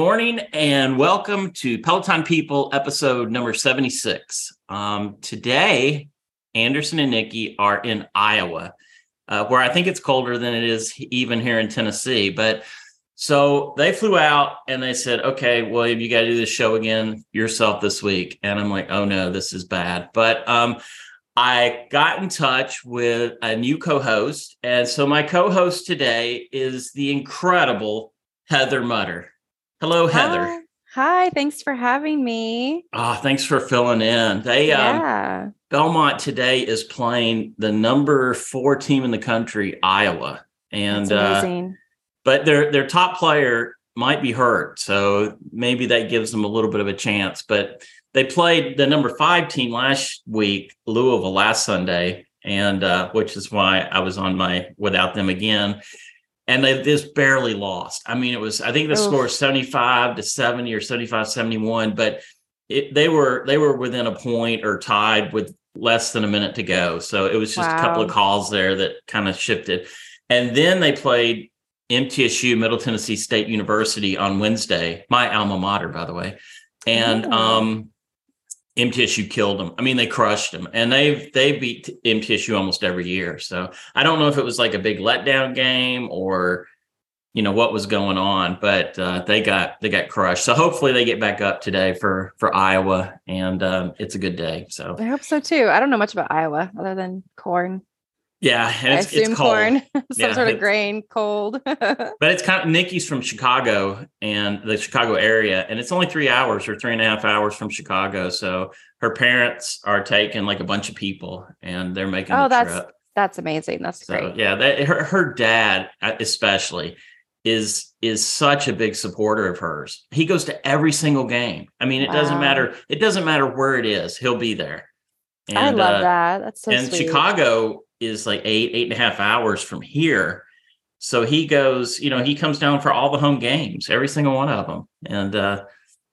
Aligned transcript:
Morning 0.00 0.38
and 0.54 0.96
welcome 0.96 1.50
to 1.56 1.78
Peloton 1.78 2.22
People 2.22 2.70
episode 2.72 3.30
number 3.30 3.52
76. 3.52 4.50
Um, 4.70 5.18
today, 5.20 6.08
Anderson 6.54 7.00
and 7.00 7.10
Nikki 7.10 7.54
are 7.58 7.78
in 7.78 8.06
Iowa, 8.14 8.72
uh, 9.28 9.44
where 9.44 9.60
I 9.60 9.68
think 9.68 9.86
it's 9.86 10.00
colder 10.00 10.38
than 10.38 10.54
it 10.54 10.64
is 10.64 10.98
even 10.98 11.38
here 11.38 11.60
in 11.60 11.68
Tennessee. 11.68 12.30
But 12.30 12.64
so 13.14 13.74
they 13.76 13.92
flew 13.92 14.16
out 14.16 14.56
and 14.66 14.82
they 14.82 14.94
said, 14.94 15.20
okay, 15.20 15.70
William, 15.70 16.00
you 16.00 16.08
got 16.08 16.22
to 16.22 16.28
do 16.28 16.36
this 16.38 16.48
show 16.48 16.76
again 16.76 17.22
yourself 17.32 17.82
this 17.82 18.02
week. 18.02 18.38
And 18.42 18.58
I'm 18.58 18.70
like, 18.70 18.90
oh 18.90 19.04
no, 19.04 19.30
this 19.30 19.52
is 19.52 19.64
bad. 19.64 20.08
But 20.14 20.48
um, 20.48 20.78
I 21.36 21.88
got 21.90 22.22
in 22.22 22.30
touch 22.30 22.86
with 22.86 23.34
a 23.42 23.54
new 23.54 23.76
co 23.76 23.98
host. 23.98 24.56
And 24.62 24.88
so 24.88 25.06
my 25.06 25.22
co 25.22 25.50
host 25.50 25.84
today 25.84 26.48
is 26.52 26.90
the 26.92 27.12
incredible 27.12 28.14
Heather 28.48 28.80
Mutter. 28.80 29.30
Hello, 29.80 30.06
Heather. 30.06 30.44
Hi. 30.44 30.60
Hi, 30.92 31.30
thanks 31.30 31.62
for 31.62 31.72
having 31.72 32.22
me. 32.22 32.84
Oh, 32.92 33.14
thanks 33.14 33.44
for 33.44 33.60
filling 33.60 34.02
in. 34.02 34.42
They 34.42 34.72
um, 34.72 34.96
yeah. 35.00 35.42
um, 35.44 35.54
Belmont 35.70 36.18
today 36.18 36.60
is 36.60 36.84
playing 36.84 37.54
the 37.56 37.72
number 37.72 38.34
four 38.34 38.76
team 38.76 39.04
in 39.04 39.10
the 39.10 39.18
country, 39.18 39.78
Iowa, 39.82 40.44
and 40.70 41.10
uh, 41.10 41.70
but 42.24 42.44
their 42.44 42.70
their 42.70 42.86
top 42.86 43.16
player 43.16 43.76
might 43.96 44.20
be 44.20 44.32
hurt, 44.32 44.78
so 44.80 45.38
maybe 45.50 45.86
that 45.86 46.10
gives 46.10 46.30
them 46.30 46.44
a 46.44 46.48
little 46.48 46.70
bit 46.70 46.80
of 46.80 46.88
a 46.88 46.92
chance. 46.92 47.40
But 47.40 47.82
they 48.12 48.24
played 48.24 48.76
the 48.76 48.86
number 48.86 49.16
five 49.16 49.48
team 49.48 49.72
last 49.72 50.22
week, 50.26 50.74
Louisville, 50.86 51.32
last 51.32 51.64
Sunday, 51.64 52.26
and 52.44 52.84
uh, 52.84 53.10
which 53.12 53.34
is 53.34 53.50
why 53.50 53.88
I 53.90 54.00
was 54.00 54.18
on 54.18 54.36
my 54.36 54.66
without 54.76 55.14
them 55.14 55.30
again 55.30 55.80
and 56.50 56.64
they 56.64 56.82
just 56.82 57.14
barely 57.14 57.54
lost. 57.54 58.02
I 58.06 58.16
mean, 58.16 58.34
it 58.34 58.40
was 58.40 58.60
I 58.60 58.72
think 58.72 58.88
the 58.88 58.94
Oof. 58.94 59.04
score 59.04 59.22
was 59.22 59.38
75 59.38 60.16
to 60.16 60.22
70 60.24 60.74
or 60.74 60.80
75 60.80 61.28
71, 61.28 61.94
but 61.94 62.22
it, 62.68 62.92
they 62.92 63.08
were 63.08 63.44
they 63.46 63.56
were 63.56 63.76
within 63.76 64.08
a 64.08 64.14
point 64.16 64.64
or 64.64 64.78
tied 64.78 65.32
with 65.32 65.54
less 65.76 66.12
than 66.12 66.24
a 66.24 66.26
minute 66.26 66.56
to 66.56 66.64
go. 66.64 66.98
So 66.98 67.26
it 67.26 67.36
was 67.36 67.54
just 67.54 67.68
wow. 67.68 67.76
a 67.76 67.80
couple 67.80 68.02
of 68.02 68.10
calls 68.10 68.50
there 68.50 68.74
that 68.76 68.96
kind 69.06 69.28
of 69.28 69.38
shifted. 69.38 69.86
And 70.28 70.56
then 70.56 70.80
they 70.80 70.90
played 70.90 71.52
MTSU 71.88 72.58
Middle 72.58 72.78
Tennessee 72.78 73.16
State 73.16 73.46
University 73.46 74.18
on 74.18 74.40
Wednesday, 74.40 75.04
my 75.08 75.32
alma 75.32 75.56
mater, 75.56 75.88
by 75.88 76.04
the 76.04 76.14
way. 76.14 76.36
And 76.84 77.26
oh. 77.26 77.30
um, 77.30 77.88
MTSU 78.76 79.28
killed 79.28 79.58
them. 79.58 79.74
I 79.78 79.82
mean, 79.82 79.96
they 79.96 80.06
crushed 80.06 80.52
them, 80.52 80.68
and 80.72 80.92
they've 80.92 81.32
they 81.32 81.58
beat 81.58 81.88
MTSU 82.04 82.56
almost 82.56 82.84
every 82.84 83.08
year. 83.08 83.38
So 83.38 83.72
I 83.94 84.02
don't 84.02 84.18
know 84.18 84.28
if 84.28 84.38
it 84.38 84.44
was 84.44 84.58
like 84.58 84.74
a 84.74 84.78
big 84.78 84.98
letdown 84.98 85.54
game 85.54 86.08
or 86.10 86.66
you 87.32 87.42
know 87.42 87.52
what 87.52 87.72
was 87.72 87.86
going 87.86 88.18
on, 88.18 88.58
but 88.60 88.98
uh, 88.98 89.22
they 89.26 89.40
got 89.42 89.80
they 89.80 89.88
got 89.88 90.08
crushed. 90.08 90.44
So 90.44 90.54
hopefully 90.54 90.92
they 90.92 91.04
get 91.04 91.20
back 91.20 91.40
up 91.40 91.60
today 91.60 91.94
for 91.94 92.34
for 92.38 92.54
Iowa, 92.54 93.20
and 93.26 93.62
um, 93.62 93.92
it's 93.98 94.14
a 94.14 94.18
good 94.18 94.36
day. 94.36 94.66
So 94.70 94.96
I 94.98 95.04
hope 95.04 95.22
so 95.22 95.40
too. 95.40 95.68
I 95.68 95.80
don't 95.80 95.90
know 95.90 95.98
much 95.98 96.12
about 96.12 96.30
Iowa 96.30 96.70
other 96.78 96.94
than 96.94 97.22
corn. 97.36 97.82
Yeah, 98.40 98.72
and 98.82 98.98
it's, 98.98 99.14
I 99.14 99.20
assume 99.20 99.36
corn, 99.36 99.82
some 99.94 100.04
yeah, 100.16 100.32
sort 100.32 100.48
of 100.48 100.58
grain, 100.58 101.02
cold. 101.02 101.60
but 101.64 102.16
it's 102.22 102.42
kind 102.42 102.62
of 102.62 102.68
Nikki's 102.68 103.06
from 103.06 103.20
Chicago 103.20 104.06
and 104.22 104.62
the 104.64 104.78
Chicago 104.78 105.14
area, 105.14 105.66
and 105.68 105.78
it's 105.78 105.92
only 105.92 106.06
three 106.06 106.30
hours 106.30 106.66
or 106.66 106.78
three 106.78 106.92
and 106.92 107.02
a 107.02 107.04
half 107.04 107.26
hours 107.26 107.54
from 107.54 107.68
Chicago. 107.68 108.30
So 108.30 108.72
her 109.02 109.12
parents 109.12 109.80
are 109.84 110.02
taking 110.02 110.46
like 110.46 110.60
a 110.60 110.64
bunch 110.64 110.88
of 110.88 110.94
people, 110.94 111.46
and 111.60 111.94
they're 111.94 112.08
making. 112.08 112.34
Oh, 112.34 112.48
that's 112.48 112.72
trip. 112.72 112.90
that's 113.14 113.38
amazing. 113.38 113.82
That's 113.82 114.06
so, 114.06 114.18
great. 114.18 114.36
Yeah, 114.36 114.54
that, 114.54 114.84
her 114.84 115.04
her 115.04 115.34
dad 115.34 115.90
uh, 116.00 116.12
especially 116.18 116.96
is 117.44 117.92
is 118.00 118.26
such 118.26 118.68
a 118.68 118.72
big 118.72 118.94
supporter 118.94 119.48
of 119.48 119.58
hers. 119.58 120.06
He 120.12 120.24
goes 120.24 120.44
to 120.44 120.66
every 120.66 120.92
single 120.92 121.26
game. 121.26 121.66
I 121.78 121.84
mean, 121.84 122.00
it 122.00 122.08
wow. 122.08 122.14
doesn't 122.14 122.40
matter. 122.40 122.74
It 122.88 123.00
doesn't 123.00 123.26
matter 123.26 123.46
where 123.46 123.76
it 123.76 123.84
is. 123.84 124.16
He'll 124.16 124.38
be 124.38 124.54
there. 124.54 124.88
And, 125.48 125.58
I 125.58 125.70
love 125.70 125.96
uh, 125.96 126.00
that. 126.00 126.38
That's 126.38 126.62
so 126.62 126.70
and 126.70 126.86
sweet. 126.88 127.06
Chicago 127.06 127.82
is 128.00 128.26
like 128.26 128.40
eight, 128.44 128.70
eight 128.72 128.84
and 128.84 128.92
a 128.92 128.96
half 128.96 129.20
hours 129.20 129.62
from 129.62 129.80
here. 129.80 130.44
So 130.98 131.24
he 131.24 131.46
goes, 131.46 132.00
you 132.00 132.10
know, 132.10 132.22
he 132.22 132.34
comes 132.34 132.58
down 132.58 132.80
for 132.80 132.92
all 132.92 133.10
the 133.10 133.18
home 133.18 133.38
games, 133.38 133.88
every 133.88 134.08
single 134.08 134.34
one 134.34 134.48
of 134.48 134.66
them. 134.66 134.88
And 135.06 135.34
uh, 135.34 135.64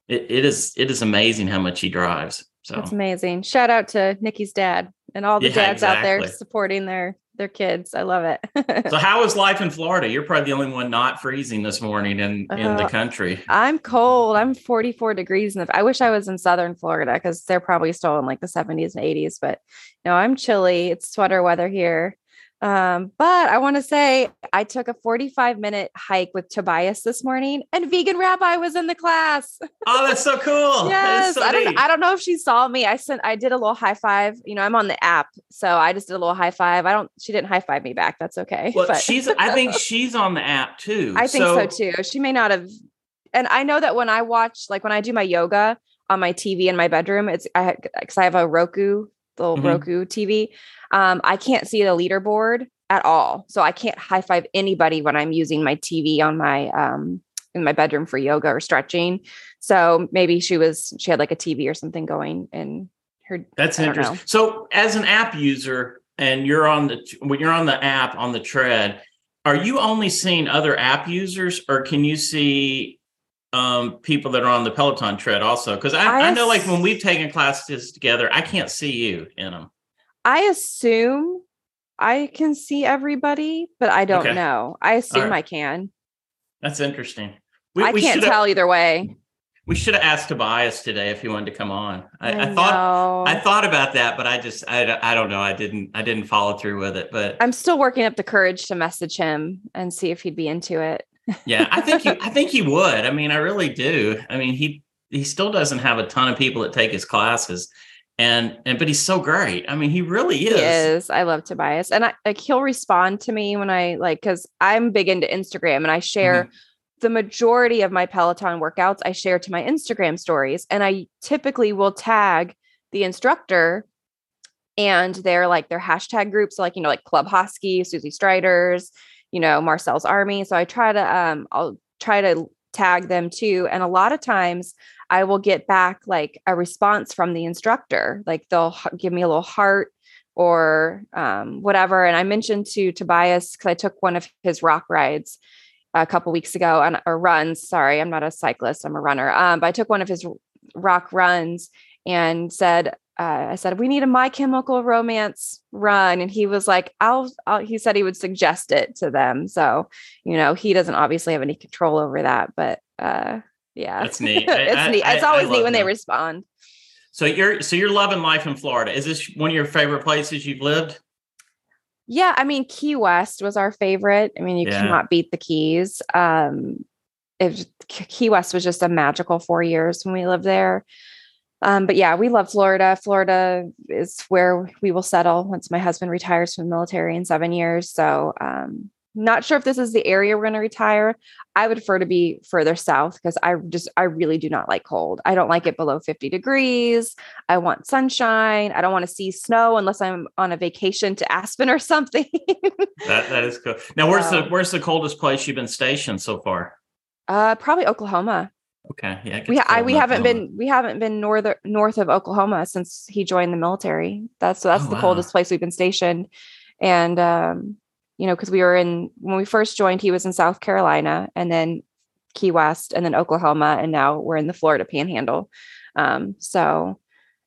it, 0.07 0.27
it 0.29 0.45
is 0.45 0.73
it 0.77 0.89
is 0.89 1.01
amazing 1.01 1.47
how 1.47 1.59
much 1.59 1.81
he 1.81 1.89
drives. 1.89 2.45
So 2.63 2.75
that's 2.75 2.91
amazing. 2.91 3.43
Shout 3.43 3.69
out 3.69 3.89
to 3.89 4.17
Nikki's 4.21 4.53
dad 4.53 4.91
and 5.15 5.25
all 5.25 5.39
the 5.39 5.49
yeah, 5.49 5.55
dads 5.55 5.77
exactly. 5.77 5.97
out 5.97 6.03
there 6.03 6.27
supporting 6.27 6.85
their 6.85 7.17
their 7.37 7.47
kids. 7.47 7.93
I 7.93 8.01
love 8.01 8.23
it. 8.23 8.89
so 8.89 8.97
how 8.97 9.23
is 9.23 9.35
life 9.35 9.61
in 9.61 9.69
Florida? 9.69 10.07
You're 10.07 10.23
probably 10.23 10.45
the 10.45 10.53
only 10.53 10.71
one 10.71 10.89
not 10.89 11.21
freezing 11.21 11.63
this 11.63 11.81
morning 11.81 12.19
in 12.19 12.47
uh, 12.51 12.55
in 12.55 12.75
the 12.75 12.85
uh, 12.85 12.89
country. 12.89 13.43
I'm 13.47 13.79
cold. 13.79 14.35
I'm 14.35 14.53
44 14.53 15.13
degrees 15.13 15.55
And 15.55 15.67
the 15.67 15.75
I 15.75 15.83
wish 15.83 16.01
I 16.01 16.09
was 16.09 16.27
in 16.27 16.37
southern 16.37 16.75
Florida 16.75 17.13
because 17.13 17.43
they're 17.45 17.59
probably 17.59 17.93
still 17.93 18.19
in 18.19 18.25
like 18.25 18.39
the 18.39 18.47
70s 18.47 18.95
and 18.95 19.03
80s, 19.03 19.37
but 19.39 19.59
no, 20.03 20.13
I'm 20.13 20.35
chilly. 20.35 20.87
It's 20.87 21.11
sweater 21.11 21.43
weather 21.43 21.67
here. 21.67 22.16
Um, 22.59 23.11
but 23.19 23.49
I 23.49 23.59
want 23.59 23.75
to 23.75 23.83
say 23.83 24.29
I 24.51 24.63
took 24.63 24.87
a 24.87 24.95
45 24.95 25.59
minute 25.59 25.91
hike 25.95 26.31
with 26.33 26.49
Tobias 26.49 27.03
this 27.03 27.23
morning 27.23 27.63
and 27.71 27.89
vegan 27.91 28.17
rabbi 28.17 28.57
was 28.57 28.75
in 28.75 28.87
the 28.87 28.95
class. 28.95 29.59
Oh, 29.89 30.05
that's 30.05 30.23
so 30.23 30.37
cool. 30.39 30.89
yes. 30.89 31.35
So 31.35 31.41
I 31.41 31.53
don't 31.53 31.79
I 31.79 31.87
don't 31.87 32.01
know 32.01 32.13
if 32.13 32.19
she 32.19 32.37
saw 32.37 32.67
me. 32.67 32.85
I 32.85 32.97
sent 32.97 33.21
I 33.23 33.37
did 33.37 33.53
a 33.53 33.57
little 33.57 33.73
high 33.73 33.93
five. 33.93 34.35
You 34.43 34.53
know, 34.53 34.63
I'm 34.63 34.75
on 34.75 34.89
the 34.89 35.01
app. 35.01 35.27
So 35.49 35.69
I 35.69 35.93
just 35.93 36.07
did 36.07 36.15
a 36.15 36.17
little 36.17 36.33
high 36.33 36.51
five. 36.51 36.85
I 36.85 36.91
don't 36.91 37.09
she 37.21 37.31
didn't 37.31 37.47
high 37.47 37.61
five 37.61 37.83
me 37.83 37.93
back. 37.93 38.17
That's 38.19 38.37
okay. 38.37 38.73
Well, 38.75 38.85
but. 38.85 38.97
she's 38.97 39.29
I 39.29 39.53
think 39.53 39.73
she's 39.77 40.13
on 40.13 40.33
the 40.33 40.45
app 40.45 40.77
too. 40.77 41.13
I 41.15 41.27
think 41.27 41.45
so, 41.45 41.55
so 41.55 41.67
too. 41.67 42.03
She 42.03 42.19
may 42.19 42.33
not 42.33 42.51
have 42.51 42.69
and 43.33 43.47
I 43.47 43.63
know 43.63 43.79
that 43.79 43.95
when 43.95 44.09
I 44.09 44.23
watch 44.23 44.65
like 44.69 44.83
when 44.83 44.91
I 44.91 44.99
do 44.99 45.13
my 45.13 45.21
yoga 45.21 45.77
on 46.09 46.19
my 46.19 46.33
TV 46.33 46.65
in 46.65 46.75
my 46.75 46.89
bedroom, 46.89 47.29
it's 47.29 47.47
I 47.55 47.77
because 47.97 48.17
I 48.17 48.25
have 48.25 48.35
a 48.35 48.45
Roku 48.45 49.05
little 49.39 49.57
mm-hmm. 49.57 49.67
Roku 49.67 50.05
TV. 50.05 50.49
Um, 50.91 51.21
I 51.23 51.37
can't 51.37 51.67
see 51.67 51.83
the 51.83 51.89
leaderboard 51.89 52.67
at 52.89 53.05
all. 53.05 53.45
So 53.49 53.61
I 53.61 53.71
can't 53.71 53.97
high 53.97 54.21
five 54.21 54.45
anybody 54.53 55.01
when 55.01 55.15
I'm 55.15 55.31
using 55.31 55.63
my 55.63 55.75
TV 55.75 56.21
on 56.21 56.37
my 56.37 56.69
um 56.69 57.21
in 57.53 57.63
my 57.63 57.73
bedroom 57.73 58.05
for 58.05 58.17
yoga 58.17 58.49
or 58.49 58.59
stretching. 58.59 59.21
So 59.59 60.07
maybe 60.11 60.39
she 60.39 60.57
was 60.57 60.93
she 60.99 61.11
had 61.11 61.19
like 61.19 61.31
a 61.31 61.35
TV 61.35 61.69
or 61.69 61.73
something 61.73 62.05
going 62.05 62.47
in 62.53 62.89
her 63.25 63.45
That's 63.57 63.79
interesting. 63.79 64.19
So 64.25 64.67
as 64.71 64.95
an 64.95 65.03
app 65.03 65.35
user 65.35 66.01
and 66.17 66.47
you're 66.47 66.67
on 66.67 66.87
the 66.87 67.17
when 67.21 67.39
you're 67.39 67.51
on 67.51 67.65
the 67.65 67.83
app 67.83 68.15
on 68.15 68.31
the 68.31 68.39
tread, 68.39 69.01
are 69.43 69.55
you 69.55 69.79
only 69.79 70.09
seeing 70.09 70.47
other 70.47 70.77
app 70.77 71.07
users 71.07 71.61
or 71.67 71.81
can 71.81 72.03
you 72.03 72.15
see 72.15 72.99
um, 73.53 73.93
people 73.99 74.31
that 74.31 74.43
are 74.43 74.49
on 74.49 74.63
the 74.63 74.71
Peloton 74.71 75.17
tread 75.17 75.41
also? 75.41 75.75
Because 75.75 75.93
I, 75.93 76.03
I, 76.03 76.27
I, 76.27 76.33
know 76.33 76.47
like 76.47 76.63
when 76.67 76.81
we've 76.81 77.01
taken 77.01 77.31
classes 77.31 77.91
together, 77.91 78.29
I 78.31 78.41
can't 78.41 78.69
see 78.69 78.91
you 78.91 79.27
in 79.37 79.51
them. 79.51 79.71
I 80.27 80.41
assume 80.41 81.41
I 81.97 82.29
can 82.33 82.53
see 82.53 82.83
everybody, 82.83 83.67
but 83.79 83.89
I 83.89 84.03
don't 84.03 84.27
okay. 84.27 84.35
know. 84.35 84.75
I 84.81 84.95
assume 84.95 85.29
right. 85.29 85.37
I 85.37 85.41
can. 85.41 85.89
That's 86.61 86.81
interesting. 86.81 87.33
We, 87.73 87.85
I 87.85 87.91
we 87.91 88.01
can't 88.01 88.21
tell 88.21 88.45
either 88.45 88.67
way. 88.67 89.15
We 89.65 89.75
should 89.75 89.93
have 89.93 90.03
asked 90.03 90.27
Tobias 90.27 90.83
today 90.83 91.11
if 91.11 91.21
he 91.21 91.29
wanted 91.29 91.51
to 91.51 91.57
come 91.57 91.71
on. 91.71 92.03
I, 92.19 92.33
I, 92.33 92.41
I 92.41 92.53
thought 92.53 93.27
I 93.29 93.39
thought 93.39 93.63
about 93.63 93.93
that, 93.93 94.17
but 94.17 94.27
I 94.27 94.37
just 94.37 94.65
I, 94.67 94.99
I 95.01 95.15
don't 95.15 95.29
know. 95.29 95.39
I 95.39 95.53
didn't 95.53 95.91
I 95.93 96.01
didn't 96.01 96.25
follow 96.25 96.57
through 96.57 96.81
with 96.81 96.97
it. 96.97 97.07
But 97.09 97.37
I'm 97.39 97.53
still 97.53 97.79
working 97.79 98.03
up 98.03 98.17
the 98.17 98.23
courage 98.23 98.65
to 98.65 98.75
message 98.75 99.15
him 99.15 99.61
and 99.73 99.93
see 99.93 100.11
if 100.11 100.23
he'd 100.23 100.35
be 100.35 100.49
into 100.49 100.81
it. 100.81 101.05
yeah, 101.45 101.69
I 101.71 101.79
think 101.79 102.01
he, 102.01 102.09
I 102.21 102.29
think 102.31 102.49
he 102.49 102.63
would. 102.63 103.05
I 103.05 103.11
mean, 103.11 103.31
I 103.31 103.37
really 103.37 103.69
do. 103.69 104.21
I 104.29 104.37
mean, 104.37 104.55
he 104.55 104.83
he 105.09 105.23
still 105.23 105.53
doesn't 105.53 105.79
have 105.79 105.99
a 105.99 106.07
ton 106.07 106.27
of 106.27 106.37
people 106.37 106.63
that 106.63 106.73
take 106.73 106.91
his 106.91 107.05
classes 107.05 107.69
and 108.19 108.57
and 108.65 108.79
but 108.79 108.87
he's 108.87 108.99
so 108.99 109.19
great. 109.19 109.65
I 109.67 109.75
mean, 109.75 109.89
he 109.89 110.01
really 110.01 110.47
is. 110.47 110.55
He 110.55 110.61
is. 110.61 111.09
I 111.09 111.23
love 111.23 111.43
Tobias, 111.43 111.91
and 111.91 112.05
I, 112.05 112.13
like 112.25 112.39
he'll 112.39 112.61
respond 112.61 113.21
to 113.21 113.31
me 113.31 113.55
when 113.57 113.69
I 113.69 113.95
like 113.95 114.21
because 114.21 114.47
I'm 114.59 114.91
big 114.91 115.07
into 115.09 115.27
Instagram 115.27 115.77
and 115.77 115.91
I 115.91 115.99
share. 115.99 116.45
Mm-hmm. 116.45 116.55
The 116.99 117.09
majority 117.11 117.81
of 117.81 117.91
my 117.91 118.07
Peloton 118.07 118.59
workouts 118.59 119.01
I 119.05 119.11
share 119.11 119.37
to 119.37 119.51
my 119.51 119.61
Instagram 119.61 120.17
stories, 120.17 120.65
and 120.71 120.83
I 120.83 121.05
typically 121.21 121.71
will 121.71 121.91
tag 121.91 122.55
the 122.91 123.03
instructor 123.03 123.85
and 124.77 125.15
they're 125.15 125.47
like 125.47 125.69
their 125.69 125.79
hashtag 125.79 126.31
groups, 126.31 126.59
like 126.59 126.75
you 126.75 126.81
know, 126.81 126.89
like 126.89 127.03
Club 127.03 127.27
Hosky, 127.27 127.85
Susie 127.85 128.11
Striders, 128.11 128.91
you 129.31 129.39
know, 129.39 129.59
Marcel's 129.59 130.05
Army. 130.05 130.43
So 130.43 130.55
I 130.55 130.65
try 130.65 130.93
to 130.93 131.17
um, 131.17 131.47
I'll 131.51 131.77
try 131.99 132.21
to 132.21 132.49
tag 132.73 133.07
them 133.07 133.29
too. 133.29 133.67
And 133.71 133.81
a 133.81 133.87
lot 133.87 134.11
of 134.11 134.21
times 134.21 134.73
I 135.09 135.23
will 135.23 135.39
get 135.39 135.67
back 135.67 136.01
like 136.05 136.41
a 136.45 136.55
response 136.55 137.13
from 137.13 137.33
the 137.33 137.45
instructor. 137.45 138.23
Like 138.25 138.47
they'll 138.49 138.75
give 138.97 139.13
me 139.13 139.21
a 139.21 139.27
little 139.27 139.41
heart 139.41 139.93
or 140.35 141.03
um, 141.13 141.61
whatever. 141.61 142.05
And 142.05 142.15
I 142.15 142.23
mentioned 142.23 142.67
to 142.67 142.91
Tobias 142.91 143.53
because 143.53 143.69
I 143.69 143.73
took 143.73 144.01
one 144.01 144.15
of 144.15 144.27
his 144.43 144.61
rock 144.61 144.85
rides 144.89 145.39
a 145.93 146.05
couple 146.05 146.31
weeks 146.31 146.55
ago 146.55 146.81
and 146.81 147.01
or 147.05 147.17
runs. 147.17 147.67
Sorry, 147.67 147.99
I'm 147.99 148.09
not 148.09 148.23
a 148.23 148.31
cyclist. 148.31 148.85
I'm 148.85 148.95
a 148.95 149.01
runner. 149.01 149.31
Um, 149.31 149.59
but 149.59 149.67
I 149.67 149.71
took 149.71 149.89
one 149.89 150.01
of 150.01 150.07
his 150.07 150.25
rock 150.75 151.11
runs 151.11 151.69
and 152.05 152.51
said, 152.53 152.95
uh, 153.19 153.47
I 153.49 153.55
said, 153.55 153.79
we 153.79 153.87
need 153.87 154.03
a 154.03 154.07
My 154.07 154.29
Chemical 154.29 154.83
Romance 154.83 155.61
run. 155.71 156.21
And 156.21 156.29
he 156.29 156.45
was 156.45 156.67
like, 156.67 156.93
I'll, 157.01 157.31
I'll, 157.47 157.65
he 157.65 157.79
said 157.79 157.95
he 157.95 158.03
would 158.03 158.15
suggest 158.15 158.71
it 158.71 158.95
to 158.97 159.09
them. 159.09 159.47
So, 159.47 159.89
you 160.23 160.37
know, 160.37 160.53
he 160.53 160.73
doesn't 160.73 160.93
obviously 160.93 161.33
have 161.33 161.41
any 161.41 161.55
control 161.55 161.97
over 161.97 162.21
that, 162.21 162.53
but 162.55 162.79
uh, 162.99 163.39
yeah, 163.77 164.03
that's 164.03 164.19
neat. 164.19 164.45
it's 164.47 164.75
I, 164.75 164.91
neat. 164.91 165.03
I, 165.03 165.13
it's 165.13 165.23
always 165.23 165.49
neat 165.49 165.63
when 165.63 165.73
them. 165.73 165.73
they 165.73 165.83
respond. 165.83 166.43
So 167.11 167.25
you're, 167.25 167.61
so 167.61 167.75
you're 167.75 167.91
loving 167.91 168.21
life 168.21 168.47
in 168.47 168.55
Florida. 168.55 168.91
Is 168.91 169.05
this 169.05 169.29
one 169.35 169.49
of 169.49 169.55
your 169.55 169.65
favorite 169.65 170.03
places 170.03 170.45
you've 170.45 170.61
lived? 170.61 170.99
Yeah. 172.07 172.33
I 172.37 172.43
mean, 172.43 172.65
Key 172.65 172.95
West 172.95 173.41
was 173.41 173.57
our 173.57 173.71
favorite. 173.71 174.31
I 174.37 174.41
mean, 174.41 174.57
you 174.57 174.67
yeah. 174.67 174.81
cannot 174.81 175.09
beat 175.09 175.31
the 175.31 175.37
Keys. 175.37 176.01
Um, 176.13 176.85
if 177.39 177.65
Key 177.87 178.29
West 178.29 178.53
was 178.53 178.63
just 178.63 178.81
a 178.81 178.89
magical 178.89 179.39
four 179.39 179.61
years 179.61 180.03
when 180.03 180.13
we 180.13 180.27
lived 180.27 180.43
there. 180.43 180.85
Um, 181.61 181.85
but 181.85 181.95
yeah, 181.95 182.15
we 182.15 182.29
love 182.29 182.51
Florida. 182.51 182.97
Florida 183.03 183.69
is 183.89 184.21
where 184.29 184.69
we 184.81 184.91
will 184.91 185.03
settle 185.03 185.43
once 185.43 185.71
my 185.71 185.79
husband 185.79 186.11
retires 186.11 186.55
from 186.55 186.65
the 186.65 186.75
military 186.75 187.15
in 187.15 187.25
seven 187.25 187.51
years. 187.51 187.89
So, 187.89 188.33
um, 188.39 188.91
not 189.17 189.43
sure 189.43 189.57
if 189.57 189.63
this 189.63 189.77
is 189.77 189.93
the 189.93 190.05
area 190.05 190.37
we're 190.37 190.43
going 190.43 190.53
to 190.53 190.59
retire. 190.59 191.17
I 191.55 191.67
would 191.67 191.77
prefer 191.77 191.99
to 191.99 192.05
be 192.05 192.39
further 192.47 192.75
south 192.75 193.15
because 193.15 193.37
I 193.41 193.55
just, 193.55 193.89
I 193.97 194.03
really 194.03 194.37
do 194.37 194.49
not 194.49 194.69
like 194.69 194.83
cold. 194.83 195.19
I 195.25 195.33
don't 195.33 195.49
like 195.49 195.65
it 195.65 195.75
below 195.75 195.99
50 195.99 196.29
degrees. 196.29 197.15
I 197.49 197.57
want 197.57 197.87
sunshine. 197.87 198.71
I 198.71 198.81
don't 198.81 198.91
want 198.91 199.07
to 199.07 199.13
see 199.13 199.31
snow 199.31 199.77
unless 199.77 199.99
I'm 199.99 200.27
on 200.37 200.51
a 200.51 200.57
vacation 200.57 201.15
to 201.15 201.31
Aspen 201.31 201.69
or 201.69 201.79
something. 201.93 202.25
that, 203.07 203.29
that 203.29 203.43
is 203.43 203.57
cool. 203.57 203.75
Now, 203.95 204.09
where's 204.09 204.29
the, 204.29 204.43
where's 204.43 204.71
the 204.71 204.79
coldest 204.79 205.17
place 205.17 205.47
you've 205.47 205.55
been 205.55 205.67
stationed 205.67 206.21
so 206.21 206.39
far? 206.39 206.75
Uh, 207.27 207.55
probably 207.55 207.87
Oklahoma. 207.87 208.51
Okay. 208.91 209.19
Yeah. 209.25 209.43
We 209.47 209.59
I, 209.59 209.81
we 209.81 209.93
haven't 209.93 210.23
been 210.23 210.53
we 210.55 210.65
haven't 210.65 210.99
been 210.99 211.19
north 211.19 211.45
north 211.65 211.97
of 211.97 212.07
Oklahoma 212.07 212.65
since 212.65 213.05
he 213.09 213.25
joined 213.25 213.51
the 213.51 213.57
military. 213.57 214.23
That's 214.39 214.61
that's 214.61 214.85
oh, 214.85 214.87
the 214.87 214.95
wow. 214.95 215.01
coldest 215.01 215.31
place 215.31 215.51
we've 215.51 215.59
been 215.59 215.71
stationed, 215.71 216.27
and 216.79 217.19
um, 217.19 217.77
you 218.17 218.27
know, 218.27 218.35
because 218.35 218.51
we 218.51 218.61
were 218.61 218.75
in 218.75 219.09
when 219.17 219.37
we 219.37 219.45
first 219.45 219.77
joined, 219.77 220.01
he 220.01 220.11
was 220.11 220.25
in 220.25 220.33
South 220.33 220.59
Carolina, 220.59 221.29
and 221.35 221.51
then 221.51 221.83
Key 222.33 222.51
West, 222.51 222.93
and 222.93 223.05
then 223.05 223.15
Oklahoma, 223.15 223.77
and 223.81 223.91
now 223.91 224.19
we're 224.19 224.37
in 224.37 224.47
the 224.47 224.53
Florida 224.53 224.85
Panhandle. 224.85 225.49
Um, 225.95 226.35
so 226.39 226.99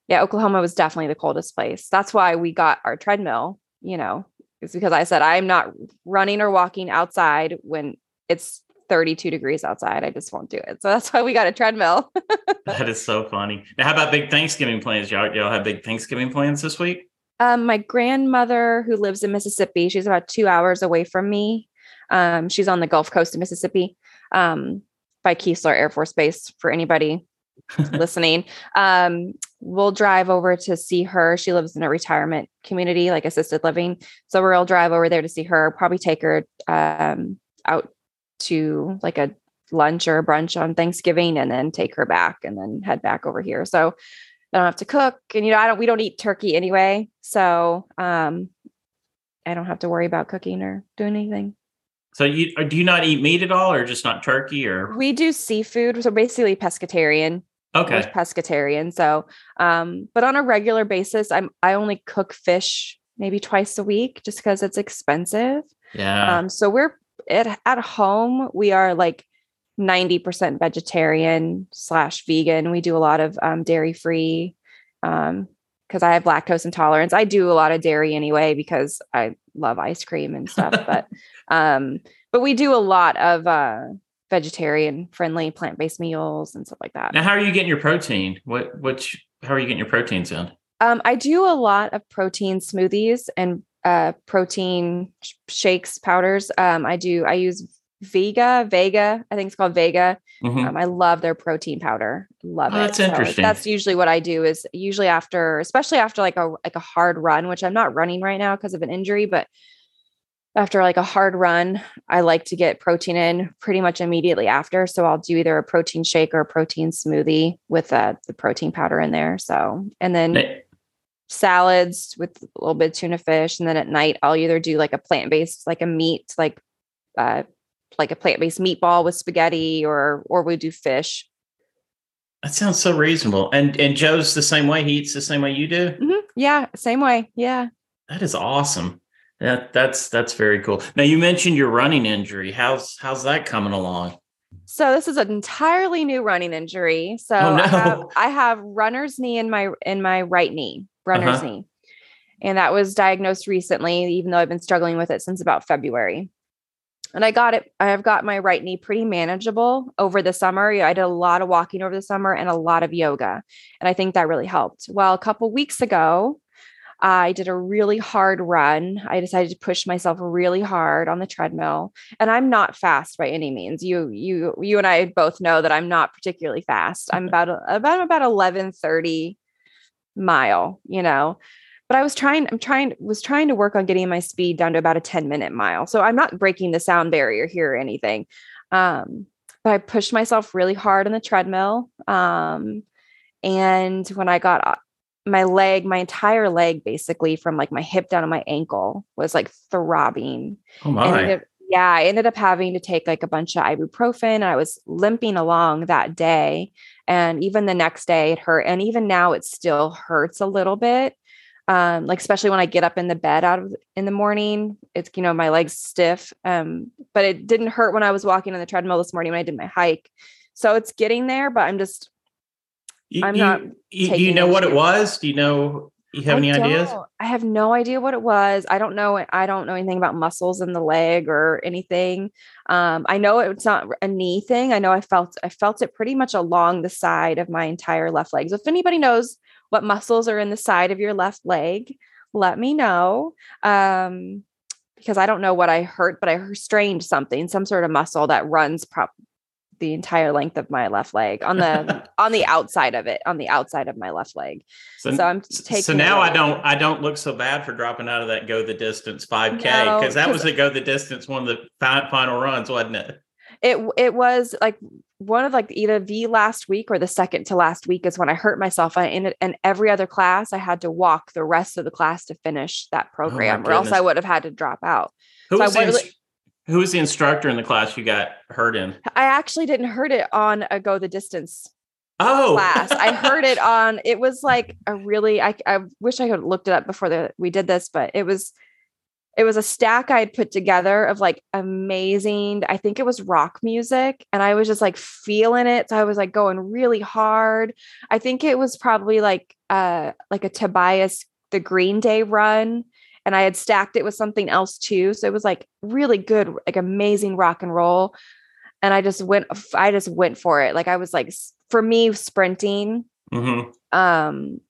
yeah, 0.08 0.22
Oklahoma 0.22 0.61
was 0.61 0.75
definitely 0.75 1.06
the 1.08 1.14
coldest 1.14 1.55
place. 1.55 1.88
That's 1.88 2.12
why 2.12 2.37
we 2.37 2.52
got 2.52 2.78
our 2.84 2.96
treadmill. 2.96 3.58
You 3.81 3.96
know, 3.96 4.26
it's 4.61 4.75
because 4.75 4.93
I 4.93 5.05
said 5.05 5.22
I'm 5.22 5.46
not 5.46 5.72
running 6.05 6.40
or 6.40 6.50
walking 6.50 6.90
outside 6.90 7.58
when 7.62 7.96
it's 8.28 8.62
32 8.88 9.31
degrees 9.31 9.64
outside. 9.64 10.05
I 10.05 10.11
just 10.11 10.32
won't 10.32 10.50
do 10.50 10.58
it. 10.58 10.82
So 10.82 10.88
that's 10.88 11.12
why 11.12 11.22
we 11.22 11.32
got 11.32 11.46
a 11.46 11.52
treadmill. 11.52 12.11
that 12.67 12.88
is 12.88 13.02
so 13.02 13.25
funny. 13.28 13.64
Now, 13.78 13.84
how 13.84 13.93
about 13.93 14.11
big 14.11 14.31
Thanksgiving 14.31 14.81
plans? 14.81 15.11
Y'all, 15.11 15.34
y'all 15.34 15.50
have 15.50 15.64
big 15.64 15.84
Thanksgiving 15.84 16.31
plans 16.31 16.61
this 16.61 16.78
week? 16.78 17.10
Um, 17.41 17.67
my 17.67 17.79
grandmother, 17.79 18.85
who 18.87 18.97
lives 18.97 19.23
in 19.25 19.33
Mississippi, 19.33 19.89
she's 19.89 20.07
about 20.07 20.29
two 20.29 20.47
hours 20.47 20.83
away 20.83 21.05
from 21.05 21.29
me. 21.29 21.69
Um, 22.11 22.49
she's 22.49 22.69
on 22.69 22.81
the 22.81 22.87
Gulf 22.87 23.11
Coast 23.11 23.35
of 23.35 23.41
Mississippi 23.41 23.97
um, 24.33 24.83
by 25.25 25.35
Keesler 25.35 25.75
Air 25.75 25.91
Force 25.91 26.13
Base 26.13 26.53
for 26.59 26.71
anybody 26.71 27.27
listening. 27.93 28.45
Um, 28.77 29.33
we'll 29.61 29.93
drive 29.93 30.29
over 30.29 30.57
to 30.57 30.77
see 30.77 31.03
her. 31.05 31.37
She 31.37 31.53
lives 31.53 31.77
in 31.77 31.83
a 31.83 31.89
retirement 31.89 32.49
community, 32.63 33.11
like 33.11 33.25
assisted 33.25 33.65
living. 33.65 34.01
So 34.29 34.43
we'll 34.43 34.65
drive 34.65 34.93
over 34.93 35.09
there 35.09 35.23
to 35.23 35.29
see 35.29 35.45
her, 35.45 35.75
probably 35.79 35.99
take 35.99 36.23
her 36.23 36.45
um, 36.69 37.39
out 37.65 37.91
to 38.41 38.99
like 39.03 39.19
a 39.19 39.35
lunch 39.73 40.09
or 40.09 40.19
a 40.19 40.27
brunch 40.27 40.61
on 40.61 40.75
Thanksgiving 40.75 41.39
and 41.39 41.51
then 41.51 41.71
take 41.71 41.95
her 41.95 42.07
back 42.07 42.39
and 42.45 42.59
then 42.59 42.81
head 42.85 43.03
back 43.03 43.27
over 43.27 43.41
here. 43.41 43.65
So 43.65 43.95
I 44.52 44.58
don't 44.58 44.67
have 44.67 44.76
to 44.76 44.85
cook. 44.85 45.20
And 45.35 45.44
you 45.44 45.52
know, 45.52 45.58
I 45.58 45.67
don't 45.67 45.79
we 45.79 45.87
don't 45.87 46.00
eat 46.00 46.19
turkey 46.19 46.55
anyway. 46.55 47.08
So 47.20 47.87
um 47.99 48.50
I 49.47 49.55
don't 49.55 49.67
have 49.67 49.81
to 49.81 49.88
worry 49.88 50.06
about 50.06 50.29
cooking 50.29 50.62
or 50.62 50.85
doing 50.97 51.17
anything. 51.17 51.55
So 52.14 52.25
you 52.25 52.55
do 52.67 52.76
you 52.76 52.85
not 52.85 53.05
eat 53.05 53.23
meat 53.23 53.43
at 53.43 53.52
all 53.52 53.73
or 53.73 53.85
just 53.85 54.05
not 54.05 54.23
turkey 54.23 54.67
or 54.67 54.97
we 54.97 55.12
do 55.12 55.32
seafood. 55.32 56.02
So 56.02 56.11
basically 56.11 56.56
pescatarian. 56.56 57.43
Okay. 57.75 58.02
pescatarian. 58.14 58.93
So 58.93 59.26
um, 59.58 60.08
but 60.14 60.25
on 60.25 60.37
a 60.37 60.43
regular 60.43 60.85
basis, 60.85 61.31
I'm 61.31 61.50
I 61.62 61.75
only 61.75 62.03
cook 62.06 62.32
fish 62.32 62.99
maybe 63.17 63.38
twice 63.38 63.79
a 63.79 63.85
week 63.85 64.23
just 64.25 64.38
because 64.38 64.62
it's 64.62 64.79
expensive. 64.79 65.62
Yeah. 65.94 66.38
Um, 66.38 66.49
so 66.49 66.70
we're 66.70 66.96
at, 67.29 67.61
at 67.64 67.79
home, 67.79 68.49
we 68.53 68.73
are 68.73 68.94
like 68.94 69.25
90% 69.81 70.59
vegetarian 70.59 71.67
slash 71.73 72.25
vegan. 72.27 72.71
We 72.71 72.81
do 72.81 72.97
a 72.97 72.99
lot 72.99 73.21
of 73.21 73.38
um, 73.43 73.62
dairy 73.62 73.93
free 73.93 74.55
um, 75.03 75.49
because 75.88 76.03
I 76.03 76.12
have 76.12 76.25
lactose 76.25 76.65
intolerance. 76.65 77.12
I 77.12 77.25
do 77.25 77.50
a 77.50 77.55
lot 77.55 77.73
of 77.73 77.81
dairy 77.81 78.15
anyway 78.15 78.55
because 78.55 79.03
I 79.12 79.35
love 79.55 79.79
ice 79.79 80.05
cream 80.05 80.35
and 80.35 80.49
stuff. 80.49 80.73
but 80.87 81.09
um, 81.49 82.00
but 82.32 82.41
we 82.41 82.55
do 82.55 82.75
a 82.75 82.77
lot 82.77 83.17
of 83.17 83.47
uh, 83.47 83.87
vegetarian 84.31 85.09
friendly 85.11 85.50
plant 85.50 85.79
based 85.79 85.99
meals 85.99 86.55
and 86.55 86.67
stuff 86.67 86.79
like 86.81 86.93
that. 86.93 87.12
Now, 87.12 87.23
how 87.23 87.31
are 87.31 87.41
you 87.41 87.53
getting 87.53 87.69
your 87.69 87.81
protein? 87.81 88.41
What 88.44 88.79
which 88.81 89.25
how 89.43 89.55
are 89.55 89.59
you 89.59 89.67
getting 89.67 89.79
your 89.79 89.88
proteins 89.88 90.31
in? 90.31 90.50
Um, 90.81 91.03
I 91.05 91.15
do 91.15 91.44
a 91.44 91.55
lot 91.55 91.93
of 91.93 92.09
protein 92.09 92.61
smoothies 92.61 93.29
and 93.37 93.62
uh, 93.85 94.12
protein 94.27 95.12
sh- 95.23 95.35
shakes 95.49 95.99
powders. 95.99 96.50
Um, 96.56 96.87
I 96.87 96.97
do. 96.97 97.25
I 97.25 97.35
use 97.35 97.67
Vega, 98.02 98.67
Vega. 98.69 99.25
I 99.31 99.37
think 99.37 99.49
it's 99.49 99.56
called 99.56 99.75
Vega. 99.75 100.19
Mm-hmm. 100.43 100.69
Um, 100.69 100.76
I 100.76 100.85
love 100.85 101.20
their 101.20 101.35
protein 101.35 101.81
powder. 101.81 102.29
Love 102.43 102.73
oh, 102.73 102.76
it. 102.76 102.81
That's 102.81 102.97
so 102.97 103.05
interesting. 103.05 103.43
That's 103.43 103.67
usually 103.67 103.94
what 103.94 104.08
I 104.08 104.20
do. 104.20 104.44
Is 104.44 104.67
usually 104.73 105.08
after, 105.08 105.61
especially 105.61 105.99
after 105.99 106.23
like 106.23 106.37
a 106.37 106.55
like 106.64 106.76
a 106.76 106.81
hard 106.81 107.19
run, 107.19 107.49
which 107.49 107.62
I'm 107.62 107.75
not 107.75 107.94
running 107.94 108.23
right 108.23 108.38
now 108.38 108.56
because 108.56 108.75
of 108.75 108.82
an 108.82 108.91
injury, 108.91 109.26
but 109.26 109.49
after 110.56 110.82
like 110.82 110.97
a 110.97 111.02
hard 111.02 111.35
run, 111.35 111.81
I 112.08 112.23
like 112.23 112.44
to 112.47 112.56
get 112.56 112.81
protein 112.81 113.17
in 113.17 113.55
pretty 113.61 113.81
much 113.81 114.00
immediately 114.00 114.46
after. 114.49 114.87
So 114.87 115.05
I'll 115.05 115.19
do 115.19 115.37
either 115.37 115.56
a 115.58 115.62
protein 115.62 116.03
shake 116.03 116.35
or 116.35 116.41
a 116.41 116.46
protein 116.46 116.91
smoothie 116.91 117.58
with 117.69 117.93
uh, 117.93 118.14
the 118.26 118.32
protein 118.32 118.73
powder 118.73 118.99
in 118.99 119.12
there. 119.12 119.38
So 119.38 119.87
and 120.00 120.14
then 120.14 120.62
salads 121.31 122.17
with 122.19 122.43
a 122.43 122.61
little 122.61 122.75
bit 122.75 122.91
of 122.91 122.93
tuna 122.94 123.17
fish. 123.17 123.61
And 123.61 123.69
then 123.69 123.76
at 123.76 123.88
night, 123.88 124.17
I'll 124.23 124.37
either 124.37 124.58
do 124.58 124.76
like 124.76 124.93
a 124.93 124.99
plant 124.99 125.31
based, 125.31 125.67
like 125.67 125.81
a 125.81 125.87
meat, 125.87 126.35
like 126.37 126.61
uh, 127.17 127.44
like 127.99 128.11
a 128.11 128.17
plant 128.17 128.41
based 128.41 128.61
meatball 128.61 129.05
with 129.05 129.15
spaghetti, 129.15 129.85
or 129.85 130.23
or 130.27 130.43
we 130.43 130.57
do 130.57 130.71
fish. 130.71 131.29
That 132.43 132.55
sounds 132.55 132.81
so 132.81 132.97
reasonable. 132.97 133.51
And 133.53 133.79
and 133.79 133.97
Joe's 133.97 134.35
the 134.35 134.43
same 134.43 134.67
way. 134.67 134.82
He 134.85 134.93
eats 134.93 135.15
the 135.15 135.20
same 135.20 135.43
way 135.43 135.53
you 135.53 135.69
do. 135.69 135.91
Mm-hmm. 135.91 136.27
Yeah, 136.37 136.67
same 136.75 137.01
way. 137.01 137.31
Yeah. 137.35 137.69
That 138.09 138.23
is 138.23 138.35
awesome. 138.35 139.01
Yeah, 139.41 139.67
that's 139.73 140.09
that's 140.09 140.35
very 140.35 140.61
cool. 140.61 140.82
Now 140.97 141.03
you 141.03 141.19
mentioned 141.19 141.56
your 141.56 141.70
running 141.70 142.06
injury. 142.06 142.53
How's 142.53 142.97
how's 142.99 143.25
that 143.25 143.47
coming 143.47 143.73
along? 143.73 144.17
So 144.65 144.93
this 144.93 145.09
is 145.09 145.17
an 145.17 145.31
entirely 145.31 146.05
new 146.05 146.23
running 146.23 146.53
injury. 146.53 147.19
So 147.20 147.37
oh, 147.37 147.56
no. 147.56 147.63
I, 147.63 147.67
have, 147.67 148.03
I 148.17 148.29
have 148.29 148.59
runner's 148.61 149.19
knee 149.19 149.39
in 149.39 149.51
my 149.51 149.70
in 149.85 150.03
my 150.03 150.23
right 150.23 150.53
knee 150.53 150.87
runner's 151.06 151.37
uh-huh. 151.37 151.47
knee. 151.47 151.65
And 152.43 152.56
that 152.56 152.73
was 152.73 152.94
diagnosed 152.94 153.47
recently, 153.47 154.05
even 154.15 154.31
though 154.31 154.39
I've 154.39 154.49
been 154.49 154.63
struggling 154.63 154.97
with 154.97 155.11
it 155.11 155.23
since 155.23 155.41
about 155.41 155.67
February. 155.67 156.31
And 157.14 157.24
I 157.24 157.31
got 157.31 157.55
it, 157.55 157.72
I've 157.81 158.02
got 158.02 158.24
my 158.24 158.38
right 158.38 158.62
knee 158.62 158.76
pretty 158.76 159.05
manageable 159.05 159.93
over 159.98 160.22
the 160.22 160.32
summer. 160.32 160.70
I 160.70 160.93
did 160.93 161.02
a 161.02 161.08
lot 161.08 161.43
of 161.43 161.48
walking 161.48 161.82
over 161.82 161.94
the 161.94 162.02
summer 162.02 162.34
and 162.34 162.48
a 162.48 162.55
lot 162.55 162.82
of 162.82 162.93
yoga. 162.93 163.43
And 163.81 163.88
I 163.88 163.93
think 163.93 164.14
that 164.14 164.29
really 164.29 164.46
helped. 164.46 164.86
Well, 164.88 165.14
a 165.14 165.19
couple 165.19 165.52
weeks 165.52 165.81
ago, 165.81 166.40
I 167.00 167.32
did 167.32 167.48
a 167.48 167.56
really 167.56 167.98
hard 167.98 168.40
run. 168.40 169.00
I 169.08 169.20
decided 169.20 169.50
to 169.50 169.58
push 169.58 169.86
myself 169.86 170.19
really 170.20 170.60
hard 170.60 171.08
on 171.08 171.19
the 171.19 171.26
treadmill. 171.26 171.93
And 172.19 172.31
I'm 172.31 172.50
not 172.50 172.76
fast 172.76 173.17
by 173.17 173.29
any 173.29 173.50
means. 173.50 173.82
You 173.82 174.10
you 174.10 174.55
you 174.60 174.79
and 174.79 174.86
I 174.86 175.06
both 175.06 175.40
know 175.40 175.62
that 175.62 175.72
I'm 175.72 175.88
not 175.88 176.12
particularly 176.12 176.62
fast. 176.62 177.08
I'm 177.12 177.26
about 177.26 177.48
about 177.69 178.02
about 178.02 178.22
11:30 178.22 179.36
mile, 180.17 180.81
you 180.86 181.02
know. 181.02 181.38
But 181.91 181.99
I 181.99 182.05
was 182.05 182.15
trying, 182.15 182.47
I'm 182.53 182.61
trying, 182.61 182.94
was 183.01 183.20
trying 183.20 183.49
to 183.49 183.56
work 183.56 183.75
on 183.75 183.85
getting 183.85 184.09
my 184.09 184.20
speed 184.20 184.56
down 184.56 184.75
to 184.75 184.79
about 184.79 184.97
a 184.97 185.01
10 185.01 185.29
minute 185.29 185.51
mile. 185.51 185.89
So 185.89 186.03
I'm 186.03 186.15
not 186.15 186.39
breaking 186.39 186.70
the 186.70 186.79
sound 186.79 187.11
barrier 187.11 187.49
here 187.49 187.73
or 187.73 187.77
anything. 187.77 188.27
Um, 188.70 189.27
but 189.65 189.73
I 189.73 189.79
pushed 189.79 190.13
myself 190.13 190.55
really 190.55 190.73
hard 190.73 191.09
on 191.09 191.13
the 191.13 191.19
treadmill. 191.19 191.91
Um, 192.06 192.85
and 193.43 194.06
when 194.11 194.29
I 194.29 194.39
got 194.39 194.65
uh, 194.65 194.77
my 195.27 195.43
leg, 195.43 195.85
my 195.85 195.97
entire 195.97 196.49
leg, 196.49 196.85
basically 196.85 197.35
from 197.35 197.56
like 197.56 197.73
my 197.73 197.82
hip 197.82 198.09
down 198.09 198.23
to 198.23 198.29
my 198.29 198.44
ankle 198.47 199.05
was 199.17 199.35
like 199.35 199.51
throbbing. 199.73 200.59
Oh 200.85 200.93
my. 200.93 201.23
It, 201.23 201.49
yeah, 201.70 201.93
I 201.93 202.05
ended 202.05 202.25
up 202.25 202.37
having 202.37 202.73
to 202.75 202.81
take 202.81 203.09
like 203.09 203.25
a 203.25 203.29
bunch 203.29 203.56
of 203.56 203.65
ibuprofen. 203.65 204.23
And 204.23 204.44
I 204.44 204.55
was 204.55 204.81
limping 204.87 205.37
along 205.37 205.87
that 205.87 206.15
day. 206.15 206.70
And 207.09 207.43
even 207.43 207.67
the 207.67 207.75
next 207.75 208.06
day, 208.06 208.31
it 208.31 208.39
hurt. 208.39 208.61
And 208.61 208.81
even 208.81 209.09
now, 209.09 209.32
it 209.32 209.44
still 209.44 209.91
hurts 209.91 210.41
a 210.41 210.47
little 210.47 210.77
bit. 210.77 211.17
Um, 211.70 212.06
like 212.06 212.19
especially 212.19 212.50
when 212.50 212.58
I 212.58 212.67
get 212.67 212.82
up 212.82 212.98
in 212.98 213.06
the 213.06 213.15
bed 213.15 213.44
out 213.44 213.60
of 213.60 213.72
in 213.94 214.05
the 214.05 214.10
morning, 214.10 214.77
it's 214.93 215.08
you 215.15 215.22
know 215.22 215.32
my 215.32 215.50
legs 215.50 215.72
stiff. 215.72 216.32
Um, 216.44 216.91
but 217.15 217.24
it 217.24 217.46
didn't 217.46 217.69
hurt 217.69 217.94
when 217.94 218.03
I 218.03 218.10
was 218.10 218.24
walking 218.24 218.55
on 218.55 218.58
the 218.58 218.67
treadmill 218.67 218.98
this 218.98 219.12
morning 219.12 219.31
when 219.31 219.39
I 219.39 219.44
did 219.44 219.56
my 219.56 219.67
hike. 219.67 220.10
So 220.55 220.74
it's 220.74 220.91
getting 220.91 221.29
there, 221.29 221.48
but 221.48 221.60
I'm 221.60 221.79
just 221.79 222.10
You, 223.08 223.24
I'm 223.24 223.36
not. 223.36 223.60
You, 223.91 224.08
do 224.08 224.20
you 224.20 224.34
know 224.34 224.48
what 224.48 224.65
it 224.65 224.72
was? 224.72 225.19
Do 225.19 225.29
you 225.29 225.34
know? 225.34 225.93
You 226.12 226.22
have 226.22 226.34
I 226.34 226.39
any 226.39 226.50
ideas? 226.50 226.89
I 227.20 227.27
have 227.27 227.44
no 227.44 227.72
idea 227.72 228.00
what 228.00 228.15
it 228.15 228.22
was. 228.22 228.67
I 228.69 228.79
don't 228.79 228.96
know. 228.96 229.24
I 229.32 229.46
don't 229.46 229.67
know 229.67 229.74
anything 229.74 229.96
about 229.96 230.17
muscles 230.17 230.60
in 230.60 230.72
the 230.72 230.81
leg 230.81 231.29
or 231.29 231.60
anything. 231.62 232.32
Um, 232.69 233.06
I 233.08 233.19
know 233.19 233.39
it's 233.39 233.65
not 233.65 233.86
a 234.03 234.08
knee 234.08 234.41
thing. 234.41 234.72
I 234.72 234.81
know 234.81 234.91
I 234.91 235.03
felt 235.03 235.36
I 235.44 235.50
felt 235.50 235.82
it 235.82 235.94
pretty 235.94 236.17
much 236.17 236.34
along 236.34 236.82
the 236.82 236.89
side 236.89 237.39
of 237.39 237.48
my 237.48 237.67
entire 237.67 238.10
left 238.10 238.32
leg. 238.32 238.48
So 238.48 238.56
if 238.56 238.67
anybody 238.67 238.98
knows 238.98 239.39
what 239.70 239.84
muscles 239.84 240.29
are 240.29 240.39
in 240.39 240.50
the 240.50 240.56
side 240.56 240.91
of 240.91 241.00
your 241.00 241.15
left 241.15 241.41
leg, 241.44 241.96
let 242.32 242.58
me 242.58 242.74
know. 242.74 243.34
Um, 243.62 244.44
because 244.96 245.17
I 245.17 245.24
don't 245.24 245.41
know 245.41 245.55
what 245.55 245.70
I 245.70 245.82
hurt, 245.82 246.20
but 246.20 246.29
I 246.29 246.53
strained 246.53 247.03
something, 247.03 247.48
some 247.48 247.65
sort 247.65 247.84
of 247.84 247.91
muscle 247.91 248.27
that 248.27 248.46
runs 248.46 248.84
prop 248.84 249.12
the 249.79 249.94
entire 249.94 250.31
length 250.31 250.58
of 250.58 250.70
my 250.70 250.89
left 250.89 251.15
leg 251.15 251.43
on 251.43 251.56
the 251.56 252.06
on 252.19 252.32
the 252.32 252.44
outside 252.44 252.94
of 252.94 253.06
it, 253.06 253.22
on 253.24 253.39
the 253.39 253.48
outside 253.48 253.89
of 253.89 253.96
my 253.96 254.10
left 254.10 254.36
leg. 254.36 254.62
So, 254.98 255.15
so 255.15 255.24
I'm 255.24 255.41
taking. 255.41 255.82
So 255.82 255.94
now 255.94 256.20
I 256.20 256.31
don't 256.31 256.60
I 256.62 256.74
don't 256.74 257.00
look 257.00 257.17
so 257.17 257.34
bad 257.34 257.65
for 257.65 257.72
dropping 257.72 258.08
out 258.08 258.20
of 258.20 258.29
that 258.29 258.46
go 258.46 258.62
the 258.62 258.74
distance 258.74 259.24
5K 259.24 259.56
because 259.56 260.15
no, 260.15 260.22
that 260.22 260.31
was 260.31 260.43
the 260.43 260.53
go 260.53 260.69
the 260.69 260.82
distance 260.82 261.27
one 261.27 261.48
of 261.48 261.56
the 261.56 261.67
final 262.10 262.39
runs, 262.39 262.70
wasn't 262.70 262.96
it? 262.96 263.22
It 263.62 263.79
it 263.96 264.14
was 264.14 264.55
like 264.60 264.79
one 265.19 265.44
of 265.44 265.52
like 265.52 265.67
either 265.70 266.00
the 266.00 266.26
last 266.29 266.69
week 266.69 266.90
or 266.90 266.98
the 266.98 267.06
second 267.06 267.44
to 267.46 267.56
last 267.56 267.86
week 267.86 268.06
is 268.06 268.19
when 268.19 268.31
I 268.31 268.34
hurt 268.34 268.58
myself. 268.58 268.96
I 268.96 269.06
in 269.06 269.34
and 269.40 269.56
every 269.62 269.90
other 269.90 270.06
class 270.06 270.52
I 270.52 270.58
had 270.58 270.81
to 270.81 270.90
walk 270.90 271.32
the 271.32 271.44
rest 271.44 271.76
of 271.76 271.84
the 271.84 271.90
class 271.90 272.24
to 272.26 272.34
finish 272.36 272.86
that 272.90 273.08
oh 273.12 273.14
program, 273.14 273.62
oh 273.64 273.69
or 273.69 273.72
else 273.72 273.93
I 273.93 274.00
would 274.00 274.17
have 274.17 274.24
had 274.24 274.44
to 274.44 274.50
drop 274.50 274.79
out. 274.82 275.12
Who 275.50 275.58
so 275.58 275.64
was, 275.64 275.74
the, 275.74 275.82
inst- 275.82 276.17
who 276.67 276.79
was 276.79 276.93
the 276.93 276.98
instructor 276.98 277.48
in 277.48 277.56
the 277.56 277.62
class 277.62 277.96
you 277.96 278.05
got 278.05 278.29
hurt 278.48 278.76
in? 278.76 278.94
I 279.14 279.24
actually 279.24 279.67
didn't 279.67 279.88
hurt 279.88 280.12
it 280.12 280.26
on 280.32 280.64
a 280.70 280.81
go 280.81 280.98
the 280.98 281.08
distance 281.08 281.69
oh 282.19 282.55
class. 282.55 282.90
I 282.93 283.12
heard 283.29 283.44
it 283.44 283.58
on 283.58 284.00
it 284.06 284.19
was 284.19 284.43
like 284.43 284.76
a 284.86 284.94
really 284.94 285.43
I 285.43 285.55
I 285.67 285.81
wish 286.00 286.20
I 286.20 286.29
could 286.29 286.43
looked 286.43 286.69
it 286.69 286.72
up 286.72 286.86
before 286.86 287.10
the 287.10 287.32
we 287.36 287.50
did 287.50 287.67
this, 287.67 287.90
but 287.90 288.10
it 288.14 288.24
was 288.24 288.52
it 289.37 289.44
was 289.44 289.56
a 289.56 289.63
stack 289.63 290.10
I 290.10 290.19
had 290.19 290.32
put 290.32 290.51
together 290.51 291.05
of 291.05 291.20
like 291.20 291.43
amazing, 291.53 292.65
I 292.69 292.77
think 292.77 292.99
it 292.99 293.06
was 293.06 293.22
rock 293.22 293.60
music. 293.63 294.27
And 294.32 294.43
I 294.43 294.55
was 294.55 294.67
just 294.67 294.81
like 294.81 294.96
feeling 294.96 295.67
it. 295.67 295.89
So 295.89 295.96
I 295.96 296.05
was 296.05 296.17
like 296.17 296.32
going 296.32 296.58
really 296.58 297.01
hard. 297.01 297.75
I 298.10 298.19
think 298.19 298.44
it 298.44 298.58
was 298.58 298.77
probably 298.77 299.20
like 299.20 299.55
uh 299.70 300.13
like 300.31 300.44
a 300.44 300.49
Tobias 300.49 301.25
the 301.51 301.60
Green 301.60 302.01
Day 302.01 302.22
run. 302.22 302.84
And 303.27 303.37
I 303.37 303.43
had 303.43 303.56
stacked 303.56 303.96
it 303.96 304.05
with 304.05 304.15
something 304.15 304.49
else 304.49 304.79
too. 304.79 305.15
So 305.15 305.27
it 305.27 305.32
was 305.32 305.44
like 305.44 305.67
really 305.82 306.19
good, 306.19 306.49
like 306.67 306.77
amazing 306.77 307.37
rock 307.37 307.63
and 307.63 307.75
roll. 307.75 308.15
And 308.82 308.94
I 308.94 309.03
just 309.03 309.22
went, 309.22 309.46
I 309.75 309.91
just 309.91 310.08
went 310.08 310.39
for 310.39 310.63
it. 310.63 310.75
Like 310.75 310.89
I 310.89 310.96
was 310.96 311.13
like, 311.13 311.32
for 311.69 311.82
me, 311.82 312.13
sprinting. 312.15 313.05
Mm-hmm. 313.32 313.70
Um, 313.96 314.60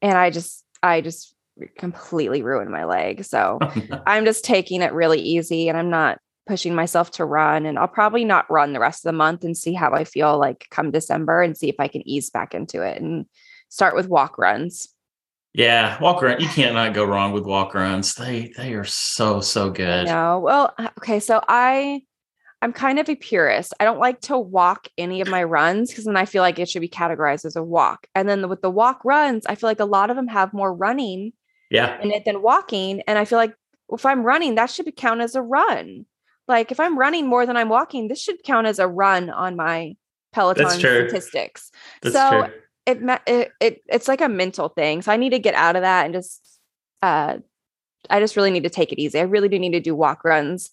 and 0.00 0.18
I 0.18 0.30
just, 0.30 0.64
I 0.82 1.02
just 1.02 1.33
completely 1.76 2.42
ruined 2.42 2.70
my 2.70 2.84
leg. 2.84 3.24
So 3.24 3.58
I'm 4.06 4.24
just 4.24 4.44
taking 4.44 4.82
it 4.82 4.92
really 4.92 5.20
easy 5.20 5.68
and 5.68 5.78
I'm 5.78 5.90
not 5.90 6.18
pushing 6.46 6.74
myself 6.74 7.10
to 7.12 7.24
run. 7.24 7.66
And 7.66 7.78
I'll 7.78 7.88
probably 7.88 8.24
not 8.24 8.50
run 8.50 8.72
the 8.72 8.80
rest 8.80 9.04
of 9.04 9.08
the 9.08 9.16
month 9.16 9.44
and 9.44 9.56
see 9.56 9.72
how 9.72 9.92
I 9.92 10.04
feel 10.04 10.38
like 10.38 10.66
come 10.70 10.90
December 10.90 11.42
and 11.42 11.56
see 11.56 11.68
if 11.68 11.76
I 11.78 11.88
can 11.88 12.06
ease 12.06 12.30
back 12.30 12.54
into 12.54 12.82
it 12.82 13.00
and 13.00 13.26
start 13.68 13.94
with 13.94 14.08
walk 14.08 14.38
runs. 14.38 14.88
Yeah, 15.54 16.00
walk 16.00 16.20
run. 16.20 16.40
You 16.40 16.48
can't 16.48 16.74
not 16.74 16.94
go 16.94 17.04
wrong 17.04 17.32
with 17.32 17.44
walk 17.44 17.74
runs. 17.74 18.16
They 18.16 18.52
they 18.56 18.74
are 18.74 18.84
so 18.84 19.40
so 19.40 19.70
good. 19.70 20.06
No, 20.06 20.40
well, 20.40 20.74
uh, 20.78 20.88
okay. 20.98 21.20
So 21.20 21.40
I 21.48 22.02
I'm 22.60 22.72
kind 22.72 22.98
of 22.98 23.08
a 23.08 23.14
purist. 23.14 23.72
I 23.78 23.84
don't 23.84 24.00
like 24.00 24.20
to 24.22 24.36
walk 24.36 24.88
any 24.98 25.20
of 25.20 25.28
my 25.28 25.44
runs 25.44 25.90
because 25.90 26.06
then 26.06 26.16
I 26.16 26.24
feel 26.24 26.42
like 26.42 26.58
it 26.58 26.68
should 26.68 26.80
be 26.80 26.88
categorized 26.88 27.44
as 27.44 27.54
a 27.54 27.62
walk. 27.62 28.08
And 28.16 28.28
then 28.28 28.48
with 28.48 28.62
the 28.62 28.70
walk 28.70 29.04
runs, 29.04 29.46
I 29.46 29.54
feel 29.54 29.70
like 29.70 29.80
a 29.80 29.84
lot 29.84 30.10
of 30.10 30.16
them 30.16 30.26
have 30.26 30.52
more 30.52 30.74
running 30.74 31.32
yeah. 31.70 31.98
and 32.00 32.12
it 32.12 32.24
than 32.24 32.42
walking 32.42 33.00
and 33.02 33.18
i 33.18 33.24
feel 33.24 33.38
like 33.38 33.54
if 33.92 34.06
i'm 34.06 34.22
running 34.22 34.54
that 34.54 34.70
should 34.70 34.94
count 34.96 35.20
as 35.20 35.34
a 35.34 35.42
run. 35.42 36.06
Like 36.46 36.70
if 36.70 36.80
i'm 36.80 36.98
running 36.98 37.26
more 37.26 37.46
than 37.46 37.56
i'm 37.56 37.68
walking 37.68 38.08
this 38.08 38.22
should 38.22 38.42
count 38.44 38.66
as 38.66 38.78
a 38.78 38.88
run 38.88 39.30
on 39.30 39.56
my 39.56 39.96
peloton 40.32 40.68
statistics. 40.68 41.70
That's 42.02 42.14
so 42.14 42.30
true. 42.30 42.54
It, 42.86 43.20
it 43.26 43.52
it 43.60 43.82
it's 43.88 44.08
like 44.08 44.20
a 44.20 44.28
mental 44.28 44.68
thing 44.68 45.00
so 45.00 45.10
i 45.10 45.16
need 45.16 45.30
to 45.30 45.38
get 45.38 45.54
out 45.54 45.74
of 45.74 45.82
that 45.82 46.04
and 46.04 46.12
just 46.14 46.60
uh 47.02 47.38
i 48.10 48.20
just 48.20 48.36
really 48.36 48.50
need 48.50 48.64
to 48.64 48.70
take 48.70 48.92
it 48.92 49.00
easy. 49.00 49.18
I 49.18 49.22
really 49.22 49.48
do 49.48 49.58
need 49.58 49.72
to 49.72 49.80
do 49.80 49.94
walk 49.94 50.24
runs. 50.24 50.70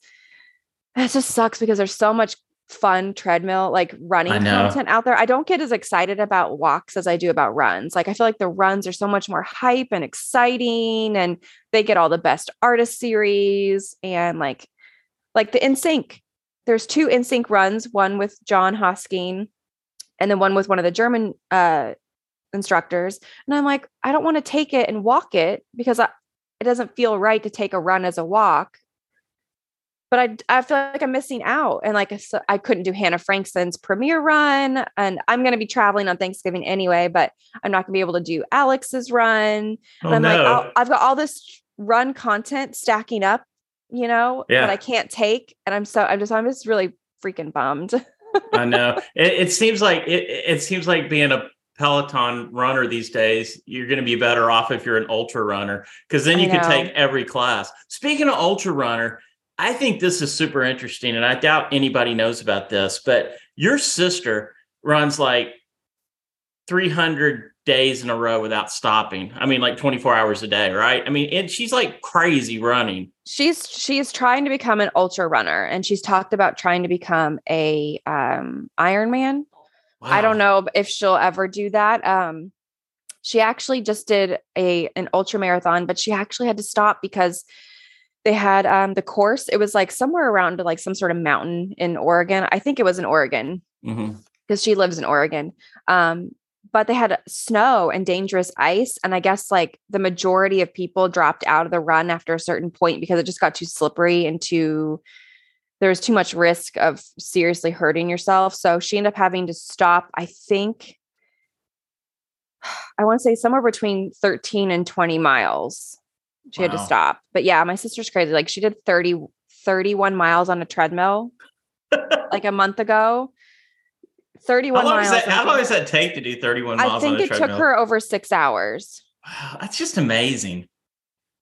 It 0.96 1.10
just 1.10 1.32
sucks 1.32 1.60
because 1.60 1.78
there's 1.78 1.96
so 1.96 2.14
much 2.14 2.36
fun 2.74 3.13
treadmill 3.13 3.72
like 3.72 3.96
running 4.00 4.34
content 4.44 4.90
out 4.90 5.06
there. 5.06 5.18
I 5.18 5.25
don't 5.25 5.48
get 5.48 5.62
as 5.62 5.72
excited 5.72 6.20
about 6.20 6.60
walks 6.60 6.98
as 6.98 7.08
I 7.08 7.18
do 7.18 7.30
about 7.30 7.56
runs. 7.56 7.96
Like 7.96 8.08
I 8.08 8.13
feel 8.13 8.25
like 8.25 8.38
the 8.38 8.48
runs 8.48 8.88
are 8.88 8.94
so 8.94 9.08
much 9.08 9.30
more 9.30 9.44
hype 9.44 9.90
and 9.92 10.04
exciting 10.04 11.16
and 11.16 11.38
they 11.72 11.84
get 11.84 11.98
all 11.98 12.10
the 12.10 12.18
best 12.18 12.50
artist 12.62 13.00
series 13.00 13.96
and 14.04 14.40
like 14.40 14.68
like 15.34 15.51
the 15.51 15.60
NSYNC. 15.60 16.20
There's 16.66 16.86
two 16.86 17.08
NSYNC 17.08 17.50
runs, 17.50 17.88
one 17.92 18.18
with 18.18 18.38
John 18.44 18.75
Hosking 18.75 19.48
and 20.20 20.32
then 20.32 20.40
one 20.40 20.56
with 20.56 20.70
one 20.70 20.80
of 20.80 20.86
the 20.86 20.92
German 20.92 21.34
uh 21.50 21.94
instructors. 22.54 23.20
And 23.48 23.56
I'm 23.56 23.66
like, 23.66 23.88
I 24.04 24.12
don't 24.12 24.24
want 24.24 24.38
to 24.38 24.42
take 24.42 24.74
it 24.74 24.90
and 24.90 25.04
walk 25.04 25.36
it 25.36 25.66
because 25.75 26.00
I, 26.00 26.10
it 26.60 26.66
doesn't 26.66 26.96
feel 26.96 27.18
right 27.18 27.42
to 27.44 27.50
take 27.50 27.74
a 27.74 27.80
run 27.80 28.06
as 28.06 28.18
a 28.18 28.25
walk 28.25 28.78
but 30.12 30.20
I, 30.20 30.58
I 30.58 30.62
feel 30.62 30.75
like 30.75 31.01
I'm 31.01 31.13
missing 31.13 31.41
out. 31.41 31.80
And 31.86 31.94
like 31.94 32.12
I 32.50 32.58
couldn't 32.58 32.84
do 32.84 32.91
Hannah 32.91 33.18
Frankson's 33.18 33.77
premiere 33.77 34.20
run. 34.20 34.86
And 34.98 35.20
I'm 35.30 35.39
going 35.41 35.53
to 35.53 35.58
be 35.58 35.65
traveling 35.65 36.10
on 36.10 36.18
Thanksgiving 36.18 36.68
anyway, 36.68 37.08
but 37.08 37.32
I'm 37.63 37.72
not 37.72 37.88
going 37.88 37.94
to 37.94 37.98
be 37.98 38.01
able 38.01 38.13
to 38.15 38.20
do 38.20 38.44
Alex's 38.51 39.10
run. 39.10 39.77
Oh, 40.03 40.12
and 40.12 40.27
I'm 40.27 40.38
no. 40.38 40.44
like, 40.44 40.74
I've 40.75 40.89
got 40.89 41.01
all 41.01 41.15
this 41.15 41.63
run 41.77 42.13
content 42.13 42.75
stacking 42.75 43.24
up, 43.24 43.46
you 43.89 44.10
know, 44.10 44.44
yeah. 44.50 44.62
that 44.62 44.70
I 44.70 44.75
can't 44.75 45.10
take. 45.10 45.56
And 45.65 45.74
I'm 45.74 45.86
so, 45.86 46.03
I'm 46.03 46.20
just, 46.20 46.32
I'm 46.34 46.46
just 46.46 46.68
really 46.68 46.91
freaking 47.24 47.53
bummed. 47.53 47.94
I 48.53 48.65
know. 48.65 49.00
It, 49.15 49.34
it 49.34 49.51
seems 49.53 49.82
like, 49.82 50.03
it, 50.08 50.30
it 50.30 50.62
seems 50.62 50.89
like 50.89 51.10
being 51.10 51.32
a 51.32 51.48
Peloton 51.80 52.51
runner 52.51 52.86
these 52.86 53.12
days, 53.12 53.62
you're 53.65 53.88
going 53.88 53.98
to 53.98 54.06
be 54.06 54.15
better 54.15 54.51
off 54.51 54.72
if 54.72 54.86
you're 54.86 54.98
an 54.98 55.08
ultra 55.10 55.41
runner 55.41 55.86
because 56.08 56.25
then 56.25 56.38
you 56.38 56.50
can 56.50 56.63
take 56.63 56.91
every 56.94 57.24
class. 57.24 57.72
Speaking 57.88 58.27
of 58.27 58.36
ultra 58.36 58.74
runner, 58.74 59.20
I 59.62 59.74
think 59.74 60.00
this 60.00 60.24
is 60.24 60.34
super 60.34 60.63
interesting, 60.63 61.15
and 61.15 61.24
I 61.24 61.36
doubt 61.36 61.72
anybody 61.72 62.15
knows 62.15 62.41
about 62.41 62.70
this, 62.70 63.00
but 63.06 63.38
your 63.56 63.77
sister 63.77 64.56
runs 64.82 65.20
like 65.20 65.53
300 66.68 67.51
days 67.63 68.01
in 68.03 68.10
a 68.10 68.15
row 68.15 68.41
without 68.41 68.72
stopping. 68.72 69.32
I 69.36 69.46
mean, 69.46 69.62
like 69.62 69.77
24 69.77 70.15
hours 70.15 70.41
a 70.41 70.48
day, 70.48 70.74
right? 70.74 71.03
I 71.06 71.12
mean, 71.12 71.30
and 71.30 71.48
she's 71.48 71.72
like 71.72 72.01
crazy 72.01 72.58
running. 72.58 73.12
She's 73.27 73.70
she's 73.70 74.12
trying 74.12 74.46
to 74.46 74.50
become 74.50 74.82
an 74.82 74.89
ultra 74.96 75.27
runner, 75.27 75.65
and 75.65 75.86
she's 75.86 76.01
talked 76.01 76.34
about 76.34 76.58
trying 76.58 76.82
to 76.82 76.89
become 76.89 77.39
a 77.48 78.01
um, 78.08 78.68
Ironman. 78.80 79.46
Wow. 80.01 80.10
I 80.10 80.22
don't 80.22 80.39
know 80.39 80.65
if 80.74 80.88
she'll 80.88 81.18
ever 81.18 81.48
do 81.48 81.70
that. 81.70 82.03
Um, 82.03 82.51
she 83.22 83.39
actually 83.39 83.82
just 83.82 84.08
did 84.08 84.39
a 84.58 84.89
an 84.96 85.08
ultra 85.13 85.39
marathon, 85.39 85.86
but 85.86 86.00
she 86.00 86.12
actually 86.12 86.48
had 86.48 86.58
to 86.58 86.63
stop 86.63 87.00
because 87.03 87.46
they 88.24 88.34
had 88.34 88.66
um 88.66 88.94
the 88.94 89.01
course. 89.01 89.48
It 89.50 89.58
was 89.58 89.74
like 89.74 89.92
somewhere 89.92 90.30
around 90.30 90.60
like 90.60 90.80
some 90.80 90.96
sort 90.96 91.12
of 91.12 91.18
mountain 91.18 91.74
in 91.78 91.98
oregon. 91.98 92.48
I 92.51 92.60
think 92.60 92.80
it 92.80 92.86
was 92.86 93.00
in 93.00 93.06
oregon 93.06 93.62
because 93.84 94.00
mm-hmm. 94.00 94.56
she 94.56 94.75
lives 94.75 94.98
in 94.98 95.06
oregon. 95.06 95.54
Um 95.88 96.32
but 96.74 96.88
they 96.88 96.94
had 96.94 97.20
snow 97.28 97.90
and 97.90 98.06
dangerous 98.06 98.51
ice 98.56 98.98
and 99.04 99.16
i 99.16 99.20
guess 99.20 99.51
like 99.51 99.80
the 99.90 100.00
majority 100.00 100.62
of 100.62 100.74
people 100.74 101.10
dropped 101.10 101.44
out 101.48 101.66
of 101.66 101.72
the 101.72 101.80
run 101.80 102.10
after 102.10 102.34
a 102.34 102.40
certain 102.40 102.70
point 102.70 103.01
because 103.01 103.20
it 103.20 103.25
just 103.25 103.40
got 103.40 103.56
too 103.56 103.66
slippery 103.66 104.25
and 104.25 104.42
too 104.42 105.01
there 105.80 105.90
was 105.90 106.00
too 106.00 106.13
much 106.13 106.34
risk 106.36 106.78
of 106.78 107.04
seriously 107.18 107.72
hurting 107.72 108.08
yourself. 108.08 108.54
So 108.54 108.80
she 108.80 108.98
ended 108.98 109.13
up 109.13 109.18
having 109.18 109.48
to 109.48 109.54
stop 109.54 110.10
i 110.16 110.25
think 110.25 110.96
i 112.98 113.04
want 113.04 113.20
to 113.20 113.24
say 113.24 113.36
somewhere 113.36 113.63
between 113.63 114.12
13 114.12 114.72
and 114.72 114.86
20 114.86 115.18
miles 115.18 115.98
she 116.52 116.62
wow. 116.62 116.70
had 116.70 116.78
to 116.78 116.84
stop. 116.84 117.22
But 117.34 117.44
yeah, 117.44 117.64
my 117.64 117.76
sister's 117.76 118.10
crazy. 118.10 118.32
Like 118.32 118.50
she 118.50 118.62
did 118.62 118.84
30, 118.86 119.26
31 119.66 120.16
miles 120.16 120.50
on 120.50 120.62
a 120.62 120.66
treadmill 120.66 121.32
like 122.32 122.46
a 122.46 122.52
month 122.52 122.80
ago. 122.80 123.32
31 124.48 124.86
how 124.86 124.90
miles. 124.90 125.12
That, 125.12 125.28
how 125.28 125.46
long 125.46 125.58
does 125.58 125.70
that 125.70 125.88
take 125.88 126.16
to 126.16 126.22
do 126.22 126.40
31 126.40 126.78
miles? 126.78 126.92
I 126.92 127.00
think 127.00 127.20
it 127.20 127.28
treadmill? 127.28 127.50
took 127.50 127.58
her 127.58 127.78
over 127.78 128.00
six 128.00 128.32
hours. 128.32 129.04
Wow, 129.26 129.58
that's 129.62 129.78
just 129.78 129.98
amazing. 129.98 130.68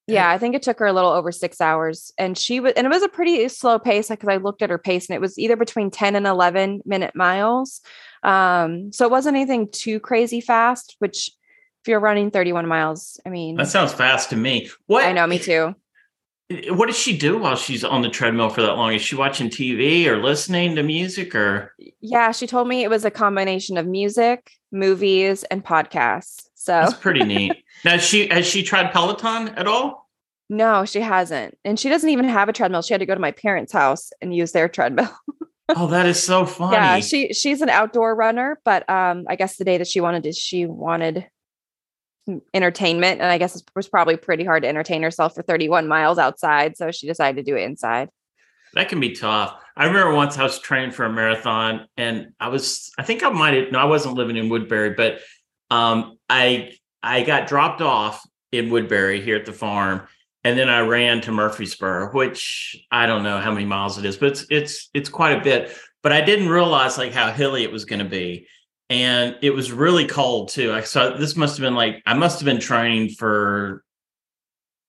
Yeah, 0.10 0.29
I 0.29 0.38
think 0.38 0.56
it 0.56 0.63
took 0.63 0.79
her 0.79 0.88
a 0.88 0.94
little 0.94 1.12
over 1.12 1.32
six 1.32 1.62
hours. 1.62 2.12
And 2.18 2.38
she 2.38 2.60
was, 2.60 2.74
and 2.74 2.86
it 2.86 2.89
was 2.89 3.03
a 3.03 3.10
pretty 3.10 3.48
slow 3.48 3.77
pace 3.77 4.10
because 4.10 4.27
I 4.27 4.38
looked 4.38 4.62
at 4.62 4.72
her 4.72 4.79
pace 4.79 5.08
and 5.08 5.15
it 5.15 5.22
was 5.22 5.38
either 5.38 5.56
between 5.56 5.91
10 5.91 6.15
and 6.15 6.25
11 6.25 6.82
minute 6.86 7.15
miles. 7.15 7.82
Um, 8.24 8.91
so 8.91 9.06
it 9.06 9.12
wasn't 9.12 9.38
anything 9.38 9.70
too 9.72 10.00
crazy 10.00 10.41
fast, 10.41 10.96
which 11.00 11.32
if 11.81 11.88
you're 11.88 12.00
running 12.00 12.31
31 12.31 12.67
miles, 12.67 13.19
I 13.25 13.29
mean, 13.29 13.55
that 13.55 13.67
sounds 13.67 13.93
fast 13.93 14.29
to 14.31 14.36
me. 14.36 14.69
What 14.88 15.05
I 15.05 15.13
know, 15.13 15.25
me 15.27 15.39
too. 15.39 15.75
what 16.69 16.88
does 16.88 16.98
she 16.98 17.17
do 17.17 17.38
while 17.38 17.55
she's 17.55 17.83
on 17.83 18.01
the 18.01 18.09
treadmill 18.09 18.50
for 18.50 18.62
that 18.62 18.74
long? 18.74 18.93
Is 18.93 19.01
she 19.01 19.15
watching 19.15 19.50
TV 19.50 20.05
or 20.07 20.21
listening 20.21 20.75
to 20.75 20.83
music 20.83 21.33
or? 21.36 21.74
Yeah, 22.01 22.31
she 22.31 22.48
told 22.48 22.67
me 22.67 22.83
it 22.83 22.89
was 22.89 23.05
a 23.05 23.12
combination 23.12 23.77
of 23.77 23.86
music, 23.86 24.51
movies, 24.71 25.43
and 25.45 25.63
podcasts. 25.63 26.48
So 26.55 26.74
that's 26.74 26.93
pretty 26.93 27.24
neat. 27.25 27.53
now, 27.86 27.98
she 27.98 28.27
has 28.27 28.45
she 28.45 28.63
tried 28.63 28.91
Peloton 28.91 29.50
at 29.50 29.67
all? 29.67 30.09
No, 30.50 30.83
she 30.83 31.00
hasn't, 31.00 31.57
and 31.63 31.79
she 31.79 31.89
doesn't 31.89 32.09
even 32.09 32.27
have 32.27 32.50
a 32.50 32.53
treadmill. 32.53 32.81
She 32.81 32.93
had 32.93 33.00
to 33.00 33.05
go 33.05 33.13
to 33.13 33.21
my 33.21 33.31
parents' 33.31 33.71
house 33.71 34.12
and 34.19 34.36
use 34.36 34.51
their 34.51 34.67
treadmill. 34.67 35.15
oh, 35.69 35.88
that 35.88 36.07
is 36.07 36.21
so 36.21 36.45
funny. 36.45 36.75
Yeah, 36.75 37.00
she 37.00 37.33
she's 37.33 37.62
an 37.62 37.69
outdoor 37.69 38.15
runner, 38.15 38.59
but 38.65 38.89
um, 38.89 39.25
I 39.29 39.36
guess 39.36 39.57
the 39.57 39.63
day 39.63 39.77
that 39.77 39.88
she 39.88 40.01
wanted 40.01 40.24
to, 40.24 40.33
she 40.33 40.65
wanted 40.65 41.27
entertainment. 42.53 43.21
And 43.21 43.31
I 43.31 43.38
guess 43.38 43.55
it 43.55 43.63
was 43.75 43.88
probably 43.88 44.17
pretty 44.17 44.43
hard 44.43 44.63
to 44.63 44.69
entertain 44.69 45.03
herself 45.03 45.36
for 45.36 45.41
31 45.41 45.88
miles 45.88 46.17
outside. 46.17 46.77
So 46.77 46.91
she 46.91 47.07
decided 47.07 47.43
to 47.43 47.51
do 47.51 47.57
it 47.57 47.63
inside. 47.63 48.09
That 48.74 48.89
can 48.89 49.00
be 49.00 49.13
tough. 49.13 49.55
I 49.75 49.86
remember 49.86 50.13
once 50.13 50.38
I 50.38 50.43
was 50.43 50.59
training 50.59 50.91
for 50.91 51.05
a 51.05 51.12
marathon 51.12 51.88
and 51.98 52.33
I 52.39 52.50
was, 52.50 52.91
I 52.98 53.03
think 53.03 53.24
I 53.24 53.29
might 53.29 53.53
have, 53.55 53.71
no, 53.71 53.79
I 53.79 53.86
wasn't 53.86 54.15
living 54.15 54.38
in 54.38 54.50
Woodbury, 54.50 54.91
but 54.91 55.19
um, 55.71 56.17
I, 56.29 56.74
I 57.01 57.24
got 57.24 57.48
dropped 57.48 57.81
off 57.81 58.21
in 58.51 58.69
Woodbury 58.69 59.21
here 59.21 59.38
at 59.38 59.45
the 59.45 59.53
farm. 59.53 60.01
And 60.43 60.57
then 60.57 60.69
I 60.69 60.81
ran 60.81 61.21
to 61.21 61.31
Murfreesboro, 61.31 62.12
which 62.12 62.75
I 62.91 63.05
don't 63.05 63.24
know 63.24 63.39
how 63.39 63.51
many 63.51 63.65
miles 63.65 63.98
it 63.98 64.05
is, 64.05 64.17
but 64.17 64.29
it's, 64.31 64.45
it's, 64.50 64.89
it's 64.93 65.09
quite 65.09 65.38
a 65.38 65.43
bit, 65.43 65.75
but 66.01 66.12
I 66.12 66.21
didn't 66.21 66.50
realize 66.50 66.98
like 66.98 67.12
how 67.12 67.31
hilly 67.31 67.63
it 67.63 67.71
was 67.71 67.86
going 67.86 68.00
to 68.00 68.05
be 68.05 68.48
and 68.89 69.38
it 69.41 69.51
was 69.51 69.72
really 69.72 70.08
cold 70.08 70.50
too. 70.50 70.81
So 70.84 71.15
this 71.17 71.36
must 71.36 71.58
have 71.58 71.63
been 71.63 71.75
like 71.75 72.01
I 72.05 72.13
must 72.15 72.39
have 72.39 72.46
been 72.46 72.60
training 72.60 73.10
for 73.10 73.84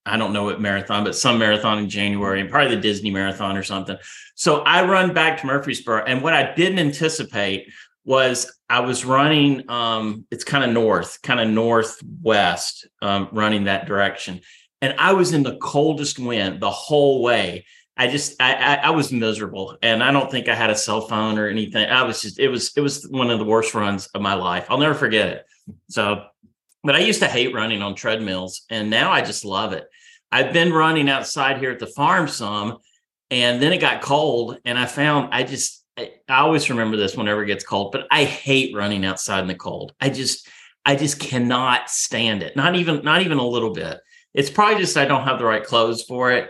I 0.06 0.16
don't 0.16 0.32
know 0.32 0.44
what 0.44 0.60
marathon, 0.60 1.04
but 1.04 1.14
some 1.14 1.38
marathon 1.38 1.78
in 1.78 1.90
January, 1.90 2.40
and 2.40 2.50
probably 2.50 2.74
the 2.74 2.80
Disney 2.80 3.10
marathon 3.10 3.56
or 3.56 3.62
something. 3.62 3.98
So 4.34 4.60
I 4.60 4.84
run 4.86 5.12
back 5.12 5.40
to 5.40 5.46
Murfreesboro, 5.46 6.04
and 6.04 6.22
what 6.22 6.32
I 6.32 6.54
didn't 6.54 6.78
anticipate 6.78 7.70
was 8.04 8.50
I 8.70 8.80
was 8.80 9.04
running. 9.04 9.70
Um, 9.70 10.26
it's 10.30 10.44
kind 10.44 10.64
of 10.64 10.70
north, 10.70 11.20
kind 11.22 11.38
of 11.38 11.48
northwest, 11.48 12.88
um, 13.02 13.28
running 13.30 13.64
that 13.64 13.86
direction, 13.86 14.40
and 14.80 14.94
I 14.98 15.12
was 15.12 15.34
in 15.34 15.42
the 15.42 15.58
coldest 15.58 16.18
wind 16.18 16.60
the 16.60 16.70
whole 16.70 17.22
way. 17.22 17.66
I 18.00 18.06
just 18.06 18.40
I, 18.40 18.54
I, 18.54 18.74
I 18.76 18.90
was 18.90 19.12
miserable, 19.12 19.76
and 19.82 20.02
I 20.02 20.10
don't 20.10 20.30
think 20.30 20.48
I 20.48 20.54
had 20.54 20.70
a 20.70 20.74
cell 20.74 21.02
phone 21.02 21.38
or 21.38 21.48
anything. 21.48 21.86
I 21.86 22.02
was 22.02 22.22
just 22.22 22.38
it 22.38 22.48
was 22.48 22.72
it 22.74 22.80
was 22.80 23.06
one 23.06 23.28
of 23.28 23.38
the 23.38 23.44
worst 23.44 23.74
runs 23.74 24.06
of 24.06 24.22
my 24.22 24.32
life. 24.32 24.64
I'll 24.70 24.78
never 24.78 24.94
forget 24.94 25.28
it. 25.28 25.46
So, 25.90 26.24
but 26.82 26.94
I 26.96 27.00
used 27.00 27.20
to 27.20 27.28
hate 27.28 27.54
running 27.54 27.82
on 27.82 27.94
treadmills, 27.94 28.62
and 28.70 28.88
now 28.88 29.12
I 29.12 29.20
just 29.20 29.44
love 29.44 29.74
it. 29.74 29.86
I've 30.32 30.54
been 30.54 30.72
running 30.72 31.10
outside 31.10 31.58
here 31.58 31.72
at 31.72 31.78
the 31.78 31.88
farm 31.88 32.26
some, 32.26 32.78
and 33.30 33.60
then 33.60 33.70
it 33.70 33.82
got 33.82 34.00
cold, 34.00 34.56
and 34.64 34.78
I 34.78 34.86
found 34.86 35.34
I 35.34 35.42
just 35.42 35.84
I, 35.98 36.12
I 36.26 36.38
always 36.38 36.70
remember 36.70 36.96
this 36.96 37.18
whenever 37.18 37.42
it 37.42 37.48
gets 37.48 37.64
cold, 37.64 37.92
but 37.92 38.06
I 38.10 38.24
hate 38.24 38.74
running 38.74 39.04
outside 39.04 39.40
in 39.40 39.46
the 39.46 39.54
cold. 39.54 39.92
I 40.00 40.08
just 40.08 40.48
I 40.86 40.96
just 40.96 41.20
cannot 41.20 41.90
stand 41.90 42.42
it. 42.42 42.56
Not 42.56 42.76
even 42.76 43.04
not 43.04 43.20
even 43.20 43.36
a 43.36 43.46
little 43.46 43.74
bit. 43.74 44.00
It's 44.32 44.48
probably 44.48 44.80
just 44.80 44.96
I 44.96 45.04
don't 45.04 45.24
have 45.24 45.38
the 45.38 45.44
right 45.44 45.62
clothes 45.64 46.02
for 46.02 46.32
it. 46.32 46.48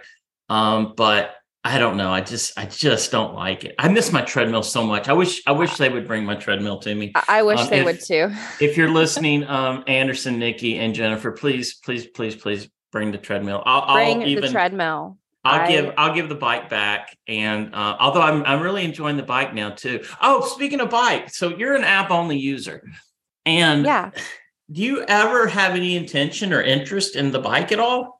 Um, 0.49 0.95
but 0.97 1.35
I 1.63 1.79
don't 1.79 1.99
know. 1.99 2.11
I 2.11 2.23
just 2.23 2.59
I 2.59 2.65
just 2.65 3.11
don't 3.11 3.35
like 3.35 3.65
it. 3.65 3.75
I 3.79 3.89
miss 3.89 4.13
my 4.13 4.23
treadmill 4.23 4.63
so 4.63 4.83
much. 4.83 5.09
I 5.09 5.13
wish 5.13 5.43
I 5.47 5.53
wish 5.53 5.77
they 5.77 5.91
would 5.91 6.07
bring 6.07 6.25
my 6.25 6.35
treadmill 6.35 6.79
to 6.81 6.95
me. 6.95 7.13
I 7.29 7.43
wish 7.43 7.61
um, 7.61 7.69
they 7.69 7.81
if, 7.81 7.85
would 7.85 8.01
too. 8.01 8.31
if 8.61 8.79
you're 8.79 8.91
listening, 8.93 9.45
um, 9.45 9.85
Anderson, 9.87 10.39
Nikki, 10.39 10.79
and 10.79 10.95
Jennifer, 10.95 11.33
please, 11.33 11.75
please, 11.75 12.07
please, 12.07 12.35
please 12.35 12.69
bring 12.93 13.13
the 13.13 13.19
treadmill. 13.19 13.63
I'll, 13.67 13.95
bring 13.95 14.23
I'll 14.23 14.29
even, 14.29 14.45
the 14.45 14.51
treadmill. 14.51 15.19
I'll 15.45 15.61
I, 15.61 15.69
give 15.69 15.95
I'll 15.99 16.15
give 16.15 16.31
the 16.31 16.35
bike 16.35 16.71
back. 16.71 17.17
And 17.27 17.75
uh, 17.75 17.97
although 18.01 18.23
I'm 18.23 18.43
I'm 18.45 18.63
really 18.63 18.85
enjoying 18.85 19.19
the 19.19 19.23
bike 19.23 19.53
now 19.53 19.71
too. 19.71 20.03
Oh, 20.23 20.47
speaking 20.47 20.81
of 20.81 20.89
bike, 20.89 21.29
so 21.29 21.51
you're 21.51 21.75
an 21.75 21.85
app 21.85 22.11
only 22.11 22.39
user, 22.39 22.83
and 23.45 23.85
yeah, 23.85 24.13
do 24.73 24.83
you 24.83 25.05
ever 25.07 25.47
have 25.47 25.75
any 25.75 25.97
intention 25.97 26.55
or 26.55 26.63
interest 26.63 27.17
in 27.17 27.33
the 27.33 27.39
bike 27.39 27.71
at 27.71 27.81
all? 27.81 28.20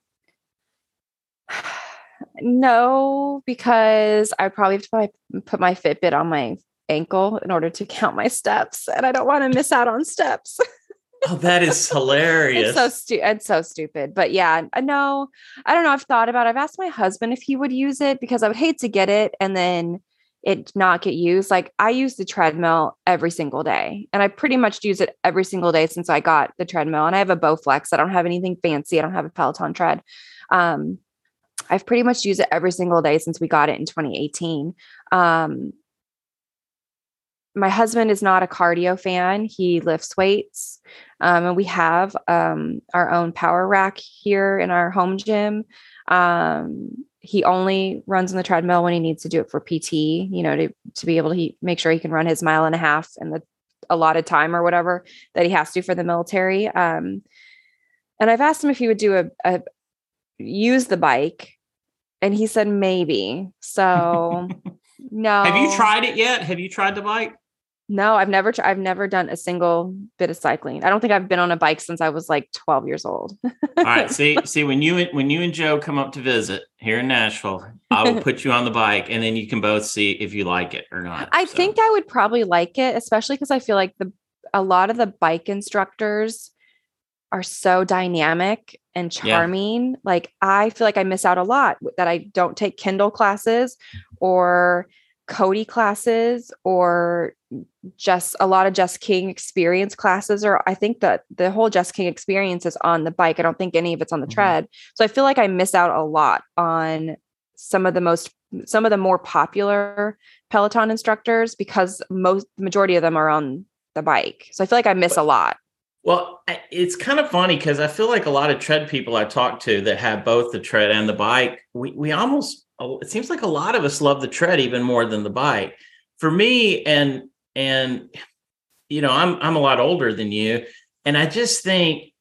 No, 2.43 3.43
because 3.47 4.33
I 4.39 4.49
probably 4.49 4.77
have 4.77 5.11
to 5.11 5.43
put 5.43 5.61
my 5.61 5.75
Fitbit 5.75 6.13
on 6.13 6.29
my 6.29 6.57
ankle 6.89 7.39
in 7.39 7.51
order 7.51 7.71
to 7.71 7.87
count 7.87 8.17
my 8.17 8.29
steps, 8.29 8.89
and 8.89 9.07
I 9.07 9.13
don't 9.13 9.27
want 9.27 9.45
to 9.45 9.57
miss 9.57 9.73
out 9.73 9.89
on 9.89 10.05
steps. 10.05 10.59
oh, 11.29 11.37
that 11.37 11.63
is 11.63 11.89
hilarious. 11.89 12.69
it's 12.69 12.77
so 12.77 12.89
stupid. 12.89 13.29
It's 13.29 13.47
so 13.47 13.63
stupid. 13.63 14.15
But 14.15 14.33
yeah, 14.33 14.63
no, 14.83 15.29
I 15.65 15.75
don't 15.75 15.85
know. 15.85 15.91
I've 15.91 16.03
thought 16.03 16.29
about. 16.29 16.47
It. 16.47 16.51
I've 16.51 16.57
asked 16.57 16.79
my 16.79 16.89
husband 16.89 17.33
if 17.33 17.43
he 17.43 17.57
would 17.57 17.73
use 17.73 18.01
it 18.01 18.21
because 18.21 18.43
I 18.43 18.49
would 18.49 18.57
hate 18.57 18.79
to 18.81 18.89
get 18.89 19.09
it 19.09 19.35
and 19.41 19.57
then 19.57 20.01
it 20.43 20.73
not 20.75 21.03
get 21.03 21.15
used. 21.15 21.51
Like 21.51 21.73
I 21.79 21.91
use 21.91 22.17
the 22.17 22.25
treadmill 22.25 22.99
every 23.07 23.31
single 23.31 23.63
day, 23.63 24.09
and 24.13 24.23
I 24.23 24.29
pretty 24.29 24.57
much 24.57 24.85
use 24.85 25.01
it 25.01 25.17
every 25.25 25.45
single 25.45 25.73
day 25.73 25.87
since 25.87 26.09
I 26.09 26.21
got 26.21 26.53
the 26.59 26.65
treadmill. 26.65 27.07
And 27.07 27.15
I 27.15 27.19
have 27.19 27.31
a 27.31 27.37
Bowflex. 27.37 27.89
I 27.93 27.97
don't 27.97 28.11
have 28.11 28.27
anything 28.27 28.57
fancy. 28.63 28.99
I 28.99 29.03
don't 29.03 29.15
have 29.15 29.27
a 29.27 29.31
Peloton 29.31 29.75
tread. 29.75 30.03
Um, 30.51 30.99
I've 31.71 31.87
pretty 31.87 32.03
much 32.03 32.25
used 32.25 32.41
it 32.41 32.49
every 32.51 32.73
single 32.73 33.01
day 33.01 33.19
since 33.19 33.41
we 33.41 33.49
got 33.49 33.69
it 33.69 33.79
in 33.79 33.87
2018. 33.87 34.75
Um, 35.13 35.73
my 37.55 37.69
husband 37.69 38.11
is 38.11 38.23
not 38.23 38.43
a 38.43 38.47
cardio 38.47 38.99
fan. 38.99 39.45
He 39.45 39.81
lifts 39.81 40.17
weights. 40.17 40.81
Um, 41.21 41.47
and 41.47 41.57
we 41.57 41.65
have 41.65 42.17
um, 42.29 42.81
our 42.95 43.11
own 43.11 43.33
power 43.33 43.67
rack 43.67 43.99
here 43.99 44.59
in 44.59 44.71
our 44.71 44.91
home 44.91 45.19
gym. 45.19 45.65
Um, 46.09 47.05
he 47.21 47.45
only 47.45 48.03
runs 48.07 48.33
on 48.33 48.37
the 48.37 48.43
treadmill 48.43 48.83
when 48.83 48.93
he 48.93 49.01
needs 49.01 49.23
to 49.23 49.29
do 49.29 49.41
it 49.41 49.51
for 49.51 49.61
PT, 49.61 49.93
you 49.93 50.43
know, 50.43 50.57
to, 50.57 50.75
to 50.97 51.07
be 51.07 51.19
able 51.19 51.31
to 51.31 51.37
he, 51.37 51.57
make 51.61 51.79
sure 51.79 51.93
he 51.93 51.99
can 51.99 52.13
run 52.13 52.27
his 52.27 52.43
mile 52.43 52.65
and 52.65 52.75
a 52.75 52.79
half 52.79 53.11
in 53.21 53.31
the 53.31 53.43
allotted 53.91 54.27
time 54.27 54.55
or 54.55 54.63
whatever 54.63 55.05
that 55.35 55.45
he 55.45 55.51
has 55.51 55.73
to 55.73 55.83
for 55.83 55.95
the 55.95 56.05
military. 56.05 56.69
Um, 56.69 57.23
and 58.21 58.31
I've 58.31 58.41
asked 58.41 58.63
him 58.63 58.71
if 58.71 58.79
he 58.79 58.89
would 58.89 58.99
do 58.99 59.17
a, 59.17 59.25
a 59.45 59.63
use 60.39 60.87
the 60.87 60.97
bike 60.97 61.55
and 62.23 62.35
he 62.35 62.47
said 62.47 62.69
maybe. 62.69 63.49
So 63.61 64.49
no. 65.11 65.43
Have 65.45 65.57
you 65.57 65.77
tried 65.77 66.05
it 66.05 66.17
yet? 66.17 66.43
Have 66.43 66.61
you 66.61 66.69
tried 66.69 66.95
the 66.95 67.03
bike? 67.03 67.35
No, 67.93 68.15
I've 68.15 68.29
never 68.29 68.53
I've 68.63 68.79
never 68.79 69.09
done 69.09 69.29
a 69.29 69.37
single 69.37 69.97
bit 70.17 70.31
of 70.31 70.37
cycling. 70.37 70.85
I 70.85 70.91
don't 70.91 71.01
think 71.01 71.13
I've 71.13 71.29
been 71.29 71.41
on 71.41 71.51
a 71.51 71.57
bike 71.57 71.81
since 71.81 72.01
I 72.01 72.11
was 72.11 72.29
like 72.29 72.49
12 72.53 72.87
years 72.87 73.05
old. 73.05 73.37
All 73.45 73.85
right, 73.85 74.09
see 74.13 74.39
see 74.45 74.63
when 74.63 74.81
you 74.81 75.07
when 75.11 75.29
you 75.29 75.43
and 75.43 75.53
Joe 75.53 75.77
come 75.79 75.99
up 75.99 76.13
to 76.13 76.21
visit 76.21 76.63
here 76.77 77.01
in 77.01 77.09
Nashville, 77.09 77.67
I 77.91 78.09
will 78.09 78.23
put 78.23 78.45
you 78.45 78.53
on 78.53 78.65
the 78.65 78.71
bike 78.71 79.07
and 79.11 79.21
then 79.21 79.35
you 79.35 79.49
can 79.49 79.61
both 79.61 79.85
see 79.85 80.13
if 80.13 80.35
you 80.35 80.45
like 80.45 80.73
it 80.75 80.87
or 80.93 81.03
not. 81.03 81.31
I 81.33 81.47
so. 81.47 81.57
think 81.57 81.79
I 81.81 81.91
would 81.91 82.07
probably 82.07 82.45
like 82.45 82.79
it, 82.79 82.95
especially 82.95 83.35
because 83.35 83.51
I 83.51 83.59
feel 83.59 83.75
like 83.75 83.95
the 83.99 84.13
a 84.55 84.63
lot 84.63 84.91
of 84.91 84.97
the 84.97 85.09
bike 85.09 85.49
instructors 85.49 86.53
are 87.33 87.43
so 87.43 87.85
dynamic 87.85 88.81
and 88.95 89.11
charming. 89.13 89.93
Yeah. 89.93 89.97
Like 90.05 90.33
I 90.43 90.71
feel 90.71 90.87
like 90.87 90.97
I 90.97 91.05
miss 91.05 91.25
out 91.25 91.39
a 91.39 91.43
lot 91.43 91.79
that 91.97 92.09
I 92.09 92.19
don't 92.19 92.57
take 92.57 92.77
Kendall 92.77 93.11
classes 93.11 93.77
or 94.17 94.89
Cody 95.29 95.65
classes 95.65 96.53
or 96.65 97.35
just 97.97 98.35
a 98.41 98.47
lot 98.47 98.67
of 98.67 98.73
Jess 98.73 98.97
King 98.97 99.31
experience 99.31 99.95
classes 99.95 100.45
or 100.45 100.69
I 100.69 100.75
think 100.75 101.01
that 101.01 101.25
the 101.35 101.51
whole 101.53 101.71
Jess 101.71 101.93
King 101.93 102.09
experience 102.09 102.67
is 102.67 102.77
on 102.79 103.05
the 103.05 103.13
bike. 103.13 103.39
I 103.39 103.43
don't 103.43 103.57
think 103.57 103.77
any 103.77 103.95
of 103.95 104.03
it's 104.03 104.13
on 104.13 104.21
the 104.21 104.27
mm-hmm. 104.27 104.35
tread. 104.35 104.69
So 104.95 105.05
I 105.05 105.09
feel 105.09 105.25
like 105.25 105.39
I 105.39 105.47
miss 105.47 105.75
out 105.75 105.97
a 105.97 106.03
lot 106.03 106.43
on 106.57 107.17
some 107.57 107.87
of 107.87 107.95
the 107.95 108.01
most 108.01 108.31
some 108.65 108.85
of 108.85 108.91
the 108.91 108.97
more 108.97 109.19
popular 109.19 110.19
Peloton 110.51 110.91
instructors 110.91 111.55
because 111.55 112.03
most 112.11 112.47
majority 112.59 112.97
of 112.97 113.03
them 113.03 113.17
are 113.17 113.29
on 113.29 113.65
the 113.95 114.03
bike. 114.03 114.49
So 114.51 114.65
I 114.65 114.67
feel 114.67 114.77
like 114.77 114.87
I 114.89 114.95
miss 114.95 115.17
a 115.17 115.23
lot. 115.23 115.57
Well, 116.03 116.41
it's 116.71 116.97
kind 116.97 117.21
of 117.21 117.31
funny 117.31 117.57
because 117.57 117.79
I 117.79 117.87
feel 117.87 118.09
like 118.09 118.27
a 118.27 118.31
lot 118.31 118.51
of 118.51 118.59
tread 118.59 118.89
people 118.89 119.17
I 119.17 119.25
talk 119.25 119.61
to 119.61 119.83
that 119.83 119.99
have 119.99 120.25
both 120.25 120.53
the 120.53 120.61
tread 120.61 120.91
and 120.91 121.09
the 121.09 121.15
bike, 121.15 121.61
we 121.75 121.93
we 121.93 122.13
almost 122.13 122.67
it 122.81 123.11
seems 123.11 123.29
like 123.29 123.43
a 123.43 123.47
lot 123.47 123.75
of 123.75 123.85
us 123.85 124.01
love 124.01 124.21
the 124.21 124.29
tread 124.29 124.61
even 124.61 124.83
more 124.83 125.05
than 125.05 125.23
the 125.23 125.31
bike. 125.31 125.77
For 126.19 126.31
me, 126.31 126.83
and 126.85 127.25
and 127.55 128.09
you 128.89 129.03
know, 129.03 129.11
I'm 129.11 129.37
I'm 129.43 129.57
a 129.57 129.61
lot 129.61 129.81
older 129.81 130.15
than 130.15 130.33
you, 130.33 130.65
and 131.05 131.19
I 131.19 131.27
just 131.27 131.63
think 131.63 132.13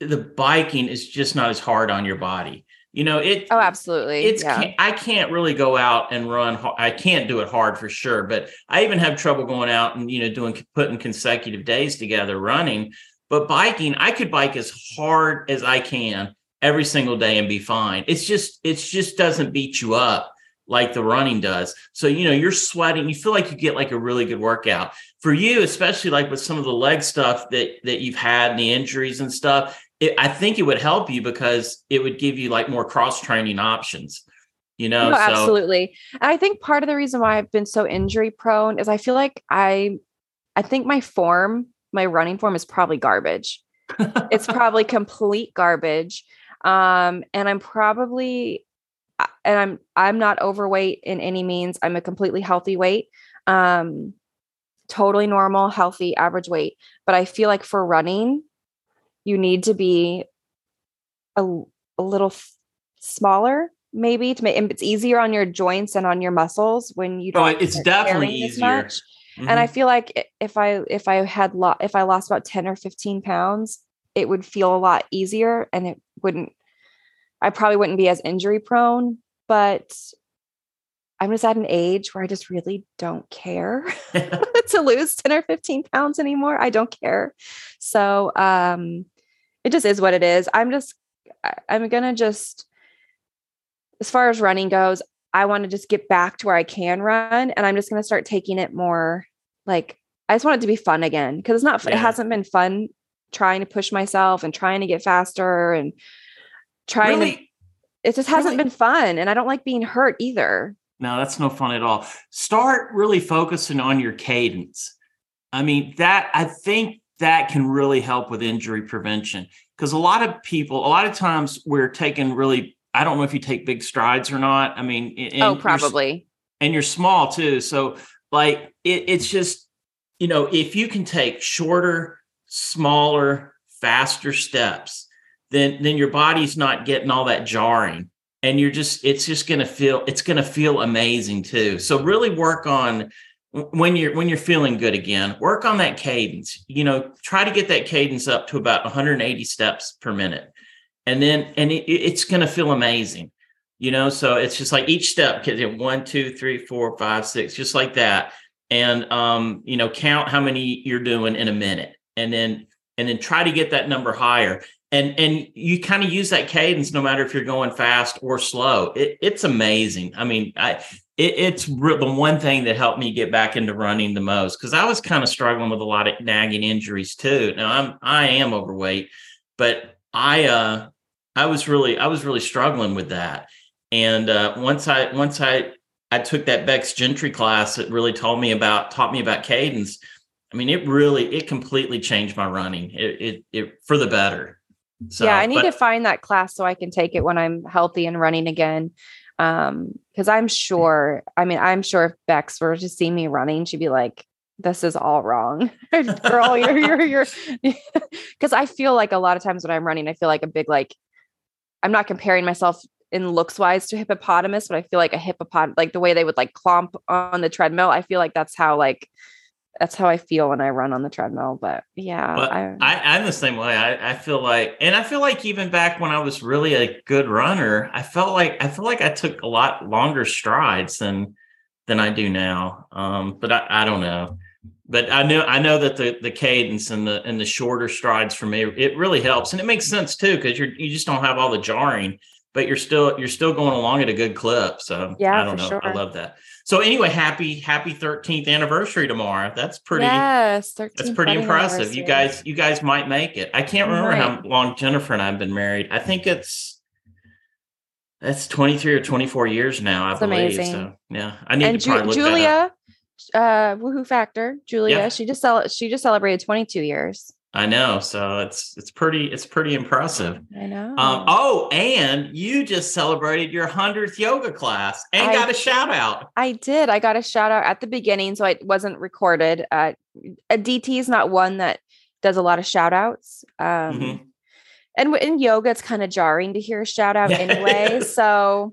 the 0.00 0.18
biking 0.18 0.88
is 0.88 1.08
just 1.08 1.34
not 1.34 1.50
as 1.50 1.58
hard 1.58 1.90
on 1.90 2.04
your 2.04 2.16
body. 2.16 2.66
You 2.92 3.04
know, 3.04 3.18
it. 3.18 3.46
Oh, 3.50 3.58
absolutely. 3.58 4.26
It's. 4.26 4.42
Yeah. 4.42 4.62
Can't, 4.62 4.74
I 4.78 4.92
can't 4.92 5.32
really 5.32 5.54
go 5.54 5.78
out 5.78 6.12
and 6.12 6.30
run. 6.30 6.58
I 6.76 6.90
can't 6.90 7.26
do 7.26 7.40
it 7.40 7.48
hard 7.48 7.78
for 7.78 7.88
sure. 7.88 8.24
But 8.24 8.50
I 8.68 8.84
even 8.84 8.98
have 8.98 9.16
trouble 9.16 9.44
going 9.44 9.70
out 9.70 9.96
and 9.96 10.10
you 10.10 10.20
know 10.20 10.28
doing 10.28 10.66
putting 10.74 10.98
consecutive 10.98 11.64
days 11.64 11.96
together 11.96 12.38
running 12.38 12.92
but 13.32 13.48
biking, 13.48 13.94
I 13.94 14.10
could 14.10 14.30
bike 14.30 14.56
as 14.56 14.70
hard 14.94 15.50
as 15.50 15.62
I 15.62 15.80
can 15.80 16.36
every 16.60 16.84
single 16.84 17.16
day 17.16 17.38
and 17.38 17.48
be 17.48 17.58
fine. 17.58 18.04
It's 18.06 18.26
just, 18.26 18.60
it 18.62 18.74
just 18.74 19.16
doesn't 19.16 19.54
beat 19.54 19.80
you 19.80 19.94
up 19.94 20.30
like 20.66 20.92
the 20.92 21.02
running 21.02 21.40
does. 21.40 21.74
So, 21.94 22.08
you 22.08 22.24
know, 22.24 22.32
you're 22.32 22.52
sweating, 22.52 23.08
you 23.08 23.14
feel 23.14 23.32
like 23.32 23.50
you 23.50 23.56
get 23.56 23.74
like 23.74 23.90
a 23.90 23.98
really 23.98 24.26
good 24.26 24.38
workout. 24.38 24.92
For 25.20 25.32
you, 25.32 25.62
especially 25.62 26.10
like 26.10 26.30
with 26.30 26.40
some 26.40 26.58
of 26.58 26.64
the 26.64 26.74
leg 26.74 27.02
stuff 27.02 27.48
that 27.50 27.76
that 27.84 28.02
you've 28.02 28.16
had 28.16 28.50
and 28.50 28.60
the 28.60 28.70
injuries 28.70 29.20
and 29.20 29.32
stuff, 29.32 29.82
it, 29.98 30.14
I 30.18 30.28
think 30.28 30.58
it 30.58 30.64
would 30.64 30.80
help 30.80 31.08
you 31.08 31.22
because 31.22 31.82
it 31.88 32.02
would 32.02 32.18
give 32.18 32.38
you 32.38 32.50
like 32.50 32.68
more 32.68 32.84
cross 32.84 33.22
training 33.22 33.58
options. 33.58 34.24
You 34.76 34.90
know, 34.90 35.08
no, 35.08 35.16
so. 35.16 35.22
absolutely. 35.22 35.96
And 36.12 36.30
I 36.30 36.36
think 36.36 36.60
part 36.60 36.82
of 36.82 36.86
the 36.86 36.96
reason 36.96 37.18
why 37.20 37.38
I've 37.38 37.50
been 37.50 37.64
so 37.64 37.86
injury 37.86 38.30
prone 38.30 38.78
is 38.78 38.88
I 38.88 38.98
feel 38.98 39.14
like 39.14 39.42
I, 39.48 40.00
I 40.54 40.60
think 40.60 40.86
my 40.86 41.00
form, 41.00 41.68
my 41.92 42.06
running 42.06 42.38
form 42.38 42.54
is 42.54 42.64
probably 42.64 42.96
garbage. 42.96 43.62
it's 43.98 44.46
probably 44.48 44.84
complete 44.84 45.54
garbage. 45.54 46.24
Um, 46.64 47.24
and 47.34 47.48
I'm 47.48 47.58
probably, 47.58 48.64
uh, 49.18 49.26
and 49.44 49.58
I'm 49.58 49.78
I'm 49.96 50.18
not 50.18 50.40
overweight 50.40 51.00
in 51.02 51.20
any 51.20 51.42
means. 51.42 51.78
I'm 51.82 51.96
a 51.96 52.00
completely 52.00 52.40
healthy 52.40 52.76
weight. 52.76 53.08
Um, 53.46 54.14
totally 54.88 55.26
normal, 55.26 55.68
healthy, 55.68 56.16
average 56.16 56.48
weight. 56.48 56.76
But 57.06 57.14
I 57.14 57.24
feel 57.24 57.48
like 57.48 57.64
for 57.64 57.84
running, 57.84 58.42
you 59.24 59.38
need 59.38 59.64
to 59.64 59.74
be 59.74 60.24
a, 61.36 61.42
a 61.98 62.02
little 62.02 62.28
f- 62.28 62.52
smaller 63.00 63.70
maybe 63.92 64.34
to 64.34 64.42
make 64.42 64.56
it's 64.56 64.82
easier 64.82 65.18
on 65.18 65.32
your 65.32 65.44
joints 65.44 65.94
and 65.94 66.06
on 66.06 66.22
your 66.22 66.30
muscles 66.30 66.92
when 66.94 67.20
you 67.20 67.30
don't 67.32 67.42
oh, 67.42 67.58
it's 67.58 67.78
definitely 67.80 68.28
easier 68.28 68.88
mm-hmm. 69.36 69.48
and 69.48 69.58
i 69.58 69.66
feel 69.66 69.86
like 69.86 70.30
if 70.40 70.56
i 70.56 70.82
if 70.88 71.08
i 71.08 71.16
had 71.16 71.54
lo- 71.54 71.76
if 71.80 71.94
i 71.94 72.02
lost 72.02 72.30
about 72.30 72.44
10 72.44 72.66
or 72.66 72.76
15 72.76 73.22
pounds 73.22 73.80
it 74.14 74.28
would 74.28 74.44
feel 74.44 74.74
a 74.74 74.78
lot 74.78 75.04
easier 75.10 75.68
and 75.72 75.86
it 75.86 76.00
wouldn't 76.22 76.52
i 77.40 77.50
probably 77.50 77.76
wouldn't 77.76 77.98
be 77.98 78.08
as 78.08 78.20
injury 78.24 78.60
prone 78.60 79.18
but 79.48 79.96
i'm 81.20 81.30
just 81.30 81.44
at 81.44 81.56
an 81.56 81.66
age 81.68 82.14
where 82.14 82.24
i 82.24 82.26
just 82.26 82.50
really 82.50 82.84
don't 82.98 83.28
care 83.30 83.84
to 84.12 84.80
lose 84.80 85.14
10 85.16 85.32
or 85.32 85.42
15 85.42 85.84
pounds 85.92 86.18
anymore 86.18 86.60
i 86.60 86.70
don't 86.70 86.96
care 87.00 87.34
so 87.78 88.32
um 88.36 89.04
it 89.64 89.70
just 89.70 89.86
is 89.86 90.00
what 90.00 90.14
it 90.14 90.22
is. 90.22 90.48
I'm 90.52 90.70
just, 90.70 90.94
I'm 91.68 91.88
going 91.88 92.02
to 92.02 92.14
just, 92.14 92.66
as 94.00 94.10
far 94.10 94.28
as 94.28 94.40
running 94.40 94.68
goes, 94.68 95.02
I 95.34 95.46
want 95.46 95.64
to 95.64 95.68
just 95.68 95.88
get 95.88 96.08
back 96.08 96.38
to 96.38 96.46
where 96.46 96.56
I 96.56 96.64
can 96.64 97.02
run. 97.02 97.50
And 97.50 97.66
I'm 97.66 97.76
just 97.76 97.90
going 97.90 98.00
to 98.00 98.06
start 98.06 98.24
taking 98.24 98.58
it 98.58 98.74
more 98.74 99.26
like, 99.66 99.98
I 100.28 100.34
just 100.34 100.44
want 100.44 100.58
it 100.58 100.60
to 100.62 100.66
be 100.66 100.76
fun 100.76 101.02
again 101.02 101.36
because 101.36 101.56
it's 101.56 101.64
not, 101.64 101.84
yeah. 101.84 101.92
it 101.92 101.98
hasn't 101.98 102.30
been 102.30 102.44
fun 102.44 102.88
trying 103.32 103.60
to 103.60 103.66
push 103.66 103.92
myself 103.92 104.44
and 104.44 104.52
trying 104.52 104.80
to 104.80 104.86
get 104.86 105.02
faster 105.02 105.72
and 105.72 105.92
trying 106.86 107.18
really? 107.18 107.36
to, 107.36 107.42
it 108.04 108.14
just 108.14 108.28
hasn't 108.28 108.52
really? 108.52 108.64
been 108.64 108.70
fun. 108.70 109.18
And 109.18 109.30
I 109.30 109.34
don't 109.34 109.46
like 109.46 109.64
being 109.64 109.82
hurt 109.82 110.16
either. 110.18 110.76
No, 111.00 111.16
that's 111.16 111.40
no 111.40 111.48
fun 111.48 111.72
at 111.72 111.82
all. 111.82 112.06
Start 112.30 112.92
really 112.92 113.20
focusing 113.20 113.80
on 113.80 113.98
your 114.00 114.12
cadence. 114.12 114.96
I 115.52 115.62
mean, 115.62 115.94
that 115.98 116.30
I 116.32 116.44
think 116.44 117.00
that 117.18 117.48
can 117.48 117.66
really 117.66 118.00
help 118.00 118.30
with 118.30 118.42
injury 118.42 118.82
prevention 118.82 119.46
because 119.76 119.92
a 119.92 119.98
lot 119.98 120.22
of 120.22 120.42
people 120.42 120.84
a 120.84 120.88
lot 120.88 121.06
of 121.06 121.14
times 121.14 121.62
we're 121.66 121.88
taking 121.88 122.34
really 122.34 122.76
i 122.94 123.04
don't 123.04 123.16
know 123.16 123.22
if 123.22 123.34
you 123.34 123.40
take 123.40 123.66
big 123.66 123.82
strides 123.82 124.30
or 124.30 124.38
not. 124.38 124.78
I 124.78 124.82
mean 124.82 125.30
oh 125.40 125.56
probably. 125.56 126.10
you're, 126.10 126.22
and 126.60 126.72
you're 126.72 126.82
small 126.82 127.30
too. 127.32 127.60
So 127.60 127.96
like 128.30 128.72
it, 128.84 129.04
it's 129.08 129.28
just 129.28 129.68
you 130.18 130.28
know 130.28 130.48
if 130.52 130.76
you 130.76 130.88
can 130.88 131.04
take 131.04 131.42
shorter 131.42 132.18
smaller 132.46 133.54
faster 133.80 134.32
steps 134.32 135.08
then 135.50 135.82
then 135.82 135.96
your 135.96 136.10
body's 136.10 136.56
not 136.56 136.84
getting 136.84 137.10
all 137.10 137.26
that 137.26 137.46
jarring 137.46 138.10
and 138.42 138.58
you're 138.58 138.70
just 138.70 139.04
it's 139.04 139.24
just 139.24 139.46
going 139.46 139.60
to 139.60 139.66
feel 139.66 140.02
it's 140.06 140.22
going 140.22 140.36
to 140.36 140.42
feel 140.42 140.82
amazing 140.82 141.42
too. 141.42 141.78
So 141.78 142.02
really 142.02 142.30
work 142.30 142.66
on 142.66 143.10
when 143.52 143.96
you're 143.96 144.14
when 144.14 144.28
you're 144.28 144.38
feeling 144.38 144.78
good 144.78 144.94
again 144.94 145.36
work 145.40 145.64
on 145.64 145.78
that 145.78 145.96
cadence. 145.96 146.64
You 146.68 146.84
know 146.84 147.12
try 147.22 147.44
to 147.44 147.50
get 147.50 147.68
that 147.68 147.86
cadence 147.86 148.26
up 148.26 148.48
to 148.48 148.56
about 148.56 148.84
180 148.84 149.44
steps 149.44 149.96
per 150.00 150.12
minute 150.12 150.51
and 151.06 151.22
then 151.22 151.52
and 151.56 151.70
it, 151.72 151.90
it's 151.90 152.24
going 152.24 152.40
to 152.40 152.46
feel 152.46 152.72
amazing 152.72 153.30
you 153.82 153.90
know? 153.90 154.08
So 154.08 154.36
it's 154.36 154.56
just 154.56 154.70
like 154.70 154.88
each 154.88 155.10
step 155.10 155.44
one 155.76 156.04
two 156.04 156.34
three 156.36 156.64
four 156.66 156.96
five 156.96 157.26
six 157.26 157.52
just 157.52 157.74
like 157.74 157.94
that. 157.94 158.32
And 158.70 159.10
um 159.12 159.62
you 159.64 159.76
know 159.76 159.90
count 159.90 160.28
how 160.28 160.40
many 160.40 160.82
you're 160.86 161.02
doing 161.02 161.34
in 161.36 161.48
a 161.48 161.52
minute. 161.52 161.96
And 162.16 162.32
then 162.32 162.68
and 162.96 163.08
then 163.08 163.18
try 163.18 163.42
to 163.42 163.50
get 163.50 163.72
that 163.72 163.88
number 163.88 164.12
higher. 164.12 164.62
And 164.92 165.18
and 165.18 165.48
you 165.54 165.80
kind 165.80 166.04
of 166.04 166.12
use 166.12 166.30
that 166.30 166.46
cadence 166.46 166.92
no 166.92 167.02
matter 167.02 167.24
if 167.24 167.34
you're 167.34 167.44
going 167.44 167.72
fast 167.72 168.20
or 168.22 168.38
slow. 168.38 168.92
It, 168.92 169.18
it's 169.20 169.42
amazing. 169.42 170.12
I 170.16 170.24
mean 170.24 170.52
i 170.56 170.74
it, 171.18 171.34
it's 171.36 171.66
the 171.66 172.14
one 172.16 172.38
thing 172.38 172.64
that 172.64 172.76
helped 172.76 173.00
me 173.00 173.12
get 173.12 173.32
back 173.32 173.56
into 173.56 173.74
running 173.74 174.14
the 174.14 174.20
most 174.20 174.58
because 174.58 174.72
I 174.72 174.84
was 174.84 175.00
kind 175.00 175.24
of 175.24 175.28
struggling 175.28 175.70
with 175.70 175.80
a 175.80 175.84
lot 175.84 176.06
of 176.06 176.20
nagging 176.20 176.62
injuries 176.62 177.16
too. 177.16 177.52
Now 177.56 177.72
I'm 177.72 177.98
I 178.00 178.28
am 178.28 178.54
overweight, 178.54 179.10
but 179.58 179.96
I 180.14 180.44
uh 180.44 180.88
I 181.34 181.46
was 181.46 181.68
really 181.68 181.98
I 181.98 182.06
was 182.06 182.24
really 182.24 182.40
struggling 182.40 182.94
with 182.94 183.10
that. 183.10 183.48
And 183.90 184.28
uh, 184.30 184.54
once 184.56 184.88
I 184.88 185.12
once 185.12 185.40
I 185.40 185.72
I 186.10 186.18
took 186.18 186.46
that 186.46 186.66
Becs 186.66 186.94
Gentry 186.94 187.30
class, 187.30 187.78
it 187.78 187.90
really 187.90 188.12
told 188.12 188.40
me 188.40 188.52
about 188.52 188.90
taught 188.90 189.12
me 189.12 189.20
about 189.20 189.44
cadence. 189.44 189.98
I 190.52 190.56
mean, 190.56 190.68
it 190.68 190.86
really 190.86 191.34
it 191.34 191.46
completely 191.46 192.00
changed 192.00 192.36
my 192.36 192.46
running. 192.46 192.90
It 192.90 193.20
it, 193.20 193.44
it 193.52 193.74
for 193.84 193.96
the 193.96 194.06
better. 194.06 194.58
So, 195.08 195.24
yeah, 195.24 195.36
I 195.36 195.46
need 195.46 195.56
but, 195.56 195.62
to 195.62 195.72
find 195.72 196.06
that 196.06 196.20
class 196.20 196.54
so 196.54 196.64
I 196.64 196.74
can 196.74 196.90
take 196.90 197.14
it 197.14 197.24
when 197.24 197.36
I'm 197.36 197.64
healthy 197.64 198.06
and 198.06 198.20
running 198.20 198.46
again. 198.46 198.92
Um, 199.38 199.98
because 200.12 200.28
I'm 200.28 200.46
sure, 200.46 201.24
I 201.36 201.44
mean, 201.44 201.58
I'm 201.58 201.82
sure 201.82 202.04
if 202.04 202.12
Becs 202.28 202.60
were 202.60 202.76
to 202.76 202.88
see 202.88 203.10
me 203.10 203.26
running, 203.26 203.64
she'd 203.64 203.80
be 203.80 203.88
like, 203.88 204.24
this 204.58 204.84
is 204.84 204.94
all 204.94 205.22
wrong. 205.22 205.70
Girl, 205.92 206.56
you're 206.56 206.78
you're 206.78 207.02
you're 207.02 207.26
because 208.38 208.52
I 208.52 208.66
feel 208.66 208.94
like 208.94 209.12
a 209.12 209.18
lot 209.18 209.36
of 209.36 209.42
times 209.42 209.64
when 209.64 209.70
I'm 209.70 209.86
running, 209.86 210.06
I 210.06 210.14
feel 210.14 210.28
like 210.28 210.42
a 210.42 210.46
big 210.48 210.68
like 210.68 210.94
I'm 211.82 211.92
not 211.92 212.06
comparing 212.06 212.44
myself 212.44 212.82
in 213.10 213.28
looks 213.28 213.58
wise 213.58 213.86
to 213.88 213.96
hippopotamus, 213.96 214.68
but 214.68 214.76
I 214.76 214.82
feel 214.82 214.98
like 214.98 215.12
a 215.12 215.18
hippopotamus, 215.18 215.74
like 215.76 215.92
the 215.92 216.00
way 216.00 216.14
they 216.14 216.24
would 216.24 216.36
like 216.36 216.54
clomp 216.54 216.94
on 217.08 217.40
the 217.40 217.50
treadmill. 217.50 217.90
I 217.90 218.02
feel 218.02 218.18
like 218.18 218.34
that's 218.34 218.56
how 218.56 218.76
like 218.78 219.08
that's 219.80 219.94
how 219.94 220.06
I 220.06 220.16
feel 220.16 220.48
when 220.50 220.60
I 220.60 220.70
run 220.70 220.92
on 220.92 221.02
the 221.02 221.10
treadmill. 221.10 221.58
But 221.60 221.84
yeah, 221.96 222.34
I, 222.80 223.16
am 223.16 223.24
the 223.24 223.32
same 223.32 223.56
way. 223.56 223.74
I, 223.74 224.12
I 224.12 224.14
feel 224.14 224.42
like, 224.42 224.76
and 224.80 224.94
I 224.94 225.02
feel 225.02 225.20
like 225.20 225.44
even 225.44 225.70
back 225.70 225.98
when 225.98 226.10
I 226.10 226.20
was 226.20 226.42
really 226.42 226.74
a 226.74 227.02
good 227.02 227.28
runner, 227.28 227.90
I 227.92 228.02
felt 228.02 228.32
like 228.32 228.62
I 228.62 228.68
feel 228.68 228.84
like 228.84 229.00
I 229.00 229.10
took 229.10 229.42
a 229.42 229.46
lot 229.46 229.88
longer 229.88 230.24
strides 230.24 230.98
than 230.98 231.36
than 231.86 232.00
I 232.00 232.10
do 232.10 232.28
now. 232.28 232.86
Um, 232.92 233.38
but 233.40 233.52
I, 233.52 233.66
I 233.68 233.84
don't 233.84 234.00
know. 234.00 234.38
But 234.92 235.10
I 235.10 235.22
know 235.22 235.40
I 235.44 235.58
know 235.58 235.78
that 235.78 235.96
the 235.96 236.18
the 236.20 236.30
cadence 236.30 236.90
and 236.90 237.06
the 237.06 237.22
and 237.22 237.40
the 237.40 237.46
shorter 237.46 237.88
strides 237.88 238.34
for 238.34 238.44
me 238.44 238.62
it 238.62 238.94
really 238.94 239.22
helps, 239.22 239.52
and 239.52 239.58
it 239.58 239.64
makes 239.64 239.86
sense 239.86 240.16
too 240.16 240.36
because 240.36 240.58
you're 240.58 240.68
you 240.68 240.90
just 240.90 241.06
don't 241.06 241.24
have 241.24 241.38
all 241.38 241.50
the 241.50 241.56
jarring, 241.56 242.18
but 242.52 242.68
you're 242.68 242.76
still 242.76 243.18
you're 243.18 243.26
still 243.26 243.54
going 243.54 243.72
along 243.72 244.02
at 244.02 244.10
a 244.10 244.12
good 244.12 244.36
clip. 244.36 244.82
So 244.82 245.16
yeah, 245.18 245.40
I 245.40 245.44
don't 245.46 245.56
know. 245.56 245.66
Sure. 245.66 245.80
I 245.82 245.92
love 245.92 246.12
that. 246.12 246.36
So 246.66 246.80
anyway, 246.80 247.08
happy 247.08 247.58
happy 247.58 247.94
13th 247.94 248.46
anniversary 248.48 249.08
tomorrow. 249.08 249.50
That's 249.56 249.78
pretty 249.78 250.04
yes, 250.04 250.74
that's 250.74 251.10
pretty 251.12 251.40
impressive. 251.40 251.94
You 251.94 252.04
guys 252.04 252.42
you 252.44 252.54
guys 252.54 252.82
might 252.82 253.08
make 253.08 253.38
it. 253.38 253.50
I 253.54 253.62
can't 253.62 253.88
remember 253.88 254.14
how 254.14 254.42
long 254.44 254.76
Jennifer 254.76 255.14
and 255.14 255.22
I 255.22 255.26
have 255.30 255.38
been 255.38 255.54
married. 255.54 255.88
I 255.90 256.00
think 256.00 256.26
it's 256.26 256.82
that's 258.20 258.46
23 258.46 258.94
or 258.94 259.00
24 259.02 259.46
years 259.48 259.82
now, 259.82 260.04
I 260.04 260.08
that's 260.10 260.20
believe. 260.20 260.54
Amazing. 260.54 260.66
So 260.66 260.92
yeah, 261.08 261.36
I 261.46 261.56
need 261.56 261.64
and 261.64 261.80
to 261.80 261.84
Ju- 261.86 262.04
look 262.04 262.14
Julia, 262.14 262.72
uh 263.34 263.76
woohoo 263.76 264.06
factor, 264.06 264.56
Julia, 264.66 264.96
yeah. 264.96 265.08
she 265.08 265.26
just 265.26 265.40
cel- 265.40 265.68
she 265.68 265.88
just 265.88 266.02
celebrated 266.02 266.44
22 266.44 266.80
years. 266.80 267.32
I 267.54 267.66
know. 267.66 268.00
So 268.00 268.38
it's 268.38 268.74
it's 268.78 268.90
pretty 268.90 269.26
it's 269.26 269.44
pretty 269.44 269.74
impressive. 269.74 270.40
I 270.58 270.66
know. 270.66 270.94
Um, 270.96 271.24
oh, 271.28 271.68
and 271.70 272.34
you 272.34 272.64
just 272.64 272.94
celebrated 272.94 273.52
your 273.52 273.66
hundredth 273.66 274.18
yoga 274.18 274.52
class 274.52 275.04
and 275.12 275.30
I, 275.30 275.34
got 275.34 275.50
a 275.50 275.54
shout 275.54 275.90
out. 275.90 276.30
I 276.34 276.52
did. 276.52 276.88
I 276.88 276.98
got 276.98 277.16
a 277.16 277.22
shout 277.22 277.52
out 277.52 277.64
at 277.64 277.80
the 277.80 277.86
beginning, 277.86 278.36
so 278.36 278.46
it 278.46 278.64
wasn't 278.64 278.98
recorded. 278.98 279.66
Uh, 279.70 279.92
Aditi 280.48 280.98
is 280.98 281.10
not 281.10 281.30
one 281.30 281.58
that 281.58 281.80
does 282.22 282.38
a 282.38 282.42
lot 282.42 282.58
of 282.58 282.64
shout 282.64 282.94
outs. 282.94 283.44
Um, 283.58 283.66
mm-hmm. 283.66 284.24
And 284.96 285.16
in 285.16 285.38
yoga, 285.38 285.70
it's 285.70 285.82
kind 285.82 286.02
of 286.02 286.10
jarring 286.10 286.54
to 286.54 286.60
hear 286.60 286.82
a 286.82 286.86
shout 286.86 287.16
out 287.16 287.30
anyway. 287.32 288.00
So, 288.00 288.72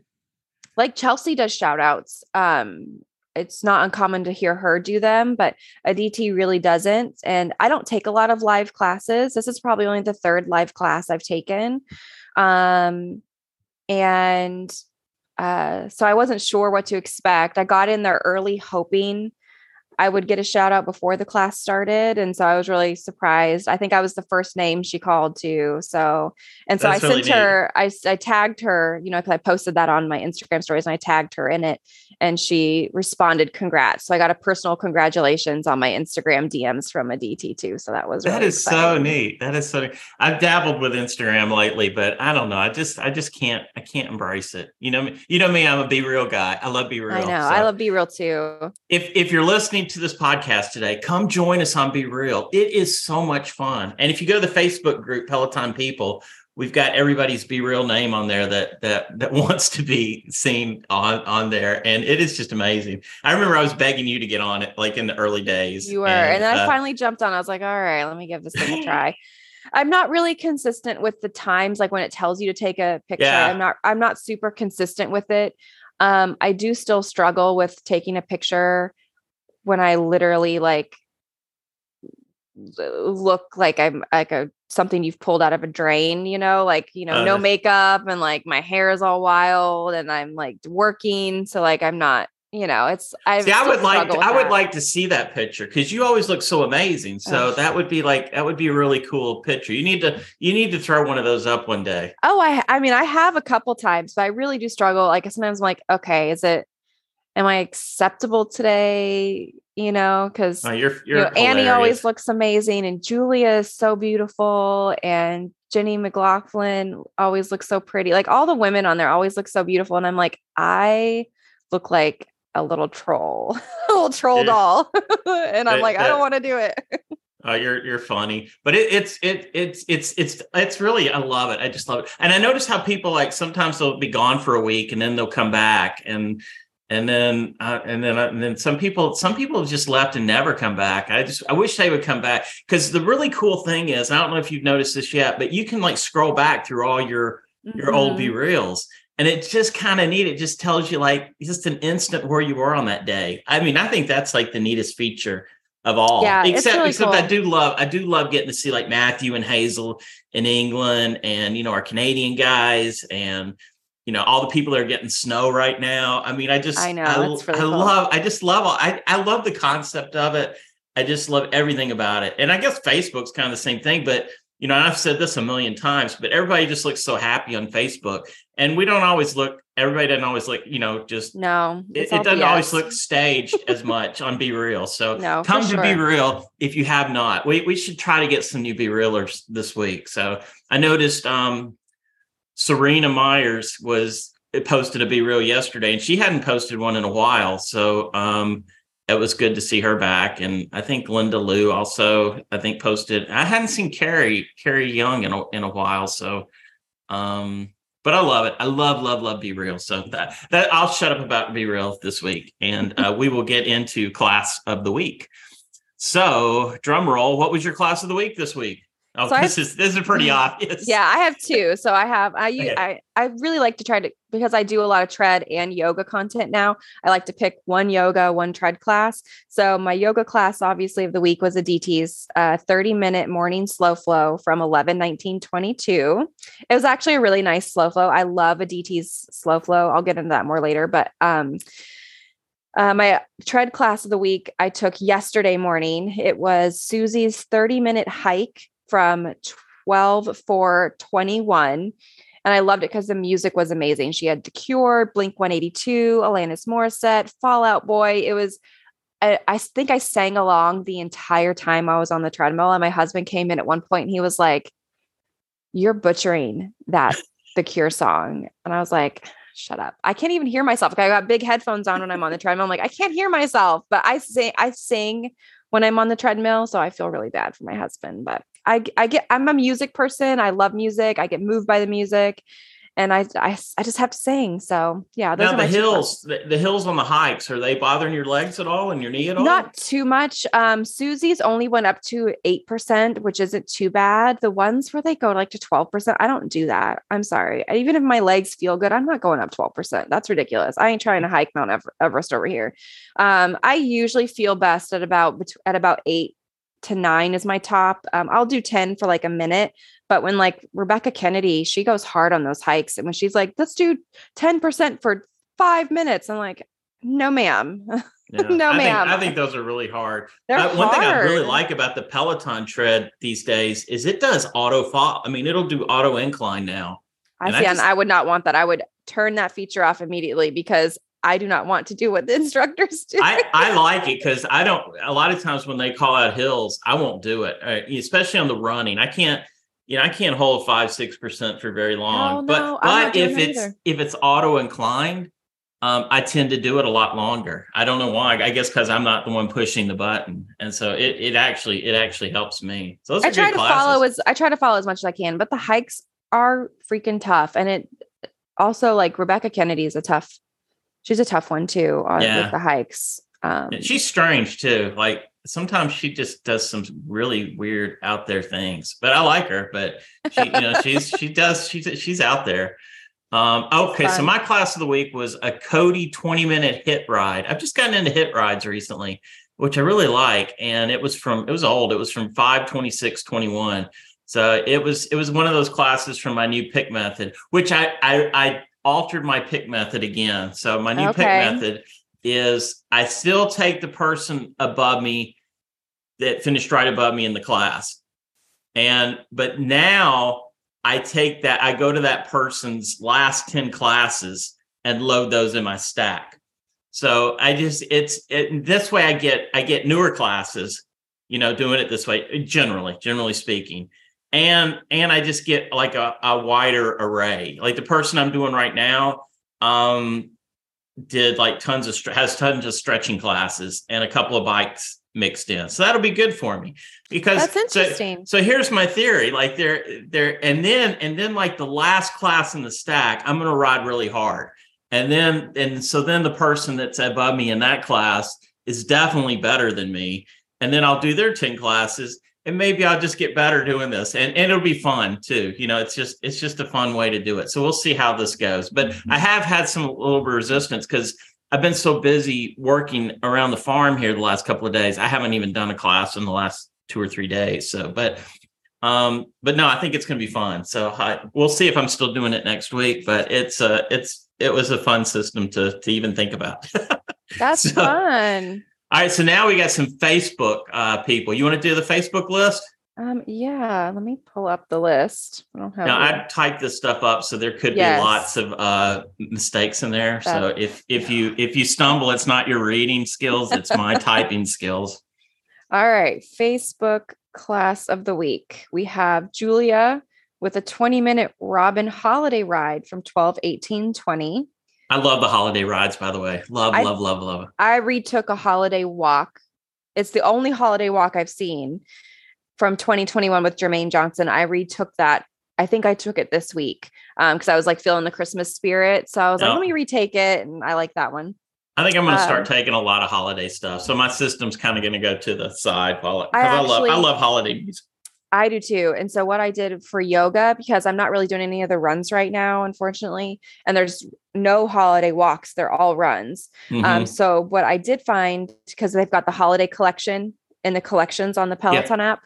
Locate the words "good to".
199.34-199.62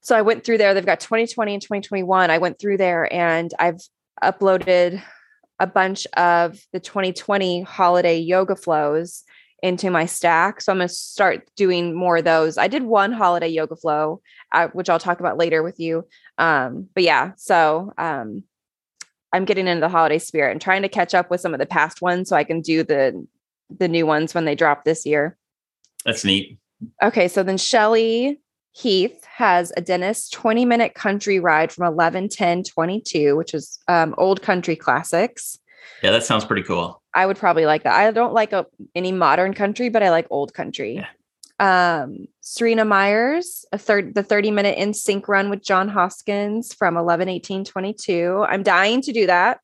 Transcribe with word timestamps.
So 0.00 0.16
I 0.16 0.22
went 0.22 0.44
through 0.44 0.58
there. 0.58 0.72
They've 0.74 0.86
got 0.86 1.00
2020 1.00 1.54
and 1.54 1.62
2021. 1.62 2.30
I 2.30 2.38
went 2.38 2.58
through 2.58 2.76
there 2.76 3.12
and 3.12 3.52
I've 3.58 3.80
uploaded 4.22 5.02
a 5.58 5.66
bunch 5.66 6.06
of 6.16 6.58
the 6.72 6.80
2020 6.80 7.62
holiday 7.62 8.18
yoga 8.18 8.56
flows 8.56 9.24
into 9.62 9.90
my 9.90 10.06
stack. 10.06 10.60
So 10.60 10.70
I'm 10.70 10.78
going 10.78 10.88
to 10.88 10.94
start 10.94 11.48
doing 11.56 11.94
more 11.94 12.18
of 12.18 12.24
those. 12.24 12.58
I 12.58 12.68
did 12.68 12.82
one 12.82 13.12
holiday 13.12 13.48
yoga 13.48 13.74
flow, 13.74 14.20
uh, 14.52 14.68
which 14.68 14.90
I'll 14.90 14.98
talk 14.98 15.18
about 15.20 15.38
later 15.38 15.62
with 15.62 15.80
you. 15.80 16.06
Um, 16.38 16.88
but 16.94 17.02
yeah, 17.02 17.32
so 17.36 17.92
um, 17.96 18.44
I'm 19.32 19.44
getting 19.44 19.66
into 19.66 19.80
the 19.80 19.88
holiday 19.88 20.18
spirit 20.18 20.52
and 20.52 20.60
trying 20.60 20.82
to 20.82 20.88
catch 20.88 21.14
up 21.14 21.30
with 21.30 21.40
some 21.40 21.54
of 21.54 21.60
the 21.60 21.66
past 21.66 22.02
ones 22.02 22.28
so 22.28 22.36
I 22.36 22.44
can 22.44 22.60
do 22.60 22.82
the 22.82 23.26
the 23.68 23.88
new 23.88 24.06
ones 24.06 24.32
when 24.32 24.44
they 24.44 24.54
drop 24.54 24.84
this 24.84 25.04
year. 25.04 25.36
That's 26.04 26.24
neat. 26.24 26.58
Okay, 27.02 27.26
so 27.26 27.42
then 27.42 27.58
Shelly 27.58 28.40
Heath 28.76 29.24
has 29.24 29.72
a 29.74 29.80
Dennis 29.80 30.28
20 30.28 30.66
minute 30.66 30.94
country 30.94 31.40
ride 31.40 31.72
from 31.72 31.86
11 31.86 32.28
10 32.28 32.62
22, 32.62 33.34
which 33.34 33.54
is 33.54 33.78
um, 33.88 34.14
old 34.18 34.42
country 34.42 34.76
classics. 34.76 35.58
Yeah, 36.02 36.10
that 36.10 36.24
sounds 36.24 36.44
pretty 36.44 36.62
cool. 36.62 37.00
I 37.14 37.24
would 37.24 37.38
probably 37.38 37.64
like 37.64 37.84
that. 37.84 37.94
I 37.94 38.10
don't 38.10 38.34
like 38.34 38.52
a, 38.52 38.66
any 38.94 39.12
modern 39.12 39.54
country, 39.54 39.88
but 39.88 40.02
I 40.02 40.10
like 40.10 40.26
old 40.28 40.52
country. 40.52 40.96
Yeah. 40.96 42.02
Um, 42.02 42.28
Serena 42.42 42.84
Myers, 42.84 43.64
a 43.72 43.78
third, 43.78 44.14
the 44.14 44.22
30 44.22 44.50
minute 44.50 44.76
in 44.76 44.92
sync 44.92 45.26
run 45.26 45.48
with 45.48 45.64
Jon 45.64 45.88
Hosking 45.88 46.62
from 46.76 46.98
11, 46.98 47.30
18, 47.30 47.64
22. 47.64 48.44
I'm 48.46 48.62
dying 48.62 49.00
to 49.00 49.12
do 49.12 49.26
that. 49.26 49.60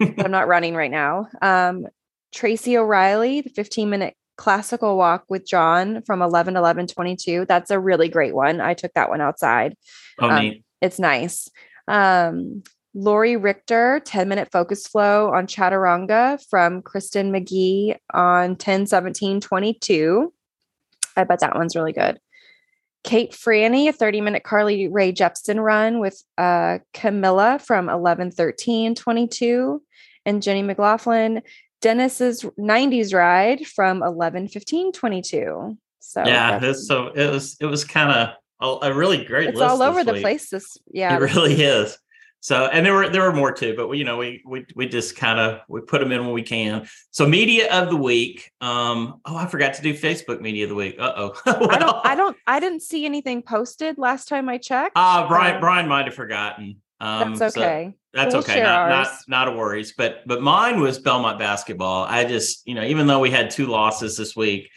I'm 0.00 0.32
not 0.32 0.48
running 0.48 0.74
right 0.74 0.90
now. 0.90 1.28
Um, 1.40 1.86
Tracy 2.32 2.76
O'Reilly, 2.76 3.42
the 3.42 3.50
15 3.50 3.88
minute 3.88 4.16
classical 4.36 4.96
walk 4.96 5.24
with 5.28 5.46
Jon 5.46 6.02
from 6.02 6.22
11, 6.22 6.56
11, 6.56 6.88
22. 6.88 7.46
That's 7.46 7.70
a 7.70 7.78
really 7.78 8.08
great 8.08 8.34
one. 8.34 8.60
I 8.60 8.74
took 8.74 8.92
that 8.94 9.08
one 9.08 9.20
outside. 9.20 9.76
Oh, 10.18 10.28
um, 10.28 10.64
it's 10.80 10.98
nice. 10.98 11.48
Um, 11.88 12.62
Lori 12.94 13.36
Richter, 13.36 14.00
10 14.04 14.28
minute 14.28 14.48
focus 14.52 14.86
flow 14.86 15.32
on 15.32 15.46
Chaturanga 15.46 16.44
from 16.48 16.80
Kristin 16.82 17.30
McGee 17.30 17.96
on 18.12 18.56
10 18.56 18.86
17 18.86 19.40
22. 19.40 20.32
I 21.16 21.24
bet 21.24 21.40
that 21.40 21.56
one's 21.56 21.76
really 21.76 21.92
good. 21.92 22.18
Kate 23.02 23.32
Franny, 23.32 23.88
a 23.88 23.92
30 23.92 24.20
minute 24.22 24.44
Carly 24.44 24.88
Rae 24.88 25.12
Jepsen 25.12 25.62
run 25.62 26.00
with 26.00 26.22
uh, 26.38 26.78
Camila 26.94 27.60
from 27.60 27.88
11 27.88 28.30
13 28.30 28.94
22. 28.94 29.82
And 30.26 30.42
Jenny 30.42 30.62
McLaughlin, 30.62 31.42
Dennis's 31.80 32.42
90s 32.58 33.14
ride 33.14 33.66
from 33.66 34.02
11 34.02 34.48
15 34.48 34.92
22. 34.92 35.78
So 36.00 36.24
yeah, 36.24 36.72
so 36.72 37.08
it 37.08 37.30
was 37.30 37.56
it 37.60 37.66
was 37.66 37.84
kind 37.84 38.10
of 38.10 38.36
a, 38.60 38.86
a, 38.86 38.94
really 38.94 39.24
great. 39.24 39.48
It's 39.48 39.60
all 39.60 39.82
over 39.82 40.04
the 40.04 40.12
week. 40.12 40.22
place. 40.22 40.50
This 40.50 40.76
yeah, 40.90 41.16
it 41.16 41.20
really 41.20 41.62
is. 41.62 41.98
So, 42.44 42.66
and 42.66 42.84
there 42.84 42.92
were 42.92 43.08
there 43.08 43.22
were 43.22 43.32
more 43.32 43.52
too, 43.52 43.74
but 43.74 43.88
we, 43.88 43.96
you 43.96 44.04
know, 44.04 44.18
we 44.18 44.42
we 44.44 44.66
we 44.76 44.86
just 44.86 45.16
kind 45.16 45.40
of 45.40 45.60
we 45.66 45.80
put 45.80 46.00
them 46.00 46.12
in 46.12 46.20
when 46.20 46.34
we 46.34 46.42
can. 46.42 46.86
So, 47.10 47.26
media 47.26 47.72
of 47.72 47.88
the 47.88 47.96
week. 47.96 48.50
Um, 48.60 49.22
oh, 49.24 49.34
I 49.34 49.46
forgot 49.46 49.72
to 49.74 49.82
do 49.82 49.94
Facebook 49.94 50.42
media 50.42 50.64
of 50.64 50.68
the 50.68 50.74
week. 50.74 50.96
Uh 50.98 51.12
oh. 51.16 51.40
I 51.70 51.78
don't. 51.78 52.06
I 52.06 52.14
don't. 52.14 52.36
I 52.46 52.60
didn't 52.60 52.82
see 52.82 53.06
anything 53.06 53.40
posted 53.40 53.96
last 53.96 54.28
time 54.28 54.50
I 54.50 54.58
checked. 54.58 54.92
Ah, 54.94 55.24
uh, 55.24 55.28
Brian. 55.28 55.54
Um, 55.54 55.60
Brian 55.62 55.88
might 55.88 56.04
have 56.04 56.14
forgotten. 56.14 56.82
Um, 57.00 57.34
that's 57.34 57.56
okay. 57.56 57.92
So 57.92 57.98
that's 58.14 58.34
we'll 58.34 58.42
okay. 58.42 58.62
Not, 58.62 58.88
not 58.88 59.08
not 59.28 59.48
a 59.48 59.52
worries. 59.52 59.92
But 59.96 60.26
but 60.26 60.40
mine 60.40 60.80
was 60.80 60.98
Belmont 60.98 61.38
basketball. 61.38 62.04
I 62.04 62.24
just 62.24 62.66
you 62.66 62.74
know 62.74 62.84
even 62.84 63.06
though 63.06 63.20
we 63.20 63.30
had 63.30 63.50
two 63.50 63.66
losses 63.66 64.16
this 64.16 64.36
week, 64.36 64.70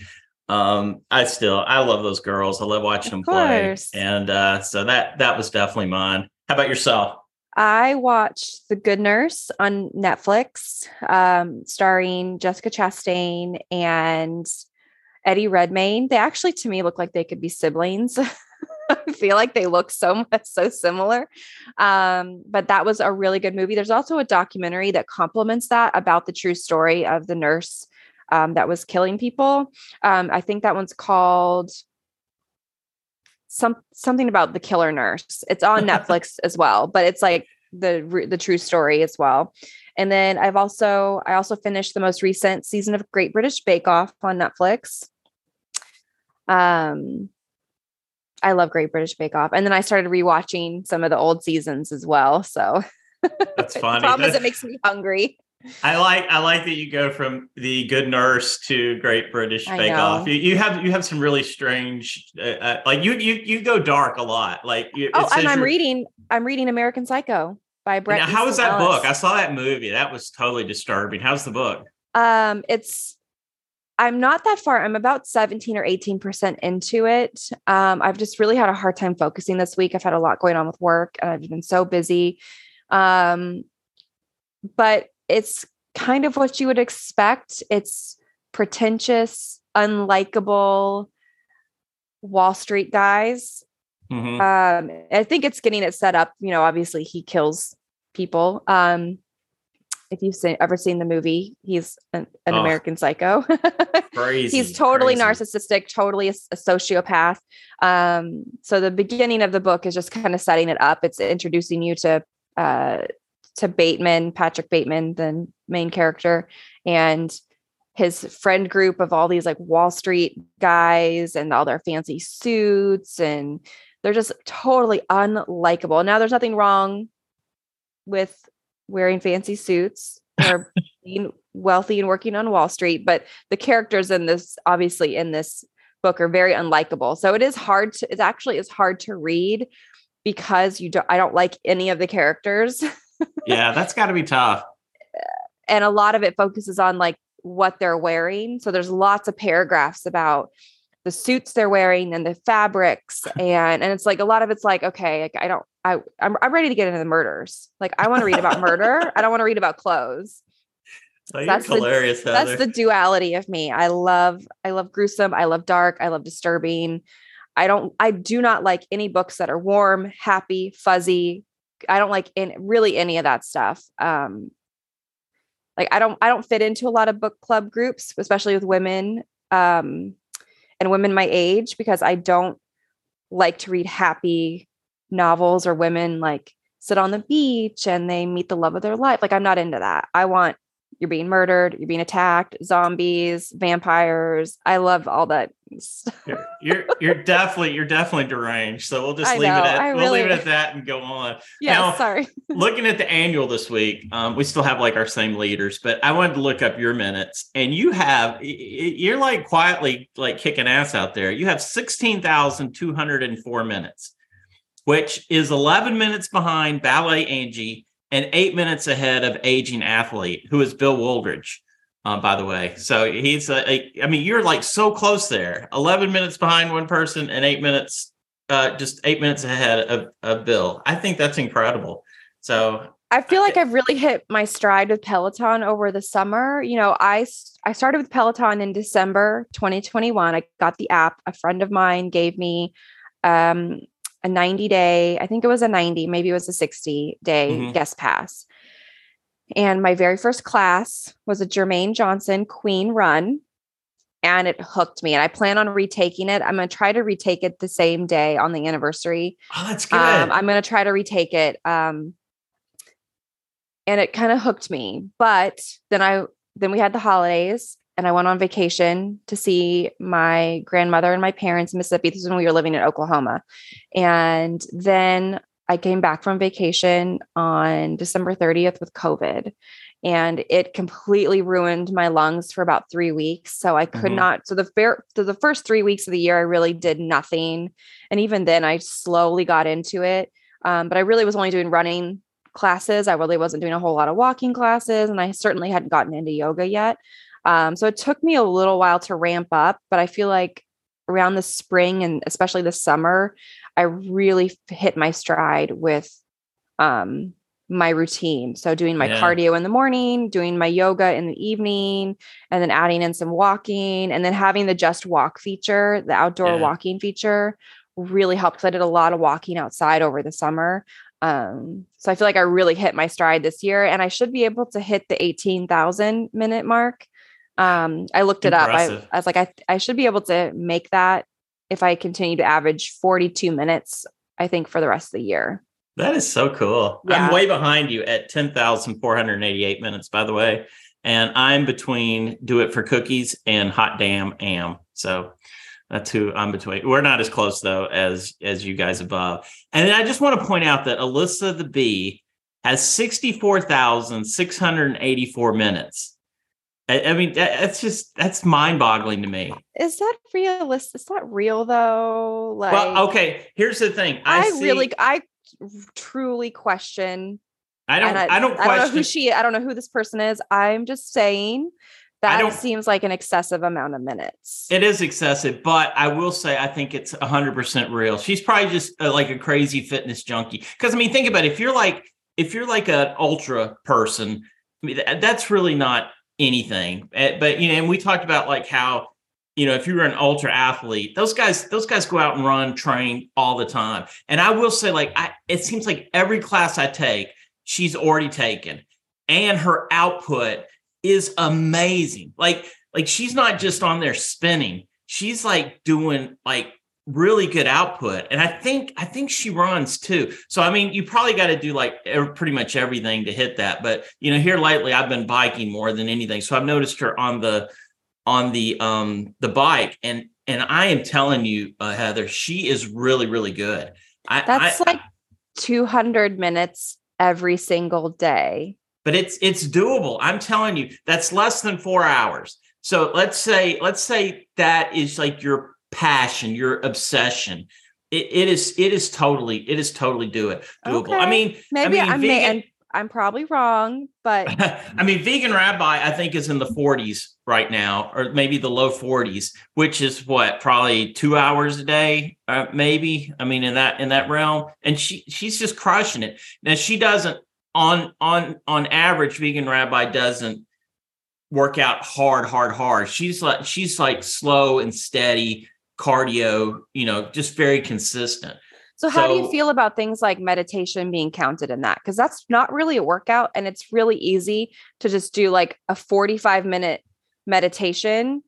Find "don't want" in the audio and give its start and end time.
159.21-159.39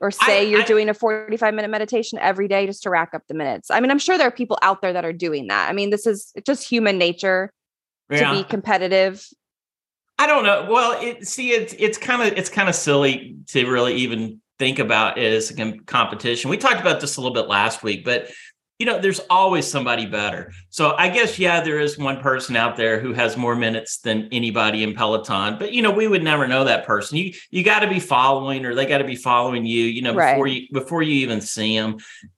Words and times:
or 0.00 0.10
say 0.10 0.40
I, 0.40 0.42
you're 0.42 0.62
I, 0.62 0.66
doing 0.66 0.88
a 0.88 0.94
45 0.94 1.54
minute 1.54 1.70
meditation 1.70 2.18
every 2.20 2.48
day 2.48 2.66
just 2.66 2.82
to 2.82 2.90
rack 2.90 3.14
up 3.14 3.22
the 3.28 3.34
minutes. 3.34 3.70
I 3.70 3.78
mean, 3.78 3.92
I'm 3.92 4.00
sure 4.00 4.18
there 4.18 4.26
are 4.26 4.32
people 4.32 4.58
out 4.62 4.82
there 4.82 4.92
that 4.92 5.04
are 5.04 5.12
doing 5.12 5.46
that. 5.46 5.70
I 5.70 5.72
mean, 5.72 5.90
this 5.90 6.08
is 6.08 6.32
just 6.44 6.68
human 6.68 6.98
nature 6.98 7.52
yeah. 8.10 8.32
to 8.32 8.36
be 8.36 8.44
competitive. 8.44 9.24
I 10.18 10.26
don't 10.26 10.44
know. 10.44 10.66
Well, 10.68 11.00
it 11.00 11.26
see 11.28 11.50
it's 11.52 11.72
it's 11.78 11.98
kind 11.98 12.20
of 12.20 12.36
it's 12.36 12.50
kind 12.50 12.68
of 12.68 12.74
silly 12.74 13.36
to 13.48 13.70
really 13.70 13.94
even 13.94 14.41
think 14.62 14.78
about 14.78 15.18
is 15.18 15.50
as 15.50 15.58
a 15.58 15.72
competition. 15.86 16.48
We 16.48 16.56
talked 16.56 16.80
about 16.80 17.00
this 17.00 17.16
a 17.16 17.20
little 17.20 17.34
bit 17.34 17.48
last 17.48 17.82
week, 17.82 18.04
but 18.04 18.30
you 18.78 18.86
know, 18.86 19.00
there's 19.00 19.18
always 19.28 19.66
somebody 19.66 20.06
better. 20.06 20.52
So 20.70 20.94
I 20.96 21.08
guess 21.08 21.36
yeah, 21.36 21.60
there 21.62 21.80
is 21.80 21.98
one 21.98 22.20
person 22.20 22.54
out 22.54 22.76
there 22.76 23.00
who 23.00 23.12
has 23.12 23.36
more 23.36 23.56
minutes 23.56 23.98
than 23.98 24.28
anybody 24.30 24.84
in 24.84 24.94
Peloton, 24.94 25.58
but 25.58 25.72
you 25.72 25.82
know, 25.82 25.90
we 25.90 26.06
would 26.06 26.22
never 26.22 26.46
know 26.46 26.62
that 26.62 26.86
person. 26.86 27.18
You 27.18 27.32
you 27.50 27.64
got 27.64 27.80
to 27.80 27.88
be 27.88 27.98
following, 27.98 28.64
or 28.64 28.76
they 28.76 28.86
got 28.86 28.98
to 28.98 29.04
be 29.04 29.16
following 29.16 29.66
you. 29.66 29.84
You 29.84 30.02
know, 30.02 30.14
before 30.14 30.46
you 30.46 30.68
before 30.72 31.02
you 31.02 31.14
even 31.14 31.40
see 31.40 31.76
them, 31.76 31.96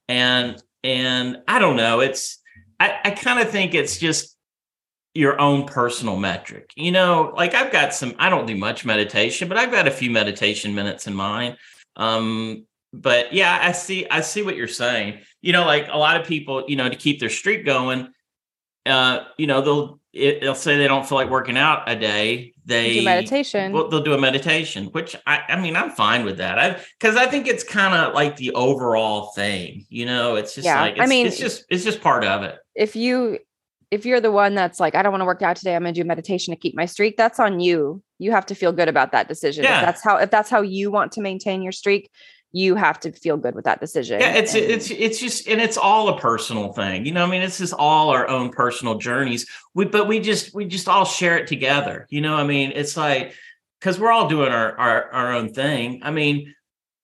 and 0.08 0.56
and 0.82 1.42
I 1.46 1.58
don't 1.58 1.76
know. 1.76 2.00
It's 2.00 2.38
I, 2.80 3.00
I 3.04 3.10
kind 3.10 3.40
of 3.40 3.50
think 3.50 3.74
it's 3.74 3.98
just 3.98 4.34
your 5.12 5.38
own 5.38 5.66
personal 5.66 6.16
metric. 6.16 6.72
You 6.74 6.90
know, 6.90 7.34
like 7.36 7.52
I've 7.52 7.70
got 7.70 7.92
some. 7.92 8.14
I 8.18 8.30
don't 8.30 8.46
do 8.46 8.56
much 8.56 8.86
meditation, 8.86 9.46
but 9.46 9.58
I've 9.58 9.70
got 9.70 9.86
a 9.86 9.90
few 9.90 10.10
meditation 10.10 10.74
minutes 10.74 11.06
in 11.06 11.14
mine. 11.14 11.58
Um, 11.96 12.66
but 12.92 13.32
yeah, 13.32 13.58
I 13.60 13.72
see, 13.72 14.08
I 14.08 14.20
see 14.20 14.42
what 14.42 14.56
you're 14.56 14.68
saying. 14.68 15.20
You 15.42 15.52
know, 15.52 15.64
like 15.64 15.88
a 15.90 15.98
lot 15.98 16.20
of 16.20 16.26
people, 16.26 16.64
you 16.68 16.76
know, 16.76 16.88
to 16.88 16.96
keep 16.96 17.20
their 17.20 17.30
streak 17.30 17.64
going, 17.64 18.08
uh, 18.86 19.20
you 19.36 19.46
know, 19.46 19.60
they'll 19.60 20.00
it, 20.14 20.40
they'll 20.40 20.54
say 20.54 20.76
they 20.76 20.86
don't 20.86 21.06
feel 21.06 21.16
like 21.16 21.28
working 21.28 21.58
out 21.58 21.90
a 21.90 21.96
day. 21.96 22.54
They 22.64 23.00
do 23.00 23.04
meditation. 23.04 23.72
Well, 23.72 23.88
they'll 23.88 24.02
do 24.02 24.14
a 24.14 24.20
meditation, 24.20 24.86
which 24.86 25.16
I, 25.26 25.42
I 25.48 25.60
mean, 25.60 25.74
I'm 25.74 25.90
fine 25.90 26.24
with 26.24 26.38
that. 26.38 26.58
I 26.58 26.80
because 26.98 27.16
I 27.16 27.26
think 27.26 27.48
it's 27.48 27.64
kind 27.64 27.94
of 27.94 28.14
like 28.14 28.36
the 28.36 28.52
overall 28.52 29.32
thing. 29.32 29.86
You 29.88 30.06
know, 30.06 30.36
it's 30.36 30.54
just 30.54 30.64
yeah. 30.64 30.80
like 30.80 31.00
I 31.00 31.06
mean, 31.06 31.26
it's 31.26 31.38
just 31.38 31.64
it's 31.68 31.84
just 31.84 32.00
part 32.00 32.24
of 32.24 32.44
it. 32.44 32.56
If 32.74 32.94
you 32.94 33.38
if 33.94 34.04
you're 34.04 34.20
the 34.20 34.32
one 34.32 34.56
that's 34.56 34.80
like, 34.80 34.96
I 34.96 35.02
don't 35.02 35.12
want 35.12 35.20
to 35.22 35.26
work 35.26 35.40
out 35.40 35.56
today, 35.56 35.76
I'm 35.76 35.82
going 35.82 35.94
to 35.94 36.00
do 36.02 36.06
meditation 36.06 36.52
to 36.52 36.58
keep 36.58 36.74
my 36.74 36.84
streak. 36.84 37.16
That's 37.16 37.38
on 37.38 37.60
you. 37.60 38.02
You 38.18 38.32
have 38.32 38.44
to 38.46 38.54
feel 38.54 38.72
good 38.72 38.88
about 38.88 39.12
that 39.12 39.28
decision. 39.28 39.62
Yeah. 39.62 39.78
If 39.78 39.86
that's 39.86 40.02
how 40.02 40.16
if 40.16 40.30
that's 40.30 40.50
how 40.50 40.62
you 40.62 40.90
want 40.90 41.12
to 41.12 41.20
maintain 41.20 41.62
your 41.62 41.72
streak, 41.72 42.10
you 42.50 42.74
have 42.74 42.98
to 43.00 43.12
feel 43.12 43.36
good 43.36 43.54
with 43.54 43.64
that 43.66 43.80
decision. 43.80 44.20
Yeah, 44.20 44.34
it's 44.34 44.54
and, 44.54 44.64
it's 44.64 44.90
it's 44.90 45.20
just 45.20 45.46
and 45.46 45.60
it's 45.60 45.76
all 45.76 46.08
a 46.08 46.18
personal 46.18 46.72
thing. 46.72 47.06
You 47.06 47.12
know, 47.12 47.24
I 47.24 47.30
mean, 47.30 47.42
it's 47.42 47.58
just 47.58 47.74
all 47.74 48.10
our 48.10 48.28
own 48.28 48.50
personal 48.50 48.98
journeys. 48.98 49.46
We 49.74 49.84
but 49.84 50.08
we 50.08 50.18
just 50.18 50.54
we 50.54 50.64
just 50.64 50.88
all 50.88 51.04
share 51.04 51.38
it 51.38 51.46
together. 51.46 52.06
You 52.10 52.20
know, 52.20 52.34
I 52.34 52.44
mean, 52.44 52.72
it's 52.74 52.96
like 52.96 53.34
because 53.80 54.00
we're 54.00 54.12
all 54.12 54.28
doing 54.28 54.50
our, 54.50 54.76
our 54.76 55.10
our 55.12 55.32
own 55.32 55.52
thing. 55.52 56.00
I 56.02 56.10
mean, 56.10 56.54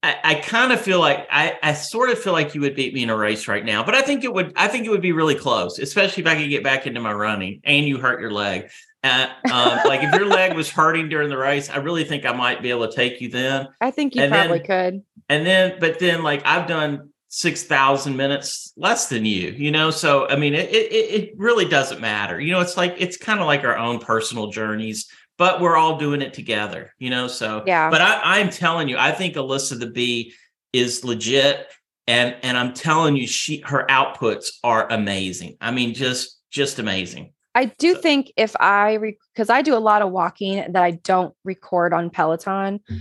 I, 0.03 0.17
I 0.25 0.35
kind 0.37 0.73
of 0.73 0.81
feel 0.81 0.99
like 0.99 1.27
I, 1.31 1.59
I 1.63 1.75
sort 1.75 2.11
of 2.11 2.19
feel 2.19 2.33
like 2.33 2.55
you 2.55 2.63
would 2.63 2.75
beat 2.75 2.95
me 2.95 3.03
in 3.03 3.11
a 3.11 3.17
race 3.17 3.49
right 3.49 3.65
now, 3.65 3.85
but 3.85 3.95
I 3.95 4.01
think 4.01 4.25
it 4.25 4.33
would 4.33 4.53
I 4.57 4.69
think 4.69 4.87
it 4.87 4.91
would 4.91 5.03
be 5.03 5.13
really 5.13 5.35
close, 5.35 5.79
especially 5.79 6.23
if 6.23 6.29
I 6.29 6.37
could 6.37 6.49
get 6.49 6.65
back 6.65 6.87
into 6.87 7.01
my 7.01 7.13
running 7.13 7.61
and 7.65 7.87
you 7.87 7.99
hurt 7.99 8.21
your 8.21 8.31
leg. 8.31 8.71
Uh, 9.03 9.29
um, 9.51 9.79
like 9.87 10.03
if 10.03 10.15
your 10.15 10.27
leg 10.27 10.55
was 10.55 10.71
hurting 10.71 11.09
during 11.09 11.29
the 11.29 11.37
race, 11.37 11.71
I 11.71 11.77
really 11.77 12.05
think 12.05 12.27
I 12.27 12.33
might 12.33 12.63
be 12.63 12.71
able 12.71 12.87
to 12.87 12.95
take 12.95 13.21
you 13.21 13.31
then. 13.31 13.69
I 13.81 13.91
think 13.91 14.15
you 14.15 14.23
and 14.23 14.33
probably 14.33 14.59
then, 14.59 14.67
could. 14.67 15.05
And 15.29 15.47
then, 15.47 15.77
but 15.81 15.99
then, 15.99 16.23
like 16.23 16.43
I've 16.45 16.67
done 16.67 17.11
six 17.29 17.63
thousand 17.63 18.17
minutes 18.17 18.73
less 18.77 19.09
than 19.09 19.25
you, 19.25 19.51
you 19.51 19.71
know. 19.71 19.91
So 19.91 20.29
I 20.29 20.37
mean, 20.37 20.55
it, 20.55 20.71
it 20.71 20.95
it 20.95 21.35
really 21.37 21.65
doesn't 21.65 22.01
matter. 22.01 22.41
You 22.41 22.53
know, 22.53 22.61
it's 22.61 22.77
like 22.77 22.95
it's 22.99 23.17
kind 23.17 23.41
of 23.41 23.47
like 23.47 23.65
our 23.65 23.77
own 23.77 24.01
personal 24.01 24.49
journeys 24.49 25.09
but 25.41 25.59
we're 25.59 25.75
all 25.75 25.97
doing 25.97 26.21
it 26.21 26.35
together, 26.35 26.93
you 26.99 27.09
know. 27.09 27.27
So 27.27 27.65
yeah. 27.67 27.89
But 27.89 28.03
I, 28.03 28.21
I'm 28.23 28.51
telling 28.51 28.91
you, 28.91 28.99
I 28.99 29.11
think 29.11 29.37
Alyssa 29.37 29.81
the 29.81 29.87
Bee 29.87 30.35
is 30.75 31.03
legit, 31.03 31.67
and 32.07 32.37
and 32.43 32.59
I'm 32.59 32.75
telling 32.75 33.17
you, 33.17 33.27
she 33.27 33.61
her 33.61 33.87
outputs 33.89 34.51
are 34.63 34.87
amazing. 34.93 35.57
I 35.63 35.71
mean, 35.71 35.95
just 35.95 36.39
just 36.51 36.79
amazing. 36.79 37.33
I 37.55 37.65
do 37.65 37.95
so. 37.95 38.01
think 38.03 38.31
if 38.37 38.55
I 38.61 38.99
because 39.35 39.49
I 39.49 39.63
do 39.63 39.75
a 39.75 39.81
lot 39.81 40.03
of 40.03 40.11
walking 40.11 40.57
that 40.57 40.83
I 40.83 40.91
don't 40.91 41.35
record 41.43 41.95
on 41.95 42.11
Peloton 42.11 42.81
mm. 42.81 43.01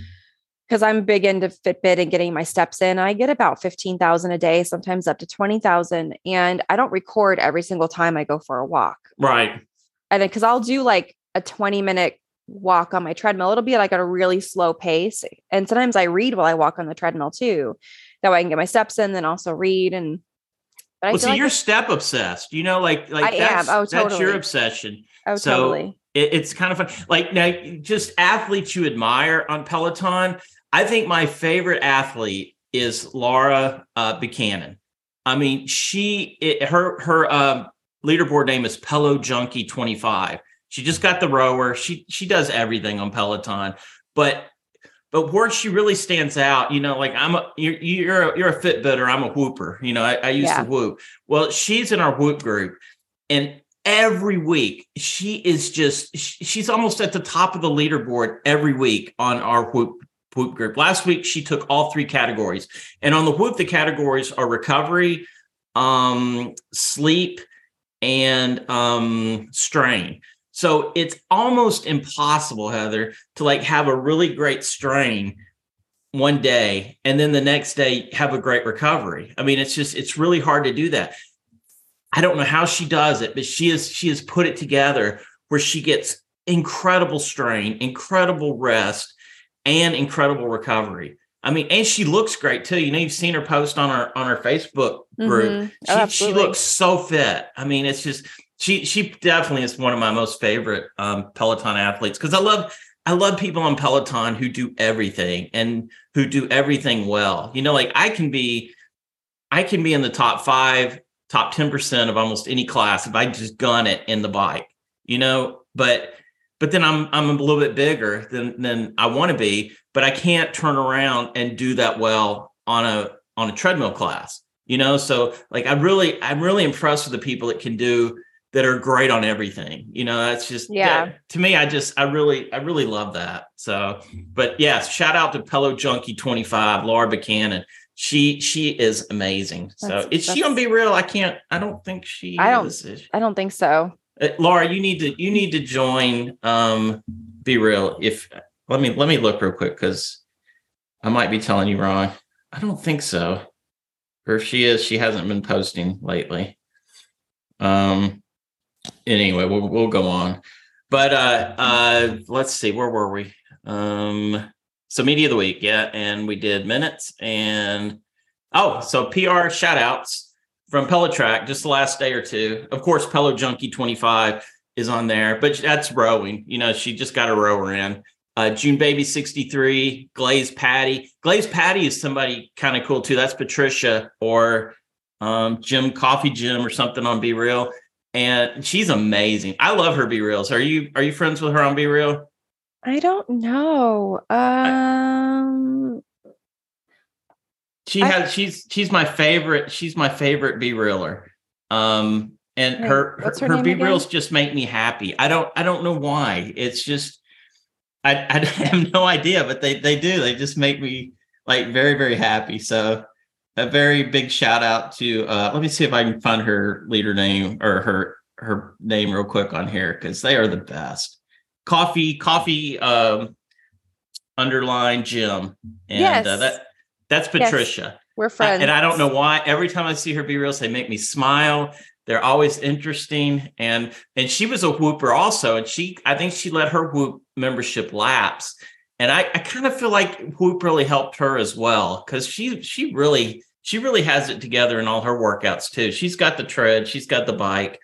because 0.70 0.82
I'm 0.82 1.04
big 1.04 1.26
into 1.26 1.50
Fitbit 1.50 2.00
and 2.00 2.10
getting 2.10 2.34
my 2.34 2.44
steps 2.44 2.82
in. 2.82 3.00
I 3.00 3.12
get 3.12 3.30
about 3.30 3.62
15,000 3.62 4.32
a 4.32 4.38
day, 4.38 4.64
sometimes 4.64 5.08
up 5.08 5.20
to 5.20 5.28
20,000. 5.28 6.18
And 6.26 6.64
I 6.70 6.78
don't 6.78 6.92
record 6.94 7.38
every 7.38 7.64
single 7.64 7.90
time 7.90 8.16
I 8.16 8.24
go 8.24 8.40
for 8.40 8.60
a 8.60 8.66
walk. 8.66 8.98
Right. 9.20 9.62
And 10.10 10.24
because 10.24 10.42
I'll 10.42 10.62
do 10.62 10.84
like 10.84 11.18
a 11.36 11.42
20 11.42 11.82
minute 11.82 12.18
walk 12.50 12.93
on 12.93 13.04
my 13.04 13.14
treadmill. 13.14 13.52
It'll 13.52 13.64
be 13.64 13.78
like 13.78 13.91
at 13.91 14.00
a 14.00 14.06
really 14.06 14.41
slow 14.41 14.74
pace. 14.74 15.24
And 15.52 15.70
sometimes 15.70 15.95
I 15.95 16.04
read 16.04 16.34
while 16.34 16.45
I 16.45 16.54
walk 16.54 16.80
on 16.80 16.88
the 16.88 16.95
treadmill 16.95 17.32
too. 17.32 17.78
That 18.22 18.32
way 18.32 18.39
I 18.39 18.41
can 18.41 18.50
get 18.50 18.58
my 18.58 18.66
steps 18.66 19.00
in, 19.00 19.14
then 19.14 19.26
also 19.26 19.54
read. 19.54 19.93
And 19.93 20.20
well, 21.02 21.18
see, 21.18 21.28
like 21.28 21.38
you're 21.38 21.50
step 21.50 21.89
obsessed. 21.89 22.52
You 22.54 22.64
know, 22.64 22.80
like 22.80 23.10
like 23.10 23.34
I 23.34 23.38
that's, 23.38 23.70
am. 23.70 23.76
Oh, 23.76 23.86
totally. 23.86 24.10
that's 24.10 24.20
your 24.20 24.36
obsession. 24.36 25.04
Oh, 25.26 25.36
so 25.36 25.52
totally. 25.52 25.97
It, 26.14 26.34
it's 26.34 26.54
kind 26.54 26.72
of 26.72 26.78
fun. 26.78 27.06
Like 27.08 27.34
now, 27.34 27.52
just 27.82 28.12
athletes 28.18 28.76
you 28.76 28.86
admire 28.86 29.45
on 29.47 29.64
Peloton. 29.64 30.38
I 30.72 30.84
think 30.84 31.08
my 31.08 31.26
favorite 31.26 31.82
athlete 31.84 32.56
is 32.74 33.14
Laura 33.14 33.86
uh, 33.95 34.20
Buchanan. 34.20 34.78
I 35.26 35.36
mean, 35.36 35.68
she 35.68 36.38
it, 36.41 36.64
her 36.64 37.00
her 37.02 37.32
um, 37.32 37.68
leaderboard 38.06 38.47
name 38.47 38.66
is 38.66 38.78
Pelo 38.78 39.18
Junkie 39.18 39.66
twenty 39.66 39.95
five 39.95 40.39
she 40.70 40.84
just 40.84 41.02
got 41.02 41.20
the 41.20 41.28
rower. 41.28 41.76
She 41.76 42.06
she 42.10 42.28
does 42.28 42.50
everything 42.50 43.00
on 43.00 43.12
Peloton, 43.12 43.74
but 44.16 44.46
but 45.12 45.34
where 45.34 45.50
she 45.50 45.70
really 45.70 45.96
stands 45.96 46.38
out, 46.38 46.72
you 46.72 46.80
know, 46.80 46.98
like 46.98 47.14
I'm 47.16 47.36
a 47.36 47.52
you're 47.58 47.78
you're 47.82 48.32
a, 48.32 48.38
you're 48.38 48.50
a 48.50 48.62
Fitbitter, 48.62 49.08
I'm 49.08 49.24
a 49.24 49.34
whooper. 49.34 49.80
You 49.82 49.94
know, 49.94 50.04
I, 50.04 50.16
I 50.16 50.30
used 50.30 50.50
yeah. 50.50 50.64
to 50.64 50.70
whoop. 50.70 51.02
Well, 51.28 51.50
she's 51.50 51.92
in 51.92 52.00
our 52.00 52.16
whoop 52.16 52.44
group, 52.44 52.78
and 53.30 53.60
every 53.86 54.38
week 54.38 54.88
she 54.96 55.38
is 55.38 55.72
just 55.72 56.16
she's 56.16 56.70
almost 56.70 57.02
at 57.02 57.12
the 57.12 57.20
top 57.20 57.56
of 57.56 57.62
the 57.62 57.70
leaderboard 57.70 58.38
every 58.46 58.74
week 58.74 59.16
on 59.18 59.38
our 59.38 59.72
whoop 59.72 59.96
whoop 60.36 60.54
group. 60.56 60.78
Last 60.78 61.08
week 61.08 61.26
she 61.26 61.44
took 61.44 61.66
all 61.70 61.92
three 61.92 62.06
categories, 62.06 62.68
and 63.02 63.16
on 63.16 63.26
the 63.26 63.32
whoop 63.32 63.58
the 63.58 63.66
categories 63.66 64.32
are 64.32 64.48
recovery, 64.48 65.28
um, 65.74 66.54
sleep, 66.72 67.42
and 68.04 68.70
um, 68.70 69.48
strain. 69.52 70.22
So 70.60 70.91
it's 70.93 71.16
almost 71.32 71.86
impossible, 71.86 72.68
Heather, 72.68 73.14
to 73.38 73.45
like 73.45 73.64
have 73.64 73.88
a 73.88 73.95
really 73.95 74.36
great 74.36 74.66
strain 74.66 75.38
one 76.12 76.41
day 76.41 76.99
and 77.05 77.18
then 77.18 77.32
the 77.32 77.39
next 77.39 77.76
day 77.76 78.10
have 78.12 78.34
a 78.34 78.39
great 78.39 78.66
recovery. 78.66 79.34
I 79.38 79.43
mean, 79.43 79.57
it's 79.57 79.74
just 79.74 79.95
it's 79.95 80.18
really 80.18 80.41
hard 80.41 80.66
to 80.66 80.74
do 80.74 80.89
that. 80.89 81.16
I 82.12 82.20
don't 82.20 82.36
know 82.36 82.43
how 82.43 82.66
she 82.66 82.86
does 82.86 83.22
it, 83.22 83.36
but 83.36 83.45
she 83.45 83.70
is 83.70 83.89
she 83.89 84.10
has 84.10 84.22
put 84.22 84.47
it 84.47 84.57
together 84.57 85.22
where 85.47 85.62
she 85.62 85.82
gets 85.82 86.18
incredible 86.45 87.20
strain, 87.20 87.78
incredible 87.80 88.57
rest, 88.57 89.14
and 89.64 89.95
incredible 89.95 90.49
recovery. 90.49 91.20
I 91.41 91.51
mean, 91.51 91.68
and 91.70 91.88
she 91.88 92.03
looks 92.03 92.36
great 92.36 92.66
too. 92.66 92.82
You 92.82 92.91
know, 92.91 92.99
you've 92.99 93.14
seen 93.14 93.34
her 93.34 93.45
post 93.45 93.78
on 93.78 93.91
her 93.91 94.18
on 94.18 94.28
her 94.28 94.43
Facebook 94.43 95.03
group. 95.18 95.51
Mm-hmm. 95.51 95.70
Oh, 95.88 96.07
she, 96.07 96.26
she 96.26 96.34
looks 96.34 96.60
so 96.60 96.97
fit. 96.97 97.45
I 97.55 97.64
mean, 97.64 97.86
it's 97.86 98.03
just 98.03 98.28
she 98.60 98.86
she 98.86 99.10
definitely 99.22 99.64
is 99.64 99.78
one 99.78 99.93
of 99.93 99.99
my 99.99 100.12
most 100.12 100.39
favorite 100.39 100.89
um, 100.97 101.32
Peloton 101.34 101.78
athletes 101.78 102.18
because 102.18 102.34
I 102.34 102.39
love 102.39 102.76
I 103.05 103.14
love 103.14 103.39
people 103.39 103.64
on 103.64 103.76
Peloton 103.76 104.36
who 104.36 104.49
do 104.49 104.76
everything 104.78 105.49
and 105.53 105.89
who 106.14 106.28
do 106.28 106.47
everything 106.49 107.07
well. 107.07 107.51
You 107.55 107.62
know, 107.62 107.74
like 107.74 107.91
I 107.95 108.10
can 108.10 108.32
be 108.32 108.74
I 109.49 109.64
can 109.64 109.82
be 109.82 109.93
in 109.93 110.01
the 110.01 110.10
top 110.10 110.41
five, 110.41 110.99
top 111.30 111.53
10% 111.53 112.10
of 112.10 112.18
almost 112.18 112.47
any 112.47 112.66
class 112.66 113.07
if 113.07 113.16
I 113.16 113.26
just 113.28 113.57
gun 113.57 113.88
it 113.88 114.03
in 114.07 114.22
the 114.22 114.30
bike, 114.30 114.68
you 115.05 115.18
know, 115.18 115.62
but 115.74 116.14
but 116.60 116.72
then 116.72 116.84
I'm 116.84 117.07
I'm 117.14 117.30
a 117.30 117.34
little 117.34 117.62
bit 117.62 117.76
bigger 117.76 118.28
than 118.30 118.62
than 118.62 118.93
I 118.97 119.07
want 119.07 119.32
to 119.32 119.38
be, 119.38 119.72
but 119.93 120.03
I 120.03 120.12
can't 120.12 120.53
turn 120.53 120.76
around 120.76 121.38
and 121.38 121.57
do 121.57 121.76
that 121.76 121.97
well 121.97 122.53
on 122.68 122.86
a 122.86 123.12
on 123.38 123.49
a 123.49 123.53
treadmill 123.53 123.93
class, 123.93 124.41
you 124.66 124.78
know. 124.78 124.97
So 124.97 125.34
like 125.49 125.66
I 125.66 125.74
really 125.74 126.22
I'm 126.22 126.41
really 126.41 126.66
impressed 126.66 127.10
with 127.10 127.14
the 127.20 127.26
people 127.26 127.47
that 127.47 127.62
can 127.62 127.78
do 127.78 128.18
that 128.52 128.66
are 128.66 128.80
great 128.80 129.12
on 129.12 129.24
everything. 129.24 129.88
You 129.91 130.06
know, 130.06 130.18
that's 130.18 130.47
just 130.47 130.70
yeah. 130.74 131.06
That, 131.06 131.30
to 131.30 131.39
me, 131.39 131.56
I 131.56 131.66
just 131.66 131.97
I 132.00 132.04
really 132.04 132.52
I 132.52 132.58
really 132.58 132.86
love 132.86 133.14
that. 133.14 133.45
So, 133.56 134.02
but 134.34 134.60
yes, 134.60 134.91
shout 134.91 135.16
out 135.16 135.34
to 135.34 135.43
Pelo 135.43 135.76
Junkie 135.76 136.16
25, 136.16 136.86
Laura 136.86 137.08
Buchanan. 137.08 137.66
She 137.95 138.39
she 138.39 138.70
is 138.70 139.06
amazing. 139.10 139.72
So 139.78 139.88
that's, 139.88 140.08
is 140.08 140.26
she 140.26 140.43
on 140.43 140.56
BeReal? 140.56 140.93
I 140.93 141.02
can't. 141.02 141.38
I 141.52 141.60
don't 141.60 141.84
think 141.84 142.06
she. 142.06 142.38
I 142.39 142.52
don't. 142.52 142.68
Is. 142.68 143.08
I 143.14 143.20
don't 143.20 143.36
think 143.36 143.52
so. 143.52 143.93
Uh, 144.20 144.30
Laura, 144.39 144.72
you 144.72 144.82
need 144.82 145.00
to 145.00 145.22
you 145.22 145.32
need 145.32 145.52
to 145.52 145.60
join 145.60 146.38
um 146.43 147.04
BeReal. 147.43 147.97
If 148.02 148.30
let 148.68 148.80
me 148.82 148.93
let 148.93 149.10
me 149.10 149.18
look 149.18 149.41
real 149.41 149.52
quick 149.52 149.76
because 149.76 150.22
I 151.04 151.10
might 151.10 151.30
be 151.30 151.39
telling 151.39 151.68
you 151.68 151.78
wrong. 151.78 152.12
I 152.52 152.60
don't 152.60 152.82
think 152.82 153.02
so. 153.02 153.41
Or 154.26 154.36
if 154.36 154.43
she 154.43 154.64
is, 154.64 154.84
she 154.84 154.97
hasn't 154.97 155.28
been 155.28 155.41
posting 155.41 156.00
lately. 156.02 156.58
Um, 157.60 158.24
anyway, 159.10 159.45
we'll 159.45 159.68
we'll 159.68 159.88
go 159.88 160.07
on. 160.07 160.41
But 160.89 161.14
uh 161.14 161.55
uh 161.57 162.18
let's 162.28 162.53
see, 162.53 162.72
where 162.72 162.89
were 162.89 163.12
we? 163.12 163.34
Um 163.66 164.49
so 164.88 165.03
media 165.03 165.28
of 165.28 165.32
the 165.32 165.36
week, 165.36 165.60
yeah, 165.62 165.89
and 165.93 166.28
we 166.28 166.36
did 166.36 166.66
minutes 166.66 167.14
and 167.20 167.99
oh, 168.53 168.82
so 168.82 169.05
PR 169.05 169.49
shout 169.49 169.78
outs 169.78 170.34
from 170.70 170.88
Pelotrack 170.88 171.47
just 171.47 171.64
the 171.64 171.70
last 171.70 171.99
day 171.99 172.14
or 172.14 172.22
two. 172.22 172.68
Of 172.72 172.82
course, 172.82 173.05
Pelo 173.05 173.36
Junkie 173.36 173.70
25 173.70 174.45
is 174.76 174.89
on 174.89 175.07
there, 175.07 175.39
but 175.39 175.57
that's 175.57 175.91
rowing. 175.91 176.43
You 176.47 176.57
know, 176.57 176.74
she 176.74 176.95
just 176.95 177.14
got 177.14 177.30
a 177.30 177.36
rower 177.36 177.74
in. 177.74 178.03
Uh, 178.38 178.51
June 178.51 178.78
Baby 178.78 179.03
63, 179.03 180.10
Glaze 180.14 180.51
Patty. 180.51 181.12
Glaze 181.22 181.47
Patty 181.47 181.86
is 181.88 181.99
somebody 181.99 182.51
kind 182.55 182.78
of 182.78 182.88
cool 182.88 183.01
too. 183.01 183.16
That's 183.16 183.34
Patricia 183.34 184.12
or 184.22 184.76
um, 185.20 185.62
Jim 185.62 185.91
Coffee 185.91 186.30
Jim 186.30 186.66
or 186.66 186.70
something 186.70 187.05
on 187.05 187.22
BeReal 187.22 187.72
and 188.14 188.66
she's 188.66 188.89
amazing. 188.89 189.55
I 189.60 189.76
love 189.76 189.95
her 189.95 190.07
BeReals. 190.07 190.51
Are 190.51 190.60
you 190.60 190.91
are 190.95 191.03
you 191.03 191.12
friends 191.12 191.41
with 191.41 191.53
her 191.53 191.62
on 191.62 191.76
BeReal? 191.76 192.26
I 192.84 192.99
don't 192.99 193.30
know. 193.30 194.22
Um 194.30 196.01
she 197.88 197.99
has 198.01 198.32
she's 198.32 198.68
she's 198.70 198.91
my 198.91 199.05
favorite. 199.05 199.72
She's 199.72 199.95
my 199.95 200.10
favorite 200.10 200.60
BeRealer. 200.60 201.24
Um 201.70 202.34
and 202.57 202.84
her 202.84 203.20
her, 203.22 203.34
her, 203.39 203.57
her 203.57 203.64
BeReals 203.64 204.10
just 204.10 204.32
make 204.32 204.53
me 204.53 204.66
happy. 204.66 205.18
I 205.18 205.28
don't 205.28 205.51
I 205.55 205.64
don't 205.64 205.84
know 205.84 205.93
why. 205.93 206.51
It's 206.55 206.84
just 206.84 207.20
I, 208.03 208.16
I 208.30 208.45
have 208.45 208.91
no 208.91 209.05
idea, 209.05 209.43
but 209.43 209.62
they 209.62 209.80
they 209.80 209.99
do. 209.99 210.20
They 210.20 210.36
just 210.36 210.57
make 210.57 210.82
me 210.82 211.14
like 211.45 211.68
very 211.68 211.93
very 211.93 212.16
happy. 212.16 212.60
So 212.60 213.05
a 213.60 213.70
very 213.70 214.03
big 214.03 214.32
shout 214.32 214.64
out 214.64 214.93
to 214.93 215.26
uh, 215.28 215.51
let 215.53 215.62
me 215.62 215.68
see 215.68 215.84
if 215.84 215.93
I 215.93 216.03
can 216.03 216.22
find 216.22 216.41
her 216.41 216.86
leader 216.88 217.14
name 217.14 217.57
or 217.62 217.82
her 217.82 218.18
her 218.38 218.76
name 218.80 219.12
real 219.12 219.24
quick 219.24 219.53
on 219.53 219.68
here 219.68 219.93
because 219.93 220.22
they 220.22 220.36
are 220.36 220.47
the 220.47 220.57
best. 220.57 221.18
Coffee, 221.66 222.18
coffee, 222.18 222.80
um, 222.80 223.36
underline 224.38 225.03
Jim, 225.03 225.55
and 225.89 225.99
uh, 226.03 226.07
yes. 226.07 226.26
uh, 226.26 226.38
that 226.38 226.68
that's 227.10 227.28
Patricia. 227.28 227.82
Yes. 227.82 228.03
We're 228.16 228.30
friends, 228.30 228.62
and 228.62 228.72
I 228.72 228.82
don't 228.82 228.97
know 228.97 229.07
why. 229.07 229.41
Every 229.45 229.70
time 229.70 229.86
I 229.86 229.93
see 229.93 230.14
her 230.14 230.24
be 230.24 230.38
real, 230.38 230.51
they 230.53 230.68
make 230.68 230.89
me 230.89 230.97
smile. 230.97 231.74
They're 232.05 232.24
always 232.24 232.57
interesting, 232.57 233.49
and 233.57 233.93
and 234.16 234.30
she 234.30 234.45
was 234.45 234.64
a 234.64 234.72
whooper 234.72 235.12
also, 235.12 235.57
and 235.57 235.68
she 235.68 235.97
I 236.05 236.16
think 236.16 236.34
she 236.34 236.49
let 236.49 236.70
her 236.70 236.91
whoop 236.91 237.22
membership 237.38 237.93
lapse, 237.93 238.55
and 238.97 239.12
I 239.12 239.20
I 239.20 239.39
kind 239.39 239.66
of 239.66 239.78
feel 239.80 239.91
like 239.91 240.34
whoop 240.34 240.64
really 240.64 240.86
helped 240.86 241.18
her 241.18 241.38
as 241.38 241.55
well 241.55 242.03
because 242.05 242.26
she 242.26 242.62
she 242.62 242.93
really 242.93 243.43
she 243.62 243.78
really 243.80 244.03
has 244.03 244.30
it 244.30 244.41
together 244.41 244.80
in 244.80 244.88
all 244.88 245.01
her 245.01 245.18
workouts 245.18 245.70
too. 245.70 245.91
She's 245.91 246.16
got 246.16 246.38
the 246.38 246.43
tread, 246.43 246.88
she's 246.88 247.07
got 247.07 247.26
the 247.26 247.34
bike. 247.34 247.80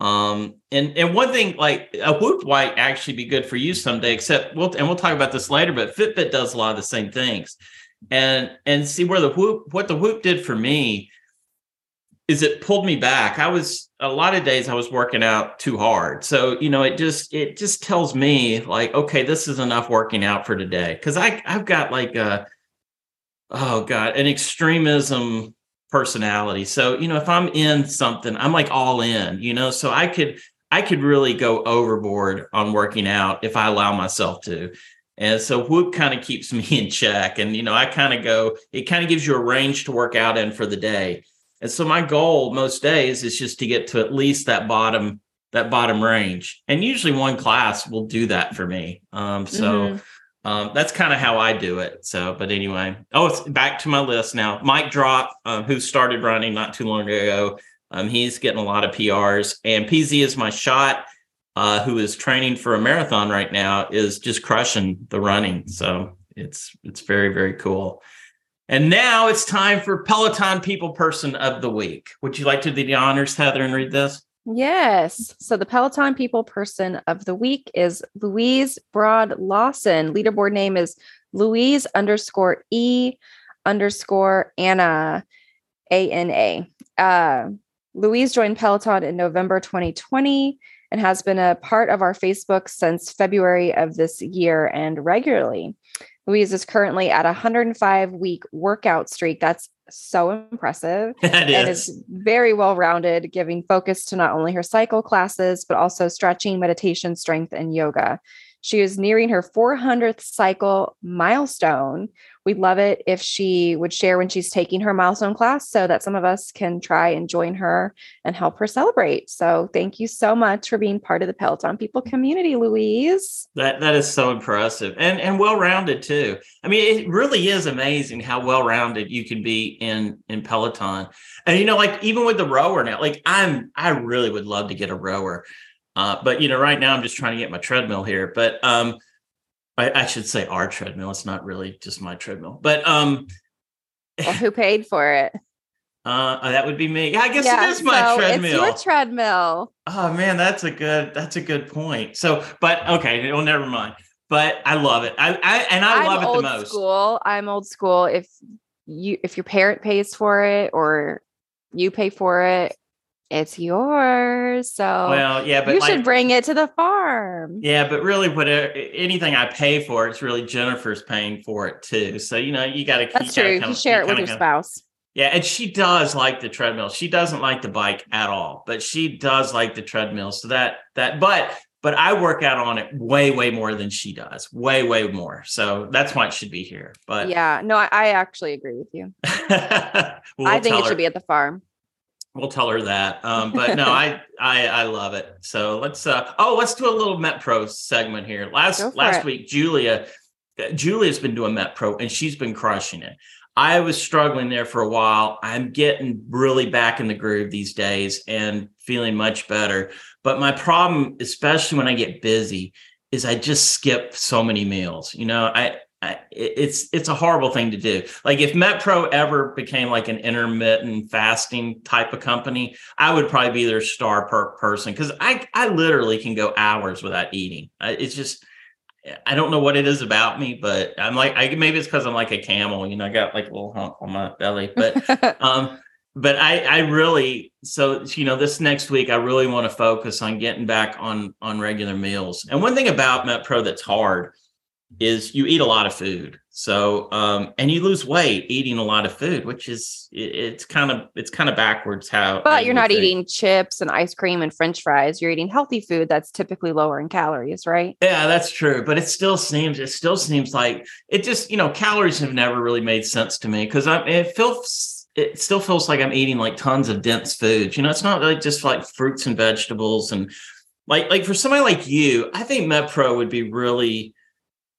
Um, 0.00 0.56
and 0.72 0.96
and 0.98 1.14
one 1.14 1.32
thing 1.32 1.56
like 1.56 1.96
a 2.02 2.12
Whoop 2.12 2.44
might 2.44 2.76
actually 2.76 3.14
be 3.14 3.26
good 3.26 3.46
for 3.46 3.56
you 3.56 3.72
someday. 3.72 4.12
Except 4.12 4.56
we'll 4.56 4.74
and 4.74 4.86
we'll 4.86 4.96
talk 4.96 5.12
about 5.12 5.30
this 5.30 5.48
later. 5.48 5.72
But 5.72 5.94
Fitbit 5.96 6.32
does 6.32 6.54
a 6.54 6.58
lot 6.58 6.70
of 6.70 6.76
the 6.76 6.82
same 6.82 7.12
things, 7.12 7.56
and 8.10 8.50
and 8.66 8.86
see 8.86 9.04
where 9.04 9.20
the 9.20 9.30
Whoop 9.30 9.72
what 9.72 9.86
the 9.86 9.96
Whoop 9.96 10.22
did 10.22 10.44
for 10.44 10.56
me 10.56 11.08
is 12.28 12.42
it 12.42 12.60
pulled 12.60 12.86
me 12.86 12.96
back. 12.96 13.38
I 13.38 13.48
was 13.48 13.90
a 14.00 14.08
lot 14.08 14.34
of 14.34 14.44
days 14.44 14.68
I 14.68 14.74
was 14.74 14.90
working 14.90 15.22
out 15.22 15.58
too 15.58 15.76
hard. 15.76 16.24
So, 16.24 16.58
you 16.60 16.70
know, 16.70 16.82
it 16.82 16.96
just 16.96 17.34
it 17.34 17.56
just 17.56 17.82
tells 17.82 18.14
me 18.14 18.60
like, 18.60 18.94
okay, 18.94 19.22
this 19.22 19.48
is 19.48 19.58
enough 19.58 19.90
working 19.90 20.24
out 20.24 20.46
for 20.46 20.56
today. 20.56 20.98
Cause 21.02 21.16
I 21.16 21.42
I've 21.46 21.64
got 21.64 21.92
like 21.92 22.16
a 22.16 22.46
oh 23.52 23.84
God, 23.84 24.16
an 24.16 24.26
extremism 24.26 25.54
personality. 25.90 26.64
So, 26.64 26.98
you 26.98 27.06
know, 27.06 27.16
if 27.16 27.28
I'm 27.28 27.48
in 27.48 27.86
something, 27.86 28.36
I'm 28.36 28.52
like 28.52 28.70
all 28.70 29.02
in, 29.02 29.40
you 29.40 29.54
know, 29.54 29.70
so 29.70 29.90
I 29.90 30.06
could 30.06 30.40
I 30.70 30.80
could 30.80 31.02
really 31.02 31.34
go 31.34 31.62
overboard 31.64 32.46
on 32.54 32.72
working 32.72 33.06
out 33.06 33.44
if 33.44 33.56
I 33.56 33.66
allow 33.66 33.94
myself 33.94 34.40
to. 34.44 34.72
And 35.18 35.38
so 35.38 35.62
whoop 35.62 35.92
kind 35.94 36.18
of 36.18 36.24
keeps 36.24 36.50
me 36.52 36.64
in 36.70 36.90
check. 36.90 37.38
And, 37.38 37.54
you 37.54 37.62
know, 37.62 37.74
I 37.74 37.86
kind 37.86 38.14
of 38.14 38.24
go, 38.24 38.56
it 38.72 38.82
kind 38.82 39.04
of 39.04 39.10
gives 39.10 39.26
you 39.26 39.34
a 39.34 39.38
range 39.38 39.84
to 39.84 39.92
work 39.92 40.16
out 40.16 40.38
in 40.38 40.50
for 40.50 40.64
the 40.64 40.76
day. 40.76 41.24
And 41.60 41.70
so 41.70 41.84
my 41.84 42.00
goal 42.00 42.54
most 42.54 42.82
days 42.82 43.22
is 43.22 43.38
just 43.38 43.58
to 43.58 43.66
get 43.66 43.86
to 43.88 44.00
at 44.00 44.12
least 44.12 44.46
that 44.46 44.66
bottom 44.66 45.20
that 45.52 45.70
bottom 45.70 46.02
range. 46.02 46.62
And 46.66 46.82
usually 46.82 47.12
one 47.12 47.36
class 47.36 47.86
will 47.86 48.06
do 48.06 48.26
that 48.28 48.56
for 48.56 48.66
me. 48.66 49.02
Um, 49.12 49.46
so 49.46 49.62
mm-hmm. 49.62 49.96
Um, 50.44 50.72
that's 50.74 50.92
kind 50.92 51.12
of 51.12 51.18
how 51.18 51.38
I 51.38 51.52
do 51.52 51.78
it. 51.78 52.04
So, 52.04 52.34
but 52.36 52.50
anyway, 52.50 52.96
oh, 53.12 53.26
it's 53.26 53.40
back 53.40 53.78
to 53.80 53.88
my 53.88 54.00
list 54.00 54.34
now. 54.34 54.60
Mike 54.62 54.90
Drop, 54.90 55.36
uh, 55.44 55.62
who 55.62 55.78
started 55.78 56.22
running 56.22 56.52
not 56.52 56.74
too 56.74 56.86
long 56.86 57.02
ago, 57.02 57.58
um, 57.92 58.08
he's 58.08 58.38
getting 58.38 58.58
a 58.58 58.64
lot 58.64 58.84
of 58.84 58.90
PRs. 58.90 59.58
And 59.64 59.86
PZ 59.86 60.20
is 60.20 60.36
my 60.36 60.50
shot, 60.50 61.04
uh, 61.54 61.84
who 61.84 61.98
is 61.98 62.16
training 62.16 62.56
for 62.56 62.74
a 62.74 62.80
marathon 62.80 63.28
right 63.28 63.52
now, 63.52 63.88
is 63.90 64.18
just 64.18 64.42
crushing 64.42 65.06
the 65.10 65.20
running. 65.20 65.68
So 65.68 66.16
it's 66.34 66.74
it's 66.82 67.02
very 67.02 67.32
very 67.32 67.54
cool. 67.54 68.02
And 68.68 68.88
now 68.88 69.28
it's 69.28 69.44
time 69.44 69.80
for 69.80 70.02
Peloton 70.02 70.60
People 70.60 70.92
Person 70.92 71.36
of 71.36 71.60
the 71.60 71.70
Week. 71.70 72.08
Would 72.22 72.38
you 72.38 72.46
like 72.46 72.62
to 72.62 72.70
do 72.70 72.84
the 72.84 72.94
honors, 72.94 73.36
Heather, 73.36 73.62
and 73.62 73.74
read 73.74 73.92
this? 73.92 74.22
Yes. 74.44 75.34
So 75.38 75.56
the 75.56 75.66
Peloton 75.66 76.14
People 76.14 76.42
Person 76.42 76.96
of 77.06 77.24
the 77.24 77.34
Week 77.34 77.70
is 77.74 78.02
Louise 78.20 78.78
Broad 78.92 79.38
Lawson. 79.38 80.12
Leaderboard 80.12 80.52
name 80.52 80.76
is 80.76 80.96
Louise 81.32 81.86
underscore 81.94 82.64
E 82.70 83.14
underscore 83.64 84.52
Anna 84.58 85.24
A 85.90 86.10
N 86.10 86.30
A. 86.30 86.70
Uh, 86.98 87.50
Louise 87.94 88.32
joined 88.32 88.56
Peloton 88.56 89.04
in 89.04 89.16
November 89.16 89.60
2020 89.60 90.58
and 90.90 91.00
has 91.00 91.22
been 91.22 91.38
a 91.38 91.54
part 91.56 91.88
of 91.88 92.02
our 92.02 92.12
Facebook 92.12 92.68
since 92.68 93.12
February 93.12 93.74
of 93.74 93.96
this 93.96 94.20
year 94.20 94.66
and 94.66 95.04
regularly. 95.04 95.74
Louise 96.26 96.52
is 96.52 96.64
currently 96.64 97.10
at 97.10 97.26
a 97.26 97.30
105 97.30 98.12
week 98.12 98.44
workout 98.52 99.10
streak. 99.10 99.40
That's 99.40 99.68
so 99.90 100.30
impressive. 100.30 101.14
That 101.22 101.50
is. 101.50 101.54
And 101.56 101.68
is 101.68 102.04
very 102.08 102.52
well 102.52 102.76
rounded, 102.76 103.32
giving 103.32 103.64
focus 103.64 104.04
to 104.06 104.16
not 104.16 104.32
only 104.32 104.52
her 104.52 104.62
cycle 104.62 105.02
classes, 105.02 105.64
but 105.64 105.76
also 105.76 106.08
stretching, 106.08 106.60
meditation, 106.60 107.16
strength, 107.16 107.52
and 107.52 107.74
yoga. 107.74 108.20
She 108.62 108.80
is 108.80 108.96
nearing 108.96 109.28
her 109.28 109.42
400th 109.42 110.22
cycle 110.22 110.96
milestone. 111.02 112.08
We'd 112.44 112.58
love 112.58 112.78
it 112.78 113.02
if 113.06 113.20
she 113.20 113.76
would 113.76 113.92
share 113.92 114.18
when 114.18 114.28
she's 114.28 114.50
taking 114.50 114.80
her 114.80 114.94
milestone 114.94 115.34
class 115.34 115.68
so 115.68 115.86
that 115.86 116.02
some 116.02 116.14
of 116.14 116.24
us 116.24 116.50
can 116.50 116.80
try 116.80 117.08
and 117.08 117.28
join 117.28 117.54
her 117.54 117.94
and 118.24 118.34
help 118.34 118.58
her 118.58 118.66
celebrate. 118.66 119.30
So 119.30 119.68
thank 119.72 120.00
you 120.00 120.08
so 120.08 120.34
much 120.34 120.68
for 120.68 120.78
being 120.78 120.98
part 120.98 121.22
of 121.22 121.28
the 121.28 121.34
Peloton 121.34 121.76
People 121.76 122.02
community, 122.02 122.56
Louise. 122.56 123.48
That 123.54 123.80
that 123.80 123.94
is 123.94 124.12
so 124.12 124.30
impressive 124.30 124.94
and 124.98 125.20
and 125.20 125.38
well-rounded 125.38 126.02
too. 126.02 126.38
I 126.64 126.68
mean, 126.68 127.00
it 127.00 127.08
really 127.08 127.48
is 127.48 127.66
amazing 127.66 128.20
how 128.20 128.44
well-rounded 128.44 129.10
you 129.10 129.24
can 129.24 129.42
be 129.42 129.76
in 129.80 130.18
in 130.28 130.42
Peloton. 130.42 131.08
And 131.46 131.58
you 131.58 131.64
know, 131.64 131.76
like 131.76 132.02
even 132.02 132.24
with 132.24 132.38
the 132.38 132.48
rower 132.48 132.82
now, 132.82 133.00
like 133.00 133.22
I'm 133.24 133.70
I 133.76 133.90
really 133.90 134.30
would 134.30 134.46
love 134.46 134.68
to 134.68 134.74
get 134.74 134.90
a 134.90 134.96
rower. 134.96 135.44
Uh, 135.94 136.22
but 136.22 136.40
you 136.40 136.48
know, 136.48 136.58
right 136.58 136.78
now 136.78 136.94
I'm 136.94 137.02
just 137.02 137.16
trying 137.16 137.32
to 137.32 137.38
get 137.38 137.50
my 137.50 137.58
treadmill 137.58 138.02
here. 138.02 138.32
But 138.34 138.62
um, 138.64 138.98
I, 139.76 140.02
I, 140.02 140.06
should 140.06 140.26
say 140.26 140.46
our 140.46 140.68
treadmill. 140.68 141.10
It's 141.10 141.26
not 141.26 141.44
really 141.44 141.78
just 141.82 142.00
my 142.00 142.14
treadmill. 142.14 142.58
But 142.60 142.86
um, 142.86 143.26
well, 144.18 144.32
who 144.32 144.50
paid 144.50 144.86
for 144.86 145.12
it? 145.12 145.32
Uh, 146.04 146.50
that 146.50 146.66
would 146.66 146.76
be 146.76 146.88
me. 146.88 147.12
Yeah, 147.12 147.20
I 147.20 147.28
guess 147.28 147.44
yeah, 147.44 147.64
it 147.64 147.70
is 147.70 147.82
my 147.84 148.00
so 148.00 148.16
treadmill. 148.16 148.64
It's 148.64 148.84
your 148.84 148.92
treadmill. 148.92 149.72
Oh 149.86 150.12
man, 150.12 150.36
that's 150.36 150.64
a 150.64 150.70
good. 150.72 151.14
That's 151.14 151.36
a 151.36 151.40
good 151.40 151.68
point. 151.68 152.16
So, 152.16 152.44
but 152.60 152.84
okay, 152.88 153.30
well, 153.30 153.42
never 153.42 153.66
mind. 153.66 153.94
But 154.28 154.62
I 154.66 154.74
love 154.74 155.04
it. 155.04 155.14
I, 155.16 155.38
I 155.40 155.58
and 155.70 155.84
I 155.84 156.00
I'm 156.00 156.06
love 156.06 156.22
it 156.24 156.36
the 156.38 156.42
most. 156.42 156.68
School. 156.70 157.20
I'm 157.24 157.48
old 157.48 157.68
school. 157.68 158.06
If 158.06 158.28
you 158.86 159.16
if 159.22 159.36
your 159.36 159.44
parent 159.44 159.82
pays 159.82 160.12
for 160.12 160.44
it 160.44 160.70
or 160.72 161.22
you 161.72 161.92
pay 161.92 162.10
for 162.10 162.42
it, 162.42 162.76
it's 163.32 163.58
yours. 163.58 164.72
So 164.72 164.84
well, 164.84 165.46
yeah, 165.46 165.64
but 165.64 165.74
you 165.74 165.80
like, 165.80 165.90
should 165.90 166.04
bring 166.04 166.30
it 166.30 166.44
to 166.44 166.54
the 166.54 166.68
farm. 166.68 167.60
Yeah, 167.62 167.88
but 167.88 168.02
really, 168.02 168.28
whatever 168.28 168.72
anything 168.72 169.34
I 169.34 169.46
pay 169.46 169.84
for, 169.84 170.06
it's 170.06 170.20
really 170.20 170.44
Jennifer's 170.44 171.02
paying 171.02 171.42
for 171.42 171.66
it 171.66 171.82
too. 171.82 172.18
So 172.18 172.36
you 172.36 172.52
know, 172.52 172.64
you 172.64 172.84
got 172.84 172.98
to. 172.98 173.08
That's 173.12 173.34
true. 173.34 173.52
You 173.52 173.74
share 173.74 174.02
it 174.02 174.06
with 174.06 174.18
your 174.18 174.26
kinda, 174.26 174.34
spouse. 174.34 174.82
Yeah, 175.14 175.28
and 175.28 175.44
she 175.44 175.70
does 175.70 176.14
like 176.14 176.40
the 176.40 176.48
treadmill. 176.48 176.90
She 176.90 177.08
doesn't 177.08 177.40
like 177.40 177.62
the 177.62 177.68
bike 177.68 178.04
at 178.12 178.28
all, 178.28 178.64
but 178.66 178.82
she 178.82 179.16
does 179.16 179.54
like 179.54 179.74
the 179.74 179.82
treadmill. 179.82 180.32
So 180.32 180.48
that 180.48 180.76
that, 180.94 181.18
but 181.18 181.58
but 181.80 181.94
I 181.94 182.20
work 182.20 182.42
out 182.42 182.58
on 182.58 182.76
it 182.76 182.90
way 182.92 183.30
way 183.30 183.50
more 183.50 183.74
than 183.74 183.88
she 183.88 184.12
does, 184.12 184.52
way 184.52 184.82
way 184.82 185.08
more. 185.08 185.42
So 185.46 185.88
that's 185.90 186.14
why 186.14 186.26
it 186.26 186.34
should 186.34 186.50
be 186.50 186.64
here. 186.64 186.94
But 187.06 187.28
yeah, 187.28 187.62
no, 187.64 187.76
I, 187.76 187.88
I 187.90 188.08
actually 188.10 188.52
agree 188.52 188.76
with 188.76 188.88
you. 188.92 189.14
we'll 190.36 190.48
I 190.48 190.60
think 190.60 190.76
it 190.76 190.82
her. 190.82 190.88
should 190.88 190.98
be 190.98 191.06
at 191.06 191.14
the 191.14 191.20
farm 191.20 191.62
we'll 192.34 192.48
tell 192.48 192.68
her 192.70 192.82
that. 192.82 193.24
Um, 193.24 193.52
but 193.52 193.76
no, 193.76 193.84
I, 193.88 194.20
I 194.38 194.66
I 194.66 194.82
love 194.84 195.14
it. 195.14 195.36
So 195.40 195.78
let's 195.78 196.06
uh 196.06 196.32
oh 196.38 196.56
let's 196.58 196.74
do 196.74 196.88
a 196.88 196.94
little 196.94 197.18
MetPro 197.18 197.68
segment 197.68 198.26
here. 198.26 198.50
Last 198.52 198.94
last 198.96 199.20
it. 199.20 199.24
week, 199.24 199.46
Julia 199.46 200.06
Julia's 200.74 201.18
been 201.18 201.34
doing 201.34 201.54
MetPro 201.54 202.00
and 202.00 202.10
she's 202.10 202.36
been 202.36 202.54
crushing 202.54 203.02
it. 203.02 203.16
I 203.54 203.80
was 203.80 204.00
struggling 204.00 204.48
there 204.48 204.64
for 204.64 204.80
a 204.80 204.88
while. 204.88 205.38
I'm 205.42 205.72
getting 205.72 206.24
really 206.30 206.70
back 206.70 207.00
in 207.00 207.08
the 207.08 207.14
groove 207.14 207.50
these 207.50 207.74
days 207.74 208.22
and 208.26 208.68
feeling 208.80 209.14
much 209.14 209.46
better. 209.46 209.90
But 210.24 210.40
my 210.40 210.52
problem, 210.52 211.16
especially 211.20 211.76
when 211.76 211.88
I 211.88 211.94
get 211.94 212.22
busy, 212.22 212.72
is 213.10 213.26
I 213.26 213.34
just 213.34 213.72
skip 213.72 214.14
so 214.16 214.42
many 214.42 214.64
meals. 214.64 215.14
You 215.14 215.26
know, 215.26 215.52
I 215.54 215.76
it's 216.30 216.88
it's 216.92 217.08
a 217.08 217.14
horrible 217.14 217.50
thing 217.50 217.70
to 217.70 217.76
do. 217.76 218.02
Like 218.24 218.40
if 218.40 218.54
MetPro 218.54 219.12
ever 219.12 219.52
became 219.54 219.88
like 219.88 220.08
an 220.08 220.18
intermittent 220.18 221.10
fasting 221.10 221.82
type 221.82 222.12
of 222.12 222.20
company, 222.20 222.76
I 222.98 223.14
would 223.14 223.28
probably 223.28 223.52
be 223.52 223.64
their 223.64 223.80
star 223.80 224.26
per 224.28 224.52
person 224.56 224.92
because 224.92 225.12
I 225.20 225.46
I 225.54 225.68
literally 225.68 226.18
can 226.18 226.34
go 226.34 226.52
hours 226.56 227.02
without 227.02 227.32
eating. 227.32 227.70
It's 227.80 228.14
just 228.14 228.44
I 229.26 229.34
don't 229.34 229.50
know 229.50 229.60
what 229.60 229.76
it 229.76 229.86
is 229.86 230.02
about 230.02 230.40
me, 230.40 230.58
but 230.60 230.94
I'm 230.98 231.14
like 231.14 231.34
I 231.36 231.54
maybe 231.54 231.78
it's 231.78 231.86
because 231.86 232.06
I'm 232.06 232.14
like 232.14 232.32
a 232.32 232.38
camel. 232.38 232.86
You 232.86 232.96
know, 232.96 233.06
I 233.06 233.10
got 233.10 233.34
like 233.34 233.48
a 233.48 233.52
little 233.52 233.72
hump 233.72 233.96
on 234.00 234.10
my 234.10 234.32
belly, 234.38 234.70
but 234.74 235.40
um. 235.42 235.78
But 236.14 236.36
I, 236.36 236.58
I 236.58 236.78
really 236.80 237.54
so 237.64 238.02
you 238.02 238.26
know 238.26 238.36
this 238.36 238.60
next 238.60 238.90
week 238.90 239.08
I 239.08 239.14
really 239.14 239.46
want 239.46 239.64
to 239.64 239.74
focus 239.74 240.20
on 240.20 240.38
getting 240.38 240.66
back 240.66 240.96
on 241.00 241.34
on 241.40 241.58
regular 241.58 241.96
meals. 241.96 242.46
And 242.50 242.60
one 242.60 242.74
thing 242.74 242.88
about 242.88 243.24
MetPro 243.24 243.64
that's 243.64 243.80
hard 243.80 244.34
is 245.00 245.34
you 245.34 245.46
eat 245.46 245.60
a 245.60 245.64
lot 245.64 245.86
of 245.86 245.94
food. 245.94 246.38
So 246.54 247.10
um, 247.12 247.54
and 247.56 247.70
you 247.70 247.82
lose 247.82 248.04
weight 248.04 248.46
eating 248.50 248.76
a 248.76 248.82
lot 248.82 249.06
of 249.06 249.12
food, 249.12 249.46
which 249.46 249.68
is 249.68 250.08
it's 250.12 250.66
kind 250.66 250.90
of 250.90 251.08
it's 251.14 251.30
kind 251.30 251.48
of 251.48 251.56
backwards 251.56 252.08
how. 252.08 252.42
But 252.44 252.66
you're 252.66 252.74
not 252.74 252.88
think. 252.88 253.02
eating 253.02 253.26
chips 253.26 253.80
and 253.80 253.90
ice 253.90 254.14
cream 254.14 254.42
and 254.42 254.52
French 254.52 254.82
fries. 254.82 255.22
You're 255.22 255.30
eating 255.30 255.48
healthy 255.48 255.80
food 255.80 256.08
that's 256.08 256.30
typically 256.30 256.72
lower 256.72 257.00
in 257.00 257.08
calories, 257.08 257.66
right? 257.66 257.96
Yeah, 258.02 258.26
that's 258.26 258.50
true. 258.50 258.84
But 258.84 258.98
it 258.98 259.08
still 259.08 259.38
seems 259.38 259.78
it 259.78 259.88
still 259.88 260.16
seems 260.16 260.52
like 260.52 260.86
it 261.08 261.24
just 261.24 261.50
you 261.50 261.56
know 261.56 261.70
calories 261.70 262.18
have 262.18 262.34
never 262.34 262.60
really 262.60 262.82
made 262.82 263.06
sense 263.06 263.38
to 263.38 263.48
me 263.48 263.64
because 263.64 263.86
I 263.86 264.06
it 264.06 264.36
feels 264.36 265.08
it 265.14 265.40
still 265.40 265.60
feels 265.60 265.88
like 265.88 266.00
I'm 266.00 266.12
eating 266.12 266.38
like 266.38 266.56
tons 266.56 266.88
of 266.88 267.02
dense 267.02 267.34
foods. 267.34 267.76
You 267.76 267.82
know, 267.82 267.90
it's 267.90 268.02
not 268.02 268.22
like 268.22 268.40
just 268.40 268.64
like 268.64 268.86
fruits 268.86 269.26
and 269.26 269.36
vegetables 269.36 270.12
and 270.12 270.30
like 270.86 271.10
like 271.10 271.24
for 271.24 271.34
somebody 271.34 271.62
like 271.62 271.86
you, 271.86 272.30
I 272.34 272.42
think 272.42 272.70
MetPro 272.70 273.16
would 273.16 273.30
be 273.30 273.50
really 273.50 274.14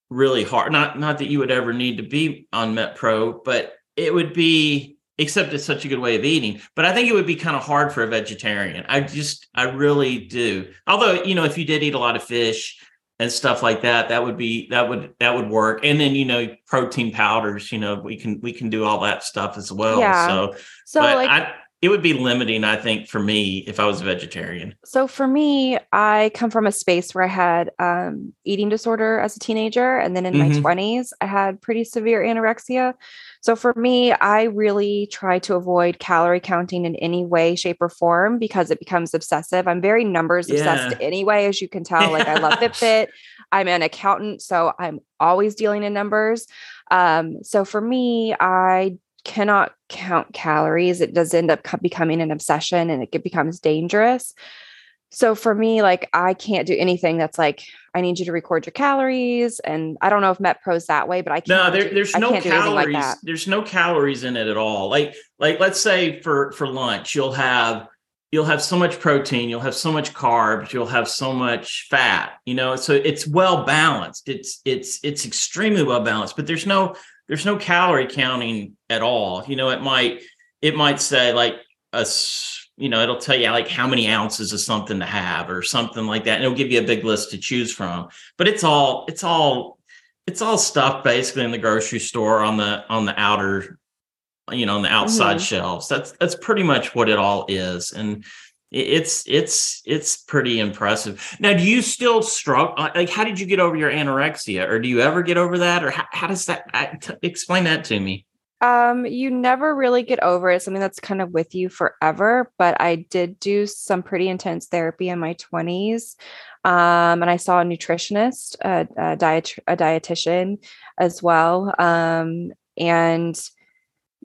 really 0.10 0.43
hard. 0.43 0.72
Not 0.72 0.99
not 0.99 1.20
that 1.20 1.30
you 1.30 1.39
would 1.39 1.51
ever 1.51 1.74
need 1.74 1.97
to 1.97 2.04
be 2.04 2.47
on 2.54 2.76
Met 2.76 2.95
Pro, 2.95 3.41
but 3.43 3.74
it 3.95 4.14
would 4.14 4.34
be 4.34 4.97
except 5.18 5.54
it's 5.54 5.66
such 5.66 5.86
a 5.86 5.88
good 5.88 5.99
way 5.99 6.16
of 6.16 6.26
eating. 6.26 6.62
But 6.76 6.86
I 6.86 6.93
think 6.93 7.08
it 7.08 7.14
would 7.14 7.28
be 7.28 7.36
kind 7.36 7.56
of 7.56 7.64
hard 7.64 7.93
for 7.93 8.04
a 8.04 8.08
vegetarian. 8.08 8.86
I 8.88 9.01
just 9.01 9.47
I 9.54 9.64
really 9.64 10.20
do. 10.20 10.72
Although, 10.88 11.24
you 11.24 11.36
know, 11.36 11.43
if 11.43 11.58
you 11.58 11.66
did 11.66 11.84
eat 11.84 11.93
a 11.93 11.99
lot 11.99 12.16
of 12.16 12.24
fish 12.24 12.80
and 13.20 13.32
stuff 13.32 13.62
like 13.62 13.82
that, 13.82 14.10
that 14.10 14.24
would 14.24 14.38
be 14.38 14.68
that 14.70 14.89
would 14.89 15.14
that 15.20 15.36
would 15.36 15.49
work. 15.49 15.82
And 15.84 15.99
then, 15.99 16.16
you 16.16 16.26
know, 16.26 16.56
protein 16.68 17.12
powders, 17.12 17.72
you 17.72 17.80
know, 17.80 17.95
we 17.95 18.18
can 18.18 18.39
we 18.41 18.54
can 18.54 18.70
do 18.70 18.86
all 18.86 19.01
that 19.01 19.24
stuff 19.24 19.58
as 19.58 19.72
well. 19.72 19.99
Yeah. 19.99 20.28
So 20.28 20.56
so 20.86 21.01
like 21.01 21.30
I, 21.30 21.54
it 21.84 21.89
would 21.89 22.01
be 22.01 22.13
limiting, 22.13 22.63
I 22.63 22.77
think, 22.77 23.09
for 23.09 23.19
me 23.19 23.57
if 23.67 23.77
I 23.77 23.86
was 23.86 23.99
a 23.99 24.05
vegetarian. 24.05 24.73
So 24.86 25.05
for 25.05 25.27
me, 25.27 25.77
I 25.91 26.31
come 26.34 26.49
from 26.49 26.65
a 26.65 26.71
space 26.71 27.13
where 27.13 27.25
I 27.25 27.27
had 27.27 27.71
um, 27.77 28.31
eating 28.45 28.69
disorder 28.69 29.19
as 29.19 29.36
a 29.36 29.39
teenager, 29.39 29.97
and 29.97 30.15
then 30.15 30.25
in 30.25 30.34
mm-hmm. 30.34 30.53
my 30.53 30.59
twenties, 30.61 31.13
I 31.19 31.25
had 31.25 31.61
pretty 31.61 31.84
severe 31.84 32.23
anorexia. 32.23 32.93
So 33.41 33.57
for 33.57 33.73
me, 33.75 34.13
I 34.13 34.43
really 34.43 35.09
try 35.11 35.39
to 35.39 35.55
avoid 35.55 35.99
calorie 35.99 36.39
counting 36.39 36.86
in 36.86 36.95
any 36.95 37.25
way, 37.25 37.53
shape, 37.57 37.81
or 37.81 37.89
form 37.89 38.39
because 38.39 38.71
it 38.71 38.79
becomes 38.79 39.13
obsessive. 39.13 39.67
I'm 39.67 39.81
very 39.81 40.05
numbers 40.05 40.47
yeah. 40.47 40.59
obsessed 40.59 40.95
anyway, 41.01 41.47
as 41.47 41.61
you 41.61 41.67
can 41.67 41.84
tell. 41.84 42.13
Like 42.13 42.29
I 42.29 42.36
love 42.36 42.53
Fitbit. 42.61 43.07
I'm 43.51 43.67
an 43.67 43.81
accountant, 43.81 44.41
so 44.41 44.71
I'm 44.79 45.01
always 45.19 45.53
dealing 45.53 45.84
in 45.84 45.93
numbers. 45.93 46.47
Um, 46.91 47.43
so 47.43 47.65
for 47.65 47.81
me, 47.81 48.34
I 48.39 48.97
cannot 49.24 49.74
count 49.89 50.34
calories. 50.34 51.01
It 51.01 51.13
does 51.13 51.34
end 51.34 51.51
up 51.51 51.65
becoming 51.82 52.21
an 52.21 52.32
obsession 52.32 52.89
and 52.89 53.03
it 53.03 53.24
becomes 53.24 53.59
dangerous. 53.59 54.34
So 55.13 55.36
for 55.36 55.53
me, 55.53 55.84
like 55.84 56.09
I 56.11 56.34
can't 56.34 56.65
do 56.65 56.76
anything 56.76 57.19
that's 57.19 57.38
like 57.38 57.63
I 57.93 58.01
need 58.01 58.17
you 58.17 58.26
to 58.26 58.32
record 58.32 58.65
your 58.65 58.71
calories, 58.71 59.59
and 59.59 59.95
I 60.01 60.09
don't 60.09 60.21
know 60.21 60.32
if 60.32 60.39
MetPro's 60.39 60.88
that 60.88 61.07
way, 61.07 61.21
but 61.21 61.32
I 61.32 61.39
can't. 61.39 61.49
No, 61.49 61.69
there, 61.69 61.93
there's 61.93 62.13
do, 62.13 62.19
no 62.19 62.41
calories. 62.41 62.95
Like 62.95 63.17
there's 63.21 63.47
no 63.47 63.61
calories 63.61 64.24
in 64.24 64.36
it 64.36 64.47
at 64.47 64.57
all. 64.57 64.89
Like 64.89 65.15
like 65.38 65.59
let's 65.59 65.80
say 65.80 66.19
for 66.21 66.51
for 66.53 66.67
lunch, 66.67 67.13
you'll 67.13 67.34
have 67.34 67.88
you'll 68.32 68.45
have 68.45 68.63
so 68.63 68.76
much 68.76 68.99
protein, 68.99 69.49
you'll 69.49 69.59
have 69.59 69.76
so 69.76 69.91
much 69.91 70.11
carbs, 70.15 70.74
you'll 70.74 70.88
have 70.88 71.07
so 71.07 71.32
much 71.32 71.86
fat. 71.91 72.34
You 72.47 72.55
know, 72.55 72.76
so 72.76 72.93
it's 72.93 73.28
well 73.28 73.63
balanced. 73.65 74.28
It's 74.28 74.61
it's 74.65 74.99
it's 75.03 75.28
extremely 75.28 75.84
well 75.84 76.01
balanced, 76.01 76.36
but 76.36 76.47
there's 76.47 76.65
no 76.65 76.95
there's 77.28 77.45
no 77.45 77.57
calorie 77.57 78.07
counting 78.07 78.76
at 78.93 79.01
all. 79.01 79.43
You 79.45 79.55
know, 79.55 79.69
it 79.69 79.81
might 79.81 80.21
it 80.61 80.75
might 80.75 81.01
say 81.01 81.33
like 81.33 81.55
a 81.91 82.05
you 82.75 82.89
know, 82.89 83.01
it'll 83.01 83.17
tell 83.17 83.37
you 83.37 83.49
like 83.51 83.67
how 83.67 83.87
many 83.87 84.07
ounces 84.07 84.51
of 84.51 84.59
something 84.59 84.99
to 84.99 85.05
have 85.05 85.49
or 85.49 85.61
something 85.61 86.05
like 86.07 86.23
that. 86.23 86.35
And 86.35 86.43
it'll 86.43 86.57
give 86.57 86.71
you 86.71 86.79
a 86.79 86.85
big 86.85 87.03
list 87.03 87.31
to 87.31 87.37
choose 87.37 87.71
from. 87.71 88.09
But 88.37 88.47
it's 88.47 88.63
all, 88.63 89.05
it's 89.07 89.23
all, 89.23 89.77
it's 90.25 90.41
all 90.41 90.57
stuff 90.57 91.03
basically 91.03 91.43
in 91.43 91.51
the 91.51 91.57
grocery 91.57 91.99
store 91.99 92.41
on 92.41 92.57
the 92.57 92.85
on 92.89 93.05
the 93.05 93.19
outer, 93.19 93.77
you 94.51 94.65
know, 94.65 94.77
on 94.77 94.81
the 94.81 94.91
outside 94.91 95.37
mm-hmm. 95.37 95.43
shelves. 95.43 95.87
That's 95.87 96.13
that's 96.13 96.35
pretty 96.35 96.63
much 96.63 96.95
what 96.95 97.09
it 97.09 97.17
all 97.17 97.45
is. 97.47 97.91
And 97.91 98.23
it's 98.71 99.25
it's 99.27 99.81
it's 99.85 100.17
pretty 100.17 100.59
impressive. 100.59 101.35
Now, 101.39 101.53
do 101.53 101.63
you 101.63 101.81
still 101.81 102.23
struggle? 102.23 102.73
Uh, 102.77 102.89
like, 102.95 103.09
how 103.09 103.25
did 103.25 103.39
you 103.39 103.45
get 103.45 103.59
over 103.59 103.75
your 103.75 103.91
anorexia, 103.91 104.67
or 104.67 104.79
do 104.79 104.87
you 104.87 105.01
ever 105.01 105.21
get 105.23 105.37
over 105.37 105.59
that, 105.59 105.83
or 105.83 105.91
how, 105.91 106.05
how 106.11 106.27
does 106.27 106.45
that? 106.45 107.19
explain 107.21 107.65
that 107.65 107.83
to 107.85 107.99
me. 107.99 108.25
Um, 108.64 109.05
you 109.05 109.30
never 109.30 109.76
really 109.76 110.03
get 110.03 110.24
over 110.24 110.49
it. 110.49 110.61
Something 110.61 110.80
that's 110.80 111.01
kind 111.01 111.22
of 111.22 111.32
with 111.32 111.53
you 111.53 111.68
forever. 111.68 112.49
But 112.57 112.80
I 112.80 112.95
did 112.95 113.38
do 113.38 113.68
some 113.68 114.01
pretty 114.01 114.30
intense 114.30 114.68
therapy 114.68 115.09
in 115.09 115.20
my 115.20 115.34
20s. 115.34 116.16
Um, 116.64 117.22
and 117.22 117.30
I 117.30 117.36
saw 117.36 117.59
a 117.59 117.66
nutritionist, 117.66 118.55
a, 118.61 118.88
a 118.95 119.16
diet, 119.18 119.53
a 119.68 119.76
dietitian 119.76 120.64
as 120.97 121.22
well. 121.22 121.76
Um, 121.78 122.53
and 122.78 123.38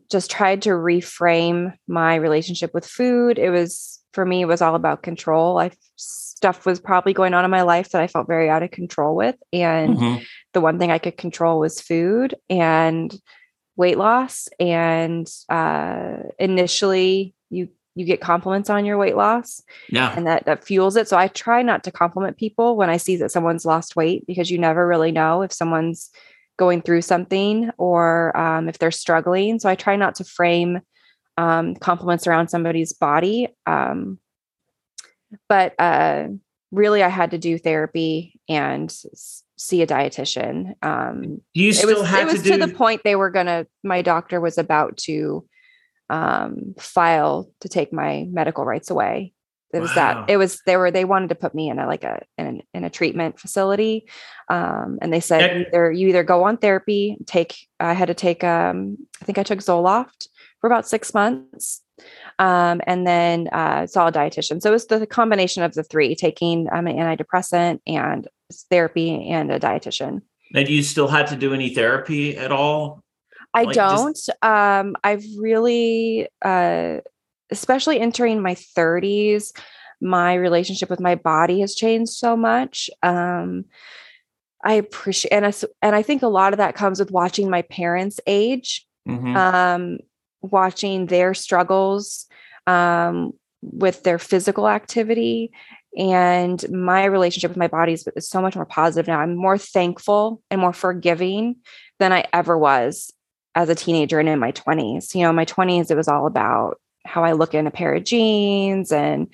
just 0.09 0.31
tried 0.31 0.63
to 0.63 0.71
reframe 0.71 1.75
my 1.89 2.15
relationship 2.15 2.73
with 2.73 2.87
food. 2.87 3.41
It 3.41 3.51
was 3.51 4.01
for 4.13 4.25
me, 4.25 4.43
it 4.43 4.47
was 4.47 4.63
all 4.63 4.77
about 4.77 5.03
control. 5.03 5.59
I 5.59 5.73
stuff 5.97 6.65
was 6.65 6.79
probably 6.79 7.13
going 7.13 7.35
on 7.35 7.45
in 7.45 7.51
my 7.51 7.63
life 7.63 7.91
that 7.91 8.03
I 8.03 8.07
felt 8.07 8.29
very 8.29 8.49
out 8.49 8.63
of 8.63 8.71
control 8.71 9.17
with. 9.17 9.35
And 9.53 9.97
mm-hmm. 9.97 10.23
the 10.53 10.61
one 10.61 10.79
thing 10.79 10.93
I 10.93 10.99
could 10.99 11.17
control 11.17 11.59
was 11.59 11.81
food. 11.81 12.37
And 12.49 13.13
weight 13.79 13.97
loss 13.97 14.49
and 14.59 15.31
uh, 15.49 16.17
initially 16.39 17.33
you 17.49 17.69
you 17.95 18.05
get 18.05 18.21
compliments 18.21 18.69
on 18.71 18.85
your 18.85 18.99
weight 18.99 19.17
loss 19.17 19.63
yeah. 19.89 20.13
and 20.17 20.27
that 20.27 20.45
that 20.45 20.65
fuels 20.65 20.97
it. 20.97 21.09
So 21.09 21.17
i 21.17 21.29
try 21.29 21.63
not 21.63 21.85
to 21.85 21.93
compliment 21.93 22.37
people 22.37 22.77
when 22.77 22.91
i 22.91 22.97
see 22.97 23.17
that 23.17 23.31
someone's 23.31 23.65
lost 23.65 23.97
weight 23.97 24.27
because 24.27 24.51
you 24.51 24.59
never 24.59 24.87
really 24.87 25.13
know 25.13 25.43
if 25.43 25.53
someone's 25.53 26.11
going 26.59 26.83
through 26.83 27.03
something 27.03 27.71
or 27.79 28.37
um, 28.37 28.69
if 28.69 28.79
they're 28.79 28.91
struggling. 28.91 29.61
So 29.61 29.69
i 29.71 29.75
try 29.75 29.97
not 29.97 30.17
to 30.17 30.25
frame 30.25 30.81
um, 31.39 31.77
compliments 31.77 32.27
around 32.27 32.49
somebody's 32.49 32.93
body 32.93 33.49
um, 33.65 34.19
but 35.49 35.75
uh, 35.79 36.27
really 36.73 37.03
i 37.05 37.09
had 37.09 37.31
to 37.31 37.39
do 37.39 37.59
therapy 37.59 38.41
and 38.49 38.93
see 39.59 39.83
a 39.83 39.87
dietitian. 39.87 40.73
Um, 40.83 41.43
you 41.53 41.73
still 41.73 41.91
it 41.91 41.99
was, 41.99 42.09
have 42.09 42.29
it 42.29 42.33
was 42.33 42.43
to, 42.43 42.51
do... 42.51 42.59
to 42.59 42.67
the 42.67 42.73
point 42.73 43.03
they 43.05 43.17
were 43.17 43.31
gonna. 43.31 43.67
My 43.83 44.01
doctor 44.01 44.41
was 44.41 44.57
about 44.57 44.97
to 44.99 45.47
um, 46.09 46.75
file 46.79 47.51
to 47.61 47.69
take 47.69 47.93
my 47.93 48.27
medical 48.31 48.65
rights 48.65 48.91
away. 48.91 49.35
It 49.75 49.81
was 49.81 49.91
wow. 49.91 50.25
that. 50.25 50.31
It 50.31 50.39
was 50.39 50.63
they 50.65 50.79
were 50.79 50.91
they 50.91 51.05
wanted 51.05 51.29
to 51.29 51.35
put 51.35 51.55
me 51.55 51.69
in 51.69 51.79
a 51.79 51.87
like 51.87 52.05
a 52.05 52.23
in, 52.39 52.63
in 52.73 52.85
a 52.85 52.91
treatment 52.91 53.39
facility, 53.39 54.09
um, 54.49 54.99
and 55.03 55.13
they 55.13 55.21
said 55.21 55.43
that... 55.43 55.69
either 55.69 55.93
you 55.93 56.09
either 56.09 56.25
go 56.25 56.45
on 56.45 56.57
therapy, 56.57 57.19
take. 57.27 57.55
I 57.79 57.93
had 57.93 58.07
to 58.07 58.15
take. 58.15 58.43
Um, 58.43 58.97
I 59.21 59.27
think 59.27 59.37
I 59.37 59.43
took 59.43 59.59
Zoloft 59.59 60.29
for 60.61 60.69
about 60.69 60.89
six 60.89 61.13
months. 61.13 61.83
Um, 62.39 62.81
and 62.87 63.05
then 63.07 63.49
uh, 63.49 63.87
saw 63.87 64.09
a 64.09 64.13
dietitian. 64.13 64.63
So 64.63 64.71
it 64.71 64.73
was 64.73 64.87
the 64.87 65.07
combination 65.07 65.63
of 65.65 65.75
the 65.75 65.83
three: 65.83 66.15
taking 66.15 66.69
um, 66.73 66.87
an 66.87 66.97
antidepressant 66.97 67.81
and 67.87 68.29
therapy 68.71 69.29
and 69.29 69.51
a 69.51 69.59
dietitian. 69.59 70.23
And 70.55 70.69
you 70.69 70.83
still 70.83 71.09
had 71.09 71.27
to 71.29 71.37
do 71.37 71.53
any 71.53 71.75
therapy 71.75 72.37
at 72.37 72.53
all? 72.53 73.03
I 73.55 73.65
like 73.65 73.75
don't. 73.75 74.17
Just- 74.17 74.31
um, 74.43 74.97
I've 75.05 75.25
really, 75.39 76.29
uh, 76.45 76.99
especially 77.51 78.01
entering 78.01 78.41
my 78.41 78.55
30s, 78.55 79.53
my 80.01 80.35
relationship 80.35 80.91
with 80.91 81.01
my 81.01 81.17
body 81.17 81.61
has 81.61 81.75
changed 81.75 82.13
so 82.13 82.37
much. 82.37 82.89
Um, 83.03 83.65
I 84.65 84.75
appreciate 84.75 85.33
and 85.33 85.47
I, 85.47 85.53
and 85.83 85.95
I 85.95 86.03
think 86.03 86.23
a 86.23 86.29
lot 86.29 86.53
of 86.53 86.59
that 86.59 86.75
comes 86.75 86.99
with 86.99 87.11
watching 87.11 87.49
my 87.49 87.63
parents 87.63 88.21
age, 88.27 88.87
mm-hmm. 89.09 89.37
um, 89.37 89.99
watching 90.41 91.07
their 91.07 91.35
struggles 91.35 92.27
um, 92.69 93.33
with 93.63 94.05
their 94.05 94.19
physical 94.19 94.69
activity 94.69 95.51
and 95.97 96.65
my 96.71 97.05
relationship 97.07 97.51
with 97.51 97.59
my 97.59 97.67
body 97.67 97.95
is, 97.95 98.07
is 98.15 98.29
so 98.29 98.43
much 98.43 98.55
more 98.55 98.67
positive 98.67 99.09
now. 99.09 99.21
I'm 99.21 99.35
more 99.35 99.59
thankful 99.59 100.43
and 100.51 100.61
more 100.61 100.73
forgiving 100.73 101.57
than 101.99 102.13
I 102.13 102.25
ever 102.33 102.57
was 102.57 103.13
as 103.55 103.69
a 103.69 103.75
teenager 103.75 104.21
and 104.21 104.29
in 104.29 104.39
my 104.39 104.53
20s. 104.53 105.15
You 105.15 105.23
know, 105.23 105.33
my 105.33 105.47
20s, 105.47 105.91
it 105.91 105.97
was 105.97 106.09
all 106.09 106.27
about 106.27 106.79
how 107.05 107.25
I 107.25 107.33
look 107.33 107.55
in 107.55 107.67
a 107.67 107.71
pair 107.71 107.95
of 107.95 108.05
jeans 108.05 108.93
and 108.93 109.33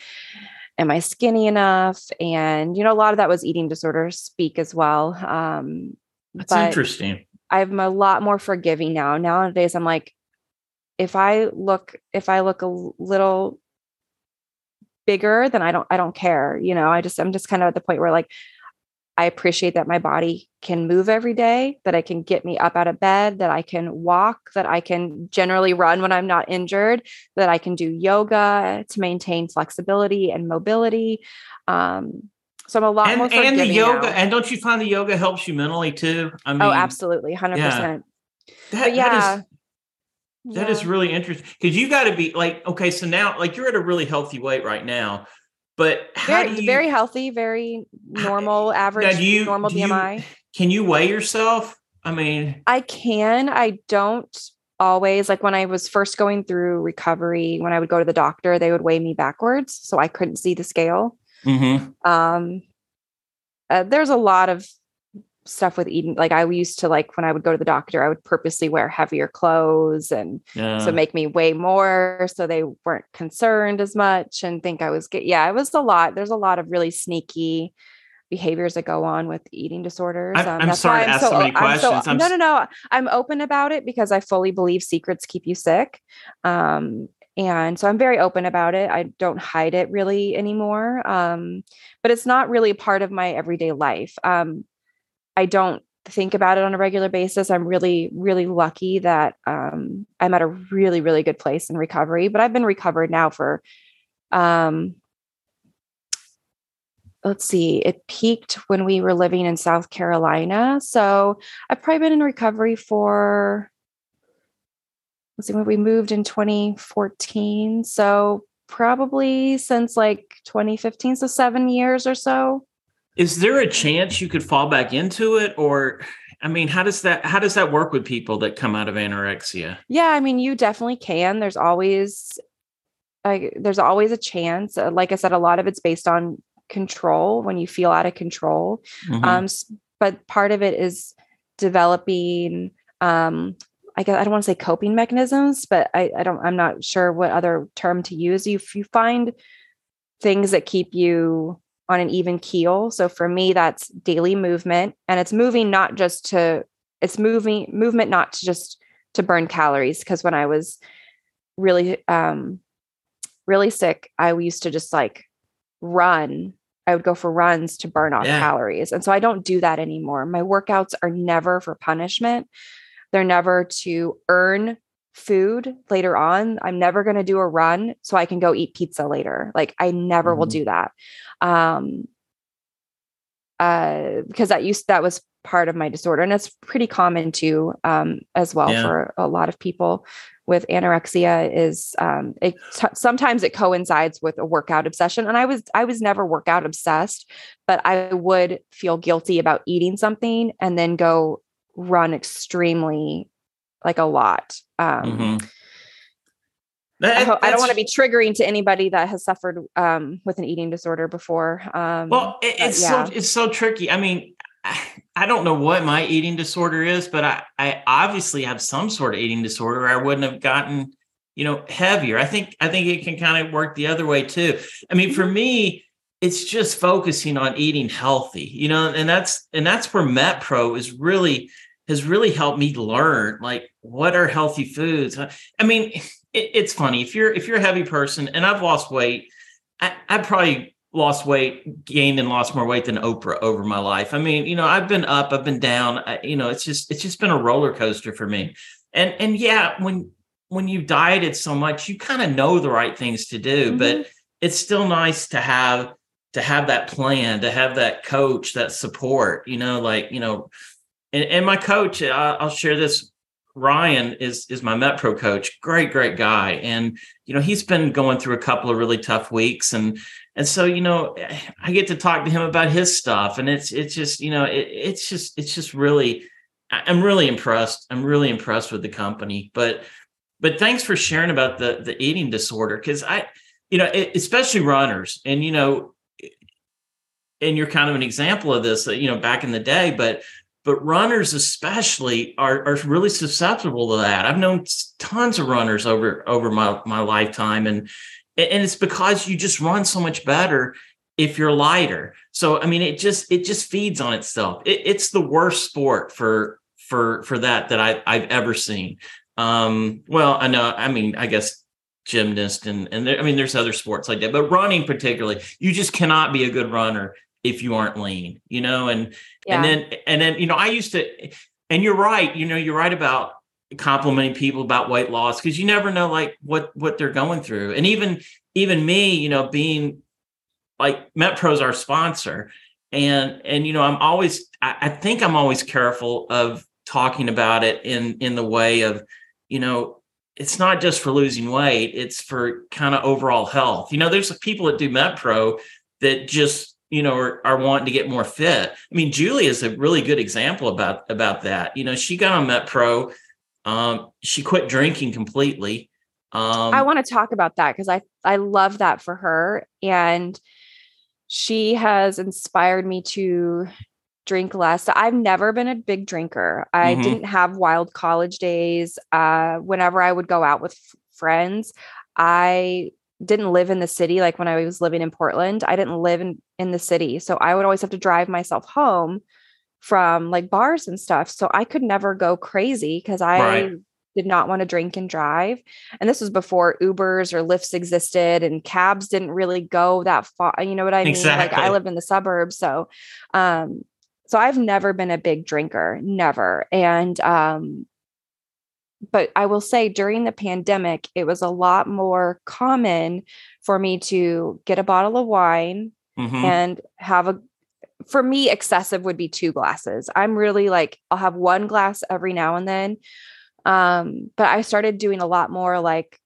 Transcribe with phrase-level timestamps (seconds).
[0.79, 2.01] am I skinny enough?
[2.21, 5.15] And, you know, a lot of that was eating disorder speak as well.
[5.15, 5.97] Um,
[6.35, 7.27] That's interesting.
[7.51, 9.17] I'm a lot more forgiving now.
[9.19, 10.15] Nowadays, I'm like,
[10.99, 13.59] if I look, if I look a little
[15.07, 16.59] bigger, then I don't I don't care.
[16.59, 18.31] You know, I just I'm just kind of at the point where like
[19.17, 22.75] I appreciate that my body can move every day, that I can get me up
[22.75, 26.49] out of bed, that I can walk, that I can generally run when I'm not
[26.49, 31.21] injured, that I can do yoga to maintain flexibility and mobility.
[31.69, 32.29] Um,
[32.67, 34.09] so I'm a lot and, more and the yoga.
[34.09, 34.15] Now.
[34.15, 36.33] And don't you find the yoga helps you mentally too?
[36.45, 37.71] I oh, mean, oh, absolutely, hundred yeah.
[37.71, 38.05] percent.
[38.73, 39.45] That, yeah, that is,
[40.53, 43.69] that is really interesting because you got to be like, okay, so now like you're
[43.69, 45.27] at a really healthy weight right now,
[45.77, 50.19] but very, you, very healthy, very normal, average, you, normal BMI.
[50.19, 50.25] You,
[50.57, 51.77] can you weigh yourself?
[52.05, 53.49] I mean, I can.
[53.49, 57.59] I don't always like when I was first going through recovery.
[57.61, 60.37] When I would go to the doctor, they would weigh me backwards, so I couldn't
[60.37, 61.17] see the scale.
[61.45, 62.09] Mm-hmm.
[62.09, 62.63] Um,
[63.71, 64.67] uh, there's a lot of
[65.47, 68.03] stuff with eating like i used to like when i would go to the doctor
[68.03, 70.79] i would purposely wear heavier clothes and yeah.
[70.79, 75.07] so make me weigh more so they weren't concerned as much and think i was
[75.07, 77.75] get yeah it was a lot there's a lot of really sneaky
[78.31, 82.05] behaviors that go on with eating disorders um, i'm, sorry to ask so, so questions
[82.05, 85.55] so, no no no i'm open about it because i fully believe secrets keep you
[85.55, 86.01] sick
[86.45, 91.63] um, and so i'm very open about it i don't hide it really anymore um,
[92.03, 94.65] but it's not really part of my everyday life um,
[95.37, 97.51] i don't think about it on a regular basis.
[97.51, 102.29] I'm really really lucky that um, i'm at a really really good place in recovery
[102.29, 103.63] but i've been recovered now for
[104.31, 104.97] um,
[107.23, 110.79] let's see it peaked when we were living in south carolina.
[110.81, 111.39] So
[111.71, 113.71] i've probably been in recovery for
[115.39, 122.07] let's see when we moved in 2014 so probably since like 2015 so seven years
[122.07, 122.67] or so
[123.17, 125.55] is there a chance you could fall back into it?
[125.57, 126.01] Or
[126.43, 128.97] i mean how does that how does that work with people that come out of
[128.97, 129.79] anorexia?
[129.89, 131.41] Yeah i mean you definitely can.
[131.41, 132.39] There's always
[133.25, 134.77] like there's always a chance.
[134.77, 138.07] Uh, like i said a lot of it's based on control when you feel out
[138.07, 138.83] of control.
[139.09, 139.25] Mm-hmm.
[139.25, 139.47] um
[140.01, 141.15] but part of it is
[141.57, 143.57] developing um
[143.97, 146.83] I guess I don't want to say coping mechanisms, but I, I don't I'm not
[146.83, 148.47] sure what other term to use.
[148.47, 149.33] You you find
[150.21, 152.91] things that keep you on an even keel.
[152.91, 154.95] So for me, that's daily movement.
[155.09, 156.65] And it's moving not just to
[157.01, 158.79] it's moving movement not to just
[159.15, 160.03] to burn calories.
[160.03, 160.79] Cause when I was
[161.57, 162.61] really um
[163.47, 165.25] really sick, I used to just like
[165.81, 166.55] run.
[166.87, 168.41] I would go for runs to burn off yeah.
[168.41, 168.93] calories.
[168.93, 170.27] And so I don't do that anymore.
[170.27, 172.49] My workouts are never for punishment.
[173.13, 174.77] They're never to earn
[175.15, 176.59] food later on.
[176.63, 179.53] I'm never going to do a run so I can go eat pizza later.
[179.55, 180.39] Like I never mm-hmm.
[180.41, 180.93] will do that.
[181.41, 182.09] Um
[183.61, 187.73] uh because that used that was part of my disorder and it's pretty common too
[187.85, 188.83] um as well yeah.
[188.83, 190.05] for a lot of people
[190.47, 195.45] with anorexia is um it t- sometimes it coincides with a workout obsession and I
[195.45, 197.31] was I was never workout obsessed
[197.69, 201.43] but I would feel guilty about eating something and then go
[201.77, 203.29] run extremely
[203.85, 204.57] like a lot.
[204.79, 205.47] Um, mm-hmm.
[207.01, 210.39] That, I, I, don't want to be triggering to anybody that has suffered um, with
[210.39, 211.61] an eating disorder before.
[211.77, 213.05] Um, well, it, it's yeah.
[213.05, 213.91] so it's so tricky.
[213.91, 214.35] I mean,
[215.17, 219.15] I don't know what my eating disorder is, but I, I obviously have some sort
[219.15, 219.87] of eating disorder.
[219.87, 220.93] I wouldn't have gotten,
[221.35, 222.19] you know, heavier.
[222.19, 224.59] I think I think it can kind of work the other way too.
[224.91, 225.85] I mean, for me,
[226.21, 230.93] it's just focusing on eating healthy, you know, and that's and that's where MetPro is
[230.93, 231.51] really
[231.89, 235.19] has really helped me learn like what are healthy foods.
[235.19, 235.93] I mean,
[236.33, 239.31] it, it's funny if you're if you're a heavy person, and I've lost weight.
[239.81, 244.15] I, I probably lost weight, gained and lost more weight than Oprah over my life.
[244.15, 245.99] I mean, you know, I've been up, I've been down.
[245.99, 248.55] I, you know, it's just it's just been a roller coaster for me.
[248.93, 250.11] And and yeah, when
[250.49, 253.79] when you dieted so much, you kind of know the right things to do, mm-hmm.
[253.79, 254.07] but
[254.41, 255.95] it's still nice to have
[256.35, 259.47] to have that plan, to have that coach, that support.
[259.49, 260.51] You know, like you know
[261.15, 263.11] and, and my coach, I, will share this.
[263.55, 265.61] Ryan is is my Met Pro coach.
[265.61, 269.31] Great, great guy, and you know he's been going through a couple of really tough
[269.31, 269.97] weeks, and
[270.35, 271.15] and so you know
[271.63, 274.45] I get to talk to him about his stuff, and it's it's just you know
[274.45, 276.25] it, it's just it's just really
[276.69, 277.87] I'm really impressed.
[277.91, 279.85] I'm really impressed with the company, but
[280.41, 283.29] but thanks for sharing about the the eating disorder because I
[283.71, 285.95] you know especially runners, and you know
[287.41, 289.91] and you're kind of an example of this, uh, you know, back in the day,
[289.91, 290.23] but
[290.65, 294.25] but runners especially are, are really susceptible to that.
[294.25, 294.65] I've known
[294.99, 297.89] tons of runners over over my my lifetime, and
[298.37, 300.75] and it's because you just run so much better
[301.17, 302.15] if you're lighter.
[302.33, 304.63] So I mean, it just it just feeds on itself.
[304.65, 308.99] It, it's the worst sport for for for that that I I've ever seen.
[309.37, 310.73] Um, well, I know.
[310.77, 311.63] I mean, I guess
[312.07, 315.73] gymnast and and there, I mean, there's other sports like that, but running particularly, you
[315.73, 317.15] just cannot be a good runner
[317.45, 319.15] if you aren't lean, you know, and
[319.47, 319.57] yeah.
[319.57, 321.31] and then and then you know, I used to
[321.71, 323.35] and you're right, you know, you're right about
[323.77, 327.75] complimenting people about weight loss because you never know like what what they're going through.
[327.75, 328.23] And even
[328.55, 330.03] even me, you know, being
[330.79, 332.51] like MetPro's our sponsor.
[332.91, 337.65] And and you know, I'm always I, I think I'm always careful of talking about
[337.65, 339.05] it in in the way of,
[339.49, 340.01] you know,
[340.37, 343.93] it's not just for losing weight, it's for kind of overall health.
[343.93, 345.61] You know, there's people that do MetPro
[346.01, 348.71] that just you know, are, are wanting to get more fit.
[348.71, 351.77] I mean, Julie is a really good example about about that.
[351.77, 353.13] You know, she got on MetPro.
[353.65, 355.91] Um, she quit drinking completely.
[356.31, 360.41] Um, I want to talk about that because I I love that for her, and
[361.27, 363.67] she has inspired me to
[364.25, 364.89] drink less.
[364.89, 366.69] I've never been a big drinker.
[366.73, 367.03] I mm-hmm.
[367.03, 369.01] didn't have wild college days.
[369.11, 371.73] Uh, whenever I would go out with f- friends,
[372.17, 372.93] I
[373.25, 375.65] didn't live in the city like when I was living in Portland.
[375.65, 377.19] I didn't live in in the city.
[377.19, 379.21] So I would always have to drive myself home
[379.81, 381.29] from like bars and stuff.
[381.29, 383.73] So I could never go crazy because I right.
[384.17, 385.59] did not want to drink and drive.
[386.01, 390.55] And this was before Ubers or Lyfts existed and cabs didn't really go that far.
[390.59, 391.09] You know what I mean?
[391.09, 391.55] Exactly.
[391.55, 392.57] Like I lived in the suburbs.
[392.57, 392.89] So,
[393.35, 393.83] um,
[394.27, 396.67] so I've never been a big drinker, never.
[396.73, 397.87] And, um,
[399.11, 403.23] but I will say during the pandemic, it was a lot more common
[403.63, 406.37] for me to get a bottle of wine mm-hmm.
[406.37, 407.41] and have a
[408.07, 410.11] for me, excessive would be two glasses.
[410.15, 412.99] I'm really like, I'll have one glass every now and then.
[413.65, 416.21] Um, but I started doing a lot more like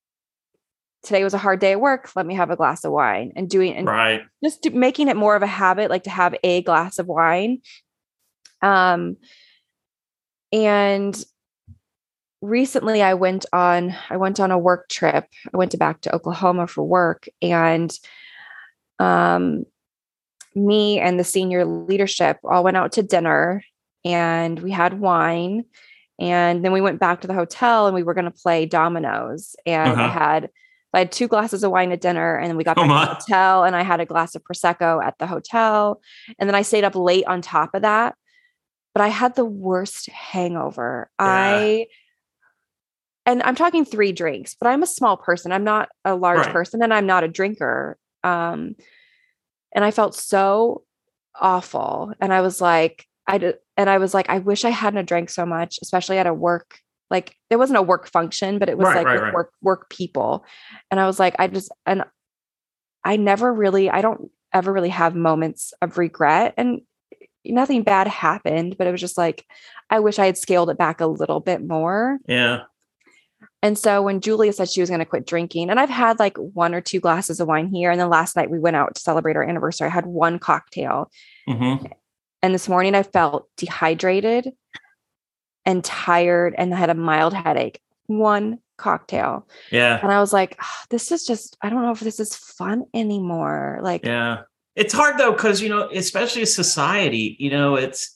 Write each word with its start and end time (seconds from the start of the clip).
today 1.05 1.23
was 1.23 1.35
a 1.35 1.39
hard 1.39 1.61
day 1.61 1.73
at 1.73 1.81
work. 1.81 2.11
Let 2.17 2.27
me 2.27 2.35
have 2.35 2.51
a 2.51 2.57
glass 2.57 2.85
of 2.85 2.93
wine 2.93 3.33
and 3.37 3.49
doing 3.49 3.75
and 3.75 3.87
right. 3.87 4.23
just 4.43 4.63
do, 4.63 4.71
making 4.71 5.09
it 5.09 5.17
more 5.17 5.37
of 5.37 5.43
a 5.43 5.47
habit, 5.47 5.91
like 5.91 6.05
to 6.05 6.11
have 6.11 6.35
a 6.43 6.63
glass 6.63 6.99
of 6.99 7.07
wine. 7.07 7.61
Um, 8.61 9.17
and 10.53 11.25
recently 12.41 13.03
I 13.03 13.15
went 13.15 13.47
on, 13.53 13.95
I 14.11 14.17
went 14.17 14.41
on 14.41 14.51
a 14.51 14.59
work 14.59 14.89
trip. 14.89 15.27
I 15.53 15.57
went 15.57 15.73
to 15.73 15.79
back 15.79 16.01
to 16.03 16.15
Oklahoma 16.15 16.67
for 16.67 16.85
work 16.85 17.29
and, 17.43 17.93
um, 18.99 19.65
me 20.55 20.99
and 20.99 21.19
the 21.19 21.25
senior 21.25 21.65
leadership 21.65 22.39
all 22.45 22.65
went 22.65 22.77
out 22.77 22.93
to 22.93 23.03
dinner 23.03 23.63
and 24.05 24.59
we 24.61 24.71
had 24.71 25.01
wine 25.01 25.65
and 26.19 26.65
then 26.65 26.73
we 26.73 26.81
went 26.81 26.99
back 26.99 27.21
to 27.21 27.29
the 27.29 27.35
hotel 27.35 27.87
and 27.87 27.95
we 27.95 28.03
were 28.03 28.15
going 28.15 28.25
to 28.25 28.31
play 28.31 28.67
dominoes 28.67 29.55
and 29.67 29.93
uh-huh. 29.93 30.03
i 30.03 30.09
had 30.09 30.51
i 30.95 30.99
had 30.99 31.13
two 31.13 31.29
glasses 31.29 31.63
of 31.63 31.71
wine 31.71 31.93
at 31.93 32.01
dinner 32.01 32.37
and 32.37 32.49
then 32.49 32.57
we 32.57 32.65
got 32.65 32.79
oh 32.79 32.87
back 32.87 33.09
to 33.09 33.15
the 33.15 33.21
hotel 33.21 33.65
and 33.65 33.77
i 33.77 33.83
had 33.83 34.01
a 34.01 34.07
glass 34.07 34.35
of 34.35 34.43
prosecco 34.43 35.03
at 35.03 35.17
the 35.19 35.27
hotel 35.27 36.01
and 36.39 36.49
then 36.49 36.55
i 36.55 36.63
stayed 36.63 36.85
up 36.85 36.95
late 36.95 37.27
on 37.27 37.41
top 37.41 37.75
of 37.75 37.83
that 37.83 38.15
but 38.95 39.03
i 39.03 39.09
had 39.09 39.35
the 39.35 39.45
worst 39.45 40.09
hangover 40.11 41.11
yeah. 41.21 41.27
i 41.27 41.87
and 43.29 43.43
i'm 43.45 43.55
talking 43.55 43.85
three 43.85 44.11
drinks 44.11 44.57
but 44.59 44.67
i'm 44.69 44.83
a 44.83 44.87
small 44.87 45.17
person 45.17 45.53
i'm 45.53 45.65
not 45.65 45.89
a 46.05 46.15
large 46.15 46.39
right. 46.39 46.53
person 46.53 46.83
and 46.83 46.93
i'm 46.93 47.07
not 47.07 47.23
a 47.23 47.29
drinker 47.29 47.97
um 48.25 48.75
and 49.73 49.85
I 49.85 49.91
felt 49.91 50.15
so 50.15 50.83
awful. 51.35 52.13
And 52.21 52.33
I 52.33 52.41
was 52.41 52.61
like, 52.61 53.07
I 53.27 53.39
did, 53.39 53.57
and 53.77 53.91
I 53.91 53.99
was 53.99 54.15
like, 54.15 54.29
I 54.29 54.39
wish 54.39 54.65
I 54.65 54.71
hadn't 54.71 55.07
drank 55.07 55.31
so 55.31 55.45
much, 55.45 55.79
especially 55.83 56.19
at 56.19 56.27
a 56.27 56.35
work. 56.35 56.81
Like 57.11 57.37
there 57.49 57.59
wasn't 57.59 57.79
a 57.79 57.83
work 57.83 58.09
function, 58.09 58.59
but 58.59 58.69
it 58.69 58.77
was 58.77 58.87
right, 58.87 59.05
like 59.05 59.21
right, 59.21 59.33
work 59.33 59.53
work 59.63 59.89
people. 59.89 60.45
And 60.91 61.01
I 61.01 61.07
was 61.07 61.19
like, 61.19 61.37
I 61.39 61.47
just 61.47 61.71
and 61.87 62.05
I 63.05 63.17
never 63.17 63.53
really, 63.53 63.89
I 63.89 64.03
don't 64.03 64.31
ever 64.53 64.73
really 64.73 64.91
have 64.91 65.15
moments 65.15 65.73
of 65.81 65.97
regret. 65.97 66.55
And 66.57 66.83
nothing 67.45 67.83
bad 67.83 68.09
happened, 68.09 68.77
but 68.77 68.87
it 68.87 68.91
was 68.91 69.01
just 69.01 69.17
like, 69.17 69.47
I 69.89 70.01
wish 70.01 70.19
I 70.19 70.27
had 70.27 70.37
scaled 70.37 70.69
it 70.69 70.77
back 70.77 71.01
a 71.01 71.07
little 71.07 71.41
bit 71.41 71.67
more. 71.67 72.19
Yeah. 72.27 72.65
And 73.63 73.77
so 73.77 74.03
when 74.03 74.21
Julia 74.21 74.53
said 74.53 74.69
she 74.69 74.81
was 74.81 74.89
going 74.89 75.01
to 75.01 75.05
quit 75.05 75.27
drinking, 75.27 75.69
and 75.69 75.81
I've 75.81 75.89
had 75.91 76.21
like 76.21 76.37
one 76.37 76.75
or 76.75 76.81
two 76.81 77.01
glasses 77.01 77.41
of 77.41 77.49
wine 77.49 77.67
here. 77.69 77.91
And 77.91 78.01
then 78.01 78.09
last 78.09 78.37
night 78.37 78.51
we 78.51 78.59
went 78.61 78.77
out 78.77 78.95
to 78.95 79.01
celebrate 79.01 79.37
our 79.37 79.43
anniversary. 79.43 79.89
I 79.89 79.91
had 79.91 80.07
one 80.07 80.39
cocktail. 80.39 81.11
Mm-hmm. 81.49 81.87
And 82.43 82.55
this 82.55 82.69
morning 82.69 82.95
I 82.95 83.03
felt 83.03 83.49
dehydrated 83.57 84.53
and 85.65 85.83
tired 85.85 86.55
and 86.57 86.73
I 86.73 86.79
had 86.79 86.91
a 86.91 86.95
mild 86.95 87.35
headache. 87.35 87.81
One 88.07 88.61
cocktail. 88.77 89.49
Yeah. 89.73 89.99
And 90.01 90.13
I 90.13 90.21
was 90.21 90.33
like, 90.33 90.57
oh, 90.63 90.83
this 90.91 91.11
is 91.11 91.27
just, 91.27 91.57
I 91.61 91.69
don't 91.69 91.83
know 91.83 91.91
if 91.91 91.99
this 91.99 92.21
is 92.21 92.37
fun 92.37 92.85
anymore. 92.95 93.81
Like, 93.83 94.05
yeah. 94.05 94.43
It's 94.77 94.95
hard 94.95 95.19
though, 95.19 95.33
because, 95.33 95.61
you 95.61 95.69
know, 95.69 95.89
especially 95.93 96.47
society, 96.47 97.35
you 97.41 97.51
know, 97.51 97.75
it's, 97.75 98.15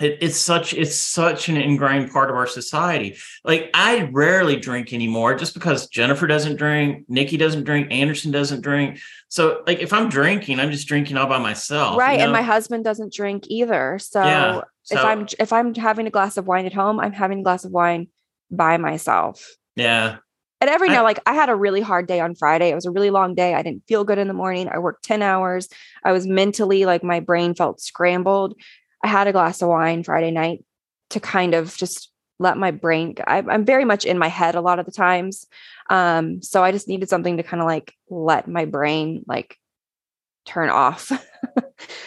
it, 0.00 0.18
it's 0.20 0.36
such 0.36 0.74
it's 0.74 0.96
such 0.96 1.48
an 1.48 1.56
ingrained 1.56 2.10
part 2.12 2.30
of 2.30 2.36
our 2.36 2.46
society. 2.46 3.16
Like 3.44 3.70
I 3.74 4.08
rarely 4.12 4.56
drink 4.56 4.92
anymore, 4.92 5.34
just 5.34 5.54
because 5.54 5.88
Jennifer 5.88 6.26
doesn't 6.26 6.56
drink, 6.56 7.04
Nikki 7.08 7.36
doesn't 7.36 7.64
drink, 7.64 7.88
Anderson 7.90 8.30
doesn't 8.30 8.60
drink. 8.60 9.00
So 9.28 9.62
like 9.66 9.80
if 9.80 9.92
I'm 9.92 10.08
drinking, 10.08 10.60
I'm 10.60 10.70
just 10.70 10.88
drinking 10.88 11.16
all 11.16 11.26
by 11.26 11.38
myself. 11.38 11.98
Right, 11.98 12.12
you 12.12 12.18
know? 12.18 12.24
and 12.24 12.32
my 12.32 12.42
husband 12.42 12.84
doesn't 12.84 13.12
drink 13.12 13.44
either. 13.48 13.98
So, 14.00 14.22
yeah, 14.22 14.60
so 14.82 14.98
if 14.98 15.04
I'm 15.04 15.26
if 15.38 15.52
I'm 15.52 15.74
having 15.74 16.06
a 16.06 16.10
glass 16.10 16.36
of 16.36 16.46
wine 16.46 16.66
at 16.66 16.74
home, 16.74 17.00
I'm 17.00 17.12
having 17.12 17.40
a 17.40 17.42
glass 17.42 17.64
of 17.64 17.72
wine 17.72 18.08
by 18.50 18.76
myself. 18.76 19.56
Yeah. 19.76 20.18
And 20.60 20.68
every 20.68 20.88
now, 20.88 21.04
like 21.04 21.20
I 21.24 21.34
had 21.34 21.50
a 21.50 21.54
really 21.54 21.80
hard 21.80 22.08
day 22.08 22.18
on 22.18 22.34
Friday. 22.34 22.70
It 22.70 22.74
was 22.74 22.86
a 22.86 22.90
really 22.90 23.10
long 23.10 23.36
day. 23.36 23.54
I 23.54 23.62
didn't 23.62 23.84
feel 23.86 24.02
good 24.02 24.18
in 24.18 24.26
the 24.26 24.34
morning. 24.34 24.68
I 24.68 24.78
worked 24.78 25.04
10 25.04 25.22
hours. 25.22 25.68
I 26.02 26.10
was 26.10 26.26
mentally 26.26 26.84
like 26.84 27.04
my 27.04 27.20
brain 27.20 27.54
felt 27.54 27.80
scrambled. 27.80 28.54
I 29.02 29.08
had 29.08 29.28
a 29.28 29.32
glass 29.32 29.62
of 29.62 29.68
wine 29.68 30.02
Friday 30.02 30.30
night 30.30 30.64
to 31.10 31.20
kind 31.20 31.54
of 31.54 31.76
just 31.76 32.10
let 32.38 32.56
my 32.56 32.70
brain 32.70 33.14
I, 33.26 33.38
am 33.38 33.64
very 33.64 33.84
much 33.84 34.04
in 34.04 34.18
my 34.18 34.28
head 34.28 34.54
a 34.54 34.60
lot 34.60 34.78
of 34.78 34.86
the 34.86 34.92
times 34.92 35.46
um 35.90 36.42
so 36.42 36.62
i 36.62 36.72
just 36.72 36.88
needed 36.88 37.08
something 37.08 37.36
to 37.36 37.42
kind 37.42 37.60
of 37.60 37.66
like 37.66 37.94
let 38.10 38.48
my 38.48 38.64
brain 38.64 39.24
like 39.26 39.56
turn 40.46 40.70
off. 40.70 41.12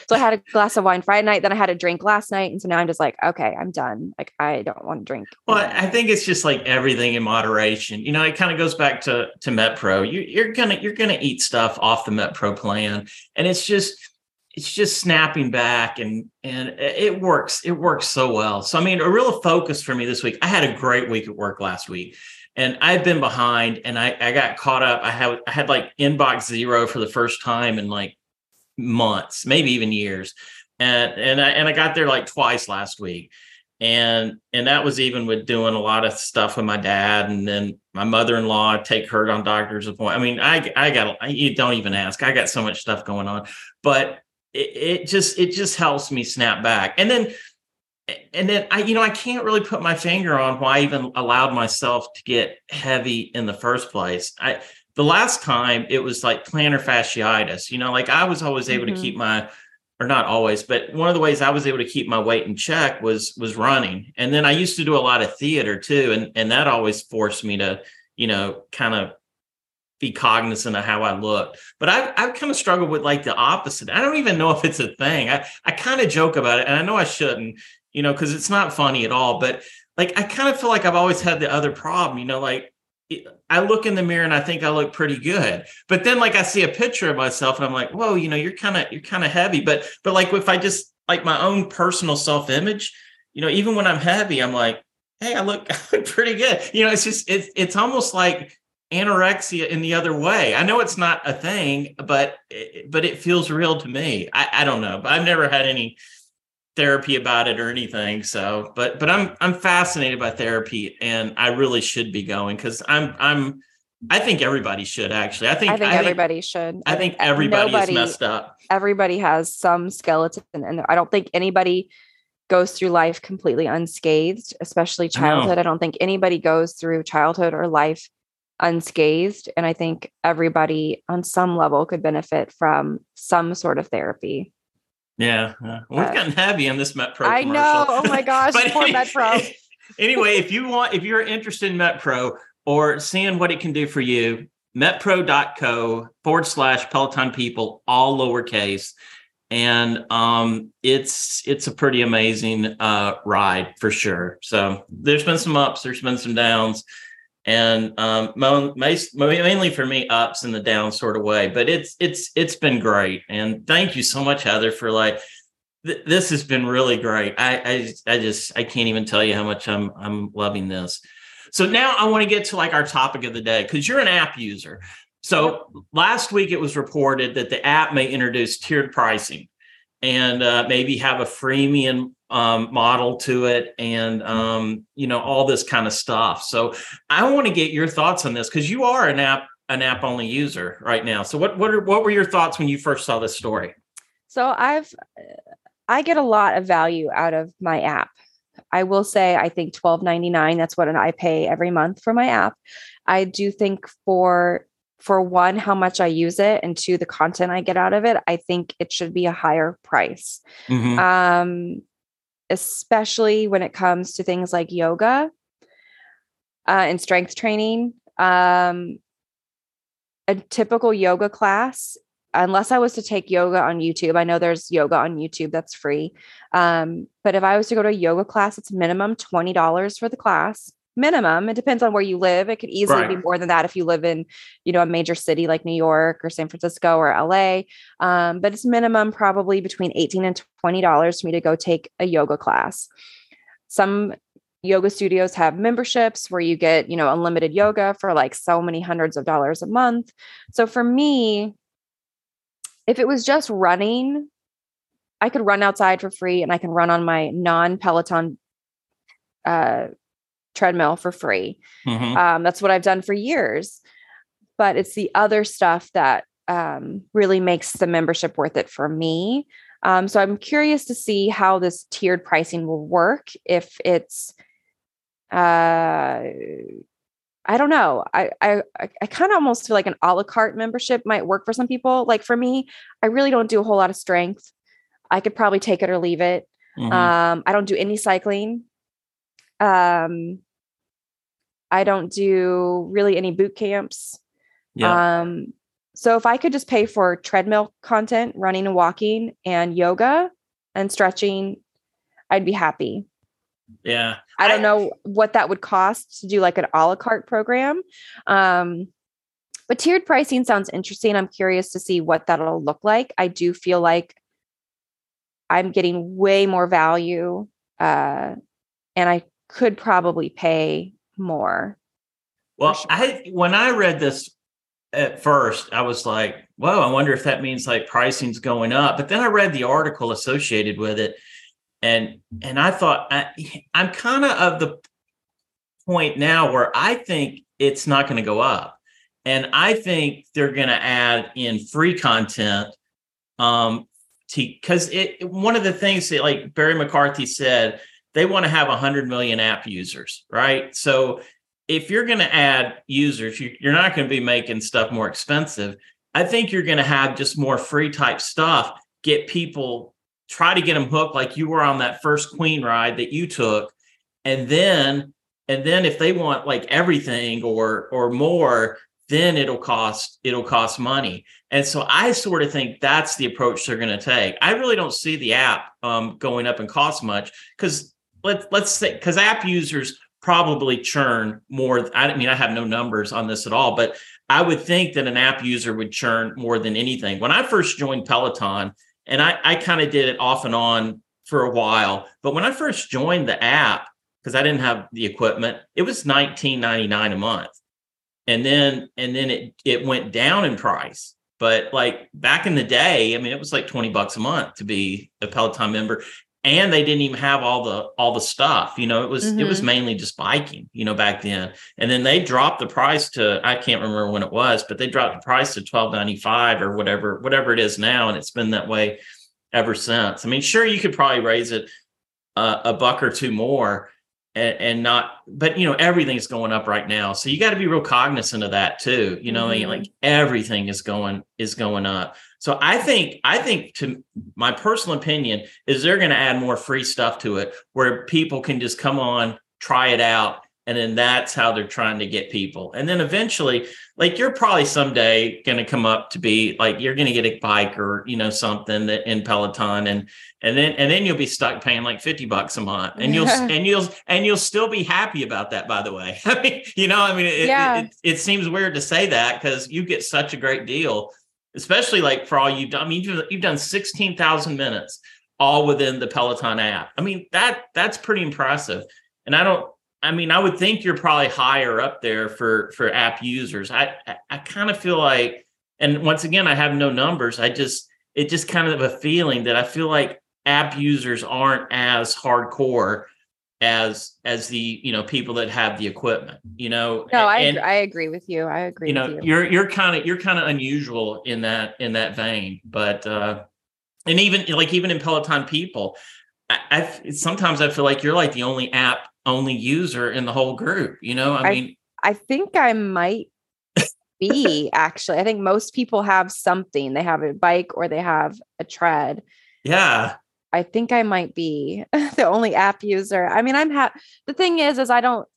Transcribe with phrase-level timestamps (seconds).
[0.08, 2.30] So i had a glass of wine friday night then i had a drink last
[2.30, 4.14] night and so now i'm just like okay i'm done.
[4.18, 8.02] Like i don't want to drink well i think it's just like everything in moderation.
[8.02, 11.18] You know it kind of goes back to to metpro you, you're gonna you're gonna
[11.22, 14.11] eat stuff off the metpro plan and it's just
[14.54, 18.62] it's just snapping back and and it works it works so well.
[18.62, 21.28] So i mean a real focus for me this week i had a great week
[21.28, 22.16] at work last week
[22.56, 25.96] and i've been behind and i i got caught up i had i had like
[25.98, 28.18] inbox zero for the first time in like
[28.78, 30.34] months maybe even years
[30.80, 33.32] and and i and i got there like twice last week
[33.80, 37.48] and and that was even with doing a lot of stuff with my dad and
[37.48, 41.74] then my mother-in-law take her on doctor's appointment i mean i i got you don't
[41.74, 43.48] even ask i got so much stuff going on
[43.82, 44.20] but
[44.54, 47.34] it, it just it just helps me snap back and then
[48.34, 51.12] and then I, you know, I can't really put my finger on why I even
[51.16, 54.34] allowed myself to get heavy in the first place.
[54.40, 54.62] I
[54.96, 57.72] the last time it was like plantar fasciitis.
[57.72, 58.96] You know, like I was always able mm-hmm.
[58.96, 59.50] to keep my,
[60.00, 62.46] or not always, but one of the ways I was able to keep my weight
[62.46, 64.14] in check was was running.
[64.18, 67.02] And then I used to do a lot of theater too, and and that always
[67.04, 67.82] forced me to,
[68.16, 69.14] you know, kind of
[70.02, 71.56] be cognizant of how I look.
[71.80, 73.90] But I've, I've kind of struggled with like the opposite.
[73.90, 75.30] I don't even know if it's a thing.
[75.30, 77.60] I, I kind of joke about it and I know I shouldn't,
[77.94, 79.40] you know, because it's not funny at all.
[79.40, 79.62] But
[79.96, 82.74] like, I kind of feel like I've always had the other problem, you know, like
[83.50, 85.66] I look in the mirror and I think I look pretty good.
[85.88, 88.36] But then like I see a picture of myself and I'm like, whoa, you know,
[88.36, 89.62] you're kind of, you're kind of heavy.
[89.62, 92.92] But, but like if I just like my own personal self image,
[93.34, 94.82] you know, even when I'm heavy, I'm like,
[95.20, 96.62] hey, I look, I look pretty good.
[96.74, 98.58] You know, it's just, it's, it's almost like,
[98.92, 100.54] anorexia in the other way.
[100.54, 102.38] I know it's not a thing, but
[102.90, 104.30] but it feels real to me.
[104.34, 105.98] I, I don't know, but I've never had any
[106.76, 108.24] therapy about it or anything.
[108.24, 112.84] So, but but I'm I'm fascinated by therapy, and I really should be going because
[112.88, 113.62] I'm I'm.
[114.10, 115.50] I think everybody should actually.
[115.50, 116.82] I think I think I everybody think, should.
[116.86, 118.58] I think everybody Nobody, is messed up.
[118.70, 121.90] Everybody has some skeleton, and I don't think anybody
[122.50, 125.58] goes through life completely unscathed, especially childhood.
[125.58, 128.10] I, I don't think anybody goes through childhood or life
[128.62, 129.50] unscathed.
[129.58, 134.54] And I think everybody on some level could benefit from some sort of therapy.
[135.18, 135.54] Yeah.
[135.64, 135.82] yeah.
[135.90, 137.28] We've uh, gotten heavy on this MetPro.
[137.28, 137.86] I know.
[137.88, 138.54] Oh my gosh.
[138.54, 139.54] poor MetPro.
[140.00, 143.88] anyway, if you want, if you're interested in MetPro or seeing what it can do
[143.88, 144.48] for you,
[144.78, 148.94] metpro.co forward slash Peloton people, all lowercase
[149.52, 154.40] and um, it's it's a pretty amazing uh, ride for sure.
[154.42, 156.86] So there's been some ups, there's been some downs,
[157.46, 161.48] and um, mainly for me ups and the downs sort of way.
[161.48, 165.20] But it's it's it's been great, and thank you so much, Heather, for like
[165.86, 167.36] th- this has been really great.
[167.38, 171.02] I, I I just I can't even tell you how much I'm I'm loving this.
[171.52, 174.00] So now I want to get to like our topic of the day because you're
[174.00, 174.82] an app user.
[175.22, 179.48] So last week it was reported that the app may introduce tiered pricing
[180.02, 185.46] and uh, maybe have a freemium um, model to it and um, you know all
[185.46, 186.44] this kind of stuff.
[186.44, 186.74] So
[187.10, 190.04] I want to get your thoughts on this because you are an app an app
[190.04, 191.24] only user right now.
[191.24, 193.76] So what what are, what were your thoughts when you first saw this story?
[194.28, 194.94] So I've
[195.88, 198.10] I get a lot of value out of my app.
[198.72, 200.58] I will say I think twelve ninety nine.
[200.58, 202.56] That's what I pay every month for my app.
[203.06, 204.66] I do think for
[205.00, 208.06] for one, how much I use it, and two, the content I get out of
[208.06, 210.42] it, I think it should be a higher price.
[210.68, 211.00] Mm-hmm.
[211.00, 211.82] Um,
[212.52, 215.32] especially when it comes to things like yoga
[216.68, 217.94] uh, and strength training.
[218.18, 219.00] Um,
[220.28, 221.98] a typical yoga class,
[222.34, 225.74] unless I was to take yoga on YouTube, I know there's yoga on YouTube that's
[225.74, 226.14] free.
[226.54, 230.10] Um, but if I was to go to a yoga class, it's minimum $20 for
[230.10, 231.50] the class minimum.
[231.50, 232.50] It depends on where you live.
[232.50, 233.10] It could easily right.
[233.10, 234.26] be more than that if you live in,
[234.66, 237.64] you know, a major city like New York or San Francisco or LA.
[238.00, 242.06] Um, but it's minimum probably between 18 and $20 for me to go take a
[242.06, 242.90] yoga class.
[243.68, 244.14] Some
[244.64, 248.82] yoga studios have memberships where you get, you know, unlimited yoga for like so many
[248.82, 250.12] hundreds of dollars a month.
[250.52, 251.56] So for me,
[252.86, 254.28] if it was just running,
[255.20, 258.38] I could run outside for free and I can run on my non Peloton
[259.46, 259.88] uh,
[260.56, 261.60] treadmill for free.
[261.88, 262.18] Mm-hmm.
[262.18, 263.82] Um, that's what I've done for years.
[264.58, 269.48] But it's the other stuff that um, really makes the membership worth it for me.
[269.84, 273.30] Um, so I'm curious to see how this tiered pricing will work.
[273.46, 274.34] If it's,
[275.32, 276.24] uh,
[277.44, 278.04] I don't know.
[278.14, 281.44] I I I kind of almost feel like an a la carte membership might work
[281.46, 282.06] for some people.
[282.08, 282.70] Like for me,
[283.02, 284.52] I really don't do a whole lot of strength.
[285.10, 286.48] I could probably take it or leave it.
[286.78, 286.92] Mm-hmm.
[286.92, 288.64] Um, I don't do any cycling.
[289.62, 290.40] Um,
[291.70, 294.20] I don't do really any boot camps.
[294.76, 295.22] Yeah.
[295.22, 295.54] Um,
[295.96, 300.32] so if I could just pay for treadmill content, running and walking, and yoga
[300.76, 301.58] and stretching,
[302.30, 303.06] I'd be happy.
[303.84, 304.18] Yeah.
[304.40, 307.28] I don't I, know what that would cost to do like an a la carte
[307.28, 307.82] program.
[308.28, 308.88] Um,
[309.68, 311.16] but tiered pricing sounds interesting.
[311.16, 313.14] I'm curious to see what that'll look like.
[313.18, 314.16] I do feel like
[315.50, 317.48] I'm getting way more value
[317.80, 318.36] uh,
[318.96, 321.78] and I could probably pay more.
[322.58, 322.88] Well, sure.
[322.90, 324.30] I when I read this
[324.94, 328.98] at first, I was like, "Whoa!" I wonder if that means like pricing's going up."
[328.98, 331.16] But then I read the article associated with it,
[331.82, 333.28] and and I thought I,
[333.74, 334.78] I'm kind of of the
[335.86, 338.78] point now where I think it's not going to go up,
[339.26, 342.68] and I think they're going to add in free content
[343.40, 343.88] um
[344.36, 347.82] because it one of the things that like Barry McCarthy said
[348.14, 350.76] they want to have 100 million app users, right?
[350.76, 351.22] So
[351.68, 355.08] if you're going to add users, you, are not going to be making stuff more
[355.08, 355.78] expensive.
[356.14, 359.94] I think you're going to have just more free type stuff, get people,
[360.30, 363.28] try to get them hooked like you were on that first Queen ride that you
[363.28, 363.72] took.
[364.26, 365.14] And then,
[365.48, 368.78] and then if they want like everything or or more,
[369.10, 371.26] then it'll cost it'll cost money.
[371.52, 374.36] And so I sort of think that's the approach they're going to take.
[374.42, 378.72] I really don't see the app um, going up and cost much because let's let's
[378.72, 381.90] say because app users probably churn more.
[381.96, 383.98] I mean, I have no numbers on this at all, but
[384.30, 387.20] I would think that an app user would churn more than anything.
[387.20, 388.74] When I first joined Peloton,
[389.08, 392.44] and I, I kind of did it off and on for a while, but when
[392.44, 393.88] I first joined the app,
[394.24, 397.50] because I didn't have the equipment, it was $19.99 a month.
[398.28, 401.16] And then and then it it went down in price.
[401.40, 404.56] But like back in the day, I mean, it was like 20 bucks a month
[404.56, 406.04] to be a Peloton member
[406.44, 409.40] and they didn't even have all the all the stuff you know it was mm-hmm.
[409.40, 409.68] it was mm-hmm.
[409.68, 413.56] mainly just biking you know back then and then they dropped the price to i
[413.56, 417.54] can't remember when it was but they dropped the price to 12.95 or whatever whatever
[417.54, 419.00] it is now and it's been that way
[419.54, 421.70] ever since i mean sure you could probably raise it
[422.38, 423.90] uh, a buck or two more
[424.36, 427.60] and, and, not but you know everything's going up right now so you got to
[427.60, 429.52] be real cognizant of that too you know mm-hmm.
[429.52, 434.04] I mean, like everything is going is going up so i think i think to
[434.36, 438.42] my personal opinion is they're going to add more free stuff to it where people
[438.42, 442.30] can just come on try it out and then that's how they're trying to get
[442.30, 442.72] people.
[442.74, 446.94] And then eventually like you're probably someday going to come up to be like you're
[446.94, 450.10] going to get a bike or you know something that in peloton and
[450.42, 453.28] and then and then you'll be stuck paying like 50 bucks a month and you'll
[453.28, 456.20] and you'll and you'll still be happy about that by the way.
[456.26, 457.80] I mean you know i mean it, yeah.
[457.80, 461.12] it, it, it seems weird to say that because you get such a great deal
[461.56, 465.00] especially like for all you've done i mean you've, you've done 16000 minutes
[465.40, 468.84] all within the peloton app i mean that that's pretty impressive
[469.26, 469.68] and i don't
[470.04, 473.70] I mean, I would think you're probably higher up there for for app users.
[473.70, 475.46] I I, I kind of feel like,
[475.80, 477.40] and once again, I have no numbers.
[477.40, 481.68] I just it just kind of a feeling that I feel like app users aren't
[481.72, 483.06] as hardcore
[483.62, 487.60] as as the you know people that have the equipment you know no i and,
[487.60, 489.20] i agree with you i agree you know you.
[489.22, 493.44] you're you're kind of you're kind of unusual in that in that vein but uh
[494.08, 495.96] and even like even in peloton people
[496.50, 500.34] I, I sometimes i feel like you're like the only app only user in the
[500.34, 500.98] whole group.
[501.02, 503.28] You know, I, I mean, I think I might
[504.20, 505.20] be actually.
[505.20, 506.94] I think most people have something.
[506.94, 509.24] They have a bike or they have a tread.
[509.64, 510.16] Yeah.
[510.54, 513.26] I think I might be the only app user.
[513.26, 514.00] I mean, I'm happy.
[514.28, 515.28] The thing is, is I don't,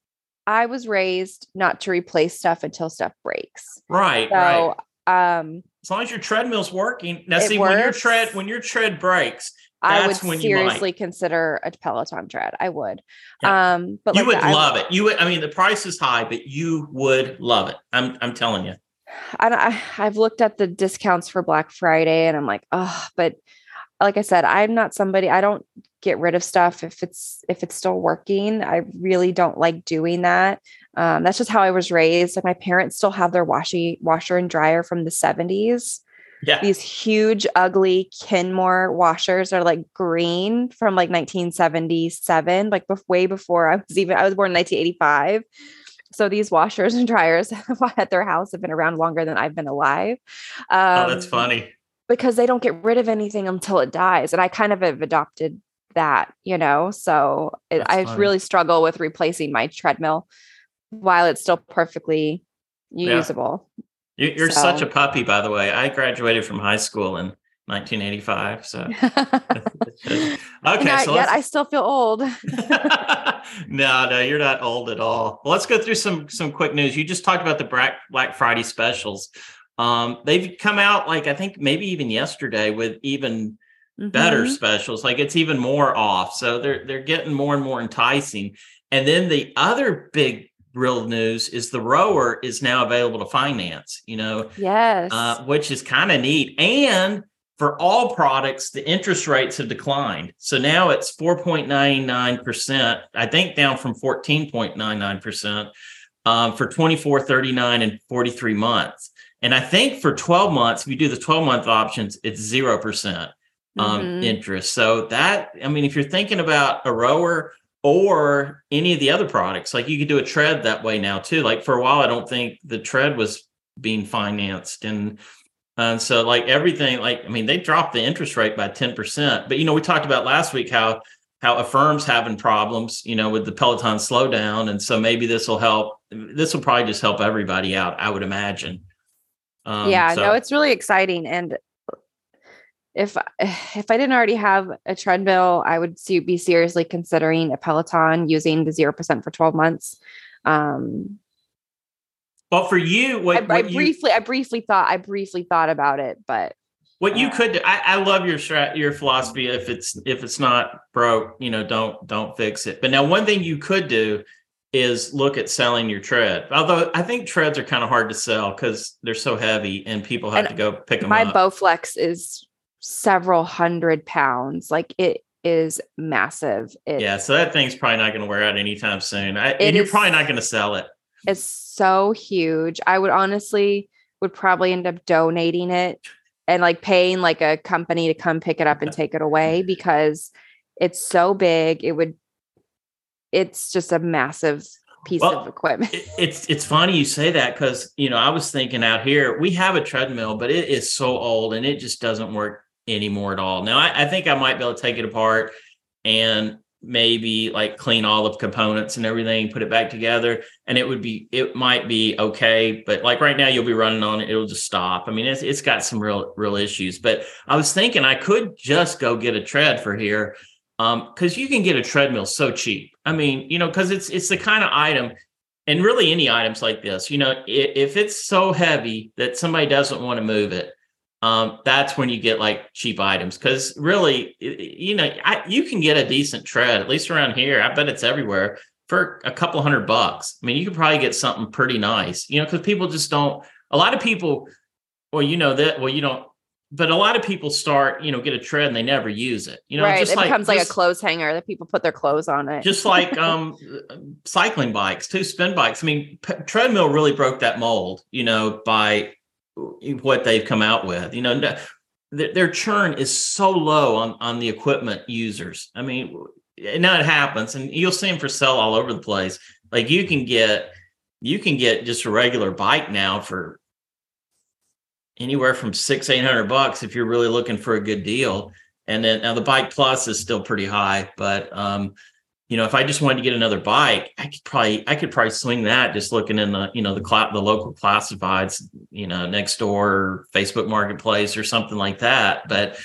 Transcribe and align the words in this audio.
I 0.47 0.67
was 0.67 0.87
raised 0.87 1.49
not 1.55 1.81
to 1.83 1.91
replace 1.91 2.39
stuff 2.39 2.65
until 2.65 2.91
stuff 2.91 3.13
breaks. 3.23 3.81
Right. 3.89 4.29
So, 4.29 4.77
right. 5.07 5.39
um, 5.39 5.63
as 5.83 5.91
long 5.91 6.03
as 6.03 6.11
your 6.11 6.19
treadmill's 6.19 6.73
working. 6.73 7.25
Now, 7.27 7.39
see, 7.39 7.59
works. 7.59 7.71
when 7.71 7.79
your 7.79 7.93
tread, 7.93 8.35
when 8.35 8.49
your 8.49 8.61
tread 8.61 8.99
breaks, 8.99 9.53
I 9.85 10.07
would 10.07 10.17
seriously 10.17 10.93
consider 10.93 11.61
a 11.63 11.71
Peloton 11.71 12.29
tread. 12.29 12.55
I 12.59 12.71
would. 12.71 13.03
Yeah. 13.43 13.75
Um, 13.75 13.99
but 14.05 14.17
you 14.17 14.27
like 14.27 14.43
would 14.43 14.53
love 14.53 14.77
it. 14.77 14.87
You 14.91 15.05
would, 15.05 15.19
I 15.19 15.29
mean, 15.29 15.41
the 15.41 15.49
price 15.49 15.85
is 15.85 15.99
high, 15.99 16.25
but 16.25 16.47
you 16.47 16.89
would 16.91 17.39
love 17.39 17.69
it. 17.69 17.77
I'm, 17.93 18.17
I'm 18.21 18.35
telling 18.35 18.65
you. 18.65 18.75
I, 19.39 19.81
I've 19.99 20.17
looked 20.17 20.41
at 20.41 20.57
the 20.57 20.67
discounts 20.67 21.29
for 21.29 21.43
Black 21.43 21.71
Friday 21.71 22.27
and 22.27 22.37
I'm 22.37 22.47
like, 22.47 22.67
oh, 22.73 23.07
but 23.17 23.37
like 24.01 24.17
I 24.17 24.23
said, 24.23 24.45
I'm 24.45 24.75
not 24.75 24.95
somebody, 24.95 25.31
I 25.31 25.41
don't 25.41 25.65
get 26.03 26.19
rid 26.19 26.35
of 26.35 26.45
stuff 26.45 26.85
if 26.85 27.03
it's, 27.03 27.45
if 27.49 27.63
it's 27.63 27.75
still 27.75 28.01
working. 28.01 28.63
I 28.63 28.83
really 29.01 29.33
don't 29.33 29.59
like 29.59 29.85
doing 29.85 30.23
that. 30.23 30.61
Um, 30.97 31.25
that's 31.25 31.39
just 31.39 31.51
how 31.51 31.63
I 31.63 31.71
was 31.71 31.91
raised. 31.91 32.37
Like 32.37 32.45
my 32.45 32.55
parents 32.55 32.97
still 32.97 33.11
have 33.11 33.33
their 33.33 33.45
washy 33.45 33.99
washer 34.01 34.37
and 34.37 34.51
dryer 34.51 34.83
from 34.83 35.05
the 35.05 35.11
70s. 35.11 36.01
Yeah. 36.47 36.61
These 36.61 36.81
huge, 36.81 37.47
ugly 37.55 38.11
Kenmore 38.23 38.93
washers 38.93 39.53
are 39.53 39.65
like 39.65 39.81
green 39.95 40.69
from 40.69 40.95
like 40.95 41.09
1977, 41.09 42.71
like 42.71 42.85
way 43.09 43.27
before 43.27 43.73
I 43.73 43.77
was 43.77 43.97
even, 43.97 44.17
I 44.17 44.25
was 44.25 44.35
born 44.35 44.51
in 44.51 44.55
1985. 44.55 45.43
So 46.13 46.29
these 46.29 46.51
washers 46.51 46.95
and 46.95 47.07
dryers 47.07 47.53
at 47.97 48.11
their 48.11 48.25
house 48.25 48.53
have 48.53 48.61
been 48.61 48.71
around 48.71 48.99
longer 48.99 49.25
than 49.25 49.37
I've 49.37 49.55
been 49.55 49.67
alive. 49.67 50.19
Um, 50.71 51.07
oh, 51.07 51.09
that's 51.09 51.25
um, 51.27 51.31
funny. 51.31 51.73
Because 52.09 52.37
they 52.37 52.47
don't 52.47 52.63
get 52.63 52.83
rid 52.85 52.99
of 52.99 53.09
anything 53.09 53.49
until 53.49 53.79
it 53.79 53.91
dies. 53.91 54.33
And 54.33 54.43
I 54.43 54.49
kind 54.49 54.73
of 54.73 54.83
have 54.83 55.01
adopted 55.01 55.61
that, 55.95 56.35
you 56.45 56.59
know? 56.59 56.91
So 56.91 57.53
it, 57.71 57.83
I 57.87 58.05
funny. 58.05 58.19
really 58.19 58.39
struggle 58.39 58.83
with 58.83 59.01
replacing 59.01 59.53
my 59.53 59.69
treadmill 59.69 60.27
while 60.91 61.27
it's 61.27 61.41
still 61.41 61.57
perfectly 61.57 62.45
usable. 62.91 63.69
Yeah. 63.79 63.85
You're 64.37 64.51
so. 64.51 64.61
such 64.61 64.83
a 64.83 64.87
puppy, 64.87 65.23
by 65.23 65.41
the 65.41 65.51
way. 65.51 65.73
I 65.73 65.89
graduated 65.89 66.45
from 66.45 66.59
high 66.59 66.77
school 66.77 67.17
in 67.17 67.33
1985. 67.67 68.67
So 68.67 68.81
okay, 70.07 70.37
not 70.63 71.05
so 71.05 71.15
yet. 71.15 71.29
I 71.29 71.41
still 71.41 71.65
feel 71.65 71.83
old. 71.83 72.21
no, 73.69 74.09
no, 74.09 74.21
you're 74.21 74.39
not 74.39 74.63
old 74.63 74.91
at 74.91 75.01
all. 75.01 75.41
Well, 75.45 75.53
let's 75.53 75.67
go 75.67 75.79
through 75.79 75.95
some 75.95 76.29
some 76.29 76.53
quick 76.53 76.75
news. 76.75 76.97
You 76.97 77.05
just 77.05 77.25
talked 77.25 77.43
about 77.43 77.59
the 77.59 77.65
Black 77.65 77.95
Black 78.11 78.35
Friday 78.35 78.63
specials. 78.63 79.31
Um, 79.79 80.19
they've 80.25 80.57
come 80.59 80.79
out 80.79 81.09
like 81.09 81.27
I 81.27 81.35
think 81.35 81.59
maybe 81.61 81.87
even 81.91 82.11
yesterday 82.11 82.71
with 82.71 82.99
even 83.03 83.59
mm-hmm. 84.01 84.11
better 84.11 84.47
specials. 84.49 85.05
Like 85.05 85.19
it's 85.19 85.37
even 85.37 85.59
more 85.59 85.97
off. 85.97 86.35
So 86.35 86.61
they're 86.61 86.85
they're 86.87 87.03
getting 87.03 87.35
more 87.35 87.55
and 87.55 87.63
more 87.65 87.81
enticing. 87.81 88.57
And 88.91 89.07
then 89.09 89.29
the 89.29 89.53
other 89.57 90.11
big 90.13 90.51
real 90.75 91.07
news 91.09 91.49
is 91.49 91.71
the 91.71 91.81
rower 91.81 92.39
is 92.43 92.63
now 92.63 92.85
available 92.85 93.21
to 93.21 93.27
finance, 93.27 94.03
you 94.07 94.17
know, 94.17 94.51
yes, 94.57 95.11
uh, 95.13 95.45
which 95.45 95.71
is 95.71 95.83
kind 95.83 96.13
of 96.13 96.21
neat. 96.21 96.59
And 96.59 97.25
for 97.59 97.81
all 97.81 98.15
products, 98.15 98.71
the 98.71 98.87
interest 98.89 99.29
rates 99.29 99.59
have 99.59 99.69
declined. 99.69 100.33
So 100.39 100.59
now 100.59 100.91
it's 100.91 101.17
4.99%, 101.17 103.01
I 103.15 103.27
think 103.27 103.55
down 103.55 103.77
from 103.77 103.95
14.99% 103.95 105.71
um, 106.27 106.57
for 106.57 106.67
24, 106.67 107.21
39, 107.21 107.83
and 107.83 108.01
43 108.09 108.55
months. 108.55 109.11
And 109.45 109.55
I 109.55 109.61
think 109.61 110.01
for 110.01 110.15
12 110.15 110.53
months, 110.53 110.83
if 110.83 110.89
you 110.89 110.97
do 110.97 111.09
the 111.09 111.17
12 111.17 111.45
month 111.45 111.69
options, 111.69 112.19
it's 112.25 112.41
0% 112.41 113.31
um, 113.79 114.01
mm-hmm. 114.01 114.23
interest. 114.25 114.73
So 114.73 115.07
that, 115.09 115.53
I 115.63 115.69
mean, 115.69 115.85
if 115.85 115.95
you're 115.95 116.05
thinking 116.05 116.41
about 116.41 116.87
a 116.87 116.93
rower 116.93 117.53
or 117.85 118.65
any 118.71 118.95
of 118.95 118.99
the 118.99 119.11
other 119.11 119.29
products. 119.29 119.75
Like 119.75 119.89
you 119.89 119.99
could 119.99 120.09
do 120.09 120.19
a 120.19 120.23
tread 120.23 120.63
that 120.63 120.83
way 120.83 120.99
now 120.99 121.19
too. 121.19 121.43
Like 121.43 121.63
for 121.63 121.75
a 121.75 121.83
while, 121.83 122.01
I 122.01 122.07
don't 122.07 122.29
think 122.29 122.59
the 122.65 122.79
tread 122.79 123.17
was 123.17 123.47
being 123.79 124.07
financed. 124.07 124.85
And 124.85 125.19
and 125.77 126.01
so 126.01 126.27
like 126.27 126.45
everything, 126.45 127.01
like 127.01 127.27
I 127.27 127.29
mean, 127.29 127.47
they 127.47 127.59
dropped 127.59 127.93
the 127.93 128.03
interest 128.03 128.37
rate 128.39 128.57
by 128.57 128.69
10%. 128.71 129.49
But 129.49 129.59
you 129.59 129.67
know, 129.67 129.75
we 129.75 129.83
talked 129.83 130.07
about 130.07 130.25
last 130.25 130.55
week 130.55 130.71
how 130.71 131.03
how 131.43 131.59
Affirm's 131.59 132.07
having 132.07 132.39
problems, 132.39 133.05
you 133.05 133.17
know, 133.17 133.29
with 133.29 133.45
the 133.45 133.53
Peloton 133.53 133.99
slowdown. 133.99 134.71
And 134.71 134.81
so 134.81 134.99
maybe 134.99 135.27
this 135.27 135.47
will 135.47 135.59
help. 135.59 135.99
This 136.11 136.55
will 136.55 136.63
probably 136.63 136.87
just 136.87 137.03
help 137.03 137.21
everybody 137.21 137.77
out, 137.77 138.01
I 138.01 138.09
would 138.09 138.23
imagine. 138.23 138.81
Um, 139.67 139.91
yeah, 139.91 140.15
so. 140.15 140.23
no, 140.23 140.33
it's 140.33 140.53
really 140.53 140.73
exciting. 140.73 141.27
And 141.27 141.59
if 142.95 143.17
if 143.39 143.91
I 143.91 143.97
didn't 143.97 144.13
already 144.13 144.37
have 144.37 144.69
a 144.87 144.95
treadmill, 144.95 145.63
I 145.67 145.79
would 145.79 145.99
see, 145.99 146.19
be 146.21 146.39
seriously 146.39 146.85
considering 146.85 147.53
a 147.53 147.57
Peloton 147.57 148.29
using 148.29 148.65
the 148.65 148.73
zero 148.73 148.93
percent 148.93 149.25
for 149.25 149.31
twelve 149.31 149.55
months. 149.55 149.99
Um, 150.45 151.19
well, 152.51 152.69
for 152.69 152.79
you, 152.79 153.19
what, 153.19 153.37
I, 153.37 153.41
what 153.41 153.51
I 153.51 153.63
briefly, 153.63 154.13
I 154.13 154.21
briefly 154.21 154.61
thought, 154.61 154.89
I 154.89 154.99
briefly 154.99 155.43
thought 155.43 155.71
about 155.71 155.99
it, 155.99 156.19
but 156.27 156.55
what 156.99 157.15
uh, 157.15 157.17
you 157.17 157.31
could, 157.31 157.61
I, 157.65 157.81
I 157.85 157.97
love 157.97 158.27
your 158.27 158.39
your 158.75 158.93
philosophy. 158.93 159.49
If 159.49 159.69
it's 159.69 159.99
if 160.07 160.23
it's 160.23 160.39
not 160.39 160.81
broke, 160.93 161.37
you 161.41 161.51
know, 161.51 161.67
don't 161.67 162.07
don't 162.07 162.37
fix 162.37 162.67
it. 162.67 162.81
But 162.81 162.91
now, 162.91 163.05
one 163.05 163.27
thing 163.27 163.43
you 163.43 163.59
could 163.59 163.89
do 163.89 164.23
is 164.75 165.15
look 165.15 165.39
at 165.39 165.49
selling 165.49 165.89
your 165.89 166.01
tread. 166.01 166.49
Although 166.51 166.91
I 166.95 167.03
think 167.03 167.27
treads 167.27 167.59
are 167.59 167.65
kind 167.65 167.85
of 167.85 167.89
hard 167.89 168.09
to 168.09 168.15
sell 168.15 168.51
because 168.51 168.99
they're 169.03 169.15
so 169.15 169.37
heavy 169.37 169.87
and 169.87 170.03
people 170.03 170.31
have 170.31 170.47
and 170.47 170.49
to 170.49 170.55
go 170.55 170.73
pick 170.73 171.01
them 171.01 171.11
my 171.11 171.23
up. 171.23 171.35
My 171.35 171.41
Bowflex 171.41 171.97
is 171.97 172.47
several 172.81 173.45
hundred 173.45 174.05
pounds. 174.05 174.71
Like 174.71 174.95
it 174.99 175.25
is 175.45 175.81
massive. 175.97 176.75
It, 176.87 177.01
yeah, 177.01 177.19
so 177.19 177.35
that 177.35 177.53
thing's 177.53 177.75
probably 177.75 177.99
not 177.99 178.11
going 178.11 178.23
to 178.23 178.27
wear 178.27 178.43
out 178.43 178.59
anytime 178.59 179.01
soon. 179.01 179.37
I, 179.37 179.51
and 179.53 179.77
you're 179.77 179.85
is, 179.85 179.91
probably 179.91 180.11
not 180.11 180.25
going 180.25 180.37
to 180.37 180.43
sell 180.43 180.75
it. 180.75 180.87
It's 181.27 181.43
so 181.43 182.13
huge. 182.13 182.81
I 182.87 182.99
would 182.99 183.11
honestly 183.11 183.89
would 184.21 184.33
probably 184.33 184.73
end 184.73 184.87
up 184.87 185.05
donating 185.07 185.71
it 185.71 186.01
and 186.49 186.63
like 186.63 186.83
paying 186.83 187.21
like 187.21 187.43
a 187.43 187.59
company 187.59 188.09
to 188.09 188.15
come 188.15 188.41
pick 188.41 188.61
it 188.61 188.67
up 188.67 188.83
and 188.83 188.91
take 188.93 189.15
it 189.15 189.23
away 189.23 189.63
because 189.63 190.33
it's 190.81 190.99
so 190.99 191.35
big. 191.35 191.85
It 191.85 191.93
would 191.93 192.15
it's 193.35 193.73
just 193.73 193.93
a 193.93 193.99
massive 193.99 194.65
piece 195.05 195.21
well, 195.21 195.41
of 195.41 195.49
equipment. 195.49 195.95
It's 196.17 196.49
it's 196.49 196.65
funny 196.65 196.97
you 196.97 197.05
say 197.05 197.33
that 197.33 197.55
because 197.55 197.93
you 197.97 198.09
know 198.09 198.17
I 198.17 198.31
was 198.31 198.51
thinking 198.51 198.83
out 198.83 199.05
here 199.05 199.39
we 199.39 199.51
have 199.51 199.75
a 199.75 199.83
treadmill, 199.83 200.39
but 200.39 200.51
it 200.51 200.69
is 200.69 200.93
so 200.93 201.19
old 201.19 201.55
and 201.55 201.67
it 201.67 201.81
just 201.81 202.01
doesn't 202.01 202.33
work 202.33 202.63
anymore 202.87 203.33
at 203.33 203.39
all. 203.39 203.63
Now, 203.63 203.79
I, 203.79 204.05
I 204.05 204.07
think 204.07 204.27
I 204.27 204.35
might 204.35 204.59
be 204.59 204.65
able 204.65 204.75
to 204.75 204.83
take 204.83 204.99
it 204.99 205.05
apart 205.05 205.53
and 206.05 206.59
maybe 206.87 207.51
like 207.51 207.79
clean 207.79 208.05
all 208.05 208.25
the 208.25 208.37
components 208.37 208.99
and 208.99 209.07
everything, 209.07 209.51
put 209.51 209.63
it 209.63 209.71
back 209.71 209.91
together, 209.91 210.43
and 210.67 210.79
it 210.79 210.87
would 210.87 211.01
be 211.03 211.29
it 211.33 211.57
might 211.57 211.89
be 211.89 212.15
okay. 212.19 212.83
But 212.87 213.03
like 213.03 213.21
right 213.21 213.37
now, 213.37 213.49
you'll 213.49 213.65
be 213.65 213.73
running 213.73 214.03
on 214.03 214.21
it, 214.21 214.31
it'll 214.31 214.47
just 214.47 214.65
stop. 214.65 215.09
I 215.09 215.11
mean, 215.11 215.27
it's 215.27 215.43
it's 215.43 215.63
got 215.63 215.85
some 215.85 215.99
real 215.99 216.35
real 216.37 216.57
issues. 216.57 216.99
But 216.99 217.25
I 217.49 217.57
was 217.57 217.73
thinking 217.73 218.05
I 218.05 218.15
could 218.15 218.57
just 218.57 219.01
go 219.01 219.17
get 219.17 219.35
a 219.35 219.43
tread 219.43 219.81
for 219.83 219.97
here. 219.97 220.37
Um, 220.79 221.13
because 221.15 221.37
you 221.39 221.49
can 221.49 221.63
get 221.63 221.77
a 221.77 221.83
treadmill 221.83 222.27
so 222.27 222.51
cheap. 222.51 222.93
I 223.05 223.13
mean, 223.13 223.49
you 223.49 223.59
know, 223.59 223.69
because 223.69 223.91
it's 223.91 224.11
it's 224.11 224.29
the 224.29 224.37
kind 224.37 224.65
of 224.65 224.71
item, 224.73 225.13
and 225.67 225.85
really 225.85 226.11
any 226.11 226.29
items 226.29 226.63
like 226.63 226.83
this, 226.83 227.11
you 227.11 227.19
know, 227.19 227.43
if, 227.47 227.93
if 227.93 227.97
it's 227.97 228.27
so 228.27 228.53
heavy 228.53 229.13
that 229.17 229.37
somebody 229.37 229.67
doesn't 229.67 230.03
want 230.03 230.19
to 230.19 230.25
move 230.25 230.53
it, 230.53 230.73
um, 231.23 231.61
that's 231.65 231.97
when 231.97 232.09
you 232.09 232.21
get 232.21 232.41
like 232.41 232.73
cheap 232.73 232.99
items. 232.99 233.39
Because 233.39 233.77
really 233.79 234.37
you 234.41 234.95
know 234.97 235.11
I, 235.25 235.43
you 235.47 235.65
can 235.65 235.81
get 235.81 235.97
a 235.97 236.09
decent 236.09 236.45
tread 236.45 236.81
at 236.81 236.89
least 236.89 237.11
around 237.11 237.35
here. 237.35 237.63
I 237.63 237.73
bet 237.73 237.89
it's 237.89 238.03
everywhere 238.03 238.59
for 238.89 239.21
a 239.25 239.31
couple 239.31 239.63
hundred 239.63 239.87
bucks. 239.87 240.39
I 240.43 240.47
mean 240.47 240.57
you 240.57 240.65
could 240.67 240.75
probably 240.75 240.99
get 240.99 241.15
something 241.15 241.51
pretty 241.53 241.79
nice 241.79 242.29
you 242.29 242.41
know 242.41 242.45
because 242.45 242.61
people 242.61 242.89
just 242.89 243.11
don't 243.11 243.45
a 243.71 243.77
lot 243.77 243.95
of 243.95 244.01
people 244.01 244.49
well 245.13 245.23
you 245.23 245.37
know 245.37 245.55
that 245.55 245.81
well 245.81 245.89
you 245.89 246.01
don't 246.01 246.27
but 246.75 246.91
a 246.91 246.97
lot 246.97 247.15
of 247.15 247.23
people 247.23 247.51
start 247.51 248.03
you 248.03 248.11
know 248.11 248.21
get 248.21 248.33
a 248.33 248.39
tread 248.39 248.67
and 248.67 248.75
they 248.75 248.83
never 248.83 249.09
use 249.09 249.49
it 249.49 249.61
you 249.69 249.77
know 249.79 249.85
right. 249.85 250.01
just 250.01 250.13
it 250.13 250.17
like, 250.17 250.27
becomes 250.27 250.49
like 250.49 250.63
a 250.63 250.67
clothes 250.67 251.01
hanger 251.01 251.33
that 251.33 251.47
people 251.47 251.67
put 251.67 251.83
their 251.83 251.93
clothes 251.93 252.29
on 252.29 252.49
it 252.49 252.63
just 252.63 252.85
like 252.85 253.17
um 253.19 253.57
cycling 254.25 254.73
bikes 254.73 255.07
too 255.07 255.23
spin 255.23 255.55
bikes 255.55 255.85
i 255.85 255.87
mean 255.87 256.19
p- 256.23 256.35
treadmill 256.47 256.89
really 256.89 257.13
broke 257.13 257.41
that 257.41 257.59
mold 257.59 258.03
you 258.11 258.25
know 258.25 258.61
by 258.65 259.13
what 260.01 260.25
they've 260.25 260.45
come 260.45 260.63
out 260.63 260.87
with. 260.87 261.15
You 261.15 261.23
know, 261.23 261.57
their 262.11 262.51
churn 262.51 262.95
is 262.95 263.17
so 263.17 263.51
low 263.51 263.97
on 263.97 264.17
on 264.21 264.39
the 264.39 264.49
equipment 264.49 265.03
users. 265.09 265.71
I 265.75 265.83
mean, 265.83 266.17
now 266.59 266.99
it 266.99 267.07
happens, 267.07 267.55
and 267.55 267.71
you'll 267.73 267.93
see 267.93 268.11
them 268.11 268.19
for 268.19 268.29
sale 268.29 268.53
all 268.53 268.75
over 268.75 268.93
the 268.93 269.01
place. 269.01 269.39
Like 269.73 269.91
you 269.91 270.07
can 270.07 270.25
get 270.25 270.73
you 271.21 271.39
can 271.39 271.57
get 271.57 271.85
just 271.85 272.05
a 272.05 272.11
regular 272.11 272.51
bike 272.51 272.91
now 272.91 273.21
for 273.21 273.59
anywhere 275.19 275.55
from 275.55 275.73
six 275.73 276.11
eight 276.11 276.25
hundred 276.25 276.49
bucks 276.49 276.83
if 276.83 276.95
you're 276.95 277.07
really 277.07 277.29
looking 277.29 277.59
for 277.59 277.75
a 277.75 277.81
good 277.81 278.05
deal. 278.05 278.53
And 278.87 279.03
then 279.03 279.23
now 279.23 279.35
the 279.35 279.41
bike 279.41 279.73
plus 279.73 280.09
is 280.09 280.21
still 280.21 280.43
pretty 280.43 280.67
high, 280.67 281.11
but 281.17 281.57
um, 281.57 281.95
you 282.49 282.59
know, 282.59 282.65
if 282.65 282.75
I 282.75 282.85
just 282.85 283.01
wanted 283.01 283.17
to 283.17 283.23
get 283.23 283.33
another 283.33 283.59
bike, 283.59 284.13
I 284.19 284.27
could 284.27 284.45
probably 284.45 284.87
I 284.87 284.97
could 284.97 285.11
probably 285.11 285.31
swing 285.31 285.65
that 285.65 285.95
just 285.95 286.13
looking 286.13 286.39
in 286.39 286.53
the 286.53 286.71
you 286.75 286.83
know 286.83 286.95
the 286.95 287.07
cl- 287.07 287.33
the 287.33 287.41
local 287.41 287.73
classifieds, 287.73 288.63
you 288.91 289.07
know, 289.07 289.27
next 289.27 289.59
door 289.59 290.27
Facebook 290.35 290.69
Marketplace 290.69 291.37
or 291.37 291.45
something 291.45 291.79
like 291.79 292.01
that. 292.01 292.47
But 292.49 292.79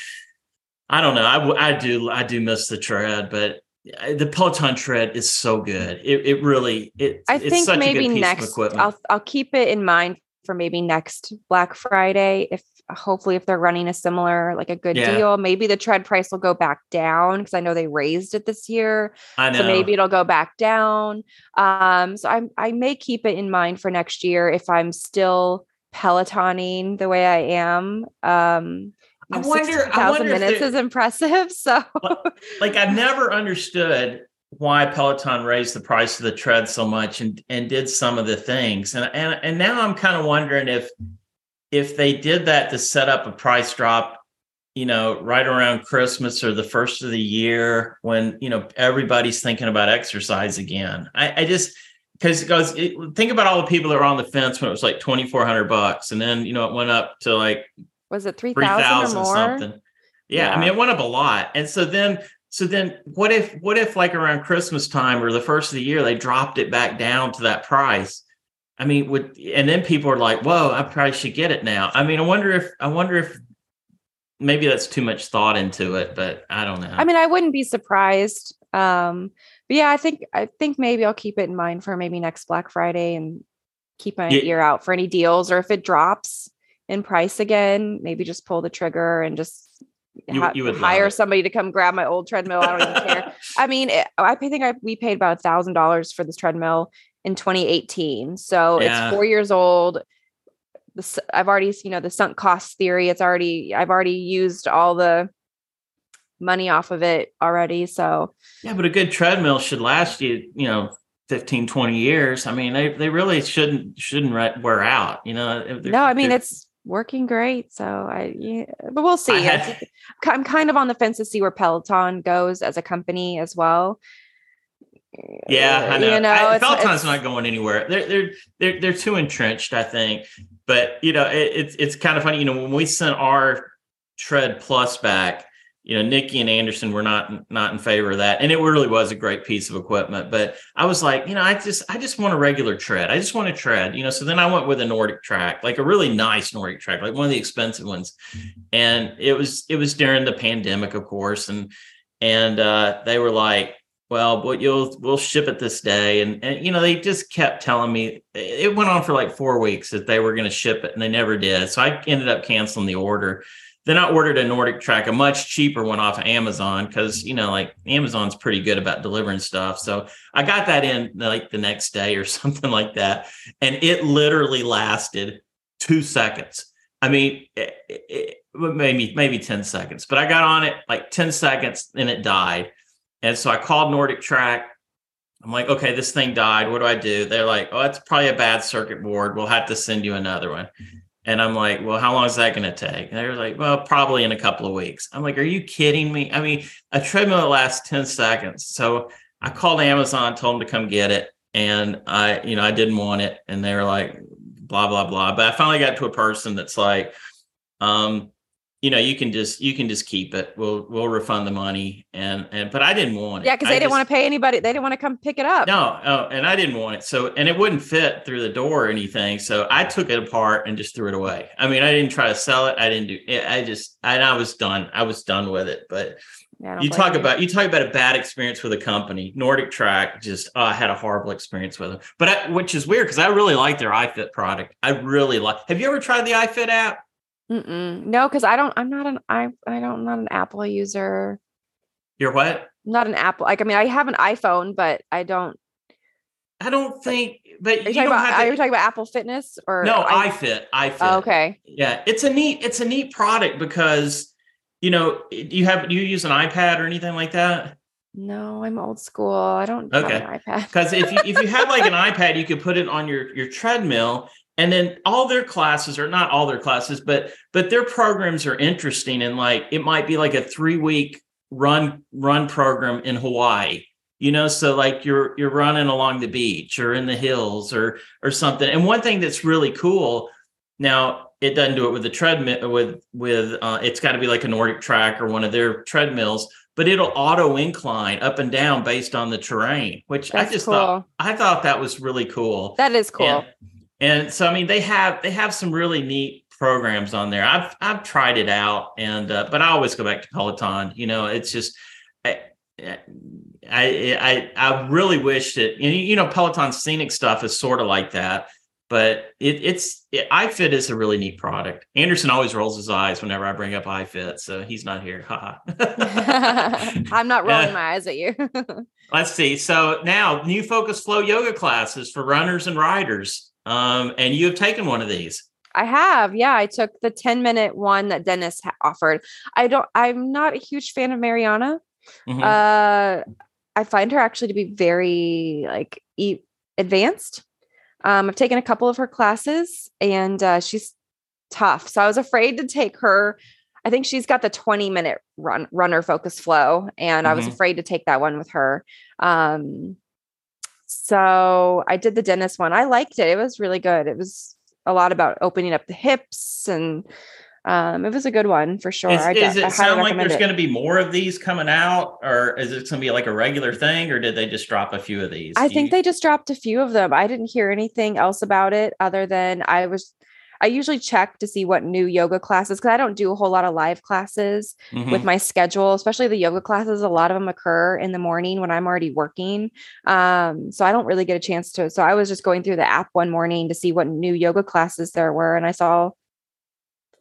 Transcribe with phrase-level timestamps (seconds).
[0.90, 1.24] I don't know.
[1.24, 6.00] I, I do I do miss the tread, but the Peloton tread is so good.
[6.04, 7.24] It, it really it.
[7.28, 12.48] I think maybe next I'll I'll keep it in mind for maybe next Black Friday
[12.52, 15.16] if hopefully if they're running a similar like a good yeah.
[15.16, 18.46] deal maybe the tread price will go back down because i know they raised it
[18.46, 19.60] this year I know.
[19.60, 21.24] so maybe it'll go back down
[21.58, 25.66] um so i i may keep it in mind for next year if i'm still
[25.94, 28.94] pelotoning the way i am um
[29.32, 31.52] I wonder, I wonder minutes is impressive.
[31.56, 31.84] So,
[32.60, 37.42] like, I've never understood why Peloton raised the price of the tread so much and
[37.50, 40.90] and did some of the things, and and and now I'm kind of wondering if
[41.72, 44.20] if they did that to set up a price drop,
[44.76, 49.42] you know, right around Christmas or the first of the year when, you know, everybody's
[49.42, 51.10] thinking about exercise again.
[51.14, 51.78] I, I just,
[52.14, 54.84] because because think about all the people that were on the fence when it was
[54.84, 57.66] like 2400 bucks and then you know it went up to like
[58.10, 59.36] was it 3000 or more?
[59.36, 59.82] something.
[60.28, 61.52] Yeah, yeah, i mean it went up a lot.
[61.56, 62.20] And so then
[62.50, 65.84] so then what if what if like around christmas time or the first of the
[65.84, 68.24] year they dropped it back down to that price
[68.80, 71.92] I mean, would and then people are like, "Whoa, I probably should get it now."
[71.94, 73.38] I mean, I wonder if I wonder if
[74.40, 76.90] maybe that's too much thought into it, but I don't know.
[76.90, 78.56] I mean, I wouldn't be surprised.
[78.72, 79.32] Um,
[79.68, 82.48] but yeah, I think I think maybe I'll keep it in mind for maybe next
[82.48, 83.44] Black Friday and
[83.98, 84.44] keep my yeah.
[84.44, 86.50] ear out for any deals, or if it drops
[86.88, 89.69] in price again, maybe just pull the trigger and just
[90.28, 92.62] you, ha- you hire somebody to come grab my old treadmill.
[92.62, 93.34] I don't even care.
[93.58, 96.92] I mean, it, I think I we paid about a thousand dollars for this treadmill
[97.24, 98.38] in 2018.
[98.38, 99.08] So yeah.
[99.08, 100.02] it's four years old.
[101.34, 103.10] I've already, you know, the sunk cost theory.
[103.10, 105.30] It's already, I've already used all the
[106.40, 107.86] money off of it already.
[107.86, 108.34] So
[108.64, 110.92] yeah, but a good treadmill should last you, you know,
[111.30, 112.48] 15, 20 years.
[112.48, 115.80] I mean, they, they really shouldn't, shouldn't wear out, you know?
[115.84, 117.74] No, I mean, it's working great.
[117.74, 119.42] So I, yeah, but we'll see.
[119.42, 119.80] Had,
[120.26, 123.56] I'm kind of on the fence to see where Peloton goes as a company as
[123.56, 124.00] well.
[125.48, 126.16] Yeah, I know.
[126.16, 127.88] You know I, Peloton's it's, not going anywhere.
[127.90, 130.26] They're they're they're they're too entrenched, I think.
[130.66, 132.40] But you know, it, it's it's kind of funny.
[132.40, 133.72] You know, when we sent our
[134.18, 135.46] Tread Plus back,
[135.90, 138.88] you know, Nikki and Anderson were not not in favor of that, and it really
[138.88, 140.30] was a great piece of equipment.
[140.30, 143.10] But I was like, you know, I just I just want a regular tread.
[143.10, 144.12] I just want a tread, you know.
[144.12, 147.32] So then I went with a NordicTrack, like a really nice NordicTrack, like one of
[147.32, 148.14] the expensive ones.
[148.72, 151.72] And it was it was during the pandemic, of course, and
[152.22, 153.76] and uh, they were like
[154.12, 157.64] well, but you'll we'll ship it this day, and and you know they just kept
[157.64, 160.84] telling me it went on for like four weeks that they were going to ship
[160.84, 161.70] it, and they never did.
[161.70, 163.44] So I ended up canceling the order.
[163.90, 167.50] Then I ordered a NordicTrack, a much cheaper one off of Amazon because you know
[167.50, 169.80] like Amazon's pretty good about delivering stuff.
[169.80, 173.28] So I got that in like the next day or something like that,
[173.62, 175.42] and it literally lasted
[175.80, 176.72] two seconds.
[177.02, 181.32] I mean, it, it, maybe maybe ten seconds, but I got on it like ten
[181.32, 182.72] seconds, and it died
[183.22, 184.64] and so I called NordicTrack.
[185.44, 186.70] I'm like, okay, this thing died.
[186.70, 187.26] What do I do?
[187.26, 189.36] They're like, oh, it's probably a bad circuit board.
[189.36, 190.68] We'll have to send you another one.
[191.26, 193.10] And I'm like, well, how long is that going to take?
[193.10, 195.10] And they're like, well, probably in a couple of weeks.
[195.12, 196.32] I'm like, are you kidding me?
[196.32, 198.66] I mean, a treadmill lasts 10 seconds.
[198.68, 199.10] So
[199.42, 201.30] I called Amazon, told them to come get it.
[201.54, 203.40] And I, you know, I didn't want it.
[203.48, 205.36] And they were like, blah, blah, blah.
[205.36, 207.14] But I finally got to a person that's like,
[207.82, 208.32] um,
[208.82, 210.54] you know, you can just you can just keep it.
[210.56, 213.48] We'll we'll refund the money and and but I didn't want it.
[213.48, 214.60] Yeah, because they I didn't want to pay anybody.
[214.60, 215.68] They didn't want to come pick it up.
[215.68, 217.04] No, oh, and I didn't want it.
[217.04, 219.38] So and it wouldn't fit through the door or anything.
[219.40, 221.50] So I took it apart and just threw it away.
[221.58, 222.76] I mean, I didn't try to sell it.
[222.78, 223.46] I didn't do it.
[223.46, 224.90] I just and I was done.
[224.94, 225.82] I was done with it.
[225.90, 226.20] But
[226.62, 229.34] yeah, you talk about you talk about a bad experience with a company.
[229.36, 232.00] NordicTrack just oh, I had a horrible experience with them.
[232.18, 234.74] But I, which is weird because I really like their iFit product.
[234.82, 235.58] I really like.
[235.68, 237.00] Have you ever tried the iFit app?
[237.52, 238.06] Mm-mm.
[238.06, 238.74] No, because I don't.
[238.78, 239.20] I'm not an.
[239.28, 239.50] I.
[239.66, 239.84] I don't.
[240.00, 241.40] I'm not an Apple user.
[242.18, 242.70] You're what?
[242.90, 243.46] not an Apple.
[243.46, 245.58] Like I mean, I have an iPhone, but I don't.
[246.62, 247.38] I don't think.
[247.62, 250.04] But are you, you about, to, are you talking about Apple Fitness or no?
[250.08, 250.66] I, iFit.
[250.74, 250.98] iFit.
[251.02, 251.60] Oh, okay.
[251.66, 252.64] Yeah, it's a neat.
[252.64, 254.34] It's a neat product because
[254.82, 257.78] you know you have you use an iPad or anything like that.
[258.16, 259.32] No, I'm old school.
[259.32, 260.20] I don't okay.
[260.20, 260.68] have an iPad.
[260.68, 263.34] Because if you if you had like an iPad, you could put it on your
[263.36, 264.30] your treadmill
[264.60, 268.56] and then all their classes or not all their classes but but their programs are
[268.56, 273.84] interesting and like it might be like a three week run run program in hawaii
[274.22, 274.50] you know?
[274.50, 278.70] So like you're you're running along the beach or in the hills or or something.
[278.70, 280.30] And one thing that's really cool
[280.80, 284.28] now it doesn't do it with the treadmill with with uh, it's got to be
[284.28, 288.84] like a NordicTrack or one of their treadmills but it'll auto incline up and down
[288.84, 290.74] based on the terrain which that's i just cool.
[290.74, 292.76] thought i thought that was really cool.
[292.78, 293.28] That is cool.
[293.28, 293.46] And,
[294.00, 297.44] and so I mean they have they have some really neat programs on there.
[297.44, 300.94] I've I've tried it out and uh, but I always go back to Peloton.
[300.96, 301.78] You know, it's just
[302.24, 302.42] I
[303.70, 308.50] I I, really wish that you know Peloton scenic stuff is sort of like that.
[308.90, 311.86] But it, it's it, iFit is a really neat product.
[311.96, 315.24] Anderson always rolls his eyes whenever I bring up iFit, so he's not here.
[315.30, 318.36] I'm not rolling uh, my eyes at you.
[319.14, 319.58] let's see.
[319.58, 323.49] So now, new Focus Flow yoga classes for runners and riders.
[323.70, 325.44] Um, and you have taken one of these.
[325.76, 326.36] I have.
[326.36, 329.22] Yeah, I took the 10 minute one that Denis offered.
[329.56, 331.80] I don't I'm not a huge fan of Mariana.
[332.28, 332.42] Mm-hmm.
[332.44, 333.32] Uh
[333.76, 336.40] I find her actually to be very like e-
[336.78, 337.44] advanced.
[338.04, 340.94] Um, I've taken a couple of her classes and uh, she's
[341.50, 341.88] tough.
[341.88, 343.38] So I was afraid to take her.
[343.86, 347.32] I think she's got the 20 minute run runner focus flow and mm-hmm.
[347.32, 347.54] I was mm-hmm.
[347.54, 348.84] afraid to take that one with her.
[349.20, 349.96] Um,
[350.92, 352.74] so I did the Denis one.
[352.74, 353.28] I liked it.
[353.28, 354.08] It was really good.
[354.08, 354.56] It was
[354.86, 357.06] a lot about opening up the hips and
[357.66, 359.12] um, it was a good one for sure.
[359.12, 361.70] Is, I, does it I sound like there's going to be more of these coming
[361.70, 364.68] out, or is it going to be like a regular thing, or did they just
[364.70, 365.54] drop a few of these?
[365.58, 365.92] I Do think you...
[365.92, 367.14] they just dropped a few of them.
[367.14, 370.14] I didn't hear anything else about it other than I was
[370.62, 373.50] I usually check to see what new yoga classes because I don't do a whole
[373.50, 375.12] lot of live classes mm-hmm.
[375.12, 377.02] with my schedule, especially the yoga classes.
[377.02, 379.72] A lot of them occur in the morning when I'm already working.
[380.06, 381.90] Um, so I don't really get a chance to.
[381.90, 384.64] So I was just going through the app one morning to see what new yoga
[384.64, 386.12] classes there were, and I saw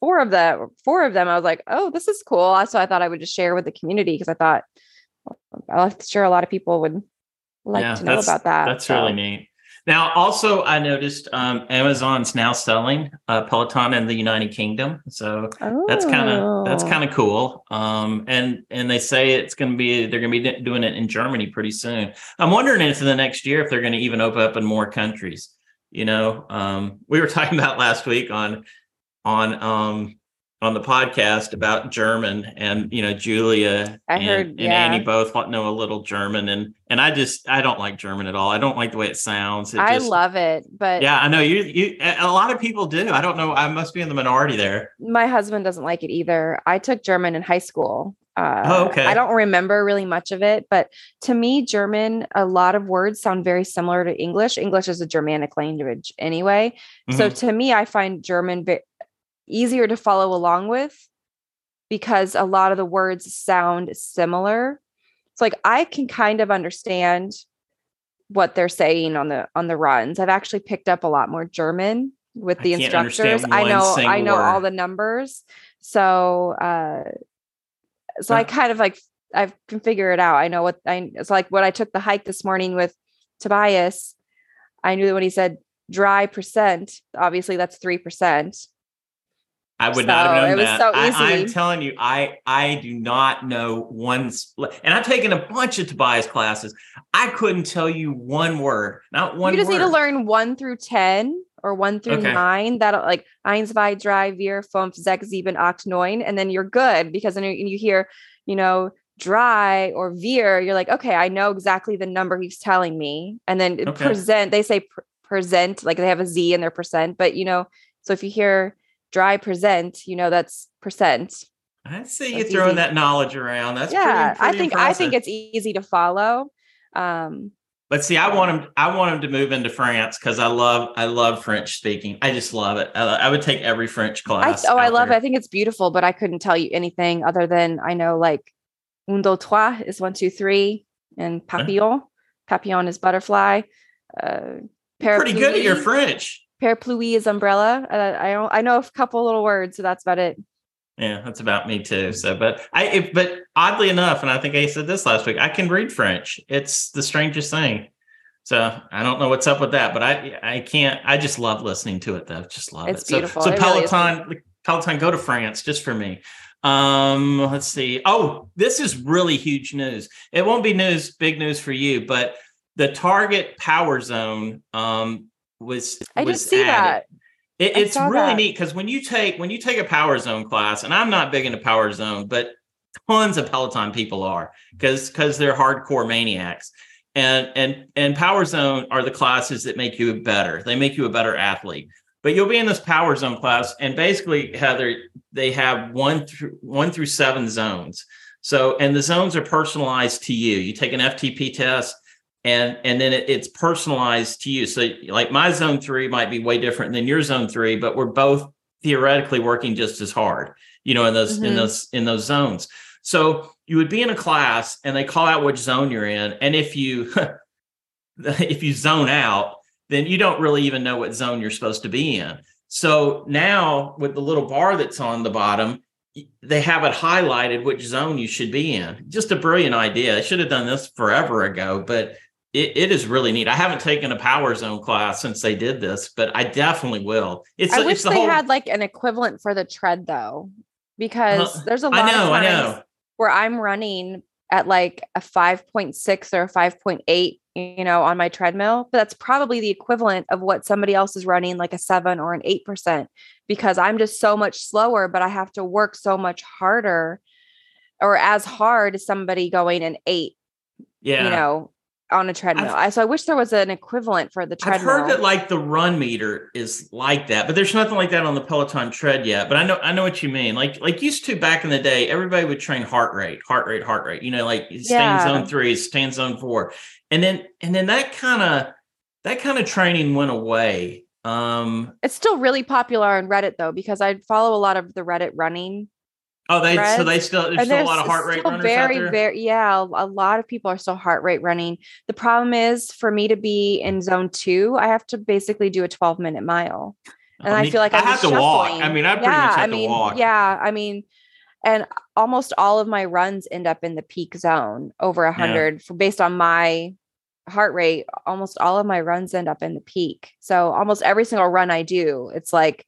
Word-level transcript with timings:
four 0.01 0.21
of 0.21 0.31
them. 0.31 0.69
Four 0.85 1.05
of 1.05 1.13
them. 1.13 1.29
I 1.29 1.35
was 1.35 1.45
like, 1.45 1.63
oh, 1.67 1.91
this 1.91 2.09
is 2.09 2.23
cool. 2.27 2.65
So 2.67 2.79
I 2.79 2.87
thought 2.87 3.03
I 3.03 3.09
would 3.09 3.21
just 3.21 3.35
share 3.35 3.55
with 3.55 3.65
the 3.65 3.73
community 3.73 4.15
because 4.15 4.29
I 4.29 4.35
thought 4.35 4.65
I'm 5.69 5.95
sure 6.07 6.25
a 6.25 6.31
lot 6.31 6.45
of 6.45 6.51
people 6.51 6.81
would 6.81 7.03
like 7.65 7.83
yeah, 7.83 7.95
to 7.97 8.05
know 8.05 8.19
about 8.19 8.45
that. 8.45 8.67
That's 8.67 8.87
so. 8.87 8.97
really 8.97 9.13
neat. 9.13 9.48
Now, 9.89 10.13
also, 10.13 10.65
I 10.65 10.81
noticed 10.81 11.29
um, 11.33 11.65
Amazon's 11.71 12.35
now 12.35 12.53
selling 12.53 13.11
uh, 13.27 13.45
Peloton 13.45 13.95
in 13.95 14.07
the 14.07 14.13
United 14.13 14.53
Kingdom, 14.53 15.01
so 15.09 15.49
oh. 15.63 15.85
that's 15.89 16.05
kind 16.05 16.29
of 16.29 16.67
that's 16.67 16.85
kind 16.85 17.09
of 17.09 17.15
cool. 17.15 17.65
Um, 17.71 18.27
and 18.29 18.65
and 18.71 18.91
they 18.91 18.99
say 18.99 19.31
it's 19.31 19.55
going 19.55 19.73
to 19.73 19.79
be 19.79 20.05
they're 20.05 20.21
going 20.21 20.31
to 20.31 20.53
be 20.53 20.61
doing 20.61 20.85
it 20.85 20.95
in 20.95 21.09
Germany 21.09 21.47
pretty 21.47 21.71
soon. 21.71 22.13
I'm 22.39 22.51
wondering 22.51 22.83
if 22.83 23.01
in 23.01 23.07
the 23.07 23.15
next 23.15 23.47
year 23.47 23.65
if 23.65 23.71
they're 23.71 23.81
going 23.81 23.95
to 23.95 23.99
even 23.99 24.21
open 24.21 24.43
up 24.43 24.59
in 24.59 24.65
more 24.65 24.91
countries. 24.91 25.55
You 25.91 26.05
know, 26.05 26.45
um, 26.51 26.99
we 27.09 27.23
were 27.23 27.27
talking 27.39 27.59
about 27.59 27.79
last 27.79 28.05
week 28.05 28.31
on 28.31 28.67
on 29.25 29.55
um, 29.63 30.18
on 30.61 30.75
the 30.75 30.81
podcast 30.81 31.53
about 31.53 31.93
German 31.93 32.45
and 32.57 32.93
you 32.93 33.01
know 33.01 33.13
Julia 33.13 34.01
I 34.09 34.15
and, 34.15 34.25
heard, 34.25 34.47
and 34.49 34.61
yeah. 34.61 34.87
Annie 34.87 35.05
both 35.05 35.33
know 35.49 35.69
a 35.69 35.71
little 35.71 36.03
German 36.03 36.49
and 36.49 36.75
and 36.89 37.01
I 37.01 37.13
just 37.13 37.49
I 37.49 37.63
don't 37.63 37.79
like 37.79 37.97
German 37.97 38.27
at 38.27 38.35
all. 38.35 38.51
I 38.51 38.59
don't 38.59 38.77
like 38.77 38.91
the 38.91 38.99
way 38.99 39.07
it 39.07 39.17
sounds. 39.17 39.73
It 39.73 39.81
I 39.81 39.95
just, 39.95 40.09
love 40.09 40.35
it, 40.35 40.67
but 40.77 41.03
yeah, 41.03 41.21
I 41.21 41.29
know 41.29 41.41
you 41.41 41.63
you 41.63 41.97
a 42.01 42.33
lot 42.33 42.53
of 42.53 42.61
people 42.61 42.87
do. 42.87 43.09
I 43.09 43.21
don't 43.21 43.37
know. 43.37 43.53
I 43.53 43.69
must 43.69 43.95
be 43.95 44.01
in 44.01 44.09
the 44.09 44.15
minority 44.15 44.57
there. 44.57 44.93
My 44.99 45.27
husband 45.27 45.65
doesn't 45.65 45.85
like 45.85 46.03
it 46.03 46.11
either. 46.11 46.61
I 46.67 46.79
took 46.79 47.05
German 47.05 47.37
in 47.37 47.43
high 47.43 47.59
school. 47.59 48.17
Uh, 48.37 48.63
oh, 48.67 48.85
okay. 48.87 49.05
I 49.05 49.15
don't 49.15 49.35
remember 49.35 49.85
really 49.85 50.05
much 50.05 50.31
of 50.31 50.45
it, 50.45 50.67
but 50.71 50.93
to 51.23 51.35
me, 51.35 51.65
German, 51.65 52.25
a 52.37 52.47
lot 52.47 52.77
of 52.77 52.85
words 52.87 53.21
sound 53.21 53.43
very 53.43 53.65
similar 53.65 54.05
to 54.05 54.15
English. 54.17 54.59
English 54.59 54.87
is 54.87 55.01
a 55.01 55.07
Germanic 55.07 55.57
language 55.57 56.13
anyway. 56.21 56.73
Mm-hmm. 57.11 57.19
So 57.19 57.31
to 57.31 57.53
me, 57.53 57.73
I 57.73 57.85
find 57.85 58.23
German 58.23 58.63
easier 59.49 59.87
to 59.87 59.97
follow 59.97 60.35
along 60.35 60.69
with 60.69 61.09
because 61.89 62.35
a 62.35 62.45
lot 62.45 62.73
of 62.73 62.79
the 62.79 62.85
words 62.85 63.33
sound 63.35 63.97
similar. 63.97 64.81
It's 65.33 65.41
like 65.41 65.55
I 65.65 65.85
can 65.85 66.09
kind 66.09 66.41
of 66.41 66.51
understand 66.51 67.33
what 68.29 68.55
they're 68.55 68.69
saying 68.69 69.17
on 69.17 69.29
the 69.29 69.49
on 69.55 69.69
the 69.69 69.77
runs. 69.77 70.19
I've 70.19 70.29
actually 70.29 70.61
picked 70.61 70.89
up 70.89 71.05
a 71.05 71.09
lot 71.09 71.31
more 71.31 71.45
German 71.45 72.13
with 72.35 72.59
the 72.61 72.75
instructors. 72.75 73.45
I 73.51 73.65
know 73.65 73.95
I 73.97 74.21
know 74.21 74.35
word. 74.35 74.43
all 74.43 74.61
the 74.61 74.71
numbers. 74.71 75.45
So 75.81 76.53
uh 76.61 77.05
so 78.21 78.35
I 78.35 78.45
kind 78.45 78.71
of 78.71 78.79
like 78.79 78.99
I 79.35 79.53
can 79.69 79.81
figure 79.81 80.13
it 80.13 80.21
out. 80.21 80.37
I 80.37 80.49
know 80.49 80.63
what 80.63 80.79
I 80.87 81.11
it's 81.15 81.31
like 81.31 81.49
when 81.49 81.65
I 81.65 81.71
took 81.71 81.93
the 81.93 82.01
hike 82.01 82.25
this 82.25 82.45
morning 82.45 82.75
with 82.75 82.95
Tobias, 83.41 84.15
I 84.85 84.95
knew 84.95 85.07
that 85.07 85.15
when 85.15 85.23
he 85.23 85.31
said 85.31 85.59
dry 85.91 86.27
percent, 86.27 87.01
obviously 87.17 87.57
that's 87.57 87.79
three 87.79 87.99
percent. 87.99 88.57
I 89.81 89.89
would 89.89 89.97
so 89.97 90.07
not 90.07 90.27
have 90.27 90.49
known 90.49 90.59
that. 90.59 90.81
So 90.81 90.91
I, 90.93 91.33
am 91.33 91.47
telling 91.47 91.83
you, 91.83 91.95
I 91.99 92.39
I 92.47 92.77
do 92.77 92.95
not 92.95 93.47
know 93.47 93.83
one. 93.83 94.33
And 94.83 94.95
I've 94.95 95.07
taken 95.07 95.33
a 95.33 95.47
bunch 95.49 95.79
of 95.79 95.87
Tobias 95.87 96.27
classes. 96.27 96.75
I 97.15 97.29
couldn't 97.31 97.65
tell 97.65 97.89
you 97.89 98.13
one 98.13 98.59
word, 98.59 99.03
not 99.13 99.37
one. 99.37 99.53
You 99.53 99.61
just 99.61 99.71
word. 99.71 99.79
need 99.79 99.85
to 99.85 99.91
learn 99.91 100.27
one 100.27 100.57
through 100.57 100.77
ten 100.77 101.45
or 101.63 101.75
one 101.75 102.01
through 102.01 102.15
okay. 102.15 102.33
nine. 102.33 102.79
That 102.79 102.95
like 103.05 103.25
eins, 103.47 103.69
zwei, 103.69 103.95
drei, 103.95 104.33
vier, 104.33 104.63
fünf, 104.63 104.95
sechs, 104.95 105.29
sieben, 105.29 105.57
acht, 105.57 105.87
neun, 105.87 106.23
and 106.27 106.37
then 106.37 106.51
you're 106.51 106.65
good 106.65 107.13
because 107.13 107.35
then 107.35 107.45
you 107.45 107.79
hear, 107.79 108.09
you 108.47 108.57
know, 108.57 108.91
dry 109.19 109.91
or 109.93 110.13
veer, 110.13 110.61
you're 110.61 110.75
like, 110.75 110.89
okay, 110.89 111.15
I 111.15 111.29
know 111.29 111.51
exactly 111.51 111.97
the 111.97 112.07
number 112.07 112.41
he's 112.41 112.59
telling 112.59 112.97
me. 112.97 113.39
And 113.47 113.61
then 113.61 113.89
okay. 113.89 114.07
present, 114.07 114.51
they 114.51 114.63
say 114.63 114.87
present, 115.23 115.85
like 115.85 115.99
they 115.99 116.09
have 116.09 116.21
a 116.21 116.27
Z 116.27 116.55
in 116.55 116.61
their 116.61 116.71
percent, 116.71 117.19
but 117.19 117.35
you 117.35 117.45
know, 117.45 117.67
so 118.03 118.13
if 118.13 118.23
you 118.23 118.31
hear 118.31 118.77
dry 119.13 119.37
present, 119.37 120.07
you 120.07 120.17
know, 120.17 120.31
that's 120.31 120.69
percent. 120.83 121.45
I 121.85 122.03
see 122.03 122.37
you 122.37 122.45
throwing 122.45 122.71
easy. 122.71 122.77
that 122.77 122.95
knowledge 122.95 123.35
around. 123.35 123.77
That's 123.77 123.93
yeah. 123.93 124.35
Pretty, 124.35 124.39
pretty 124.39 124.57
I 124.57 124.59
think 124.59 124.73
impressive. 124.73 124.91
I 124.91 124.95
think 124.95 125.15
it's 125.15 125.29
easy 125.29 125.73
to 125.75 125.83
follow. 125.83 126.51
Um, 126.95 127.53
but 127.91 128.05
see, 128.05 128.19
I 128.19 128.35
want 128.35 128.51
him. 128.51 128.71
I 128.77 128.95
want 128.95 129.15
him 129.15 129.21
to 129.23 129.29
move 129.29 129.51
into 129.51 129.71
France 129.71 130.19
because 130.19 130.39
I 130.39 130.47
love. 130.49 130.91
I 130.97 131.07
love 131.07 131.43
French 131.43 131.79
speaking. 131.79 132.19
I 132.21 132.33
just 132.33 132.53
love 132.53 132.77
it. 132.77 132.91
I, 132.95 133.05
I 133.05 133.31
would 133.31 133.41
take 133.41 133.63
every 133.63 133.87
French 133.87 134.25
class. 134.25 134.67
I, 134.67 134.73
oh, 134.73 134.77
I 134.77 134.89
love 134.89 135.09
there. 135.09 135.17
it. 135.17 135.19
I 135.19 135.21
think 135.21 135.37
it's 135.37 135.49
beautiful, 135.49 135.91
but 135.91 136.05
I 136.05 136.13
couldn't 136.13 136.41
tell 136.41 136.57
you 136.57 136.69
anything 136.71 137.25
other 137.25 137.47
than 137.47 137.81
I 137.81 137.95
know 137.95 138.19
like 138.19 138.53
un 139.09 139.23
deux 139.23 139.39
trois 139.39 139.81
is 139.87 140.01
one 140.01 140.13
two 140.13 140.29
three, 140.29 140.85
and 141.17 141.47
papillon. 141.47 142.03
Papillon 142.47 142.89
is 142.89 142.99
butterfly. 142.99 143.63
Uh, 144.23 144.61
Pretty 145.01 145.33
good 145.33 145.55
at 145.55 145.63
your 145.63 145.77
French. 145.77 146.47
Parapluie 146.63 147.15
is 147.15 147.27
umbrella. 147.27 147.87
Uh, 147.91 147.95
I. 147.95 148.59
I 148.59 148.63
know 148.63 148.79
a 148.79 148.83
couple 148.83 149.25
little 149.25 149.45
words, 149.45 149.77
so 149.77 149.83
that's 149.83 150.03
about 150.03 150.19
it. 150.19 150.43
Yeah, 150.97 151.23
that's 151.25 151.39
about 151.39 151.69
me 151.69 151.83
too. 151.83 152.13
So, 152.13 152.37
but 152.37 152.67
I, 152.73 152.87
if, 152.87 153.13
but 153.13 153.43
oddly 153.55 153.89
enough, 153.89 154.23
and 154.23 154.31
I 154.31 154.39
think 154.39 154.57
I 154.57 154.67
said 154.67 154.89
this 154.89 155.07
last 155.07 155.27
week, 155.27 155.39
I 155.39 155.49
can 155.49 155.69
read 155.69 155.93
French. 155.93 156.41
It's 156.49 156.91
the 156.91 157.03
strangest 157.03 157.53
thing. 157.53 157.89
So 158.43 158.81
I 158.91 159.03
don't 159.03 159.21
know 159.21 159.29
what's 159.29 159.47
up 159.47 159.61
with 159.61 159.73
that, 159.73 159.93
but 159.93 160.03
I, 160.03 160.39
I 160.43 160.61
can't. 160.61 161.01
I 161.05 161.19
just 161.19 161.39
love 161.39 161.63
listening 161.63 162.01
to 162.01 162.17
it 162.17 162.27
though. 162.27 162.43
Just 162.43 162.73
love 162.73 162.89
it's 162.89 163.03
it. 163.03 163.09
Beautiful. 163.09 163.43
So, 163.43 163.51
so 163.51 163.55
it 163.55 163.61
Peloton, 163.61 164.27
really 164.27 164.41
Peloton, 164.65 164.99
go 164.99 165.11
to 165.11 165.19
France 165.19 165.63
just 165.63 165.85
for 165.85 165.95
me. 165.95 166.23
Um, 166.65 167.39
let's 167.41 167.69
see. 167.69 168.01
Oh, 168.05 168.49
this 168.57 168.81
is 168.81 168.97
really 168.97 169.37
huge 169.37 169.75
news. 169.75 170.09
It 170.33 170.45
won't 170.45 170.65
be 170.65 170.73
news, 170.73 171.15
big 171.15 171.39
news 171.39 171.61
for 171.61 171.73
you, 171.73 172.07
but 172.07 172.37
the 172.77 172.91
Target 172.91 173.57
Power 173.59 174.01
Zone 174.01 174.63
um 174.73 175.27
was 175.61 175.99
I 176.17 176.25
was 176.25 176.45
see 176.45 176.63
added. 176.63 176.69
that. 176.69 177.05
It, 177.59 177.77
it's 177.77 177.97
really 177.97 178.13
that. 178.13 178.37
neat 178.37 178.53
because 178.55 178.75
when 178.75 178.87
you 178.87 179.03
take 179.03 179.39
when 179.39 179.51
you 179.51 179.59
take 179.59 179.79
a 179.79 179.85
power 179.85 180.19
zone 180.19 180.49
class, 180.49 180.85
and 180.85 180.95
I'm 180.95 181.11
not 181.11 181.33
big 181.33 181.45
into 181.45 181.59
power 181.59 181.91
zone, 181.93 182.27
but 182.29 182.51
tons 183.09 183.37
of 183.37 183.51
Peloton 183.51 183.93
people 183.93 184.23
are 184.23 184.53
because 184.73 185.09
because 185.09 185.39
they're 185.39 185.55
hardcore 185.55 186.07
maniacs. 186.07 186.71
And 187.15 187.51
and 187.57 187.87
and 187.97 188.15
power 188.15 188.45
zone 188.45 188.87
are 188.91 189.03
the 189.03 189.11
classes 189.11 189.65
that 189.65 189.77
make 189.77 189.99
you 189.99 190.23
better. 190.23 190.63
They 190.63 190.77
make 190.77 190.97
you 190.97 191.05
a 191.07 191.11
better 191.11 191.37
athlete. 191.37 191.89
But 192.23 192.35
you'll 192.35 192.49
be 192.49 192.59
in 192.59 192.67
this 192.67 192.81
power 192.81 193.15
zone 193.17 193.39
class, 193.39 193.75
and 193.81 193.97
basically, 193.97 194.57
Heather, 194.57 194.97
they 195.33 195.51
have 195.53 195.93
one 195.93 196.27
through 196.27 196.59
one 196.61 196.91
through 196.91 197.07
seven 197.07 197.49
zones. 197.49 198.05
So, 198.41 198.77
and 198.79 198.95
the 198.95 199.03
zones 199.03 199.35
are 199.35 199.43
personalized 199.43 200.23
to 200.25 200.33
you. 200.33 200.59
You 200.59 200.73
take 200.73 200.93
an 200.93 201.01
FTP 201.01 201.53
test 201.55 201.95
and 202.45 202.79
and 202.85 203.01
then 203.01 203.13
it, 203.13 203.29
it's 203.29 203.49
personalized 203.49 204.43
to 204.43 204.51
you 204.51 204.67
so 204.67 204.89
like 205.09 205.31
my 205.31 205.51
zone 205.51 205.81
three 205.81 206.09
might 206.09 206.31
be 206.31 206.39
way 206.39 206.59
different 206.59 206.93
than 206.93 207.07
your 207.07 207.23
zone 207.23 207.49
three 207.49 207.77
but 207.77 207.97
we're 207.97 208.07
both 208.07 208.51
theoretically 208.83 209.41
working 209.41 209.75
just 209.75 210.01
as 210.01 210.13
hard 210.13 210.53
you 210.85 210.95
know 210.95 211.05
in 211.07 211.15
those 211.15 211.37
mm-hmm. 211.37 211.47
in 211.47 211.57
those 211.57 211.89
in 211.93 212.05
those 212.05 212.25
zones 212.25 212.69
so 213.03 213.51
you 213.67 213.77
would 213.77 213.89
be 213.89 214.03
in 214.03 214.11
a 214.11 214.15
class 214.15 214.79
and 214.85 214.95
they 214.95 215.05
call 215.05 215.27
out 215.27 215.45
which 215.45 215.59
zone 215.59 215.91
you're 215.91 216.07
in 216.07 216.35
and 216.35 216.55
if 216.55 216.77
you 216.77 217.13
if 218.19 218.63
you 218.63 218.73
zone 218.73 219.09
out 219.09 219.57
then 219.91 220.07
you 220.07 220.19
don't 220.19 220.41
really 220.41 220.63
even 220.63 220.85
know 220.85 220.97
what 220.97 221.15
zone 221.15 221.41
you're 221.41 221.51
supposed 221.51 221.83
to 221.83 221.89
be 221.89 222.17
in 222.17 222.39
so 222.69 223.25
now 223.27 223.97
with 223.99 224.15
the 224.15 224.21
little 224.21 224.47
bar 224.47 224.77
that's 224.77 225.01
on 225.01 225.23
the 225.23 225.31
bottom 225.31 225.83
they 226.43 226.61
have 226.61 226.85
it 226.85 226.93
highlighted 226.93 227.65
which 227.65 227.83
zone 227.83 228.19
you 228.19 228.27
should 228.27 228.51
be 228.51 228.75
in. 228.75 229.05
Just 229.09 229.31
a 229.31 229.37
brilliant 229.37 229.75
idea. 229.75 230.17
I 230.17 230.21
should 230.21 230.41
have 230.41 230.49
done 230.49 230.67
this 230.67 230.89
forever 230.97 231.45
ago, 231.45 231.85
but 231.87 232.17
it, 232.59 232.77
it 232.77 232.93
is 232.93 233.07
really 233.07 233.31
neat. 233.31 233.47
I 233.47 233.55
haven't 233.55 233.81
taken 233.81 234.11
a 234.11 234.19
power 234.19 234.53
zone 234.57 234.83
class 234.83 235.23
since 235.23 235.41
they 235.41 235.55
did 235.55 235.81
this, 235.81 236.11
but 236.17 236.35
I 236.35 236.43
definitely 236.43 237.05
will. 237.05 237.45
It's 237.57 237.73
I 237.73 237.85
wish 237.85 237.95
it's 237.95 238.03
the 238.03 238.11
they 238.11 238.17
whole... 238.17 238.27
had 238.27 238.49
like 238.49 238.67
an 238.67 238.83
equivalent 238.83 239.41
for 239.41 239.55
the 239.55 239.65
tread 239.65 240.09
though, 240.09 240.51
because 240.99 241.57
uh, 241.57 241.63
there's 241.65 241.85
a 241.85 241.89
lot 241.89 242.01
I 242.01 242.11
know, 242.11 242.25
of 242.25 242.31
times 242.31 242.47
I 242.47 242.51
know. 242.51 242.83
where 243.17 243.31
I'm 243.31 243.59
running 243.59 244.25
at 244.51 244.67
like 244.67 245.03
a 245.15 245.21
5.6 245.21 246.35
or 246.35 246.43
a 246.43 246.49
5.8, 246.49 247.39
you 247.55 247.85
know, 247.85 248.03
on 248.03 248.17
my 248.17 248.29
treadmill, 248.29 248.89
but 248.91 248.99
that's 248.99 249.15
probably 249.15 249.61
the 249.61 249.71
equivalent 249.71 250.27
of 250.31 250.41
what 250.41 250.67
somebody 250.67 250.95
else 250.95 251.15
is 251.15 251.27
running 251.27 251.59
like 251.59 251.73
a 251.73 251.79
7 251.79 252.19
or 252.19 252.35
an 252.35 252.43
8% 252.43 253.07
because 253.47 253.79
I'm 253.79 253.99
just 253.99 254.19
so 254.19 254.37
much 254.37 254.59
slower, 254.59 255.07
but 255.07 255.23
I 255.23 255.29
have 255.29 255.53
to 255.53 255.65
work 255.65 255.95
so 255.95 256.19
much 256.19 256.43
harder 256.43 257.21
or 258.01 258.17
as 258.17 258.45
hard 258.45 258.97
as 258.97 259.07
somebody 259.07 259.49
going 259.49 259.85
an 259.85 259.97
8. 260.07 260.33
Yeah. 261.03 261.25
You 261.25 261.31
know, 261.31 261.71
on 262.11 262.29
a 262.29 262.35
treadmill. 262.35 262.75
i 262.75 262.89
so 262.91 263.03
I 263.03 263.05
wish 263.05 263.25
there 263.25 263.37
was 263.37 263.53
an 263.53 263.71
equivalent 263.71 264.33
for 264.33 264.47
the 264.47 264.57
treadmill. 264.57 264.91
I've 264.91 265.01
heard 265.01 265.11
that 265.11 265.21
like 265.21 265.49
the 265.49 265.59
run 265.59 265.99
meter 265.99 266.51
is 266.55 266.89
like 266.93 267.27
that, 267.29 267.47
but 267.47 267.55
there's 267.55 267.75
nothing 267.75 267.97
like 267.97 268.11
that 268.11 268.25
on 268.25 268.35
the 268.35 268.41
Peloton 268.41 268.91
tread 268.91 269.27
yet. 269.27 269.49
But 269.49 269.59
I 269.59 269.65
know 269.65 269.79
I 269.83 269.93
know 269.93 270.03
what 270.03 270.23
you 270.23 270.29
mean. 270.29 270.55
Like 270.55 270.81
like 270.81 271.03
used 271.03 271.25
to 271.27 271.37
back 271.37 271.65
in 271.65 271.71
the 271.71 271.79
day, 271.79 272.09
everybody 272.09 272.47
would 272.47 272.61
train 272.61 272.83
heart 272.83 273.15
rate, 273.15 273.41
heart 273.47 273.67
rate, 273.67 273.83
heart 273.83 274.07
rate. 274.07 274.23
You 274.23 274.31
know, 274.31 274.45
like 274.45 274.67
stay 274.69 274.95
yeah. 274.95 275.23
zone 275.25 275.47
three, 275.47 275.77
stand 275.77 276.15
zone 276.15 276.39
four, 276.39 276.73
and 277.11 277.23
then 277.23 277.45
and 277.61 277.75
then 277.75 277.87
that 277.87 278.13
kind 278.13 278.43
of 278.43 278.73
that 279.25 279.41
kind 279.41 279.59
of 279.59 279.67
training 279.67 280.15
went 280.15 280.31
away. 280.31 281.05
Um, 281.25 281.93
it's 282.03 282.15
still 282.15 282.39
really 282.39 282.63
popular 282.63 283.07
on 283.07 283.29
Reddit 283.29 283.57
though 283.59 283.73
because 283.73 284.01
I 284.01 284.17
follow 284.29 284.57
a 284.57 284.61
lot 284.61 284.77
of 284.77 284.95
the 284.95 285.03
Reddit 285.03 285.33
running 285.35 285.89
Oh, 286.51 286.63
they 286.63 286.77
so 286.97 287.05
they 287.05 287.21
still 287.21 287.51
there's, 287.51 287.67
still 287.67 287.83
a 287.83 287.85
lot 287.85 287.99
of 287.99 288.07
heart 288.07 288.25
rate 288.25 288.43
runners 288.43 288.63
very, 288.63 288.97
out 288.97 289.01
there. 289.01 289.11
Very, 289.11 289.41
yeah, 289.43 289.81
a 289.81 290.07
lot 290.07 290.39
of 290.39 290.49
people 290.49 290.71
are 290.71 290.79
still 290.79 290.95
heart 290.95 291.23
rate 291.23 291.43
running. 291.43 291.77
The 292.07 292.15
problem 292.15 292.55
is 292.55 292.91
for 292.91 293.11
me 293.11 293.29
to 293.29 293.37
be 293.37 293.81
in 293.83 294.01
zone 294.01 294.31
two, 294.31 294.77
I 294.79 294.87
have 294.87 295.07
to 295.09 295.19
basically 295.19 295.69
do 295.69 295.85
a 295.85 295.89
12 295.89 296.19
minute 296.19 296.43
mile, 296.43 296.97
and 297.41 297.53
I, 297.53 297.61
mean, 297.61 297.69
I 297.69 297.71
feel 297.71 297.81
like 297.83 297.93
I 297.93 297.99
I'm 297.99 298.05
have 298.05 298.21
to 298.21 298.29
shuffling. 298.29 298.41
walk. 298.41 298.83
I 298.83 298.91
mean, 298.91 299.05
I 299.05 299.17
pretty 299.17 299.27
yeah, 299.27 299.47
much 299.47 299.57
have 299.57 299.59
I 299.59 299.67
mean, 299.67 299.89
to 299.89 299.93
walk. 299.93 300.19
Yeah, 300.19 300.59
I 300.63 300.71
mean, 300.71 301.05
and 301.67 301.87
almost 302.17 302.55
all 302.57 302.81
of 302.81 302.89
my 302.89 303.05
runs 303.05 303.47
end 303.51 303.67
up 303.67 303.85
in 303.85 303.95
the 303.95 304.03
peak 304.03 304.35
zone 304.37 304.93
over 305.01 305.25
a 305.25 305.33
hundred 305.33 305.83
yeah. 305.89 305.97
based 305.97 306.21
on 306.21 306.37
my 306.37 306.95
heart 307.47 307.75
rate. 307.75 308.07
Almost 308.25 308.59
all 308.59 308.79
of 308.79 308.87
my 308.87 309.03
runs 309.03 309.35
end 309.35 309.49
up 309.49 309.63
in 309.63 309.75
the 309.75 309.83
peak. 309.83 310.33
So 310.41 310.73
almost 310.73 311.03
every 311.03 311.27
single 311.27 311.49
run 311.49 311.71
I 311.71 311.83
do, 311.83 312.31
it's 312.35 312.55
like 312.55 312.87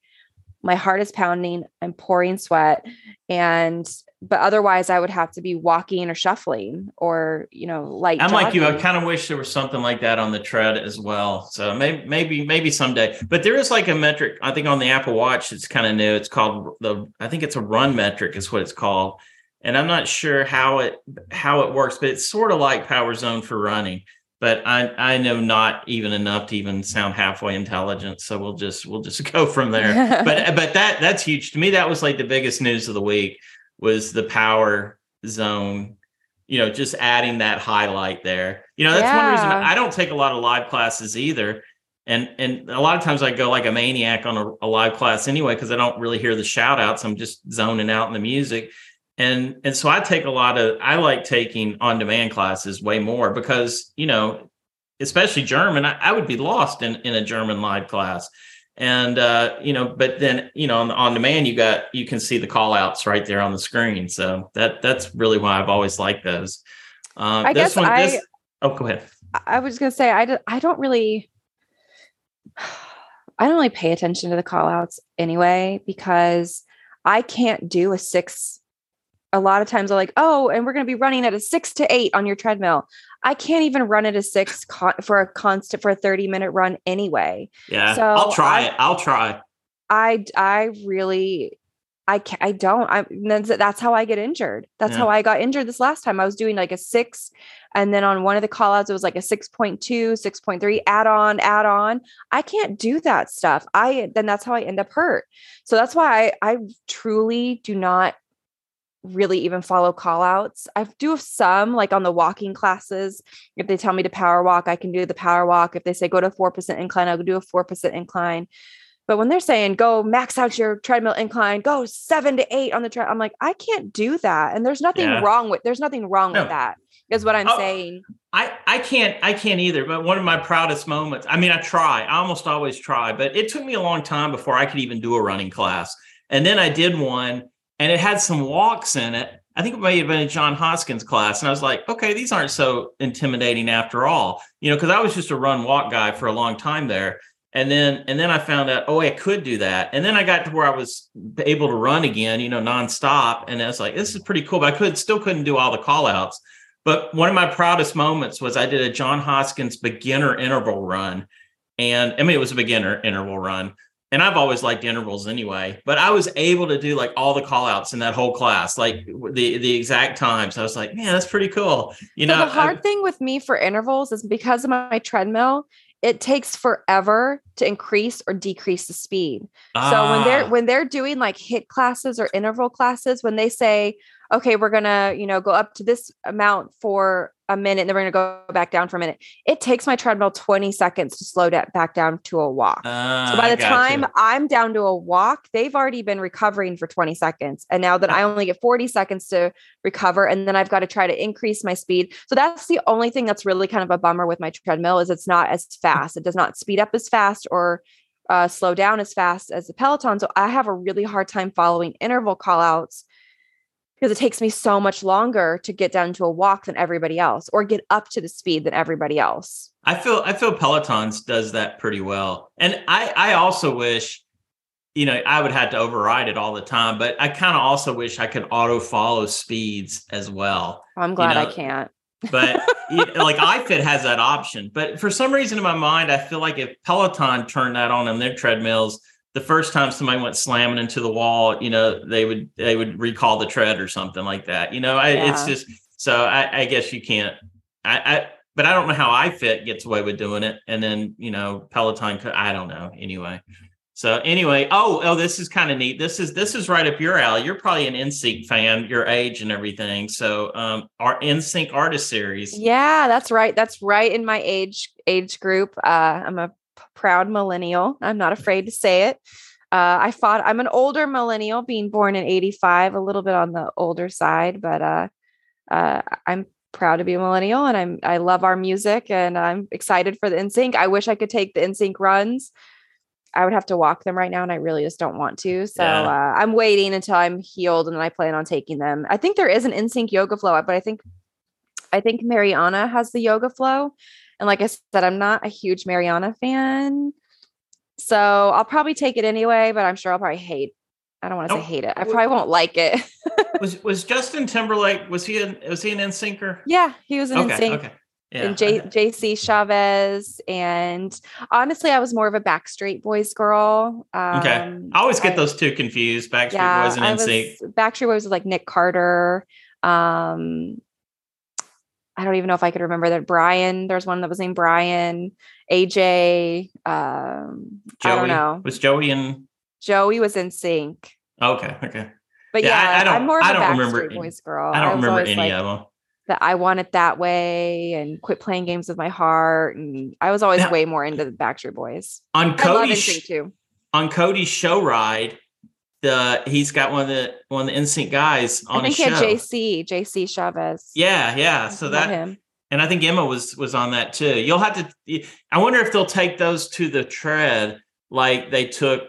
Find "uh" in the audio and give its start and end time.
59.18-59.56, 67.14-67.42, 192.85-193.32, 208.28-208.47, 265.85-266.23, 269.73-269.98, 274.82-275.09, 275.70-276.02, 286.02-286.40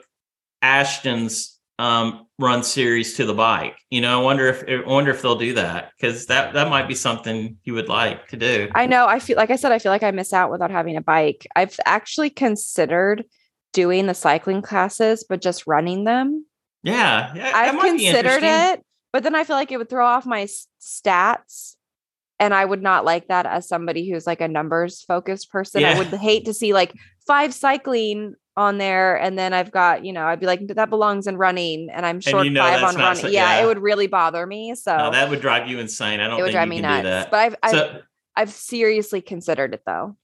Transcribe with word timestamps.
Ashton's 0.62 1.60
um, 1.80 2.28
run 2.38 2.64
series 2.64 3.16
to 3.18 3.26
the 3.26 3.34
bike. 3.34 3.78
You 3.90 4.02
know, 4.02 4.20
I 4.20 4.24
wonder 4.24 4.48
if 4.48 4.64
I 4.68 4.88
wonder 4.88 5.12
if 5.12 5.22
they'll 5.22 5.38
do 5.38 5.54
that 5.54 5.92
because 5.96 6.26
that 6.26 6.54
that 6.54 6.70
might 6.70 6.88
be 6.88 6.96
something 6.96 7.58
you 7.64 7.74
would 7.74 7.90
like 7.90 8.28
to 8.30 8.38
do. 8.38 8.70
I 8.76 8.86
know. 8.86 9.08
I 9.08 9.20
feel 9.20 9.38
like 9.38 9.50
I 9.50 9.56
said, 9.56 9.72
I 9.72 9.80
feel 9.80 9.92
like 9.92 10.04
I 10.04 10.12
miss 10.12 10.34
out 10.34 10.52
without 10.52 10.72
having 10.72 10.98
a 10.98 11.02
bike. 11.02 11.48
I've 11.56 11.80
actually 11.86 12.30
considered 12.30 13.24
doing 13.72 14.06
the 14.06 14.14
cycling 14.14 14.62
classes, 14.62 15.24
but 15.28 15.42
just 15.42 15.66
running 15.66 16.04
them 16.04 16.46
yeah, 16.84 17.34
yeah 17.36 17.52
I've 17.54 17.80
considered 17.80 18.44
it, 18.44 18.84
but 19.14 19.24
then 19.24 19.36
I 19.36 19.44
feel 19.44 19.56
like 19.56 19.72
it 19.72 19.78
would 19.78 19.90
throw 19.90 20.06
off 20.06 20.26
my 20.26 20.48
stats. 20.82 21.76
And 22.40 22.56
I 22.56 22.66
would 22.66 22.82
not 22.82 23.06
like 23.06 23.28
that 23.28 23.46
as 23.46 23.68
somebody 23.68 24.10
who's 24.10 24.26
like 24.26 24.42
a 24.42 24.48
numbers 24.48 25.04
focused 25.04 25.52
person. 25.52 25.82
Yeah. 25.82 25.92
I 25.92 25.98
would 26.00 26.08
hate 26.08 26.46
to 26.46 26.56
see 26.56 26.74
like 26.74 26.92
five 27.28 27.54
cycling 27.54 28.34
on 28.58 28.80
there 28.80 29.16
and 29.16 29.38
then 29.38 29.54
I've 29.54 29.72
got, 29.72 30.04
you 30.04 30.12
know, 30.12 30.26
I'd 30.26 30.40
be 30.40 30.48
like 30.48 30.66
that 30.68 30.90
belongs 30.90 31.28
in 31.28 31.38
running 31.38 31.90
and 31.92 32.04
I'm 32.04 32.20
short 32.20 32.46
you 32.46 32.52
know 32.52 32.62
five 32.62 32.84
on 32.84 32.96
running. 32.96 33.22
So, 33.22 33.28
yeah, 33.28 33.58
yeah, 33.58 33.64
it 33.64 33.68
would 33.68 33.78
really 33.78 34.08
bother 34.08 34.46
me. 34.48 34.74
So 34.74 34.96
no, 34.98 35.12
that 35.12 35.30
would 35.30 35.40
drive 35.40 35.68
you 35.68 35.78
insane. 35.78 36.20
I 36.20 36.28
don't 36.28 36.40
it 36.40 36.44
would 36.44 36.52
drive 36.52 36.68
me 36.68 36.82
nuts. 36.82 37.30
But 37.30 37.40
I've 37.40 37.56
I've, 37.62 37.72
so, 37.72 38.02
I've 38.36 38.52
seriously 38.52 39.22
considered 39.22 39.74
it 39.74 39.84
though. 39.86 40.18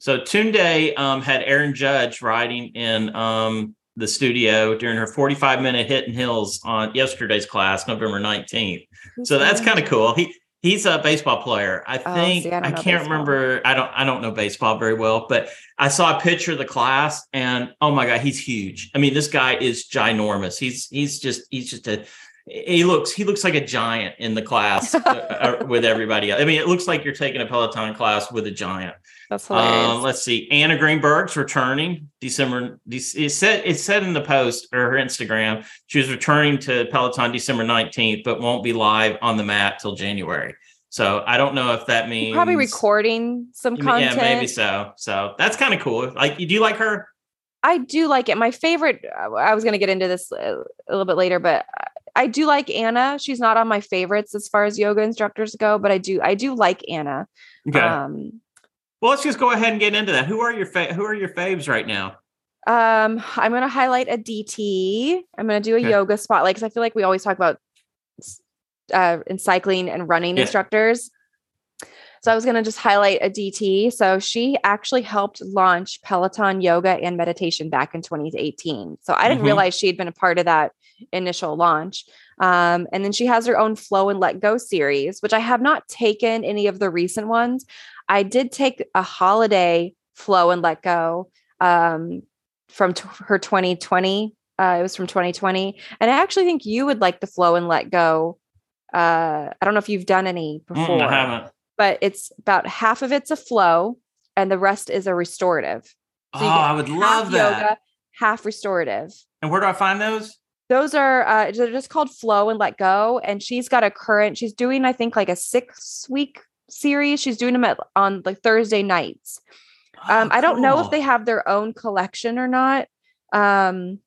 So 0.00 0.18
Tunde 0.18 0.98
um, 0.98 1.22
had 1.22 1.42
Aaron 1.42 1.74
Judge 1.74 2.20
riding 2.20 2.74
in 2.74 3.14
um, 3.14 3.76
the 3.96 4.08
studio 4.08 4.76
during 4.76 4.96
her 4.96 5.06
45 5.06 5.62
minute 5.62 5.88
HIIT 5.88 6.06
and 6.06 6.14
hills 6.14 6.60
on 6.64 6.94
yesterday's 6.94 7.46
class, 7.46 7.86
November 7.86 8.20
19th. 8.20 8.86
So 9.24 9.38
that's 9.38 9.60
kind 9.60 9.78
of 9.78 9.84
cool. 9.86 10.14
He 10.14 10.34
He's 10.64 10.86
a 10.86 10.98
baseball 10.98 11.42
player. 11.42 11.84
I 11.86 11.98
oh, 11.98 12.14
think 12.14 12.46
oh, 12.46 12.48
see, 12.48 12.52
I, 12.52 12.58
I 12.58 12.70
can't 12.70 12.84
baseball. 12.84 13.02
remember. 13.02 13.60
I 13.66 13.74
don't. 13.74 13.90
I 13.94 14.04
don't 14.04 14.22
know 14.22 14.30
baseball 14.30 14.78
very 14.78 14.94
well, 14.94 15.26
but 15.28 15.50
I 15.76 15.88
saw 15.88 16.16
a 16.16 16.20
picture 16.22 16.52
of 16.52 16.58
the 16.58 16.64
class, 16.64 17.22
and 17.34 17.74
oh 17.82 17.90
my 17.90 18.06
god, 18.06 18.22
he's 18.22 18.40
huge. 18.40 18.90
I 18.94 18.98
mean, 18.98 19.12
this 19.12 19.28
guy 19.28 19.56
is 19.56 19.86
ginormous. 19.86 20.58
He's 20.58 20.86
he's 20.86 21.20
just 21.20 21.42
he's 21.50 21.68
just 21.68 21.86
a. 21.86 22.06
He 22.46 22.84
looks 22.84 23.12
he 23.12 23.24
looks 23.24 23.44
like 23.44 23.54
a 23.54 23.64
giant 23.64 24.14
in 24.18 24.32
the 24.34 24.40
class 24.40 24.94
uh, 24.94 24.98
uh, 24.98 25.66
with 25.66 25.84
everybody. 25.84 26.30
Else. 26.30 26.40
I 26.40 26.46
mean, 26.46 26.58
it 26.58 26.66
looks 26.66 26.88
like 26.88 27.04
you're 27.04 27.12
taking 27.12 27.42
a 27.42 27.46
Peloton 27.46 27.94
class 27.94 28.32
with 28.32 28.46
a 28.46 28.50
giant. 28.50 28.94
That's 29.34 29.48
hilarious. 29.48 29.96
Um, 29.96 30.02
let's 30.02 30.22
see. 30.22 30.48
Anna 30.50 30.78
Greenberg's 30.78 31.36
returning 31.36 32.08
December. 32.20 32.78
It 32.88 33.30
said 33.32 33.62
it 33.64 33.80
said 33.80 34.04
in 34.04 34.12
the 34.12 34.20
post 34.20 34.68
or 34.72 34.92
her 34.92 34.96
Instagram 34.96 35.66
she 35.86 35.98
was 35.98 36.08
returning 36.08 36.58
to 36.60 36.86
Peloton 36.92 37.32
December 37.32 37.64
nineteenth, 37.64 38.22
but 38.24 38.40
won't 38.40 38.62
be 38.62 38.72
live 38.72 39.18
on 39.22 39.36
the 39.36 39.42
mat 39.42 39.80
till 39.80 39.96
January. 39.96 40.54
So 40.90 41.24
I 41.26 41.36
don't 41.36 41.56
know 41.56 41.74
if 41.74 41.86
that 41.86 42.08
means 42.08 42.34
probably 42.36 42.54
recording 42.54 43.48
some 43.52 43.76
content. 43.76 44.14
Yeah, 44.14 44.34
maybe 44.34 44.46
so. 44.46 44.92
So 44.96 45.34
that's 45.36 45.56
kind 45.56 45.74
of 45.74 45.80
cool. 45.80 46.12
Like, 46.14 46.38
do 46.38 46.44
you 46.44 46.60
like 46.60 46.76
her? 46.76 47.08
I 47.64 47.78
do 47.78 48.06
like 48.06 48.28
it. 48.28 48.38
My 48.38 48.52
favorite. 48.52 49.04
I 49.18 49.54
was 49.54 49.64
going 49.64 49.72
to 49.72 49.78
get 49.78 49.88
into 49.88 50.06
this 50.06 50.30
a 50.30 50.62
little 50.88 51.06
bit 51.06 51.16
later, 51.16 51.40
but 51.40 51.66
I 52.14 52.28
do 52.28 52.46
like 52.46 52.70
Anna. 52.70 53.18
She's 53.18 53.40
not 53.40 53.56
on 53.56 53.66
my 53.66 53.80
favorites 53.80 54.36
as 54.36 54.46
far 54.46 54.66
as 54.66 54.78
yoga 54.78 55.02
instructors 55.02 55.56
go, 55.56 55.80
but 55.80 55.90
I 55.90 55.98
do. 55.98 56.20
I 56.22 56.36
do 56.36 56.54
like 56.54 56.84
Anna. 56.88 57.26
Okay. 57.68 57.80
Um, 57.80 58.40
well, 59.00 59.10
let's 59.10 59.22
just 59.22 59.38
go 59.38 59.50
ahead 59.50 59.72
and 59.72 59.80
get 59.80 59.94
into 59.94 60.12
that. 60.12 60.26
Who 60.26 60.40
are 60.40 60.52
your 60.52 60.66
fa- 60.66 60.94
who 60.94 61.04
are 61.04 61.14
your 61.14 61.28
faves 61.28 61.68
right 61.68 61.86
now? 61.86 62.16
Um, 62.66 63.22
I'm 63.36 63.52
going 63.52 63.62
to 63.62 63.68
highlight 63.68 64.08
Aditi. 64.08 65.22
I'm 65.36 65.46
going 65.46 65.62
to 65.62 65.68
do 65.68 65.76
a 65.76 65.80
okay. 65.80 65.90
yoga 65.90 66.16
spotlight 66.16 66.54
because 66.54 66.62
I 66.62 66.70
feel 66.70 66.82
like 66.82 66.94
we 66.94 67.02
always 67.02 67.22
talk 67.22 67.36
about 67.36 67.58
uh, 68.92 69.18
in 69.26 69.38
cycling 69.38 69.90
and 69.90 70.08
running 70.08 70.36
yeah. 70.36 70.42
instructors. 70.42 71.10
So 72.22 72.32
I 72.32 72.34
was 72.34 72.44
going 72.44 72.56
to 72.56 72.62
just 72.62 72.78
highlight 72.78 73.18
Aditi. 73.20 73.90
So 73.90 74.18
she 74.18 74.56
actually 74.64 75.02
helped 75.02 75.42
launch 75.42 76.00
Peloton 76.00 76.62
yoga 76.62 76.92
and 77.02 77.18
meditation 77.18 77.68
back 77.68 77.94
in 77.94 78.00
2018. 78.00 78.96
So 79.02 79.12
I 79.12 79.24
didn't 79.24 79.38
mm-hmm. 79.38 79.44
realize 79.44 79.74
she 79.76 79.86
had 79.88 79.98
been 79.98 80.08
a 80.08 80.12
part 80.12 80.38
of 80.38 80.46
that 80.46 80.72
initial 81.12 81.54
launch. 81.54 82.06
Um, 82.38 82.86
and 82.92 83.04
then 83.04 83.12
she 83.12 83.26
has 83.26 83.46
her 83.46 83.58
own 83.58 83.76
flow 83.76 84.08
and 84.08 84.20
let 84.20 84.40
go 84.40 84.56
series, 84.56 85.20
which 85.20 85.34
I 85.34 85.38
have 85.38 85.60
not 85.60 85.86
taken 85.86 86.44
any 86.44 86.66
of 86.66 86.78
the 86.78 86.88
recent 86.88 87.28
ones. 87.28 87.66
I 88.08 88.22
did 88.22 88.52
take 88.52 88.84
a 88.94 89.02
holiday 89.02 89.94
flow 90.14 90.50
and 90.50 90.62
let 90.62 90.82
go 90.82 91.30
um, 91.60 92.22
from 92.68 92.94
t- 92.94 93.08
her 93.26 93.38
2020. 93.38 94.34
Uh, 94.58 94.76
it 94.78 94.82
was 94.82 94.94
from 94.94 95.06
2020. 95.06 95.78
And 96.00 96.10
I 96.10 96.22
actually 96.22 96.44
think 96.44 96.64
you 96.64 96.86
would 96.86 97.00
like 97.00 97.20
the 97.20 97.26
flow 97.26 97.56
and 97.56 97.68
let 97.68 97.90
go. 97.90 98.38
Uh, 98.92 99.50
I 99.50 99.64
don't 99.64 99.74
know 99.74 99.78
if 99.78 99.88
you've 99.88 100.06
done 100.06 100.26
any 100.26 100.62
before. 100.68 100.98
Mm, 100.98 101.08
I 101.08 101.12
haven't. 101.12 101.52
But 101.76 101.98
it's 102.00 102.30
about 102.38 102.66
half 102.66 103.02
of 103.02 103.10
it's 103.10 103.32
a 103.32 103.36
flow 103.36 103.98
and 104.36 104.50
the 104.50 104.58
rest 104.58 104.90
is 104.90 105.06
a 105.06 105.14
restorative. 105.14 105.82
So 106.36 106.44
oh, 106.44 106.48
I 106.48 106.72
would 106.72 106.88
love 106.88 107.30
that. 107.32 107.60
Yoga, 107.60 107.78
half 108.12 108.44
restorative. 108.44 109.12
And 109.42 109.50
where 109.50 109.60
do 109.60 109.66
I 109.66 109.72
find 109.72 110.00
those? 110.00 110.36
Those 110.68 110.94
are 110.94 111.26
uh, 111.26 111.52
they're 111.52 111.70
just 111.70 111.90
called 111.90 112.10
flow 112.10 112.48
and 112.48 112.58
let 112.58 112.78
go. 112.78 113.20
And 113.24 113.42
she's 113.42 113.68
got 113.68 113.84
a 113.84 113.90
current. 113.90 114.38
She's 114.38 114.52
doing 114.52 114.84
I 114.84 114.92
think 114.92 115.16
like 115.16 115.28
a 115.28 115.36
six 115.36 116.06
week 116.08 116.40
series. 116.68 117.20
She's 117.20 117.36
doing 117.36 117.52
them 117.52 117.64
at, 117.64 117.78
on 117.96 118.22
like 118.24 118.40
Thursday 118.40 118.82
nights. 118.82 119.40
Um, 120.08 120.28
I 120.32 120.40
don't 120.40 120.60
know 120.60 120.80
if 120.80 120.90
they 120.90 121.00
have 121.00 121.24
their 121.24 121.48
own 121.48 121.72
collection 121.72 122.38
or 122.38 122.46
not. 122.46 122.88
Um, 123.32 124.00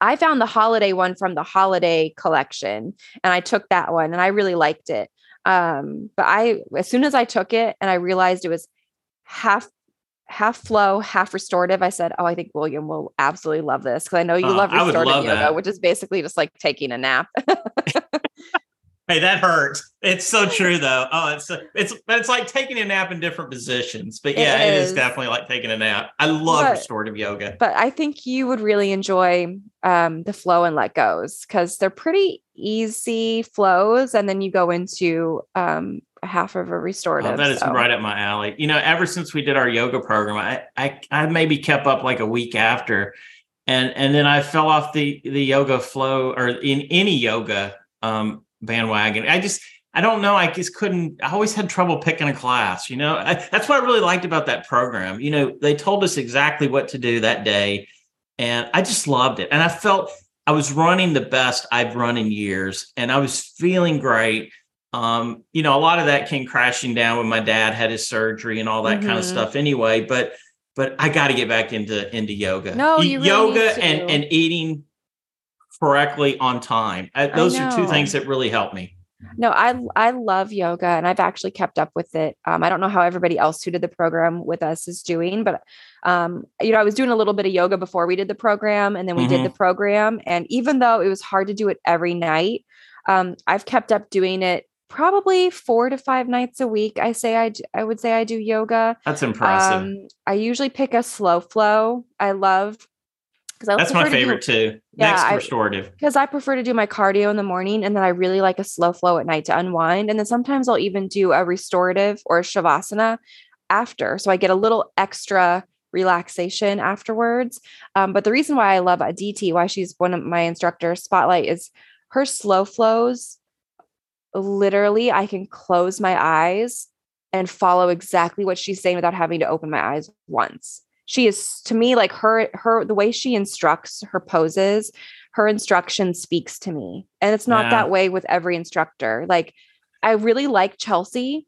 I 0.00 0.16
found 0.16 0.40
the 0.40 0.46
holiday 0.46 0.92
one 0.92 1.14
from 1.14 1.34
the 1.34 1.42
holiday 1.42 2.12
collection 2.16 2.94
and 3.22 3.32
I 3.32 3.40
took 3.40 3.68
that 3.68 3.92
one 3.92 4.12
and 4.12 4.20
I 4.20 4.28
really 4.28 4.54
liked 4.54 4.90
it. 4.90 5.10
Um, 5.44 6.10
but 6.16 6.24
I, 6.26 6.62
as 6.76 6.88
soon 6.88 7.04
as 7.04 7.14
I 7.14 7.24
took 7.24 7.52
it 7.52 7.76
and 7.80 7.90
I 7.90 7.94
realized 7.94 8.44
it 8.44 8.48
was 8.48 8.66
half 9.24 9.68
half 10.30 10.56
flow, 10.56 11.00
half 11.00 11.34
restorative. 11.34 11.82
I 11.82 11.88
said, 11.90 12.12
"Oh, 12.18 12.24
I 12.24 12.34
think 12.34 12.50
William 12.54 12.88
will 12.88 13.12
absolutely 13.18 13.62
love 13.62 13.82
this 13.82 14.04
because 14.04 14.20
I 14.20 14.22
know 14.22 14.36
you 14.36 14.46
uh, 14.46 14.54
love 14.54 14.72
restorative 14.72 15.06
love 15.06 15.24
yoga, 15.24 15.36
that. 15.36 15.54
which 15.54 15.66
is 15.66 15.78
basically 15.78 16.22
just 16.22 16.36
like 16.36 16.52
taking 16.54 16.92
a 16.92 16.98
nap." 16.98 17.28
Hey, 19.10 19.18
that 19.18 19.40
hurts. 19.40 19.92
It's 20.02 20.24
so 20.24 20.46
true 20.48 20.78
though. 20.78 21.08
Oh, 21.10 21.34
it's 21.34 21.50
it's 21.74 21.94
but 22.06 22.20
it's 22.20 22.28
like 22.28 22.46
taking 22.46 22.78
a 22.78 22.84
nap 22.84 23.10
in 23.10 23.18
different 23.18 23.50
positions. 23.50 24.20
But 24.20 24.38
yeah, 24.38 24.62
it 24.62 24.74
is, 24.74 24.82
it 24.82 24.84
is 24.84 24.92
definitely 24.94 25.26
like 25.26 25.48
taking 25.48 25.72
a 25.72 25.76
nap. 25.76 26.12
I 26.20 26.26
love 26.26 26.64
but, 26.64 26.70
restorative 26.72 27.16
yoga. 27.16 27.56
But 27.58 27.74
I 27.74 27.90
think 27.90 28.24
you 28.24 28.46
would 28.46 28.60
really 28.60 28.92
enjoy 28.92 29.56
um, 29.82 30.22
the 30.22 30.32
flow 30.32 30.62
and 30.62 30.76
let 30.76 30.94
goes 30.94 31.44
because 31.44 31.78
they're 31.78 31.90
pretty 31.90 32.40
easy 32.54 33.42
flows, 33.42 34.14
and 34.14 34.28
then 34.28 34.42
you 34.42 34.52
go 34.52 34.70
into 34.70 35.42
um, 35.56 36.02
half 36.22 36.54
of 36.54 36.68
a 36.68 36.78
restorative. 36.78 37.32
Oh, 37.32 37.36
that 37.36 37.50
is 37.50 37.58
so. 37.58 37.72
right 37.72 37.90
up 37.90 38.00
my 38.00 38.16
alley. 38.16 38.54
You 38.58 38.68
know, 38.68 38.78
ever 38.78 39.06
since 39.06 39.34
we 39.34 39.42
did 39.42 39.56
our 39.56 39.68
yoga 39.68 39.98
program, 39.98 40.36
I 40.36 40.62
I, 40.76 41.00
I 41.10 41.26
maybe 41.26 41.58
kept 41.58 41.88
up 41.88 42.04
like 42.04 42.20
a 42.20 42.26
week 42.26 42.54
after, 42.54 43.14
and 43.66 43.90
and 43.96 44.14
then 44.14 44.28
I 44.28 44.40
fell 44.40 44.68
off 44.68 44.92
the 44.92 45.20
the 45.24 45.44
yoga 45.44 45.80
flow 45.80 46.32
or 46.32 46.46
in 46.46 46.82
any 46.82 47.16
yoga 47.16 47.74
um 48.02 48.44
bandwagon. 48.62 49.26
I 49.26 49.40
just 49.40 49.60
I 49.92 50.00
don't 50.00 50.22
know. 50.22 50.36
I 50.36 50.50
just 50.50 50.74
couldn't. 50.74 51.20
I 51.22 51.32
always 51.32 51.54
had 51.54 51.68
trouble 51.68 51.98
picking 51.98 52.28
a 52.28 52.34
class. 52.34 52.88
You 52.88 52.96
know, 52.96 53.16
I, 53.16 53.34
that's 53.34 53.68
what 53.68 53.82
I 53.82 53.84
really 53.84 54.00
liked 54.00 54.24
about 54.24 54.46
that 54.46 54.68
program. 54.68 55.20
You 55.20 55.30
know, 55.30 55.56
they 55.60 55.74
told 55.74 56.04
us 56.04 56.16
exactly 56.16 56.68
what 56.68 56.88
to 56.88 56.98
do 56.98 57.20
that 57.20 57.44
day, 57.44 57.88
and 58.38 58.70
I 58.72 58.82
just 58.82 59.08
loved 59.08 59.40
it. 59.40 59.48
And 59.50 59.60
I 59.60 59.68
felt 59.68 60.12
I 60.46 60.52
was 60.52 60.72
running 60.72 61.12
the 61.12 61.20
best 61.20 61.66
I've 61.72 61.96
run 61.96 62.16
in 62.16 62.30
years, 62.30 62.92
and 62.96 63.10
I 63.10 63.18
was 63.18 63.40
feeling 63.40 63.98
great. 63.98 64.52
Um, 64.92 65.44
you 65.52 65.62
know, 65.62 65.76
a 65.76 65.80
lot 65.80 65.98
of 65.98 66.06
that 66.06 66.28
came 66.28 66.46
crashing 66.46 66.94
down 66.94 67.18
when 67.18 67.28
my 67.28 67.40
dad 67.40 67.74
had 67.74 67.90
his 67.90 68.08
surgery 68.08 68.60
and 68.60 68.68
all 68.68 68.84
that 68.84 68.98
mm-hmm. 68.98 69.08
kind 69.08 69.18
of 69.18 69.24
stuff. 69.24 69.56
Anyway, 69.56 70.02
but 70.04 70.34
but 70.76 70.94
I 71.00 71.08
got 71.08 71.28
to 71.28 71.34
get 71.34 71.48
back 71.48 71.72
into 71.72 72.16
into 72.16 72.32
yoga. 72.32 72.76
No, 72.76 73.00
you 73.00 73.22
yoga 73.22 73.76
and 73.82 74.08
and 74.08 74.26
eating 74.30 74.84
correctly 75.80 76.38
on 76.38 76.60
time. 76.60 77.10
Uh, 77.14 77.28
those 77.28 77.58
are 77.58 77.74
two 77.74 77.86
things 77.86 78.12
that 78.12 78.26
really 78.26 78.48
help 78.48 78.74
me. 78.74 78.96
No, 79.36 79.50
I 79.50 79.78
I 79.96 80.10
love 80.12 80.52
yoga 80.52 80.86
and 80.86 81.06
I've 81.06 81.20
actually 81.20 81.50
kept 81.50 81.78
up 81.78 81.90
with 81.94 82.14
it. 82.14 82.36
Um, 82.46 82.62
I 82.62 82.68
don't 82.68 82.80
know 82.80 82.88
how 82.88 83.02
everybody 83.02 83.38
else 83.38 83.62
who 83.62 83.70
did 83.70 83.82
the 83.82 83.88
program 83.88 84.44
with 84.44 84.62
us 84.62 84.88
is 84.88 85.02
doing, 85.02 85.44
but 85.44 85.62
um, 86.04 86.44
you 86.60 86.72
know, 86.72 86.78
I 86.78 86.84
was 86.84 86.94
doing 86.94 87.10
a 87.10 87.16
little 87.16 87.34
bit 87.34 87.46
of 87.46 87.52
yoga 87.52 87.76
before 87.76 88.06
we 88.06 88.16
did 88.16 88.28
the 88.28 88.34
program, 88.34 88.96
and 88.96 89.08
then 89.08 89.16
we 89.16 89.24
mm-hmm. 89.24 89.42
did 89.42 89.44
the 89.44 89.54
program. 89.54 90.20
And 90.26 90.46
even 90.48 90.78
though 90.78 91.00
it 91.00 91.08
was 91.08 91.20
hard 91.20 91.48
to 91.48 91.54
do 91.54 91.68
it 91.68 91.78
every 91.86 92.14
night, 92.14 92.64
um, 93.08 93.36
I've 93.46 93.66
kept 93.66 93.92
up 93.92 94.08
doing 94.10 94.42
it 94.42 94.66
probably 94.88 95.50
four 95.50 95.88
to 95.88 95.96
five 95.96 96.28
nights 96.28 96.60
a 96.60 96.66
week. 96.66 96.98
I 96.98 97.12
say 97.12 97.36
I 97.36 97.52
I 97.74 97.84
would 97.84 98.00
say 98.00 98.12
I 98.12 98.24
do 98.24 98.38
yoga. 98.38 98.96
That's 99.04 99.22
impressive. 99.22 99.82
Um, 99.82 100.08
I 100.26 100.34
usually 100.34 100.70
pick 100.70 100.94
a 100.94 101.02
slow 101.02 101.40
flow. 101.40 102.04
I 102.18 102.32
love 102.32 102.88
because 103.60 103.76
that's 103.76 103.92
my 103.92 104.08
favorite 104.08 104.40
do, 104.40 104.70
too. 104.70 104.80
Yeah, 104.94 105.12
Next 105.12 105.34
restorative. 105.34 105.92
Because 105.92 106.16
I, 106.16 106.22
I 106.22 106.26
prefer 106.26 106.56
to 106.56 106.62
do 106.62 106.72
my 106.72 106.86
cardio 106.86 107.30
in 107.30 107.36
the 107.36 107.42
morning, 107.42 107.84
and 107.84 107.94
then 107.94 108.02
I 108.02 108.08
really 108.08 108.40
like 108.40 108.58
a 108.58 108.64
slow 108.64 108.94
flow 108.94 109.18
at 109.18 109.26
night 109.26 109.44
to 109.46 109.58
unwind. 109.58 110.08
And 110.08 110.18
then 110.18 110.24
sometimes 110.24 110.66
I'll 110.66 110.78
even 110.78 111.08
do 111.08 111.32
a 111.32 111.44
restorative 111.44 112.22
or 112.24 112.38
a 112.38 112.42
shavasana 112.42 113.18
after, 113.68 114.16
so 114.16 114.30
I 114.30 114.38
get 114.38 114.48
a 114.48 114.54
little 114.54 114.90
extra 114.96 115.64
relaxation 115.92 116.80
afterwards. 116.80 117.60
Um, 117.94 118.14
but 118.14 118.24
the 118.24 118.32
reason 118.32 118.56
why 118.56 118.74
I 118.74 118.78
love 118.78 119.02
Aditi, 119.02 119.52
why 119.52 119.66
she's 119.66 119.94
one 119.98 120.14
of 120.14 120.22
my 120.22 120.40
instructors, 120.40 121.02
Spotlight, 121.02 121.44
is 121.44 121.70
her 122.12 122.24
slow 122.24 122.64
flows. 122.64 123.36
Literally, 124.32 125.12
I 125.12 125.26
can 125.26 125.46
close 125.46 126.00
my 126.00 126.16
eyes 126.18 126.86
and 127.32 127.50
follow 127.50 127.88
exactly 127.88 128.44
what 128.44 128.58
she's 128.58 128.80
saying 128.80 128.96
without 128.96 129.14
having 129.14 129.40
to 129.40 129.48
open 129.48 129.68
my 129.68 129.80
eyes 129.80 130.08
once 130.28 130.82
she 131.10 131.26
is 131.26 131.60
to 131.64 131.74
me 131.74 131.96
like 131.96 132.12
her 132.12 132.48
her 132.54 132.84
the 132.84 132.94
way 132.94 133.10
she 133.10 133.34
instructs 133.34 134.04
her 134.12 134.20
poses 134.20 134.92
her 135.32 135.48
instruction 135.48 136.12
speaks 136.14 136.58
to 136.60 136.72
me. 136.72 137.06
And 137.20 137.34
it's 137.34 137.46
not 137.48 137.66
yeah. 137.66 137.70
that 137.70 137.90
way 137.90 138.08
with 138.08 138.24
every 138.28 138.54
instructor. 138.54 139.26
Like 139.28 139.52
i 140.02 140.12
really 140.12 140.46
like 140.46 140.78
chelsea 140.78 141.46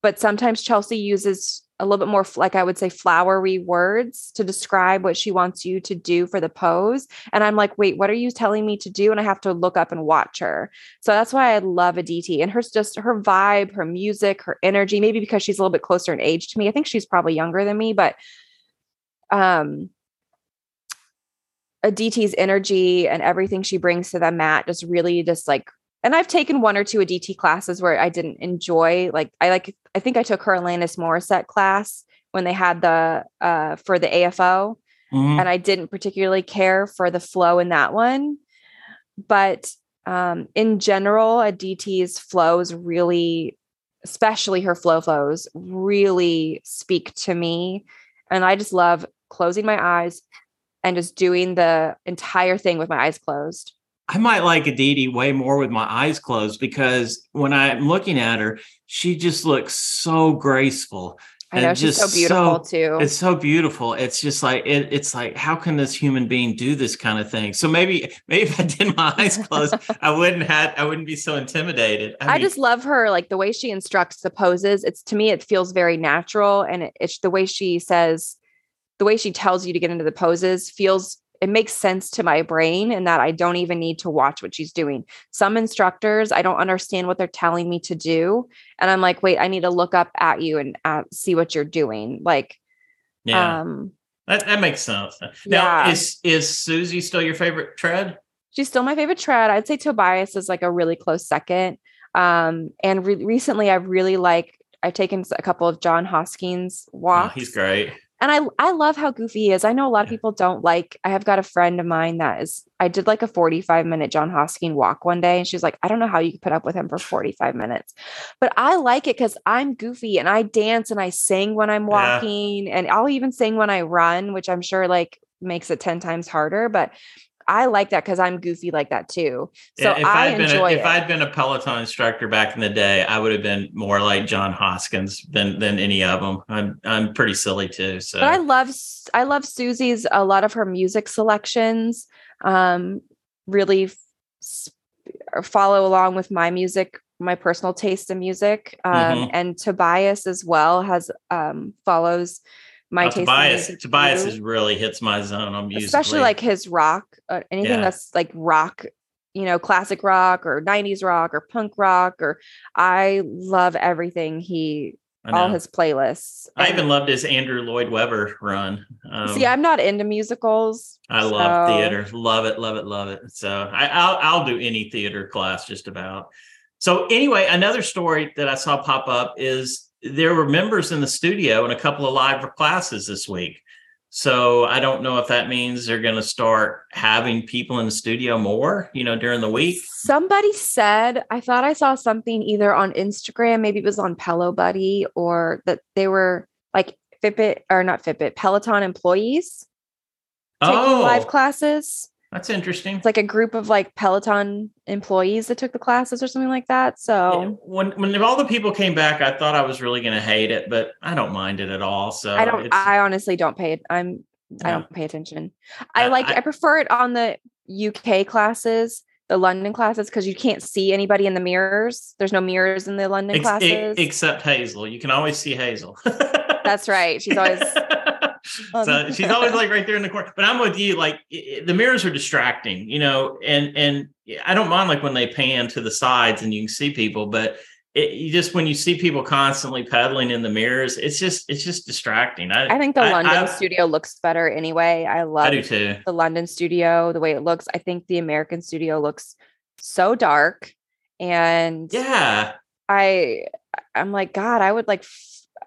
but 0.00 0.16
sometimes 0.16 0.62
chelsea 0.62 0.96
uses 0.96 1.62
a 1.80 1.84
little 1.84 1.98
bit 1.98 2.10
more 2.10 2.24
like 2.36 2.54
i 2.54 2.62
would 2.62 2.78
say 2.78 2.88
flowery 2.88 3.58
words 3.58 4.30
to 4.36 4.44
describe 4.44 5.02
what 5.02 5.16
she 5.16 5.32
wants 5.32 5.64
you 5.64 5.80
to 5.80 5.96
do 5.96 6.26
for 6.26 6.38
the 6.40 6.48
pose. 6.48 7.08
And 7.32 7.42
i'm 7.42 7.56
like 7.56 7.76
wait 7.78 7.96
what 7.96 8.10
are 8.10 8.20
you 8.24 8.30
telling 8.30 8.66
me 8.66 8.76
to 8.76 8.90
do? 8.90 9.10
And 9.10 9.18
i 9.18 9.24
have 9.24 9.40
to 9.40 9.54
look 9.54 9.78
up 9.78 9.92
and 9.92 10.04
watch 10.04 10.40
her. 10.40 10.70
So 11.00 11.12
that's 11.12 11.32
why 11.32 11.54
i 11.54 11.58
love 11.58 11.96
aditi 11.96 12.42
and 12.42 12.50
her 12.50 12.60
just 12.60 12.98
her 12.98 13.20
vibe 13.22 13.74
her 13.74 13.86
music 13.86 14.42
her 14.42 14.58
energy. 14.62 15.00
Maybe 15.00 15.20
because 15.20 15.42
she's 15.42 15.58
a 15.58 15.62
little 15.62 15.72
bit 15.72 15.82
closer 15.82 16.12
in 16.12 16.20
age 16.20 16.48
to 16.48 16.58
me. 16.58 16.68
I 16.68 16.72
think 16.72 16.86
she's 16.86 17.06
probably 17.06 17.34
younger 17.34 17.64
than 17.64 17.78
me 17.78 17.94
but 17.94 18.14
um 19.30 19.90
Aditi's 21.84 22.34
energy 22.36 23.08
and 23.08 23.22
everything 23.22 23.62
she 23.62 23.78
brings 23.78 24.10
to 24.10 24.18
the 24.18 24.30
mat 24.30 24.66
just 24.66 24.84
really 24.84 25.22
just 25.22 25.48
like 25.48 25.70
and 26.02 26.14
I've 26.14 26.28
taken 26.28 26.62
one 26.62 26.76
or 26.76 26.84
two 26.84 27.00
Aditi 27.00 27.34
classes 27.34 27.82
where 27.82 27.98
I 27.98 28.08
didn't 28.08 28.38
enjoy 28.40 29.10
like 29.12 29.30
I 29.40 29.50
like 29.50 29.74
I 29.94 30.00
think 30.00 30.16
I 30.16 30.22
took 30.22 30.42
her 30.42 30.56
Alanis 30.56 30.98
Morissette 30.98 31.46
class 31.46 32.04
when 32.32 32.44
they 32.44 32.52
had 32.52 32.82
the 32.82 33.24
uh 33.40 33.76
for 33.76 33.98
the 33.98 34.08
AFO 34.08 34.76
mm-hmm. 35.12 35.40
and 35.40 35.48
I 35.48 35.56
didn't 35.56 35.88
particularly 35.88 36.42
care 36.42 36.86
for 36.86 37.10
the 37.10 37.20
flow 37.20 37.58
in 37.58 37.70
that 37.70 37.92
one 37.92 38.38
but 39.28 39.72
um 40.06 40.48
in 40.54 40.80
general 40.80 41.40
a 41.40 41.52
Aditi's 41.52 42.18
flows 42.18 42.74
really 42.74 43.56
especially 44.04 44.62
her 44.62 44.74
flow 44.74 45.00
flows 45.00 45.48
really 45.54 46.60
speak 46.64 47.12
to 47.14 47.34
me 47.34 47.84
and 48.30 48.44
I 48.44 48.56
just 48.56 48.72
love 48.72 49.04
closing 49.30 49.64
my 49.64 49.82
eyes 49.82 50.20
and 50.84 50.96
just 50.96 51.16
doing 51.16 51.54
the 51.54 51.96
entire 52.04 52.58
thing 52.58 52.78
with 52.78 52.88
my 52.88 53.06
eyes 53.06 53.18
closed. 53.18 53.72
I 54.08 54.18
might 54.18 54.40
like 54.40 54.66
Aditi 54.66 55.06
way 55.06 55.32
more 55.32 55.58
with 55.58 55.70
my 55.70 55.86
eyes 55.88 56.18
closed 56.18 56.58
because 56.58 57.28
when 57.32 57.52
I'm 57.52 57.86
looking 57.86 58.18
at 58.18 58.40
her, 58.40 58.58
she 58.86 59.16
just 59.16 59.44
looks 59.44 59.74
so 59.74 60.32
graceful. 60.32 61.20
I 61.52 61.60
know 61.60 61.74
she's 61.74 61.96
so 61.96 62.08
beautiful 62.08 62.64
so, 62.64 62.70
too. 62.70 62.98
It's 63.00 63.16
so 63.16 63.34
beautiful. 63.34 63.94
It's 63.94 64.20
just 64.20 64.42
like 64.42 64.64
it, 64.66 64.88
it's 64.92 65.14
like 65.14 65.36
how 65.36 65.56
can 65.56 65.76
this 65.76 65.94
human 65.94 66.28
being 66.28 66.54
do 66.54 66.74
this 66.74 66.96
kind 66.96 67.18
of 67.18 67.30
thing? 67.30 67.52
So 67.52 67.68
maybe 67.68 68.12
maybe 68.28 68.42
if 68.42 68.58
I 68.58 68.64
did 68.64 68.96
my 68.96 69.14
eyes 69.18 69.36
closed, 69.36 69.74
I 70.00 70.10
wouldn't 70.12 70.44
have 70.44 70.74
I 70.76 70.84
wouldn't 70.84 71.06
be 71.06 71.16
so 71.16 71.36
intimidated. 71.36 72.16
I, 72.20 72.26
I 72.26 72.32
mean, 72.34 72.42
just 72.42 72.58
love 72.58 72.84
her 72.84 73.10
like 73.10 73.28
the 73.28 73.36
way 73.36 73.50
she 73.50 73.70
instructs 73.70 74.20
the 74.20 74.30
poses. 74.30 74.84
It's 74.84 75.02
to 75.04 75.16
me 75.16 75.30
it 75.30 75.42
feels 75.42 75.72
very 75.72 75.96
natural 75.96 76.62
and 76.62 76.84
it, 76.84 76.94
it's 77.00 77.18
the 77.18 77.30
way 77.30 77.46
she 77.46 77.80
says 77.80 78.36
the 79.00 79.06
way 79.06 79.16
she 79.16 79.32
tells 79.32 79.66
you 79.66 79.72
to 79.72 79.80
get 79.80 79.90
into 79.90 80.04
the 80.04 80.12
poses 80.12 80.68
feels 80.68 81.16
it 81.40 81.48
makes 81.48 81.72
sense 81.72 82.10
to 82.10 82.22
my 82.22 82.42
brain 82.42 82.92
and 82.92 83.06
that 83.06 83.18
I 83.18 83.30
don't 83.30 83.56
even 83.56 83.78
need 83.78 83.98
to 84.00 84.10
watch 84.10 84.42
what 84.42 84.54
she's 84.54 84.74
doing. 84.74 85.06
Some 85.30 85.56
instructors, 85.56 86.32
I 86.32 86.42
don't 86.42 86.58
understand 86.58 87.06
what 87.06 87.16
they're 87.16 87.26
telling 87.26 87.70
me 87.70 87.80
to 87.80 87.94
do. 87.94 88.46
And 88.78 88.90
I'm 88.90 89.00
like, 89.00 89.22
wait, 89.22 89.38
I 89.38 89.48
need 89.48 89.62
to 89.62 89.70
look 89.70 89.94
up 89.94 90.10
at 90.18 90.42
you 90.42 90.58
and 90.58 90.76
uh, 90.84 91.04
see 91.10 91.34
what 91.34 91.54
you're 91.54 91.64
doing. 91.64 92.20
Like, 92.22 92.56
yeah, 93.24 93.62
um, 93.62 93.92
that, 94.26 94.44
that 94.44 94.60
makes 94.60 94.82
sense. 94.82 95.18
Now, 95.46 95.86
yeah. 95.86 95.92
is, 95.92 96.18
is 96.22 96.58
Susie 96.58 97.00
still 97.00 97.22
your 97.22 97.34
favorite 97.34 97.78
tread? 97.78 98.18
She's 98.50 98.68
still 98.68 98.82
my 98.82 98.94
favorite 98.94 99.18
tread. 99.18 99.50
I'd 99.50 99.66
say 99.66 99.78
Tobias 99.78 100.36
is 100.36 100.46
like 100.46 100.60
a 100.60 100.70
really 100.70 100.94
close 100.94 101.26
second. 101.26 101.78
Um, 102.14 102.68
and 102.84 103.06
re- 103.06 103.24
recently 103.24 103.70
I've 103.70 103.86
really 103.86 104.18
like, 104.18 104.58
I've 104.82 104.92
taken 104.92 105.24
a 105.38 105.42
couple 105.42 105.66
of 105.66 105.80
Jon 105.80 106.04
Hosking's 106.04 106.86
walks. 106.92 107.32
Oh, 107.34 107.40
he's 107.40 107.54
great 107.54 107.94
and 108.20 108.30
I 108.30 108.40
I 108.58 108.72
love 108.72 108.96
how 108.96 109.10
goofy 109.10 109.44
he 109.44 109.52
is. 109.52 109.64
I 109.64 109.72
know 109.72 109.88
a 109.88 109.90
lot 109.90 110.04
of 110.04 110.10
people 110.10 110.32
don't 110.32 110.62
like. 110.62 110.98
I 111.04 111.10
have 111.10 111.24
got 111.24 111.38
a 111.38 111.42
friend 111.42 111.80
of 111.80 111.86
mine 111.86 112.18
that 112.18 112.42
is. 112.42 112.64
I 112.78 112.88
did 112.88 113.06
like 113.06 113.22
a 113.22 113.28
forty 113.28 113.60
five 113.60 113.86
minute 113.86 114.10
Jon 114.10 114.30
Hosking 114.30 114.74
walk 114.74 115.04
one 115.04 115.20
day, 115.20 115.38
and 115.38 115.46
she's 115.46 115.62
like, 115.62 115.78
I 115.82 115.88
don't 115.88 115.98
know 115.98 116.06
how 116.06 116.18
you 116.18 116.32
could 116.32 116.42
put 116.42 116.52
up 116.52 116.64
with 116.64 116.74
him 116.74 116.88
for 116.88 116.98
forty 116.98 117.32
five 117.32 117.54
minutes, 117.54 117.94
but 118.40 118.52
I 118.56 118.76
like 118.76 119.06
it 119.06 119.16
because 119.16 119.38
I'm 119.46 119.74
goofy 119.74 120.18
and 120.18 120.28
I 120.28 120.42
dance 120.42 120.90
and 120.90 121.00
I 121.00 121.10
sing 121.10 121.54
when 121.54 121.70
I'm 121.70 121.86
walking, 121.86 122.66
yeah. 122.66 122.78
and 122.78 122.88
I'll 122.88 123.08
even 123.08 123.32
sing 123.32 123.56
when 123.56 123.70
I 123.70 123.82
run, 123.82 124.32
which 124.32 124.48
I'm 124.48 124.62
sure 124.62 124.86
like 124.86 125.18
makes 125.40 125.70
it 125.70 125.80
ten 125.80 126.00
times 126.00 126.28
harder. 126.28 126.68
But 126.68 126.92
I 127.48 127.66
like 127.66 127.90
that 127.90 128.04
because 128.04 128.18
I'm 128.18 128.38
goofy 128.38 128.70
like 128.70 128.90
that 128.90 129.08
too. 129.08 129.50
So 129.78 129.92
if 129.92 130.04
I 130.04 130.28
I'd 130.28 130.40
enjoy 130.40 130.70
been 130.70 130.78
a, 130.78 130.80
If 130.80 130.86
I'd 130.86 131.08
been 131.08 131.22
a 131.22 131.30
Peloton 131.30 131.80
instructor 131.80 132.28
back 132.28 132.54
in 132.54 132.60
the 132.60 132.68
day, 132.68 133.04
I 133.04 133.18
would 133.18 133.32
have 133.32 133.42
been 133.42 133.68
more 133.72 134.00
like 134.00 134.26
Jon 134.26 134.52
Hoskins 134.52 135.26
than 135.30 135.58
than 135.58 135.78
any 135.78 136.04
of 136.04 136.20
them. 136.20 136.42
I'm 136.48 136.80
I'm 136.84 137.12
pretty 137.14 137.34
silly 137.34 137.68
too. 137.68 138.00
So 138.00 138.20
but 138.20 138.28
I 138.28 138.36
love 138.36 138.70
I 139.14 139.24
love 139.24 139.44
Susie's 139.44 140.06
a 140.10 140.24
lot 140.24 140.44
of 140.44 140.52
her 140.52 140.64
music 140.64 141.08
selections. 141.08 142.06
Um, 142.42 143.00
really 143.46 143.84
f- 143.84 144.68
follow 145.42 145.86
along 145.86 146.14
with 146.14 146.30
my 146.30 146.50
music, 146.50 146.98
my 147.18 147.34
personal 147.34 147.74
taste 147.74 148.10
in 148.10 148.18
music. 148.18 148.78
Um, 148.84 148.94
mm-hmm. 148.94 149.30
and 149.32 149.58
Tobias 149.58 150.26
as 150.26 150.44
well 150.44 150.82
has 150.82 151.10
um 151.30 151.74
follows 151.84 152.40
my 152.90 153.06
uh, 153.06 153.10
taste. 153.10 153.18
Tobias, 153.18 153.70
Tobias 153.80 154.24
is 154.24 154.40
really 154.40 154.76
hits 154.76 155.00
my 155.00 155.22
zone 155.22 155.54
on 155.54 155.68
music, 155.68 155.86
especially 155.86 156.20
like 156.20 156.40
his 156.40 156.68
rock, 156.68 157.04
uh, 157.28 157.40
anything 157.50 157.78
yeah. 157.78 157.80
that's 157.82 158.14
like 158.14 158.30
rock, 158.34 158.84
you 159.34 159.44
know, 159.44 159.58
classic 159.58 160.02
rock 160.02 160.46
or 160.46 160.60
'90s 160.62 161.04
rock 161.04 161.34
or 161.34 161.40
punk 161.40 161.74
rock. 161.76 162.20
Or 162.20 162.40
I 162.74 163.22
love 163.24 163.76
everything 163.76 164.40
he 164.40 164.96
all 165.24 165.48
his 165.48 165.66
playlists. 165.66 166.48
I 166.56 166.66
and, 166.66 166.74
even 166.74 166.88
loved 166.88 167.08
his 167.08 167.24
Andrew 167.24 167.62
Lloyd 167.62 167.90
Webber 167.90 168.36
run. 168.40 168.86
Um, 169.10 169.28
see, 169.28 169.46
I'm 169.46 169.62
not 169.62 169.80
into 169.80 170.04
musicals. 170.04 170.98
I 171.08 171.22
so. 171.22 171.28
love 171.28 171.68
theater. 171.68 172.06
Love 172.12 172.46
it, 172.46 172.58
love 172.58 172.76
it, 172.76 172.86
love 172.86 173.08
it. 173.08 173.20
So 173.32 173.70
I, 173.72 173.86
I'll 173.86 174.18
I'll 174.20 174.46
do 174.46 174.58
any 174.58 174.90
theater 174.90 175.28
class 175.28 175.66
just 175.66 175.88
about. 175.88 176.30
So 176.78 177.06
anyway, 177.06 177.46
another 177.48 177.82
story 177.82 178.32
that 178.36 178.48
I 178.48 178.54
saw 178.54 178.82
pop 178.82 179.08
up 179.08 179.34
is 179.36 179.89
there 180.02 180.34
were 180.34 180.48
members 180.48 180.92
in 180.92 181.00
the 181.00 181.06
studio 181.06 181.64
and 181.64 181.72
a 181.72 181.78
couple 181.78 182.06
of 182.06 182.14
live 182.14 182.54
classes 182.56 183.06
this 183.06 183.28
week. 183.28 183.60
So 184.12 184.64
I 184.64 184.80
don't 184.80 185.02
know 185.02 185.18
if 185.18 185.28
that 185.28 185.48
means 185.48 185.86
they're 185.86 186.00
going 186.00 186.16
to 186.16 186.22
start 186.22 186.82
having 186.90 187.46
people 187.46 187.78
in 187.78 187.86
the 187.86 187.92
studio 187.92 188.38
more, 188.38 188.90
you 188.92 189.04
know, 189.04 189.16
during 189.16 189.40
the 189.40 189.48
week. 189.48 189.80
Somebody 189.86 190.52
said, 190.52 191.22
I 191.30 191.40
thought 191.40 191.62
I 191.62 191.74
saw 191.74 191.94
something 191.94 192.42
either 192.42 192.74
on 192.74 192.92
Instagram, 192.92 193.60
maybe 193.60 193.78
it 193.78 193.84
was 193.84 194.00
on 194.00 194.16
Pello 194.16 194.54
Buddy, 194.54 195.06
or 195.14 195.62
that 195.66 195.80
they 195.94 196.08
were 196.08 196.48
like 196.74 196.98
Fitbit 197.22 197.60
or 197.70 197.84
not 197.84 198.02
Fitbit, 198.02 198.34
Peloton 198.34 198.82
employees 198.82 199.66
taking 200.62 200.76
oh. 200.76 201.00
live 201.02 201.26
classes. 201.26 202.08
That's 202.32 202.48
interesting. 202.48 202.96
It's 202.96 203.04
like 203.04 203.16
a 203.16 203.24
group 203.24 203.54
of 203.54 203.68
like 203.68 203.94
Peloton 203.96 204.70
employees 204.86 205.48
that 205.48 205.58
took 205.58 205.72
the 205.72 205.80
classes 205.80 206.22
or 206.22 206.28
something 206.28 206.48
like 206.48 206.68
that. 206.68 207.00
So 207.00 207.42
yeah. 207.42 207.48
when 207.62 207.90
when 207.92 208.22
all 208.22 208.36
the 208.36 208.44
people 208.44 208.70
came 208.70 208.94
back, 208.94 209.20
I 209.20 209.36
thought 209.36 209.56
I 209.56 209.62
was 209.62 209.82
really 209.82 210.00
going 210.00 210.14
to 210.14 210.20
hate 210.20 210.52
it, 210.52 210.70
but 210.70 210.92
I 211.02 211.14
don't 211.14 211.32
mind 211.32 211.58
it 211.58 211.70
at 211.70 211.82
all. 211.82 212.12
So 212.12 212.36
I 212.36 212.44
don't. 212.44 212.72
I 212.72 213.00
honestly 213.00 213.34
don't 213.34 213.56
pay 213.56 213.72
it. 213.72 213.82
I'm. 213.90 214.24
Yeah. 214.50 214.68
I 214.68 214.70
don't 214.72 214.92
pay 214.92 215.04
attention. 215.04 215.52
I 215.94 216.06
like. 216.06 216.26
I, 216.26 216.36
I 216.36 216.40
prefer 216.40 216.78
it 216.78 216.90
on 216.90 217.14
the 217.14 217.36
UK 217.68 218.26
classes, 218.26 219.02
the 219.28 219.36
London 219.36 219.72
classes, 219.72 220.08
because 220.08 220.26
you 220.26 220.34
can't 220.34 220.62
see 220.62 220.92
anybody 220.92 221.26
in 221.26 221.34
the 221.34 221.40
mirrors. 221.40 222.14
There's 222.18 222.32
no 222.32 222.40
mirrors 222.40 222.86
in 222.86 222.96
the 222.96 223.08
London 223.08 223.36
ex- 223.36 223.42
classes, 223.42 223.96
except 223.98 224.42
Hazel. 224.42 224.86
You 224.86 225.00
can 225.00 225.10
always 225.10 225.36
see 225.36 225.56
Hazel. 225.56 225.98
That's 226.64 226.88
right. 226.88 227.20
She's 227.20 227.36
always 227.36 227.60
Um, 228.74 228.84
so 228.84 229.10
she's 229.10 229.30
always 229.30 229.52
like 229.52 229.70
right 229.70 229.86
there 229.86 229.96
in 229.96 230.02
the 230.02 230.08
corner. 230.08 230.32
But 230.34 230.44
I'm 230.44 230.58
with 230.58 230.78
you. 230.78 230.96
Like 230.96 231.20
it, 231.30 231.66
the 231.66 231.74
mirrors 231.74 232.04
are 232.04 232.10
distracting, 232.10 232.88
you 232.88 232.98
know, 232.98 233.38
and 233.44 233.76
and 233.76 234.08
I 234.44 234.54
don't 234.54 234.68
mind 234.68 234.88
like 234.88 235.02
when 235.02 235.14
they 235.14 235.26
pan 235.28 235.68
to 235.68 235.80
the 235.80 235.90
sides 235.90 236.42
and 236.42 236.52
you 236.52 236.62
can 236.62 236.68
see 236.68 236.92
people, 236.92 237.26
but 237.26 237.58
it, 237.94 238.12
you 238.12 238.30
just 238.30 238.54
when 238.54 238.66
you 238.66 238.74
see 238.74 238.98
people 238.98 239.22
constantly 239.22 239.82
pedaling 239.82 240.30
in 240.30 240.42
the 240.42 240.48
mirrors, 240.48 240.96
it's 240.96 241.18
just 241.18 241.50
it's 241.50 241.64
just 241.64 241.86
distracting. 241.86 242.52
I, 242.52 242.74
I 242.74 242.78
think 242.78 242.94
the 242.94 243.02
I, 243.02 243.10
London 243.10 243.34
I, 243.34 243.46
studio 243.46 243.84
looks 243.86 244.18
better 244.20 244.48
anyway. 244.48 245.06
I 245.06 245.24
love 245.24 245.46
I 245.46 245.50
do 245.50 245.62
too. 245.62 245.96
the 246.06 246.12
London 246.12 246.46
studio, 246.46 247.12
the 247.12 247.20
way 247.20 247.32
it 247.32 247.40
looks. 247.40 247.66
I 247.74 247.78
think 247.78 248.06
the 248.06 248.18
American 248.18 248.62
studio 248.62 249.00
looks 249.00 249.34
so 249.78 250.14
dark, 250.14 250.72
and 251.18 251.92
yeah, 251.92 252.52
I 252.88 253.46
I'm 253.94 254.12
like 254.12 254.32
God, 254.32 254.62
I 254.62 254.70
would 254.70 254.86
like 254.86 255.04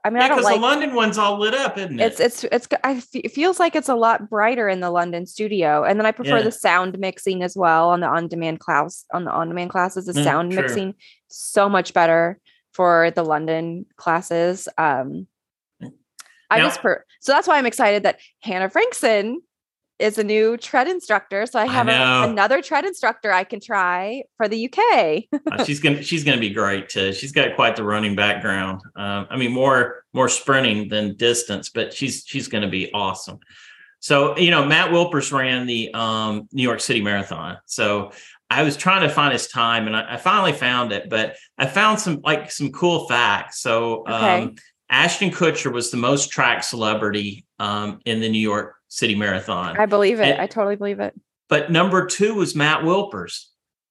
I 0.06 0.10
mean, 0.10 0.22
yeah, 0.22 0.28
don't 0.28 0.44
like 0.44 0.56
the 0.56 0.62
London 0.62 0.94
one's 0.94 1.18
all 1.18 1.40
lit 1.40 1.54
up, 1.54 1.78
isn't 1.78 2.00
it? 2.00 2.04
It's 2.04 2.20
it's 2.20 2.44
it's. 2.46 2.68
I 2.84 3.02
it 3.14 3.32
feels 3.32 3.60
like 3.60 3.74
it's 3.76 3.88
a 3.88 3.96
lot 3.96 4.30
brighter 4.30 4.68
in 4.68 4.82
the 4.82 4.92
London 4.92 5.26
studio, 5.26 5.84
and 5.84 5.98
then 5.98 6.06
I 6.06 6.12
prefer 6.12 6.38
yeah. 6.38 6.44
the 6.44 6.52
sound 6.52 7.00
mixing 7.00 7.42
as 7.42 7.56
well 7.56 7.90
on 7.90 8.02
the 8.02 8.08
on-demand 8.08 8.60
class. 8.60 9.06
On 9.14 9.24
the 9.24 9.32
on-demand 9.32 9.70
classes, 9.70 10.06
the 10.06 10.14
mm, 10.14 10.24
sound 10.24 10.52
true. 10.52 10.62
mixing 10.62 10.96
so 11.30 11.70
much 11.70 11.94
better 11.94 12.40
for 12.74 13.12
the 13.12 13.24
London 13.24 13.86
classes. 13.96 14.68
Um, 14.78 15.28
I 16.50 16.60
just 16.60 16.82
per- 16.82 17.06
so 17.22 17.32
that's 17.32 17.48
why 17.48 17.58
I'm 17.58 17.66
excited 17.66 18.04
that 18.04 18.20
Hannah 18.42 18.70
Frankson 18.70 19.42
is 20.00 20.18
a 20.18 20.24
new 20.24 20.58
tread 20.58 20.88
instructor. 20.88 21.46
So 21.46 21.60
I 21.60 21.66
have 21.66 21.88
I 21.88 22.24
a, 22.26 22.30
another 22.30 22.62
tread 22.62 22.86
instructor 22.86 23.32
I 23.32 23.44
can 23.44 23.60
try 23.60 24.24
for 24.38 24.48
the 24.48 24.66
UK. 24.66 25.24
uh, 25.52 25.64
she's 25.64 25.80
gonna 25.80 26.02
she's 26.02 26.24
gonna 26.24 26.40
be 26.40 26.50
great 26.50 26.90
too. 26.90 27.14
She's 27.14 27.32
got 27.32 27.56
quite 27.56 27.76
the 27.76 27.84
running 27.84 28.16
background. 28.16 28.82
Um, 28.96 29.28
I 29.30 29.38
mean, 29.38 29.52
more 29.52 30.04
more 30.14 30.30
sprinting 30.30 30.90
than 30.90 31.16
distance, 31.16 31.70
but 31.70 31.94
she's 31.94 32.24
she's 32.26 32.48
gonna 32.48 32.70
be 32.70 32.92
awesome. 32.94 33.40
So 34.00 34.38
you 34.38 34.52
know, 34.52 34.66
Matt 34.66 34.92
Wilpers 34.92 35.32
ran 35.32 35.66
the 35.66 35.94
um, 35.94 36.48
New 36.52 36.64
York 36.64 36.80
City 36.80 37.02
Marathon. 37.02 37.58
So 37.66 38.12
I 38.50 38.64
was 38.64 38.76
trying 38.76 39.02
to 39.02 39.10
find 39.10 39.32
his 39.32 39.48
time, 39.48 39.88
and 39.88 39.96
I, 39.96 40.16
I 40.16 40.18
finally 40.18 40.54
found 40.54 40.92
it. 40.92 41.10
But 41.10 41.36
I 41.58 41.68
found 41.68 42.00
some 42.00 42.20
like 42.24 42.52
some 42.52 42.72
cool 42.72 43.08
facts. 43.08 43.62
So. 43.62 44.02
Okay. 44.02 44.42
Um, 44.44 44.56
Ashton 44.90 45.32
Kutcher 45.32 45.74
was 45.74 45.90
the 45.90 45.98
most 45.98 46.30
track 46.30 46.64
celebrity 46.64 47.48
um, 47.58 48.00
in 48.06 48.20
the 48.20 48.30
New 48.30 48.38
York 48.38 48.76
City 48.94 49.16
Marathon. 49.16 49.76
I 49.76 49.88
believe 49.88 50.20
it. 50.20 50.34
And, 50.34 50.42
I 50.42 50.46
totally 50.46 50.76
believe 50.76 51.00
it. 51.00 51.20
But 51.50 51.72
number 51.72 52.06
two 52.06 52.36
was 52.36 52.56
Matt 52.56 52.84
Wilpers. 52.84 53.46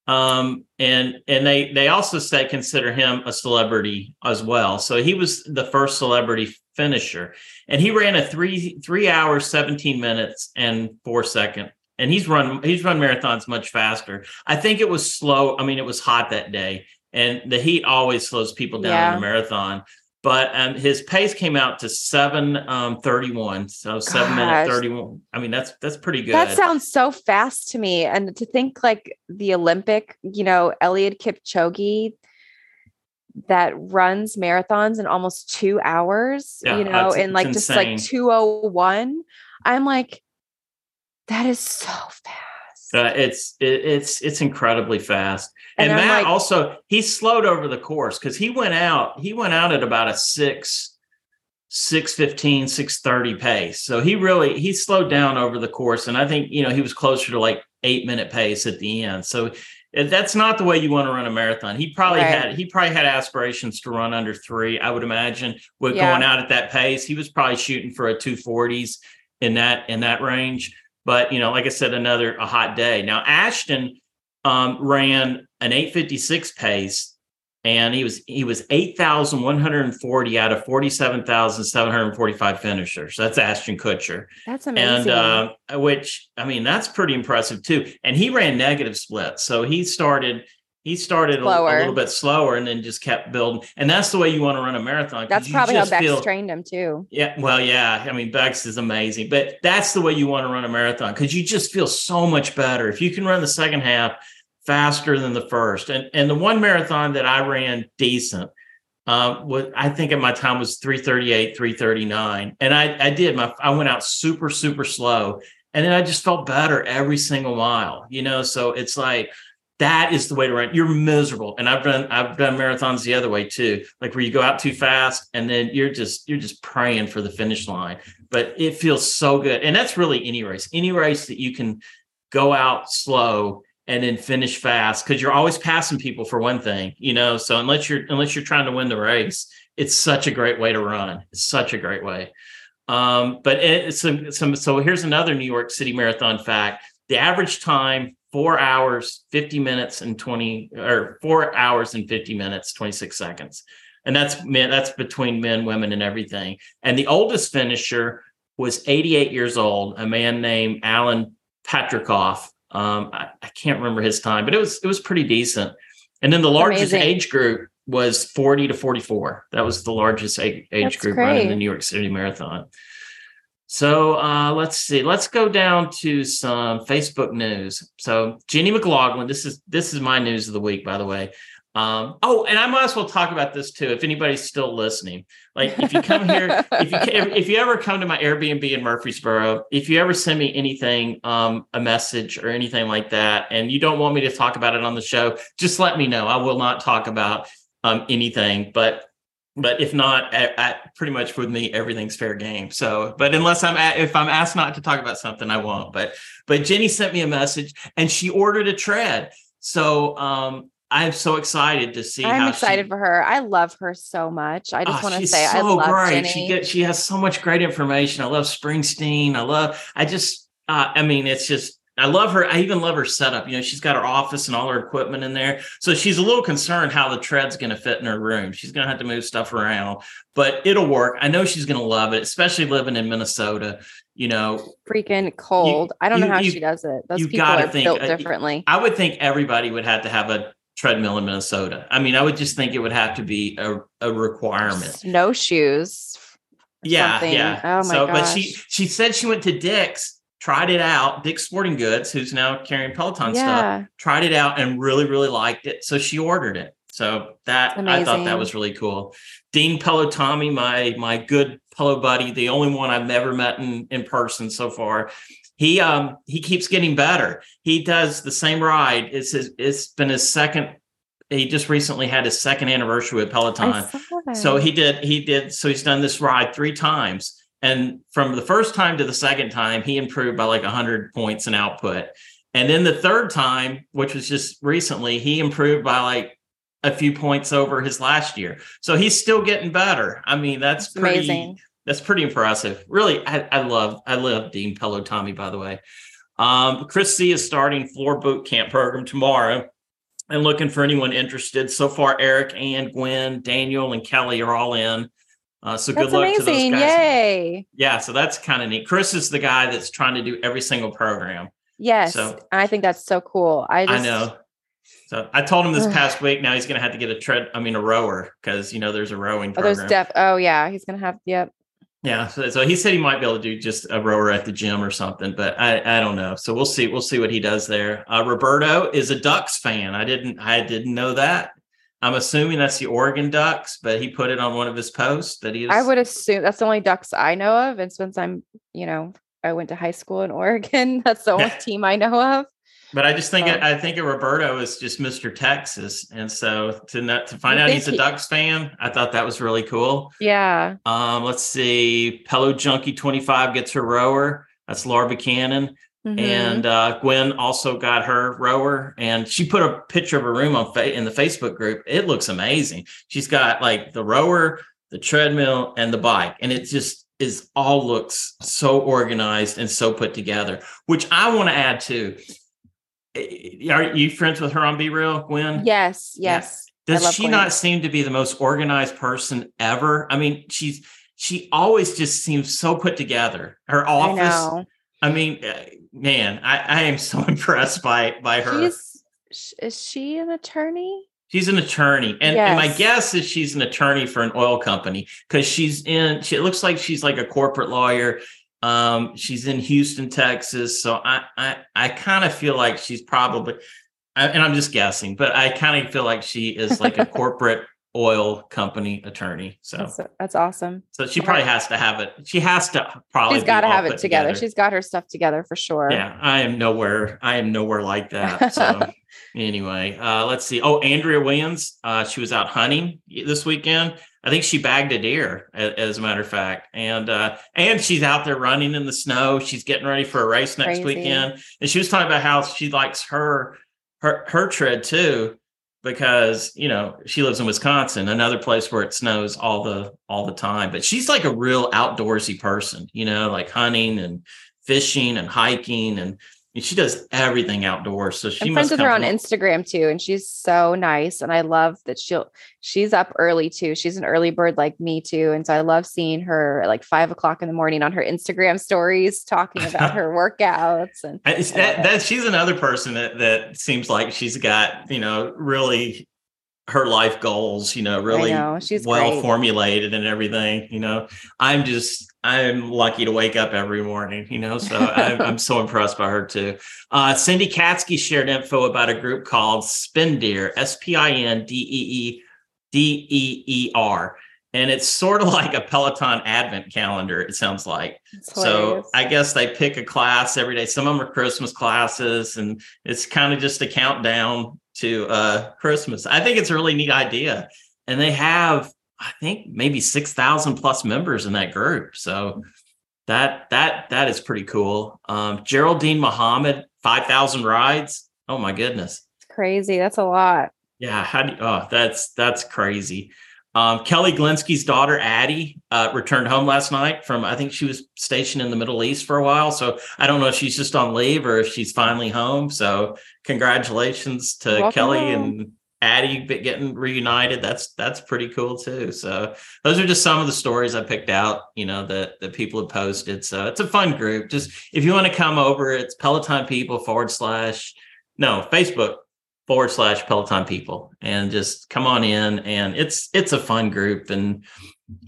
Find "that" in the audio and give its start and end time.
16.29-16.51, 26.33-26.55, 33.49-33.73, 41.27-41.45, 66.49-66.69, 69.55-69.89, 70.01-70.21, 107.13-107.25, 119.79-120.13, 131.27-131.39, 169.51-169.63, 193.09-193.47, 257.45-257.77, 258.25-258.37, 331.13-331.51, 335.37-335.55, 349.13-349.23, 418.11-418.53, 451.85-451.97, 461.23-461.83, 461.83-462.01, 462.93-463.17, 463.17-463.57, 501.33-501.51, 503.07-503.49, 503.49-503.89, 503.89-504.07, 531.87-532.21, 532.21-532.33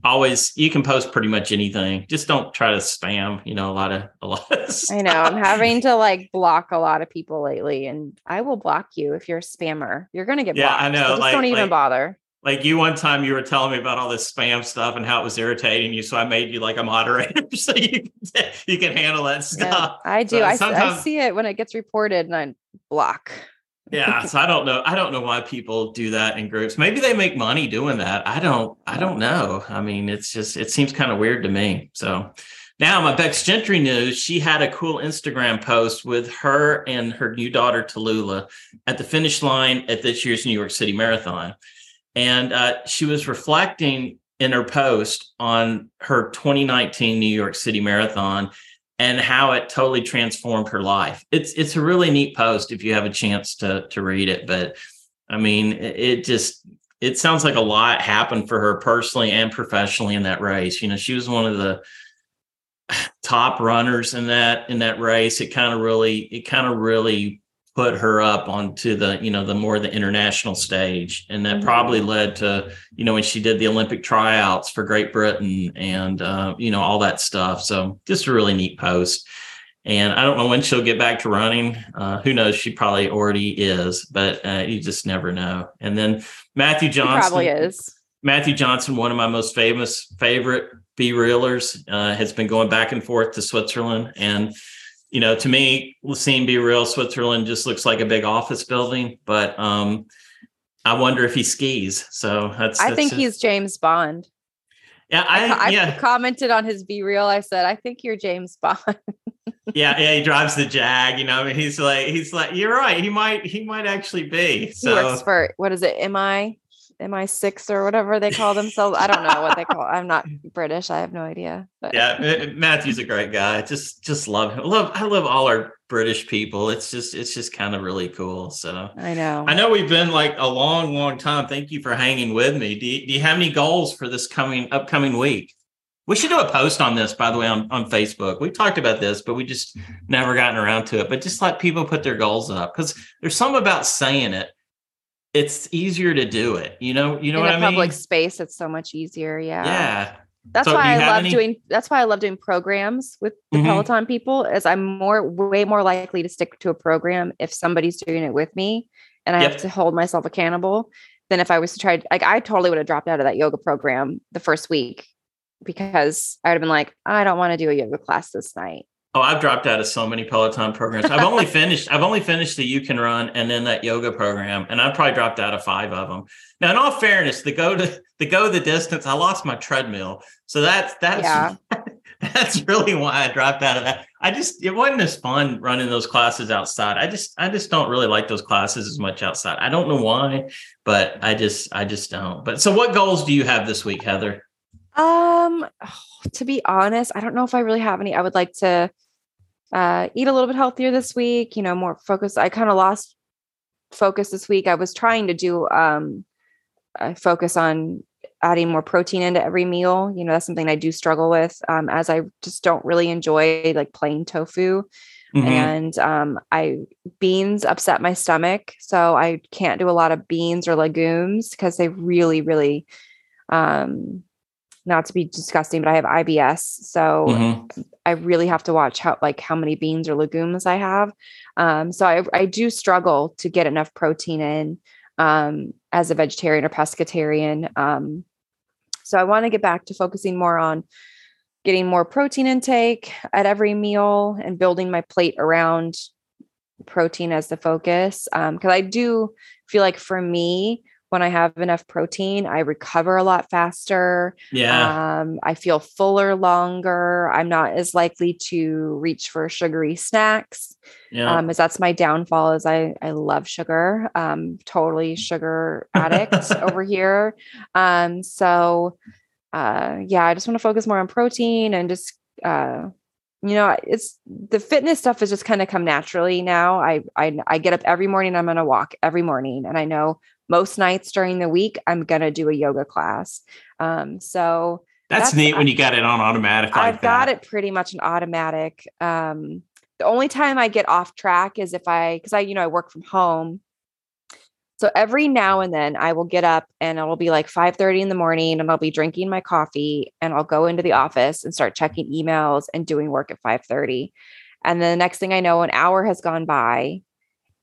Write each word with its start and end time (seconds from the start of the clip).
always 0.03 0.51
you 0.55 0.69
can 0.69 0.83
post 0.83 1.11
pretty 1.11 1.27
much 1.27 1.51
anything. 1.51 2.05
Just 2.09 2.27
don't 2.27 2.53
try 2.53 2.71
to 2.71 2.77
spam 2.77 3.35
you 3.45 3.53
know 3.53 3.71
a 3.71 3.73
lot 3.73 3.91
of 3.91 4.03
a 4.21 4.27
lot 4.27 4.51
of 4.51 4.83
i 4.91 5.01
know 5.01 5.11
i'm 5.11 5.37
having 5.37 5.81
to 5.81 5.95
like 5.95 6.29
block 6.31 6.71
a 6.71 6.77
lot 6.77 7.01
of 7.01 7.09
people 7.09 7.41
lately 7.41 7.85
and 7.87 8.19
i 8.25 8.41
will 8.41 8.57
block 8.57 8.89
you 8.95 9.13
if 9.13 9.29
you're 9.29 9.37
a 9.37 9.41
spammer. 9.41 10.07
You're 10.11 10.25
gonna 10.25 10.43
get 10.43 10.55
yeah 10.55 10.69
blocked, 10.69 10.83
i 10.83 10.89
know 10.89 11.03
so 11.03 11.09
just 11.09 11.19
like, 11.21 11.33
don't 11.33 11.45
even 11.45 11.61
like, 11.61 11.69
bother. 11.69 12.17
like 12.43 12.65
you 12.65 12.77
one 12.77 12.95
time 12.95 13.23
you 13.23 13.33
were 13.33 13.41
telling 13.41 13.71
me 13.71 13.77
about 13.77 13.97
all 13.97 14.09
this 14.09 14.31
spam 14.31 14.65
stuff 14.65 14.95
and 14.95 15.05
how 15.05 15.21
it 15.21 15.23
was 15.23 15.37
irritating 15.37 15.93
you 15.93 16.01
so 16.01 16.17
i 16.17 16.25
made 16.25 16.53
you 16.53 16.59
like 16.59 16.77
a 16.77 16.83
moderator 16.83 17.43
so 17.55 17.75
you 17.75 18.03
can, 18.33 18.51
you 18.67 18.77
can 18.77 18.95
handle 18.95 19.23
that 19.23 19.43
stuff. 19.43 19.99
Yeah, 20.05 20.11
i 20.11 20.23
do. 20.23 20.41
I, 20.41 20.57
I 20.59 20.97
see 20.97 21.19
it 21.19 21.35
when 21.35 21.45
it 21.45 21.53
gets 21.53 21.75
reported 21.75 22.25
and 22.25 22.35
i 22.35 22.55
block 22.89 23.31
yeah 23.91 24.25
so 24.25 24.39
i 24.39 24.45
don't 24.45 24.65
know 24.65 24.81
i 24.85 24.95
don't 24.95 25.11
know 25.11 25.21
why 25.21 25.41
people 25.41 25.91
do 25.91 26.11
that 26.11 26.37
in 26.37 26.49
groups. 26.49 26.77
Maybe 26.77 26.99
they 26.99 27.13
make 27.13 27.37
money 27.37 27.67
doing 27.67 27.97
that. 27.99 28.27
I 28.27 28.39
don't 28.39 28.77
i 28.87 28.97
don't 28.97 29.19
know. 29.19 29.63
I 29.69 29.81
mean 29.81 30.09
it's 30.09 30.31
just 30.31 30.57
it 30.57 30.71
seems 30.71 30.91
kind 30.91 31.11
of 31.11 31.19
weird 31.19 31.43
to 31.43 31.49
me. 31.49 31.91
So 31.93 32.31
now 32.79 33.01
my 33.01 33.15
becs 33.15 33.43
gentry 33.43 33.79
news 33.79 34.17
she 34.17 34.39
had 34.39 34.61
a 34.61 34.71
cool 34.71 34.97
instagram 34.97 35.63
post 35.63 36.03
with 36.03 36.29
her 36.33 36.83
and 36.87 37.13
her 37.13 37.33
new 37.33 37.49
daughter 37.49 37.83
tallulah 37.83 38.49
at 38.85 38.97
the 38.97 39.03
finish 39.03 39.41
line 39.41 39.85
at 39.87 40.01
this 40.01 40.25
year's 40.25 40.45
new 40.45 40.53
york 40.53 40.71
city 40.71 40.93
marathon. 40.93 41.55
And 42.15 42.53
uh, 42.53 42.85
she 42.85 43.05
was 43.05 43.27
reflecting 43.27 44.19
in 44.39 44.53
her 44.53 44.63
post 44.63 45.33
on 45.39 45.89
her 46.01 46.29
2019 46.31 47.19
new 47.19 47.27
york 47.27 47.55
city 47.55 47.81
marathon 47.81 48.49
and 48.97 49.19
how 49.19 49.51
it 49.51 49.69
totally 49.69 50.01
transformed 50.01 50.69
her 50.69 50.81
life. 50.81 51.25
It's 51.31 51.53
it's 51.53 51.75
a 51.75 51.81
really 51.81 52.09
neat 52.09 52.35
post 52.35 52.71
if 52.71 52.83
you 52.83 52.93
have 52.93 53.05
a 53.05 53.09
chance 53.09 53.55
to 53.55 53.87
to 53.89 54.01
read 54.01 54.29
it. 54.29 54.47
But 54.47 54.77
I 55.29 55.37
mean, 55.37 55.73
it, 55.73 56.23
just 56.23 56.65
it 57.01 57.17
sounds 57.17 57.43
like 57.43 57.55
a 57.55 57.61
lot 57.61 58.01
happened 58.01 58.47
for 58.47 58.59
her 58.59 58.77
personally 58.77 59.31
and 59.31 59.51
professionally 59.51 60.15
in 60.15 60.23
that 60.23 60.41
race. 60.41 60.81
You 60.81 60.87
know, 60.87 60.97
she 60.97 61.13
was 61.13 61.27
one 61.27 61.45
of 61.45 61.57
the 61.57 61.81
top 63.23 63.59
runners 63.59 64.13
in 64.13 64.27
that 64.27 64.69
in 64.69 64.79
that 64.79 64.99
race. 64.99 65.41
It 65.41 65.47
kind 65.47 65.73
of 65.73 65.81
really 65.81 66.19
it 66.19 66.41
kind 66.41 66.67
of 66.67 66.77
really 66.77 67.41
put 67.75 67.97
her 67.97 68.21
up 68.21 68.47
onto 68.47 68.95
the 68.95 69.19
you 69.21 69.29
know 69.29 69.45
the 69.45 69.53
more 69.53 69.79
the 69.79 69.93
international 69.93 70.55
stage. 70.55 71.27
And 71.29 71.45
that 71.45 71.57
mm-hmm. 71.57 71.65
probably 71.65 72.01
led 72.01 72.37
to 72.37 72.71
you 72.95 73.03
know 73.03 73.13
when 73.13 73.23
she 73.23 73.41
did 73.41 73.59
the 73.59 73.67
olympic 73.67 74.01
tryouts 74.01 74.69
for 74.69 74.83
great 74.83 75.11
britain 75.11 75.71
and 75.75 76.21
uh, 76.21 76.55
you 76.57 76.71
know 76.71 76.81
all 76.81 76.99
that 76.99 77.19
stuff. 77.19 77.61
So 77.61 77.99
just 78.05 78.27
a 78.27 78.33
really 78.33 78.53
neat 78.53 78.79
post. 78.79 79.27
And 79.83 80.13
i 80.13 80.23
don't 80.23 80.37
know 80.37 80.47
when 80.47 80.61
she'll 80.61 80.81
get 80.81 80.97
back 80.97 81.19
to 81.19 81.29
running. 81.29 81.75
Uh, 81.93 82.21
who 82.21 82.33
knows? 82.33 82.55
She 82.55 82.71
probably 82.71 83.09
already 83.09 83.49
is 83.49 84.05
but 84.05 84.43
uh, 84.45 84.63
you 84.65 84.79
just 84.79 85.05
never 85.05 85.31
know. 85.31 85.69
And 85.81 85.97
then 85.97 86.23
matthew 86.55 86.89
johnson 86.89 87.21
she 87.21 87.29
probably 87.29 87.47
is. 87.47 87.93
Matthew 88.23 88.55
johnson 88.55 88.95
one 88.95 89.11
of 89.11 89.17
my 89.17 89.27
most 89.27 89.53
famous 89.53 90.07
favorite 90.17 90.71
BeRealers 90.97 91.83
uh, 91.89 92.15
has 92.15 92.31
been 92.31 92.47
going 92.47 92.69
back 92.69 92.93
and 92.93 93.03
forth 93.03 93.33
to 93.33 93.41
switzerland. 93.41 94.13
And 94.15 94.53
you 95.15 95.21
know, 95.21 95.33
to 95.33 95.47
me, 95.47 95.95
seeing 96.13 96.45
BeReal, 96.45 96.85
Switzerland 96.85 97.47
just 97.47 97.65
looks 97.65 97.85
like 97.85 98.01
a 98.01 98.05
big 98.05 98.25
office 98.25 98.65
building, 98.65 99.17
but 99.23 99.57
um, 99.57 100.07
I 100.83 100.99
wonder 100.99 101.23
if 101.23 101.33
he 101.33 101.41
skis. 101.41 102.05
So 102.11 102.53
that's, 102.59 102.81
I 102.81 102.89
that's 102.89 102.97
think 102.97 103.13
he's 103.13 103.37
James 103.37 103.77
Bond. 103.77 104.27
Yeah, 105.09 105.23
I, 105.25 105.67
I, 105.67 105.69
yeah. 105.69 105.97
commented 105.99 106.51
on 106.51 106.65
his 106.65 106.83
BeReal. 106.83 107.27
I 107.27 107.39
said, 107.39 107.65
I 107.65 107.77
think 107.77 108.03
you're 108.03 108.17
James 108.17 108.57
Bond. 108.61 108.77
yeah, 109.73 109.97
yeah, 109.97 110.15
he 110.15 110.21
drives 110.21 110.57
the 110.57 110.65
Jag. 110.65 111.17
You 111.17 111.23
know, 111.23 111.45
he's 111.45 111.79
like, 111.79 112.07
he's 112.07 112.33
like, 112.33 112.53
you're 112.53 112.75
right. 112.75 113.01
He 113.01 113.09
might, 113.09 113.45
he 113.45 113.63
might 113.63 113.87
actually 113.87 114.23
be. 114.23 114.73
So 114.73 114.97
he 114.97 115.01
works 115.01 115.21
for 115.21 115.53
what 115.55 115.71
is 115.71 115.81
it? 115.81 116.11
MI 116.11 116.59
MI6 116.99 117.69
or 117.69 117.83
whatever 117.83 118.19
they 118.19 118.31
call 118.31 118.53
themselves. 118.53 118.97
I 118.97 119.07
don't 119.07 119.23
know 119.23 119.41
what 119.41 119.55
they 119.55 119.65
call. 119.65 119.81
I'm 119.81 120.07
not 120.07 120.25
British. 120.53 120.89
I 120.89 120.99
have 120.99 121.13
no 121.13 121.21
idea. 121.21 121.67
But. 121.81 121.93
Yeah, 121.93 122.47
Matthew's 122.53 122.97
a 122.97 123.03
great 123.03 123.31
guy. 123.31 123.61
Just 123.61 124.03
just 124.03 124.27
love 124.27 124.53
him. 124.53 124.63
Love 124.63 124.91
I 124.93 125.03
love 125.03 125.25
all 125.25 125.47
our 125.47 125.73
British 125.87 126.27
people. 126.27 126.69
It's 126.69 126.91
just 126.91 127.13
it's 127.13 127.33
just 127.33 127.53
kind 127.53 127.75
of 127.75 127.81
really 127.81 128.09
cool. 128.09 128.49
So 128.49 128.89
I 128.97 129.13
know. 129.13 129.45
I 129.47 129.53
know 129.53 129.69
we've 129.69 129.89
been 129.89 130.11
like 130.11 130.35
a 130.37 130.47
long, 130.47 130.93
long 130.93 131.17
time. 131.17 131.47
Thank 131.47 131.71
you 131.71 131.81
for 131.81 131.93
hanging 131.93 132.33
with 132.33 132.55
me. 132.55 132.79
Do 132.79 132.85
you, 132.85 133.07
do 133.07 133.13
you 133.13 133.19
have 133.21 133.37
any 133.37 133.51
goals 133.51 133.93
for 133.95 134.07
this 134.07 134.27
coming 134.27 134.67
upcoming 134.71 135.17
week? 135.17 135.53
We 136.07 136.15
should 136.15 136.29
do 136.29 136.39
a 136.39 136.51
post 136.51 136.81
on 136.81 136.93
this, 136.93 137.13
by 137.13 137.31
the 137.31 137.39
way, 137.39 137.47
on, 137.47 137.67
on 137.71 137.89
Facebook. 137.89 138.39
We've 138.39 138.53
talked 138.53 138.77
about 138.77 138.99
this, 138.99 139.23
but 139.23 139.33
we 139.33 139.43
just 139.43 139.75
never 140.07 140.35
gotten 140.35 140.57
around 140.57 140.85
to 140.87 140.99
it. 140.99 141.09
But 141.09 141.21
just 141.21 141.41
let 141.41 141.59
people 141.59 141.83
put 141.83 142.03
their 142.03 142.15
goals 142.15 142.51
up 142.51 142.75
because 142.75 142.95
there's 143.21 143.35
some 143.35 143.55
about 143.55 143.87
saying 143.87 144.33
it 144.33 144.51
it's 145.35 145.67
easier 145.71 146.13
to 146.13 146.25
do 146.25 146.55
it. 146.55 146.77
You 146.79 146.93
know, 146.93 147.19
you 147.19 147.31
know 147.31 147.39
in 147.39 147.45
what 147.45 147.53
a 147.53 147.57
I 147.57 147.59
mean? 147.59 147.69
Public 147.71 147.91
space, 147.91 148.39
it's 148.39 148.55
so 148.55 148.67
much 148.67 148.95
easier. 148.95 149.37
Yeah. 149.37 149.65
Yeah. 149.65 150.15
That's 150.51 150.67
so 150.67 150.75
why 150.75 150.93
I 150.93 150.97
love 151.07 151.19
any... 151.19 151.29
doing 151.29 151.55
that's 151.67 151.89
why 151.89 151.99
I 151.99 152.03
love 152.03 152.19
doing 152.19 152.37
programs 152.37 153.17
with 153.19 153.33
the 153.51 153.57
mm-hmm. 153.57 153.67
Peloton 153.67 154.05
people 154.05 154.45
is 154.45 154.65
I'm 154.65 154.83
more 154.83 155.27
way 155.27 155.65
more 155.65 155.81
likely 155.81 156.21
to 156.21 156.29
stick 156.29 156.59
to 156.59 156.69
a 156.69 156.73
program 156.73 157.33
if 157.39 157.51
somebody's 157.51 157.99
doing 157.99 158.23
it 158.23 158.33
with 158.33 158.55
me 158.55 158.87
and 159.25 159.35
I 159.35 159.41
yep. 159.41 159.51
have 159.53 159.61
to 159.61 159.69
hold 159.69 159.95
myself 159.95 160.23
accountable 160.23 160.91
than 161.31 161.39
if 161.39 161.49
I 161.49 161.57
was 161.57 161.73
to 161.73 161.79
try 161.79 162.01
like 162.11 162.21
I 162.21 162.39
totally 162.39 162.69
would 162.69 162.77
have 162.77 162.85
dropped 162.85 163.07
out 163.07 163.19
of 163.19 163.25
that 163.25 163.37
yoga 163.37 163.57
program 163.57 164.21
the 164.33 164.39
first 164.39 164.69
week 164.69 165.07
because 165.63 166.37
I 166.43 166.49
would 166.49 166.53
have 166.53 166.61
been 166.61 166.69
like, 166.69 166.95
I 167.05 167.23
don't 167.23 167.37
want 167.37 167.51
to 167.51 167.57
do 167.57 167.69
a 167.69 167.73
yoga 167.73 167.97
class 167.97 168.31
this 168.31 168.55
night. 168.55 168.85
Oh, 169.15 169.21
I've 169.21 169.39
dropped 169.39 169.65
out 169.65 169.79
of 169.79 169.87
so 169.87 170.05
many 170.05 170.25
Peloton 170.25 170.73
programs. 170.73 171.05
I've 171.05 171.23
only 171.23 171.45
finished. 171.59 171.89
I've 171.89 172.01
only 172.01 172.19
finished 172.19 172.57
the 172.57 172.65
You 172.65 172.81
Can 172.81 172.99
Run 172.99 173.29
and 173.29 173.49
then 173.49 173.63
that 173.63 173.81
yoga 173.81 174.11
program, 174.11 174.65
and 174.69 174.81
I've 174.81 174.93
probably 174.93 175.13
dropped 175.13 175.39
out 175.39 175.53
of 175.53 175.63
five 175.63 175.93
of 175.93 176.09
them. 176.09 176.25
Now, 176.59 176.71
in 176.71 176.77
all 176.77 176.91
fairness, 176.91 177.41
the 177.41 177.53
go 177.53 177.77
to 177.77 178.01
the 178.19 178.25
go 178.25 178.49
the 178.49 178.59
distance, 178.59 179.05
I 179.05 179.13
lost 179.13 179.45
my 179.45 179.55
treadmill, 179.55 180.21
so 180.47 180.61
that's 180.61 180.95
that's 180.99 181.23
yeah. 181.23 181.55
that's 182.33 182.61
really 182.63 182.93
why 182.93 183.23
I 183.23 183.31
dropped 183.31 183.63
out 183.63 183.77
of 183.77 183.85
that. 183.85 184.05
I 184.19 184.31
just 184.31 184.61
it 184.61 184.71
wasn't 184.71 184.99
as 184.99 185.15
fun 185.15 185.61
running 185.61 185.89
those 185.89 186.07
classes 186.07 186.51
outside. 186.51 186.97
I 186.97 187.07
just 187.07 187.35
I 187.37 187.47
just 187.47 187.71
don't 187.71 187.89
really 187.89 188.07
like 188.07 188.27
those 188.27 188.41
classes 188.41 188.85
as 188.85 188.99
much 188.99 189.23
outside. 189.23 189.59
I 189.59 189.69
don't 189.69 189.87
know 189.87 190.01
why, 190.01 190.49
but 190.83 191.19
I 191.23 191.35
just 191.35 191.73
I 191.73 191.85
just 191.85 192.11
don't. 192.11 192.43
But 192.43 192.61
so, 192.61 192.73
what 192.73 192.93
goals 192.93 193.23
do 193.23 193.31
you 193.33 193.45
have 193.45 193.65
this 193.65 193.85
week, 193.85 194.03
Heather? 194.03 194.43
Um, 194.97 195.65
to 196.33 196.45
be 196.45 196.63
honest, 196.65 197.13
I 197.15 197.21
don't 197.21 197.33
know 197.33 197.45
if 197.45 197.53
I 197.53 197.59
really 197.59 197.79
have 197.79 198.01
any. 198.01 198.13
I 198.13 198.21
would 198.21 198.35
like 198.35 198.53
to 198.59 198.89
uh, 199.75 200.07
eat 200.15 200.27
a 200.27 200.31
little 200.31 200.47
bit 200.47 200.55
healthier 200.55 200.89
this 200.89 201.13
week, 201.13 201.57
you 201.57 201.61
know, 201.61 201.75
more 201.75 201.99
focus. 202.07 202.37
I 202.37 202.47
kind 202.47 202.69
of 202.69 202.77
lost 202.77 203.13
focus 203.91 204.29
this 204.29 204.47
week. 204.47 204.67
I 204.67 204.75
was 204.75 204.93
trying 204.93 205.27
to 205.27 205.33
do 205.33 205.67
um, 205.69 206.23
focus 207.17 207.57
on 207.57 208.01
adding 208.41 208.69
more 208.69 208.81
protein 208.81 209.21
into 209.21 209.43
every 209.43 209.65
meal. 209.65 210.13
You 210.15 210.23
know, 210.23 210.31
that's 210.31 210.45
something 210.45 210.69
I 210.69 210.75
do 210.75 210.93
struggle 210.93 211.29
with 211.29 211.61
um, 211.67 211.89
as 211.89 212.09
I 212.09 212.21
just 212.41 212.63
don't 212.63 212.85
really 212.85 213.09
enjoy 213.09 213.73
like 213.75 213.91
plain 213.91 214.23
tofu. 214.23 214.83
Mm-hmm. 215.35 215.47
And 215.47 215.97
um, 215.99 216.39
I 216.53 216.77
beans 217.19 217.65
upset 217.65 218.01
my 218.01 218.13
stomach, 218.13 218.75
so 218.79 219.17
I 219.17 219.41
can't 219.51 219.79
do 219.79 219.89
a 219.89 219.91
lot 219.91 220.13
of 220.13 220.25
beans 220.25 220.69
or 220.69 220.77
legumes 220.77 221.49
because 221.49 221.75
they 221.75 221.89
really, 221.89 222.39
really 222.41 222.85
um, 223.49 224.23
not 224.85 225.05
to 225.05 225.13
be 225.13 225.25
disgusting, 225.25 225.81
but 225.81 225.89
I 225.89 225.95
have 225.95 226.05
IBS. 226.05 226.59
So 226.59 227.25
mm-hmm. 227.29 227.81
I 228.05 228.11
really 228.11 228.47
have 228.47 228.63
to 228.63 228.73
watch 228.73 228.99
how 228.99 229.17
like 229.21 229.39
how 229.39 229.55
many 229.55 229.75
beans 229.75 230.07
or 230.07 230.15
legumes 230.15 230.65
I 230.65 230.75
have. 230.75 231.11
Um, 231.57 231.91
so 231.91 232.05
I, 232.05 232.23
I 232.33 232.45
do 232.45 232.69
struggle 232.69 233.33
to 233.37 233.49
get 233.49 233.67
enough 233.67 233.93
protein 233.93 234.41
in 234.41 234.77
um, 235.17 235.73
as 235.91 236.11
a 236.11 236.15
vegetarian 236.15 236.65
or 236.65 236.69
pescatarian. 236.69 237.75
Um, 237.77 238.25
so 239.03 239.17
I 239.17 239.23
want 239.23 239.45
to 239.45 239.49
get 239.49 239.61
back 239.61 239.85
to 239.85 239.93
focusing 239.93 240.37
more 240.37 240.57
on 240.57 240.83
getting 241.63 241.87
more 241.87 242.05
protein 242.05 242.45
intake 242.45 243.11
at 243.33 243.47
every 243.47 243.73
meal 243.73 244.37
and 244.43 244.59
building 244.59 244.91
my 244.91 245.01
plate 245.01 245.35
around 245.39 245.95
protein 246.85 247.31
as 247.31 247.47
the 247.47 247.57
focus. 247.57 248.27
Because 248.31 248.59
um, 248.63 248.71
I 248.71 248.81
do 248.81 249.33
feel 249.67 249.81
like 249.81 249.97
for 249.97 250.21
me, 250.21 250.83
when 251.15 251.21
I 251.21 251.29
have 251.29 251.55
enough 251.55 251.87
protein, 251.87 252.45
I 252.45 252.59
recover 252.59 253.15
a 253.15 253.23
lot 253.23 253.49
faster. 253.49 254.35
Yeah. 254.51 255.21
Um, 255.21 255.39
I 255.43 255.53
feel 255.53 255.79
fuller 255.79 256.35
longer. 256.35 257.31
I'm 257.31 257.47
not 257.47 257.71
as 257.71 257.95
likely 257.95 258.33
to 258.49 258.99
reach 258.99 259.29
for 259.29 259.47
sugary 259.47 259.95
snacks. 259.95 260.75
Yeah. 261.13 261.33
Um, 261.33 261.49
as 261.49 261.55
that's 261.55 261.79
my 261.79 261.93
downfall 261.93 262.51
is 262.51 262.65
I 262.65 262.95
I 263.01 263.11
love 263.11 263.47
sugar. 263.47 264.11
Um, 264.13 264.59
totally 264.65 265.15
sugar 265.15 265.87
addict 265.93 266.51
over 266.61 266.83
here. 266.83 267.37
Um, 267.73 268.21
so 268.21 268.97
uh 269.53 269.99
yeah, 270.05 270.25
I 270.25 270.33
just 270.33 270.49
want 270.49 270.55
to 270.55 270.63
focus 270.63 270.85
more 270.85 270.99
on 270.99 271.07
protein 271.07 271.73
and 271.73 271.87
just 271.87 272.11
uh 272.43 272.89
you 273.41 273.53
know 273.53 273.73
it's 273.83 274.19
the 274.25 274.59
fitness 274.59 274.99
stuff 274.99 275.21
has 275.21 275.29
just 275.29 275.45
kind 275.45 275.61
of 275.61 275.69
come 275.69 275.85
naturally 275.85 276.41
now 276.41 276.81
I, 276.81 277.03
I 277.15 277.37
i 277.45 277.57
get 277.59 277.73
up 277.73 277.81
every 277.85 278.07
morning 278.07 278.35
i'm 278.35 278.45
going 278.45 278.57
to 278.57 278.65
walk 278.65 278.95
every 279.03 279.21
morning 279.21 279.65
and 279.67 279.77
i 279.77 279.85
know 279.85 280.19
most 280.49 280.77
nights 280.77 281.11
during 281.11 281.39
the 281.39 281.49
week 281.49 281.77
i'm 281.87 282.03
going 282.03 282.21
to 282.21 282.31
do 282.31 282.49
a 282.49 282.53
yoga 282.53 282.85
class. 282.85 283.41
Um, 283.79 284.19
so 284.19 284.83
that's, 285.09 285.25
that's 285.25 285.35
neat 285.35 285.57
when 285.57 285.67
you 285.67 285.75
got 285.75 285.93
it 285.93 286.03
on 286.03 286.19
automatic 286.19 286.75
like 286.75 286.95
i've 286.95 287.01
got 287.01 287.29
it 287.29 287.43
pretty 287.43 287.71
much 287.71 287.93
an 287.93 287.99
automatic 288.01 288.87
um, 289.01 289.61
the 289.99 290.05
only 290.05 290.27
time 290.27 290.57
i 290.57 290.67
get 290.67 290.87
off 290.89 291.15
track 291.15 291.59
is 291.59 291.73
if 291.73 291.87
i 291.87 292.17
because 292.17 292.33
i 292.33 292.39
you 292.39 292.53
know 292.53 292.63
i 292.63 292.67
work 292.67 292.91
from 292.91 293.03
home. 293.03 293.61
So 294.77 294.91
every 294.93 295.29
now 295.29 295.61
and 295.61 295.73
then 295.73 295.95
I 295.95 296.11
will 296.11 296.25
get 296.25 296.43
up 296.43 296.67
and 296.81 296.99
it'll 296.99 297.15
be 297.15 297.29
like 297.29 297.47
5:30 297.47 298.01
in 298.01 298.09
the 298.09 298.15
morning 298.15 298.59
and 298.59 298.69
I'll 298.69 298.77
be 298.77 298.91
drinking 298.91 299.29
my 299.29 299.39
coffee 299.39 300.13
and 300.21 300.33
I'll 300.33 300.43
go 300.43 300.65
into 300.65 300.83
the 300.83 300.91
office 300.91 301.45
and 301.45 301.53
start 301.53 301.75
checking 301.75 302.11
emails 302.11 302.65
and 302.73 302.85
doing 302.85 303.09
work 303.09 303.31
at 303.31 303.41
5:30. 303.41 304.11
And 304.65 304.81
then 304.81 304.97
the 304.97 305.03
next 305.03 305.19
thing 305.19 305.33
I 305.33 305.39
know 305.39 305.61
an 305.61 305.69
hour 305.71 306.03
has 306.03 306.19
gone 306.19 306.45
by 306.45 307.01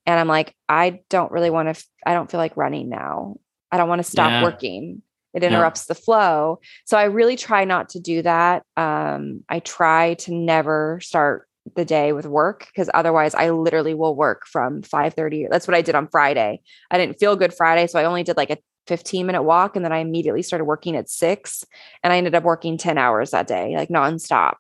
and 0.07 0.19
I'm 0.19 0.29
like, 0.29 0.55
I 0.69 1.01
don't 1.09 1.33
really 1.33 1.51
want 1.51 1.67
to, 1.67 1.71
f- 1.71 1.87
I 2.05 2.15
don't 2.15 2.31
feel 2.31 2.39
like 2.39 2.57
running 2.57 2.89
now. 2.89 3.37
I 3.71 3.77
don't 3.77 3.89
want 3.89 4.01
to 4.01 4.11
stop 4.11 4.31
yeah. 4.31 4.43
working. 4.43 5.03
It 5.35 5.43
interrupts 5.43 5.87
yeah. 5.89 5.95
the 5.95 6.01
flow. 6.01 6.61
So 6.85 6.99
I 6.99 7.05
really 7.05 7.37
try 7.37 7.65
not 7.65 7.91
to 7.91 8.01
do 8.01 8.23
that. 8.23 8.65
Um, 8.77 9.45
I 9.49 9.61
try 9.61 10.15
to 10.15 10.35
never 10.35 11.01
start 11.03 11.49
the 11.77 11.85
day 11.85 12.13
with 12.13 12.27
work 12.27 12.67
because 12.67 12.91
otherwise 12.93 13.35
I 13.35 13.51
literally 13.51 13.95
will 13.95 14.17
work 14.17 14.47
from 14.47 14.83
5:30. 14.83 15.49
That's 15.49 15.67
what 15.67 15.77
I 15.77 15.83
did 15.83 15.95
on 15.95 16.09
Friday. 16.09 16.61
I 16.91 16.99
didn't 16.99 17.19
feel 17.19 17.37
good 17.37 17.55
Friday, 17.55 17.87
so 17.87 17.99
I 17.99 18.05
only 18.05 18.25
did 18.25 18.37
like 18.37 18.51
a 18.51 18.59
15 18.89 19.27
minute 19.27 19.45
walk 19.45 19.77
and 19.77 19.85
then 19.85 19.93
I 19.93 19.99
immediately 19.99 20.43
started 20.43 20.65
working 20.65 20.97
at 20.97 21.09
6 21.09 21.65
and 22.03 22.13
I 22.13 22.19
ended 22.19 22.35
up 22.35 22.43
working 22.43 22.77
10 22.77 22.99
hours 22.99 23.31
that 23.31 23.47
day, 23.47 23.77
like 23.77 23.91
nonstop 23.91 24.57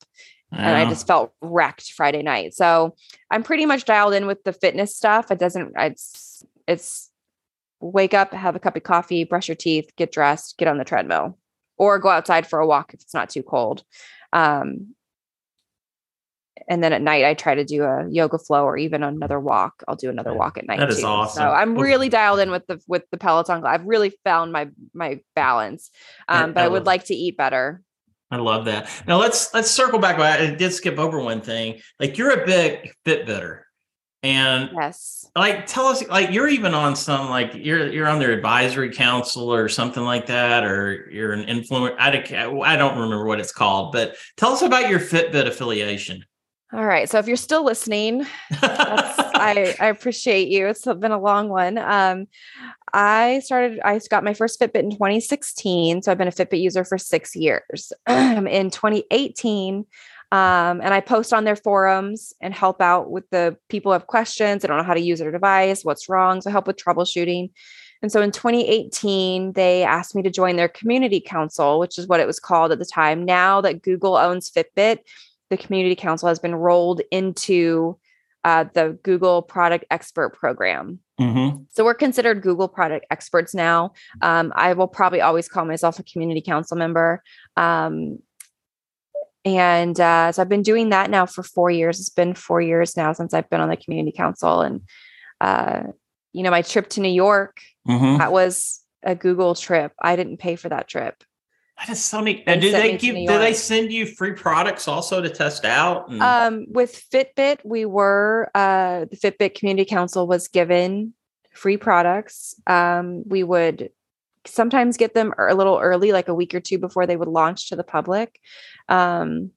and 0.52 0.76
I 0.76 0.88
just 0.88 1.06
felt 1.06 1.32
wrecked 1.40 1.92
Friday 1.92 2.22
night. 2.22 2.54
So 2.54 2.94
I'm 3.30 3.42
pretty 3.42 3.66
much 3.66 3.84
dialed 3.84 4.14
in 4.14 4.26
with 4.26 4.44
the 4.44 4.52
fitness 4.52 4.96
stuff. 4.96 5.30
It 5.30 5.38
doesn't, 5.38 5.72
it's, 5.76 6.44
it's 6.68 7.10
wake 7.80 8.14
up, 8.14 8.32
have 8.32 8.56
a 8.56 8.60
cup 8.60 8.76
of 8.76 8.82
coffee, 8.82 9.24
brush 9.24 9.48
your 9.48 9.56
teeth, 9.56 9.90
get 9.96 10.12
dressed, 10.12 10.58
get 10.58 10.68
on 10.68 10.78
the 10.78 10.84
treadmill, 10.84 11.38
or 11.76 11.98
go 11.98 12.08
outside 12.08 12.46
for 12.46 12.58
a 12.58 12.66
walk 12.66 12.94
if 12.94 13.00
it's 13.00 13.14
not 13.14 13.30
too 13.30 13.42
cold. 13.42 13.82
Um, 14.32 14.94
and 16.68 16.82
then 16.82 16.92
at 16.92 17.02
night 17.02 17.24
I 17.24 17.34
try 17.34 17.54
to 17.54 17.64
do 17.64 17.82
a 17.84 18.06
yoga 18.08 18.38
flow 18.38 18.64
or 18.64 18.76
even 18.76 19.02
another 19.02 19.40
walk. 19.40 19.82
I'll 19.88 19.96
do 19.96 20.10
another 20.10 20.34
walk 20.34 20.58
at 20.58 20.66
night. 20.66 20.78
That 20.78 20.90
is 20.90 21.00
too. 21.00 21.06
awesome. 21.06 21.42
So 21.42 21.50
I'm 21.50 21.76
really 21.76 22.08
dialed 22.08 22.40
in 22.40 22.50
with 22.50 22.66
the 22.66 22.80
with 22.86 23.04
the 23.10 23.18
Peloton. 23.18 23.64
I've 23.64 23.84
really 23.84 24.12
found 24.24 24.52
my 24.52 24.68
my 24.94 25.20
balance. 25.34 25.90
Um, 26.28 26.52
but 26.52 26.60
I, 26.60 26.64
I 26.66 26.68
would 26.68 26.86
like 26.86 27.04
to 27.06 27.14
eat 27.14 27.36
better. 27.36 27.82
I 28.32 28.36
love 28.36 28.64
that. 28.64 28.88
Now 29.06 29.18
let's 29.18 29.52
let's 29.52 29.70
circle 29.70 29.98
back. 29.98 30.18
I 30.18 30.54
did 30.54 30.72
skip 30.72 30.98
over 30.98 31.20
one 31.20 31.42
thing. 31.42 31.82
Like 32.00 32.16
you're 32.16 32.30
a 32.30 32.46
big 32.46 32.90
Fitbitter. 33.04 33.60
And 34.22 34.70
yes, 34.72 35.28
like 35.36 35.66
tell 35.66 35.86
us, 35.86 36.06
like 36.08 36.30
you're 36.30 36.48
even 36.48 36.72
on 36.72 36.96
some 36.96 37.28
like 37.28 37.52
you're 37.54 37.92
you're 37.92 38.08
on 38.08 38.20
their 38.20 38.32
advisory 38.32 38.90
council 38.90 39.52
or 39.52 39.68
something 39.68 40.02
like 40.02 40.26
that, 40.26 40.64
or 40.64 41.10
you're 41.10 41.32
an 41.32 41.44
influencer. 41.44 41.94
I, 41.98 42.72
I 42.72 42.76
don't 42.76 42.98
remember 42.98 43.26
what 43.26 43.38
it's 43.38 43.52
called, 43.52 43.92
but 43.92 44.16
tell 44.38 44.52
us 44.52 44.62
about 44.62 44.88
your 44.88 45.00
Fitbit 45.00 45.46
affiliation. 45.46 46.24
All 46.72 46.86
right. 46.86 47.10
So 47.10 47.18
if 47.18 47.26
you're 47.26 47.36
still 47.36 47.64
listening, 47.64 48.24
I, 48.62 49.76
I 49.78 49.88
appreciate 49.88 50.48
you. 50.48 50.68
It's 50.68 50.84
been 50.84 51.12
a 51.12 51.20
long 51.20 51.50
one. 51.50 51.76
Um, 51.76 52.28
I 52.94 53.40
started, 53.40 53.80
I 53.84 53.98
got 54.10 54.24
my 54.24 54.34
first 54.34 54.60
Fitbit 54.60 54.82
in 54.82 54.90
2016. 54.90 56.02
So 56.02 56.12
I've 56.12 56.18
been 56.18 56.28
a 56.28 56.32
Fitbit 56.32 56.60
user 56.60 56.84
for 56.84 56.98
six 56.98 57.34
years. 57.34 57.92
in 58.08 58.70
2018, 58.70 59.86
um, 60.32 60.80
and 60.80 60.94
I 60.94 61.00
post 61.00 61.32
on 61.32 61.44
their 61.44 61.56
forums 61.56 62.32
and 62.40 62.54
help 62.54 62.80
out 62.80 63.10
with 63.10 63.28
the 63.30 63.56
people 63.68 63.90
who 63.90 63.94
have 63.94 64.06
questions. 64.06 64.62
They 64.62 64.68
don't 64.68 64.78
know 64.78 64.82
how 64.82 64.94
to 64.94 65.00
use 65.00 65.18
their 65.18 65.30
device, 65.30 65.84
what's 65.84 66.08
wrong. 66.08 66.40
So 66.40 66.48
I 66.48 66.52
help 66.52 66.66
with 66.66 66.76
troubleshooting. 66.76 67.50
And 68.00 68.10
so 68.10 68.20
in 68.20 68.32
2018, 68.32 69.52
they 69.52 69.84
asked 69.84 70.14
me 70.14 70.22
to 70.22 70.30
join 70.30 70.56
their 70.56 70.68
community 70.68 71.20
council, 71.20 71.78
which 71.78 71.98
is 71.98 72.06
what 72.06 72.18
it 72.18 72.26
was 72.26 72.40
called 72.40 72.72
at 72.72 72.78
the 72.78 72.84
time. 72.84 73.24
Now 73.24 73.60
that 73.60 73.82
Google 73.82 74.16
owns 74.16 74.50
Fitbit, 74.50 75.00
the 75.50 75.56
community 75.56 75.94
council 75.94 76.28
has 76.28 76.38
been 76.38 76.54
rolled 76.54 77.02
into 77.10 77.98
uh, 78.44 78.64
the 78.72 78.98
Google 79.02 79.42
Product 79.42 79.84
Expert 79.90 80.30
Program. 80.30 80.98
Mm-hmm. 81.22 81.62
So 81.70 81.84
we're 81.84 81.94
considered 81.94 82.42
Google 82.42 82.68
Product 82.68 83.06
Experts 83.10 83.54
now. 83.54 83.92
Um, 84.20 84.52
I 84.56 84.72
will 84.72 84.88
probably 84.88 85.20
always 85.20 85.48
call 85.48 85.64
myself 85.64 85.98
a 85.98 86.02
community 86.02 86.40
council 86.40 86.76
member. 86.76 87.22
Um, 87.56 88.18
and 89.44 89.98
uh, 89.98 90.32
so 90.32 90.40
I've 90.40 90.48
been 90.48 90.62
doing 90.62 90.90
that 90.90 91.10
now 91.10 91.26
for 91.26 91.42
four 91.42 91.70
years. 91.70 91.98
It's 91.98 92.08
been 92.08 92.34
four 92.34 92.60
years 92.60 92.96
now 92.96 93.12
since 93.12 93.34
I've 93.34 93.50
been 93.50 93.60
on 93.60 93.68
the 93.68 93.76
community 93.76 94.16
council. 94.16 94.60
And, 94.60 94.82
uh, 95.40 95.82
you 96.32 96.42
know, 96.42 96.50
my 96.50 96.62
trip 96.62 96.88
to 96.90 97.00
New 97.00 97.08
York, 97.08 97.60
mm-hmm. 97.88 98.18
that 98.18 98.32
was 98.32 98.80
a 99.02 99.14
Google 99.14 99.54
trip. 99.54 99.92
I 100.00 100.14
didn't 100.16 100.38
pay 100.38 100.56
for 100.56 100.68
that 100.68 100.88
trip. 100.88 101.22
That 101.82 101.90
is 101.92 102.04
so 102.04 102.20
neat. 102.20 102.44
And 102.46 102.60
do 102.60 102.70
they 102.70 102.96
give? 102.96 103.16
Do 103.16 103.38
they 103.38 103.54
send 103.54 103.92
you 103.92 104.06
free 104.06 104.32
products 104.32 104.86
also 104.86 105.20
to 105.20 105.28
test 105.28 105.64
out? 105.64 106.08
And- 106.08 106.22
um, 106.22 106.66
with 106.68 107.04
Fitbit, 107.12 107.58
we 107.64 107.86
were 107.86 108.50
uh, 108.54 109.06
the 109.10 109.16
Fitbit 109.16 109.56
Community 109.56 109.84
Council 109.84 110.28
was 110.28 110.46
given 110.46 111.12
free 111.52 111.76
products. 111.76 112.54
Um, 112.68 113.24
we 113.28 113.42
would 113.42 113.90
sometimes 114.46 114.96
get 114.96 115.14
them 115.14 115.34
a 115.36 115.56
little 115.56 115.80
early, 115.80 116.12
like 116.12 116.28
a 116.28 116.34
week 116.34 116.54
or 116.54 116.60
two 116.60 116.78
before 116.78 117.04
they 117.04 117.16
would 117.16 117.28
launch 117.28 117.68
to 117.70 117.76
the 117.76 117.84
public. 117.84 118.38
Um, 118.88 119.50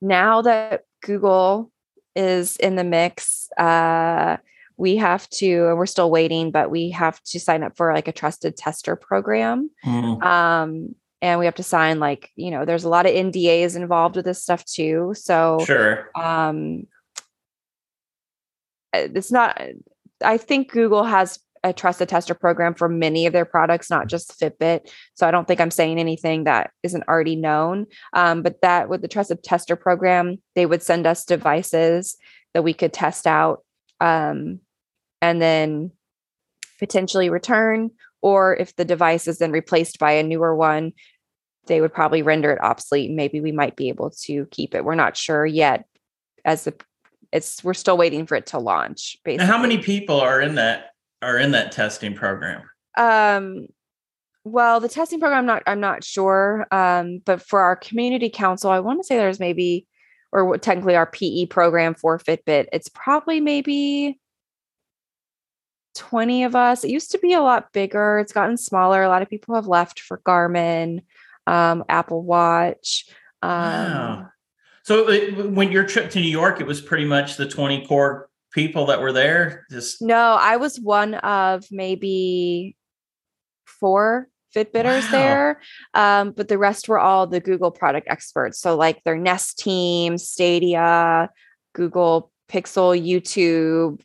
now 0.00 0.42
that 0.42 0.84
Google 1.02 1.72
is 2.14 2.56
in 2.56 2.76
the 2.76 2.84
mix, 2.84 3.48
uh, 3.58 4.36
we 4.76 4.96
have 4.96 5.28
to, 5.28 5.68
and 5.68 5.76
we're 5.76 5.86
still 5.86 6.10
waiting, 6.10 6.52
but 6.52 6.70
we 6.70 6.90
have 6.90 7.22
to 7.24 7.38
sign 7.38 7.62
up 7.62 7.76
for 7.76 7.92
like 7.92 8.08
a 8.08 8.12
trusted 8.12 8.56
tester 8.56 8.96
program. 8.96 9.70
Mm. 9.84 10.22
Um, 10.22 10.94
and 11.22 11.38
we 11.38 11.44
have 11.44 11.54
to 11.56 11.62
sign 11.62 12.00
like, 12.00 12.30
you 12.36 12.50
know, 12.50 12.64
there's 12.64 12.84
a 12.84 12.88
lot 12.88 13.06
of 13.06 13.12
NDAs 13.12 13.76
involved 13.76 14.16
with 14.16 14.24
this 14.24 14.42
stuff 14.42 14.64
too. 14.64 15.12
So 15.14 15.60
sure. 15.66 16.10
Um, 16.14 16.86
uh, 18.92 19.08
it's 19.14 19.30
not, 19.30 19.60
I 20.22 20.36
think 20.36 20.70
Google 20.70 21.04
has 21.04 21.38
a 21.62 21.72
trusted 21.72 22.08
tester 22.08 22.34
program 22.34 22.74
for 22.74 22.88
many 22.88 23.26
of 23.26 23.32
their 23.32 23.44
products, 23.44 23.90
not 23.90 24.06
just 24.06 24.38
Fitbit. 24.40 24.90
So 25.14 25.26
I 25.26 25.30
don't 25.30 25.46
think 25.46 25.60
I'm 25.60 25.70
saying 25.70 25.98
anything 25.98 26.44
that 26.44 26.70
isn't 26.82 27.06
already 27.06 27.36
known. 27.36 27.86
Um, 28.14 28.42
but 28.42 28.62
that 28.62 28.88
with 28.88 29.02
the 29.02 29.08
trusted 29.08 29.42
tester 29.42 29.76
program, 29.76 30.38
they 30.54 30.64
would 30.64 30.82
send 30.82 31.06
us 31.06 31.24
devices 31.24 32.16
that 32.54 32.64
we 32.64 32.72
could 32.72 32.92
test 32.92 33.26
out 33.26 33.62
um, 34.00 34.60
and 35.20 35.40
then 35.40 35.92
potentially 36.78 37.28
return. 37.28 37.90
Or 38.22 38.56
if 38.56 38.76
the 38.76 38.84
device 38.84 39.26
is 39.26 39.38
then 39.38 39.52
replaced 39.52 39.98
by 39.98 40.12
a 40.12 40.22
newer 40.22 40.54
one, 40.54 40.92
they 41.66 41.80
would 41.80 41.92
probably 41.92 42.22
render 42.22 42.52
it 42.52 42.60
obsolete. 42.62 43.10
Maybe 43.10 43.40
we 43.40 43.52
might 43.52 43.76
be 43.76 43.88
able 43.88 44.10
to 44.24 44.46
keep 44.50 44.74
it. 44.74 44.84
We're 44.84 44.94
not 44.94 45.16
sure 45.16 45.46
yet. 45.46 45.84
As 46.44 46.64
the 46.64 46.74
it's 47.32 47.62
we're 47.62 47.74
still 47.74 47.96
waiting 47.96 48.26
for 48.26 48.34
it 48.34 48.46
to 48.46 48.58
launch. 48.58 49.16
Basically, 49.24 49.46
how 49.46 49.60
many 49.60 49.78
people 49.78 50.20
are 50.20 50.40
in 50.40 50.56
that 50.56 50.90
are 51.22 51.38
in 51.38 51.52
that 51.52 51.72
testing 51.72 52.14
program? 52.14 52.62
Um, 52.96 53.66
well, 54.44 54.80
the 54.80 54.88
testing 54.88 55.20
program, 55.20 55.40
I'm 55.40 55.46
not, 55.46 55.62
I'm 55.66 55.80
not 55.80 56.02
sure. 56.02 56.66
Um, 56.70 57.20
but 57.24 57.42
for 57.42 57.60
our 57.60 57.76
community 57.76 58.30
council, 58.30 58.70
I 58.70 58.80
want 58.80 59.00
to 59.00 59.04
say 59.04 59.16
there's 59.16 59.40
maybe, 59.40 59.86
or 60.32 60.56
technically 60.58 60.96
our 60.96 61.06
PE 61.06 61.46
program 61.46 61.94
for 61.94 62.18
Fitbit, 62.18 62.66
it's 62.72 62.88
probably 62.88 63.40
maybe 63.40 64.18
20 65.94 66.44
of 66.44 66.56
us. 66.56 66.84
It 66.84 66.90
used 66.90 67.10
to 67.12 67.18
be 67.18 67.32
a 67.32 67.42
lot 67.42 67.72
bigger. 67.72 68.18
It's 68.18 68.32
gotten 68.32 68.56
smaller. 68.56 69.02
A 69.02 69.08
lot 69.08 69.22
of 69.22 69.30
people 69.30 69.54
have 69.54 69.66
left 69.66 70.00
for 70.00 70.18
Garmin, 70.18 71.02
um, 71.46 71.84
Apple 71.88 72.22
Watch. 72.22 73.06
Um, 73.42 73.50
wow. 73.50 74.28
So 74.82 75.08
it, 75.08 75.50
when 75.50 75.72
your 75.72 75.84
trip 75.84 76.10
to 76.12 76.20
New 76.20 76.28
York, 76.28 76.60
it 76.60 76.66
was 76.66 76.80
pretty 76.80 77.04
much 77.04 77.36
the 77.36 77.48
20 77.48 77.86
core 77.86 78.30
people 78.50 78.86
that 78.86 79.00
were 79.00 79.12
there? 79.12 79.66
Just 79.70 80.02
no, 80.02 80.36
I 80.40 80.56
was 80.56 80.80
one 80.80 81.14
of 81.14 81.64
maybe 81.70 82.76
four 83.64 84.28
Fitbitters 84.54 85.04
wow. 85.04 85.10
there, 85.12 85.60
um, 85.94 86.32
but 86.32 86.48
the 86.48 86.58
rest 86.58 86.88
were 86.88 86.98
all 86.98 87.26
the 87.26 87.38
Google 87.38 87.70
product 87.70 88.08
experts. 88.10 88.58
So 88.58 88.76
like 88.76 89.02
their 89.04 89.16
Nest 89.16 89.58
team, 89.58 90.18
Stadia, 90.18 91.30
Google 91.72 92.32
Pixel, 92.48 93.00
YouTube, 93.00 94.00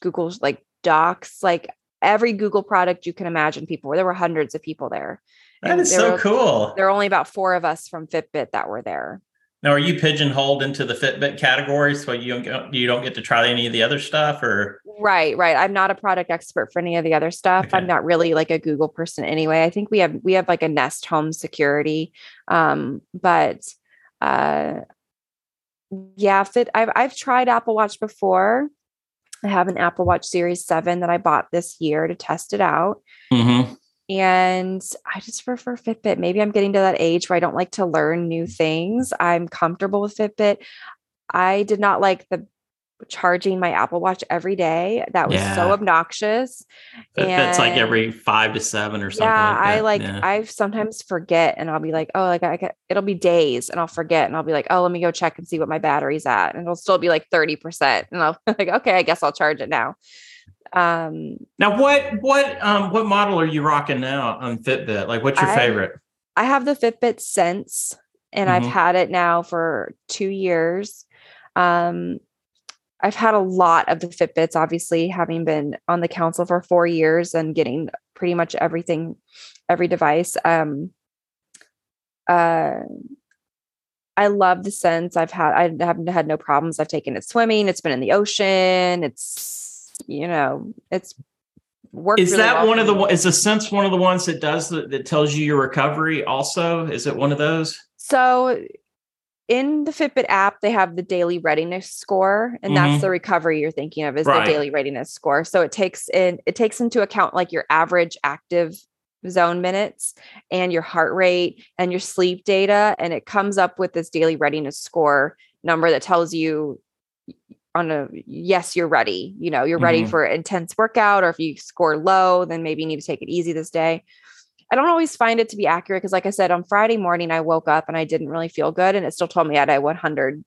Google's 0.00 0.40
like 0.40 0.60
Docs, 0.84 1.42
like 1.42 1.68
every 2.00 2.32
Google 2.32 2.62
product 2.62 3.06
you 3.06 3.12
can 3.12 3.26
imagine. 3.26 3.66
People 3.66 3.90
there 3.90 4.04
were 4.04 4.14
hundreds 4.14 4.54
of 4.54 4.62
people 4.62 4.88
there. 4.88 5.20
and 5.62 5.72
That 5.72 5.82
is 5.82 5.92
so 5.92 6.12
were, 6.12 6.18
cool. 6.18 6.72
There 6.76 6.84
were 6.84 6.90
only 6.90 7.06
about 7.06 7.26
four 7.26 7.54
of 7.54 7.64
us 7.64 7.88
from 7.88 8.06
Fitbit 8.06 8.52
that 8.52 8.68
were 8.68 8.82
there. 8.82 9.20
Now, 9.64 9.70
are 9.70 9.78
you 9.78 9.98
pigeonholed 9.98 10.62
into 10.62 10.84
the 10.84 10.92
Fitbit 10.92 11.38
category, 11.38 11.94
so 11.94 12.12
you 12.12 12.34
don't 12.34 12.42
get, 12.42 12.74
you 12.74 12.86
don't 12.86 13.02
get 13.02 13.14
to 13.14 13.22
try 13.22 13.48
any 13.48 13.66
of 13.66 13.72
the 13.72 13.82
other 13.82 13.98
stuff, 13.98 14.42
or 14.42 14.82
right, 15.00 15.34
right? 15.38 15.56
I'm 15.56 15.72
not 15.72 15.90
a 15.90 15.94
product 15.94 16.30
expert 16.30 16.70
for 16.70 16.80
any 16.80 16.96
of 16.96 17.04
the 17.04 17.14
other 17.14 17.30
stuff. 17.30 17.64
Okay. 17.64 17.76
I'm 17.78 17.86
not 17.86 18.04
really 18.04 18.34
like 18.34 18.50
a 18.50 18.58
Google 18.58 18.88
person 18.88 19.24
anyway. 19.24 19.64
I 19.64 19.70
think 19.70 19.90
we 19.90 20.00
have 20.00 20.16
we 20.22 20.34
have 20.34 20.48
like 20.48 20.62
a 20.62 20.68
Nest 20.68 21.06
Home 21.06 21.32
security, 21.32 22.12
um, 22.46 23.00
but 23.14 23.62
uh, 24.20 24.80
yeah, 26.14 26.44
Fit. 26.44 26.68
I've 26.74 26.90
I've 26.94 27.16
tried 27.16 27.48
Apple 27.48 27.74
Watch 27.74 27.98
before. 27.98 28.68
I 29.44 29.48
have 29.48 29.68
an 29.68 29.78
Apple 29.78 30.04
Watch 30.04 30.24
Series 30.26 30.64
Seven 30.64 31.00
that 31.00 31.10
I 31.10 31.18
bought 31.18 31.48
this 31.52 31.76
year 31.80 32.06
to 32.06 32.14
test 32.14 32.52
it 32.52 32.60
out. 32.60 33.02
Mm-hmm 33.32 33.74
and 34.08 34.82
I 35.06 35.20
just 35.20 35.44
prefer 35.44 35.76
Fitbit. 35.76 36.18
Maybe 36.18 36.42
I'm 36.42 36.50
getting 36.50 36.74
to 36.74 36.78
that 36.80 36.96
age 36.98 37.28
where 37.28 37.36
I 37.36 37.40
don't 37.40 37.54
like 37.54 37.72
to 37.72 37.86
learn 37.86 38.28
new 38.28 38.46
things. 38.46 39.12
I'm 39.18 39.48
comfortable 39.48 40.02
with 40.02 40.16
Fitbit. 40.16 40.58
I 41.32 41.62
did 41.62 41.80
not 41.80 42.00
like 42.00 42.28
the 42.28 42.46
charging 43.08 43.60
my 43.60 43.70
Apple 43.70 44.00
Watch 44.00 44.24
every 44.30 44.56
day. 44.56 45.04
That 45.12 45.28
was 45.28 45.36
yeah. 45.36 45.54
so 45.54 45.72
obnoxious. 45.72 46.64
And 47.16 47.28
that's 47.28 47.58
like 47.58 47.76
every 47.76 48.10
five 48.10 48.54
to 48.54 48.60
seven 48.60 49.02
or 49.02 49.10
something. 49.10 49.26
Yeah, 49.26 49.50
like 49.50 49.60
I 49.60 49.80
like 49.80 50.02
yeah. 50.02 50.20
I 50.22 50.44
sometimes 50.44 51.02
forget 51.02 51.54
and 51.58 51.70
I'll 51.70 51.80
be 51.80 51.92
like, 51.92 52.10
oh, 52.14 52.24
like 52.24 52.42
I 52.42 52.56
get, 52.56 52.76
it'll 52.88 53.02
be 53.02 53.14
days 53.14 53.70
and 53.70 53.80
I'll 53.80 53.86
forget 53.86 54.26
and 54.26 54.36
I'll 54.36 54.42
be 54.42 54.52
like, 54.52 54.66
oh, 54.70 54.82
let 54.82 54.92
me 54.92 55.00
go 55.00 55.10
check 55.10 55.38
and 55.38 55.46
see 55.46 55.58
what 55.58 55.68
my 55.68 55.78
battery's 55.78 56.26
at. 56.26 56.54
And 56.54 56.62
it'll 56.62 56.76
still 56.76 56.98
be 56.98 57.08
like 57.08 57.28
30%. 57.30 58.04
And 58.10 58.22
I'll 58.22 58.38
like, 58.46 58.68
okay, 58.68 58.94
I 58.94 59.02
guess 59.02 59.22
I'll 59.22 59.32
charge 59.32 59.60
it 59.60 59.68
now. 59.68 59.96
Um, 60.72 61.36
now, 61.58 61.80
what 61.80 62.20
what 62.20 62.64
um, 62.64 62.90
what 62.90 63.06
model 63.06 63.38
are 63.38 63.46
you 63.46 63.62
rocking 63.62 64.00
now 64.00 64.38
on 64.38 64.58
Fitbit? 64.58 65.06
Like, 65.06 65.22
what's 65.22 65.40
your 65.40 65.50
I, 65.50 65.56
favorite? 65.56 65.92
I 66.36 66.44
have 66.44 66.64
the 66.64 66.74
Fitbit 66.74 67.20
Sense, 67.20 67.96
and 68.32 68.50
mm-hmm. 68.50 68.64
I've 68.64 68.72
had 68.72 68.96
it 68.96 69.08
now 69.08 69.42
for 69.42 69.94
two 70.08 70.28
years. 70.28 71.06
Um, 71.54 72.18
I've 73.04 73.14
had 73.14 73.34
a 73.34 73.38
lot 73.38 73.86
of 73.90 74.00
the 74.00 74.06
Fitbits, 74.06 74.56
obviously, 74.56 75.08
having 75.08 75.44
been 75.44 75.76
on 75.88 76.00
the 76.00 76.08
council 76.08 76.46
for 76.46 76.62
four 76.62 76.86
years 76.86 77.34
and 77.34 77.54
getting 77.54 77.90
pretty 78.14 78.32
much 78.32 78.54
everything, 78.54 79.16
every 79.68 79.88
device. 79.88 80.38
Um, 80.42 80.90
uh, 82.30 82.76
I 84.16 84.28
love 84.28 84.64
the 84.64 84.70
sense. 84.70 85.18
I've 85.18 85.30
had 85.30 85.52
I 85.52 85.84
haven't 85.84 86.06
had 86.06 86.26
no 86.26 86.38
problems. 86.38 86.80
I've 86.80 86.88
taken 86.88 87.14
it 87.14 87.28
swimming. 87.28 87.68
It's 87.68 87.82
been 87.82 87.92
in 87.92 88.00
the 88.00 88.12
ocean. 88.12 89.04
It's 89.04 89.92
you 90.06 90.26
know, 90.26 90.72
it's 90.90 91.14
worked. 91.92 92.20
Is 92.20 92.30
really 92.30 92.44
that 92.44 92.54
well 92.54 92.68
one 92.68 92.78
of 92.78 92.86
the 92.86 92.94
is 93.06 93.24
the 93.24 93.32
sense 93.32 93.70
one 93.70 93.84
of 93.84 93.90
the 93.90 93.98
ones 93.98 94.24
that 94.24 94.40
does 94.40 94.70
the, 94.70 94.86
that 94.86 95.04
tells 95.04 95.34
you 95.34 95.44
your 95.44 95.60
recovery? 95.60 96.24
Also, 96.24 96.86
is 96.86 97.06
it 97.06 97.14
one 97.14 97.32
of 97.32 97.38
those? 97.38 97.78
So 97.98 98.64
in 99.48 99.84
the 99.84 99.90
Fitbit 99.90 100.24
app, 100.28 100.60
they 100.60 100.70
have 100.70 100.96
the 100.96 101.02
daily 101.02 101.38
readiness 101.38 101.90
score, 101.90 102.58
and 102.62 102.74
mm-hmm. 102.74 102.74
that's 102.74 103.02
the 103.02 103.10
recovery 103.10 103.60
you're 103.60 103.70
thinking 103.70 104.04
of 104.04 104.16
is 104.16 104.26
right. 104.26 104.44
the 104.44 104.52
daily 104.52 104.70
readiness 104.70 105.12
score. 105.12 105.44
So 105.44 105.60
it 105.60 105.72
takes 105.72 106.08
in 106.08 106.38
it 106.46 106.56
takes 106.56 106.80
into 106.80 107.02
account 107.02 107.34
like 107.34 107.52
your 107.52 107.64
average 107.68 108.16
active 108.24 108.74
zone 109.28 109.60
minutes 109.60 110.14
and 110.50 110.72
your 110.72 110.82
heart 110.82 111.14
rate 111.14 111.64
and 111.78 111.92
your 111.92 112.00
sleep 112.00 112.44
data, 112.44 112.96
and 112.98 113.12
it 113.12 113.26
comes 113.26 113.58
up 113.58 113.78
with 113.78 113.92
this 113.92 114.08
daily 114.08 114.36
readiness 114.36 114.78
score 114.78 115.36
number 115.62 115.90
that 115.90 116.02
tells 116.02 116.32
you 116.32 116.80
on 117.74 117.90
a 117.90 118.08
yes, 118.12 118.76
you're 118.76 118.88
ready. 118.88 119.34
You 119.38 119.50
know, 119.50 119.64
you're 119.64 119.78
mm-hmm. 119.78 119.84
ready 119.84 120.04
for 120.06 120.24
intense 120.24 120.74
workout, 120.78 121.24
or 121.24 121.28
if 121.28 121.38
you 121.38 121.56
score 121.56 121.96
low, 121.96 122.44
then 122.44 122.62
maybe 122.62 122.82
you 122.82 122.88
need 122.88 123.00
to 123.00 123.06
take 123.06 123.20
it 123.20 123.28
easy 123.28 123.52
this 123.52 123.70
day. 123.70 124.04
I 124.70 124.76
don't 124.76 124.88
always 124.88 125.16
find 125.16 125.40
it 125.40 125.48
to 125.50 125.56
be 125.56 125.66
accurate 125.66 126.02
because, 126.02 126.12
like 126.12 126.26
I 126.26 126.30
said, 126.30 126.50
on 126.50 126.64
Friday 126.64 126.96
morning, 126.96 127.30
I 127.30 127.40
woke 127.40 127.68
up 127.68 127.84
and 127.88 127.96
I 127.96 128.04
didn't 128.04 128.28
really 128.28 128.48
feel 128.48 128.72
good, 128.72 128.94
and 128.94 129.04
it 129.04 129.14
still 129.14 129.28
told 129.28 129.46
me 129.46 129.56
I 129.56 129.60
had 129.60 129.70
a 129.70 129.80
100 129.80 130.44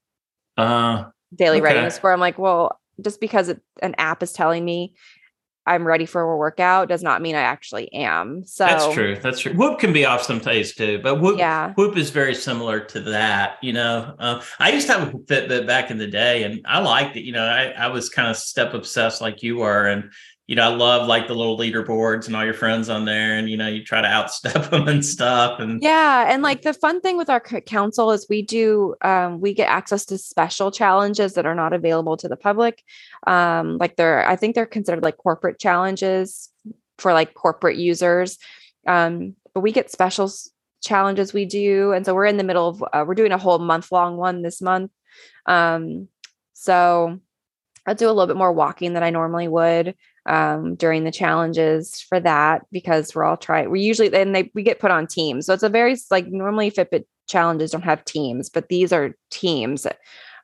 uh, 0.57 1.06
daily 1.35 1.57
okay. 1.57 1.64
readiness 1.64 1.95
score. 1.95 2.11
I'm 2.11 2.19
like, 2.19 2.38
well, 2.38 2.80
just 3.02 3.19
because 3.19 3.49
it, 3.49 3.61
an 3.81 3.95
app 3.98 4.23
is 4.23 4.31
telling 4.31 4.65
me 4.65 4.95
I'm 5.68 5.85
ready 5.85 6.06
for 6.06 6.22
a 6.22 6.38
workout 6.38 6.88
does 6.88 7.03
not 7.03 7.22
mean 7.22 7.35
I 7.35 7.41
actually 7.41 7.91
am. 7.94 8.45
So 8.45 8.65
that's 8.65 8.94
true. 8.94 9.18
That's 9.22 9.41
true. 9.41 9.53
Whoop 9.53 9.80
can 9.80 9.91
be 9.91 10.06
off 10.06 10.23
some 10.23 10.39
days 10.39 10.73
too, 10.73 10.99
but 11.03 11.19
Whoop, 11.19 11.38
yeah. 11.38 11.73
Whoop 11.73 11.98
is 11.98 12.10
very 12.10 12.34
similar 12.34 12.80
to 12.80 13.02
that. 13.02 13.57
You 13.61 13.73
know, 13.73 14.15
uh, 14.18 14.41
I 14.60 14.72
used 14.72 14.88
to 14.88 14.94
have 14.94 15.10
a 15.10 15.18
Fitbit 15.18 15.68
back 15.68 15.91
in 15.91 15.98
the 15.98 16.07
day, 16.07 16.44
and 16.44 16.61
I 16.65 16.80
liked 16.80 17.18
it. 17.18 17.23
You 17.23 17.34
know, 17.34 17.44
I, 17.44 17.65
I 17.72 17.88
was 17.88 18.07
kind 18.07 18.30
of 18.30 18.38
step 18.38 18.73
obsessed 18.73 19.19
like 19.19 19.44
you 19.44 19.57
were, 19.57 19.88
and 19.88 20.10
you 20.48 20.56
know, 20.56 20.64
I 20.64 20.74
love 20.74 21.07
like 21.07 21.28
the 21.28 21.36
little 21.36 21.57
leaderboards 21.57 22.28
and 22.28 22.36
all 22.36 22.45
your 22.45 22.53
friends 22.53 22.88
on 22.88 23.03
there, 23.03 23.38
and 23.38 23.49
you 23.49 23.57
know, 23.57 23.68
you 23.68 23.84
try 23.84 24.02
to 24.02 24.07
outstep 24.07 24.69
them 24.72 24.88
and 24.88 25.06
stuff. 25.06 25.60
And 25.60 25.82
yeah, 25.82 26.26
and 26.30 26.41
like 26.41 26.61
the 26.61 26.74
fun 26.74 27.02
thing 27.02 27.18
with 27.18 27.30
our 27.30 27.41
council 27.41 28.11
is 28.11 28.26
we 28.30 28.41
do 28.41 28.95
um, 29.02 29.41
we 29.41 29.53
get 29.53 29.68
access 29.68 30.06
to 30.06 30.18
special 30.18 30.72
challenges 30.72 31.34
that 31.34 31.45
are 31.45 31.53
not 31.53 31.74
available 31.74 32.15
to 32.18 32.30
the 32.30 32.38
public. 32.38 32.82
Um, 33.28 33.78
like 33.78 33.98
they're, 33.98 34.26
I 34.28 34.38
think 34.38 34.56
they're 34.56 34.65
considered 34.65 35.03
like 35.03 35.18
corporate 35.18 35.60
challenges 35.60 36.49
for 36.98 37.11
like 37.11 37.34
corporate 37.34 37.76
users. 37.76 38.38
Um, 38.88 39.36
but 39.53 39.60
we 39.60 39.74
get 39.74 39.91
special 39.91 40.32
challenges 40.82 41.34
we 41.34 41.44
do, 41.44 41.91
and 41.91 42.06
so 42.06 42.15
we're 42.15 42.26
in 42.26 42.38
the 42.38 42.45
middle 42.45 42.69
of 42.69 42.84
uh, 42.94 43.03
we're 43.06 43.15
doing 43.15 43.34
a 43.34 43.38
whole 43.38 43.60
month 43.60 43.91
long 43.91 44.15
one 44.15 44.44
this 44.44 44.61
month. 44.61 44.91
Um, 45.45 46.07
so 46.53 47.19
I'll 47.86 47.95
do 47.95 48.07
a 48.07 48.11
little 48.11 48.28
bit 48.28 48.38
more 48.38 48.53
walking 48.53 48.94
than 48.94 49.03
I 49.03 49.10
normally 49.10 49.49
would 49.49 49.95
um, 50.28 50.76
during 50.76 51.04
the 51.04 51.12
challenges 51.12 52.02
for 52.02 52.20
that 52.20 52.66
because 52.72 53.16
we're 53.16 53.24
all 53.24 53.38
trying. 53.38 53.70
We 53.70 53.82
usually 53.82 54.14
and 54.14 54.36
they 54.36 54.52
we 54.54 54.64
get 54.64 54.80
put 54.80 54.91
on 54.91 55.08
teams, 55.08 55.45
so 55.45 55.54
it's 55.54 55.64
a 55.64 55.70
very 55.70 55.95
like 56.12 56.28
normally 56.28 56.70
Fitbit 56.70 57.06
challenges 57.28 57.72
don't 57.72 57.84
have 57.84 58.06
teams, 58.06 58.49
but 58.49 58.70
these 58.70 58.91
are 58.91 59.16
teams, 59.32 59.88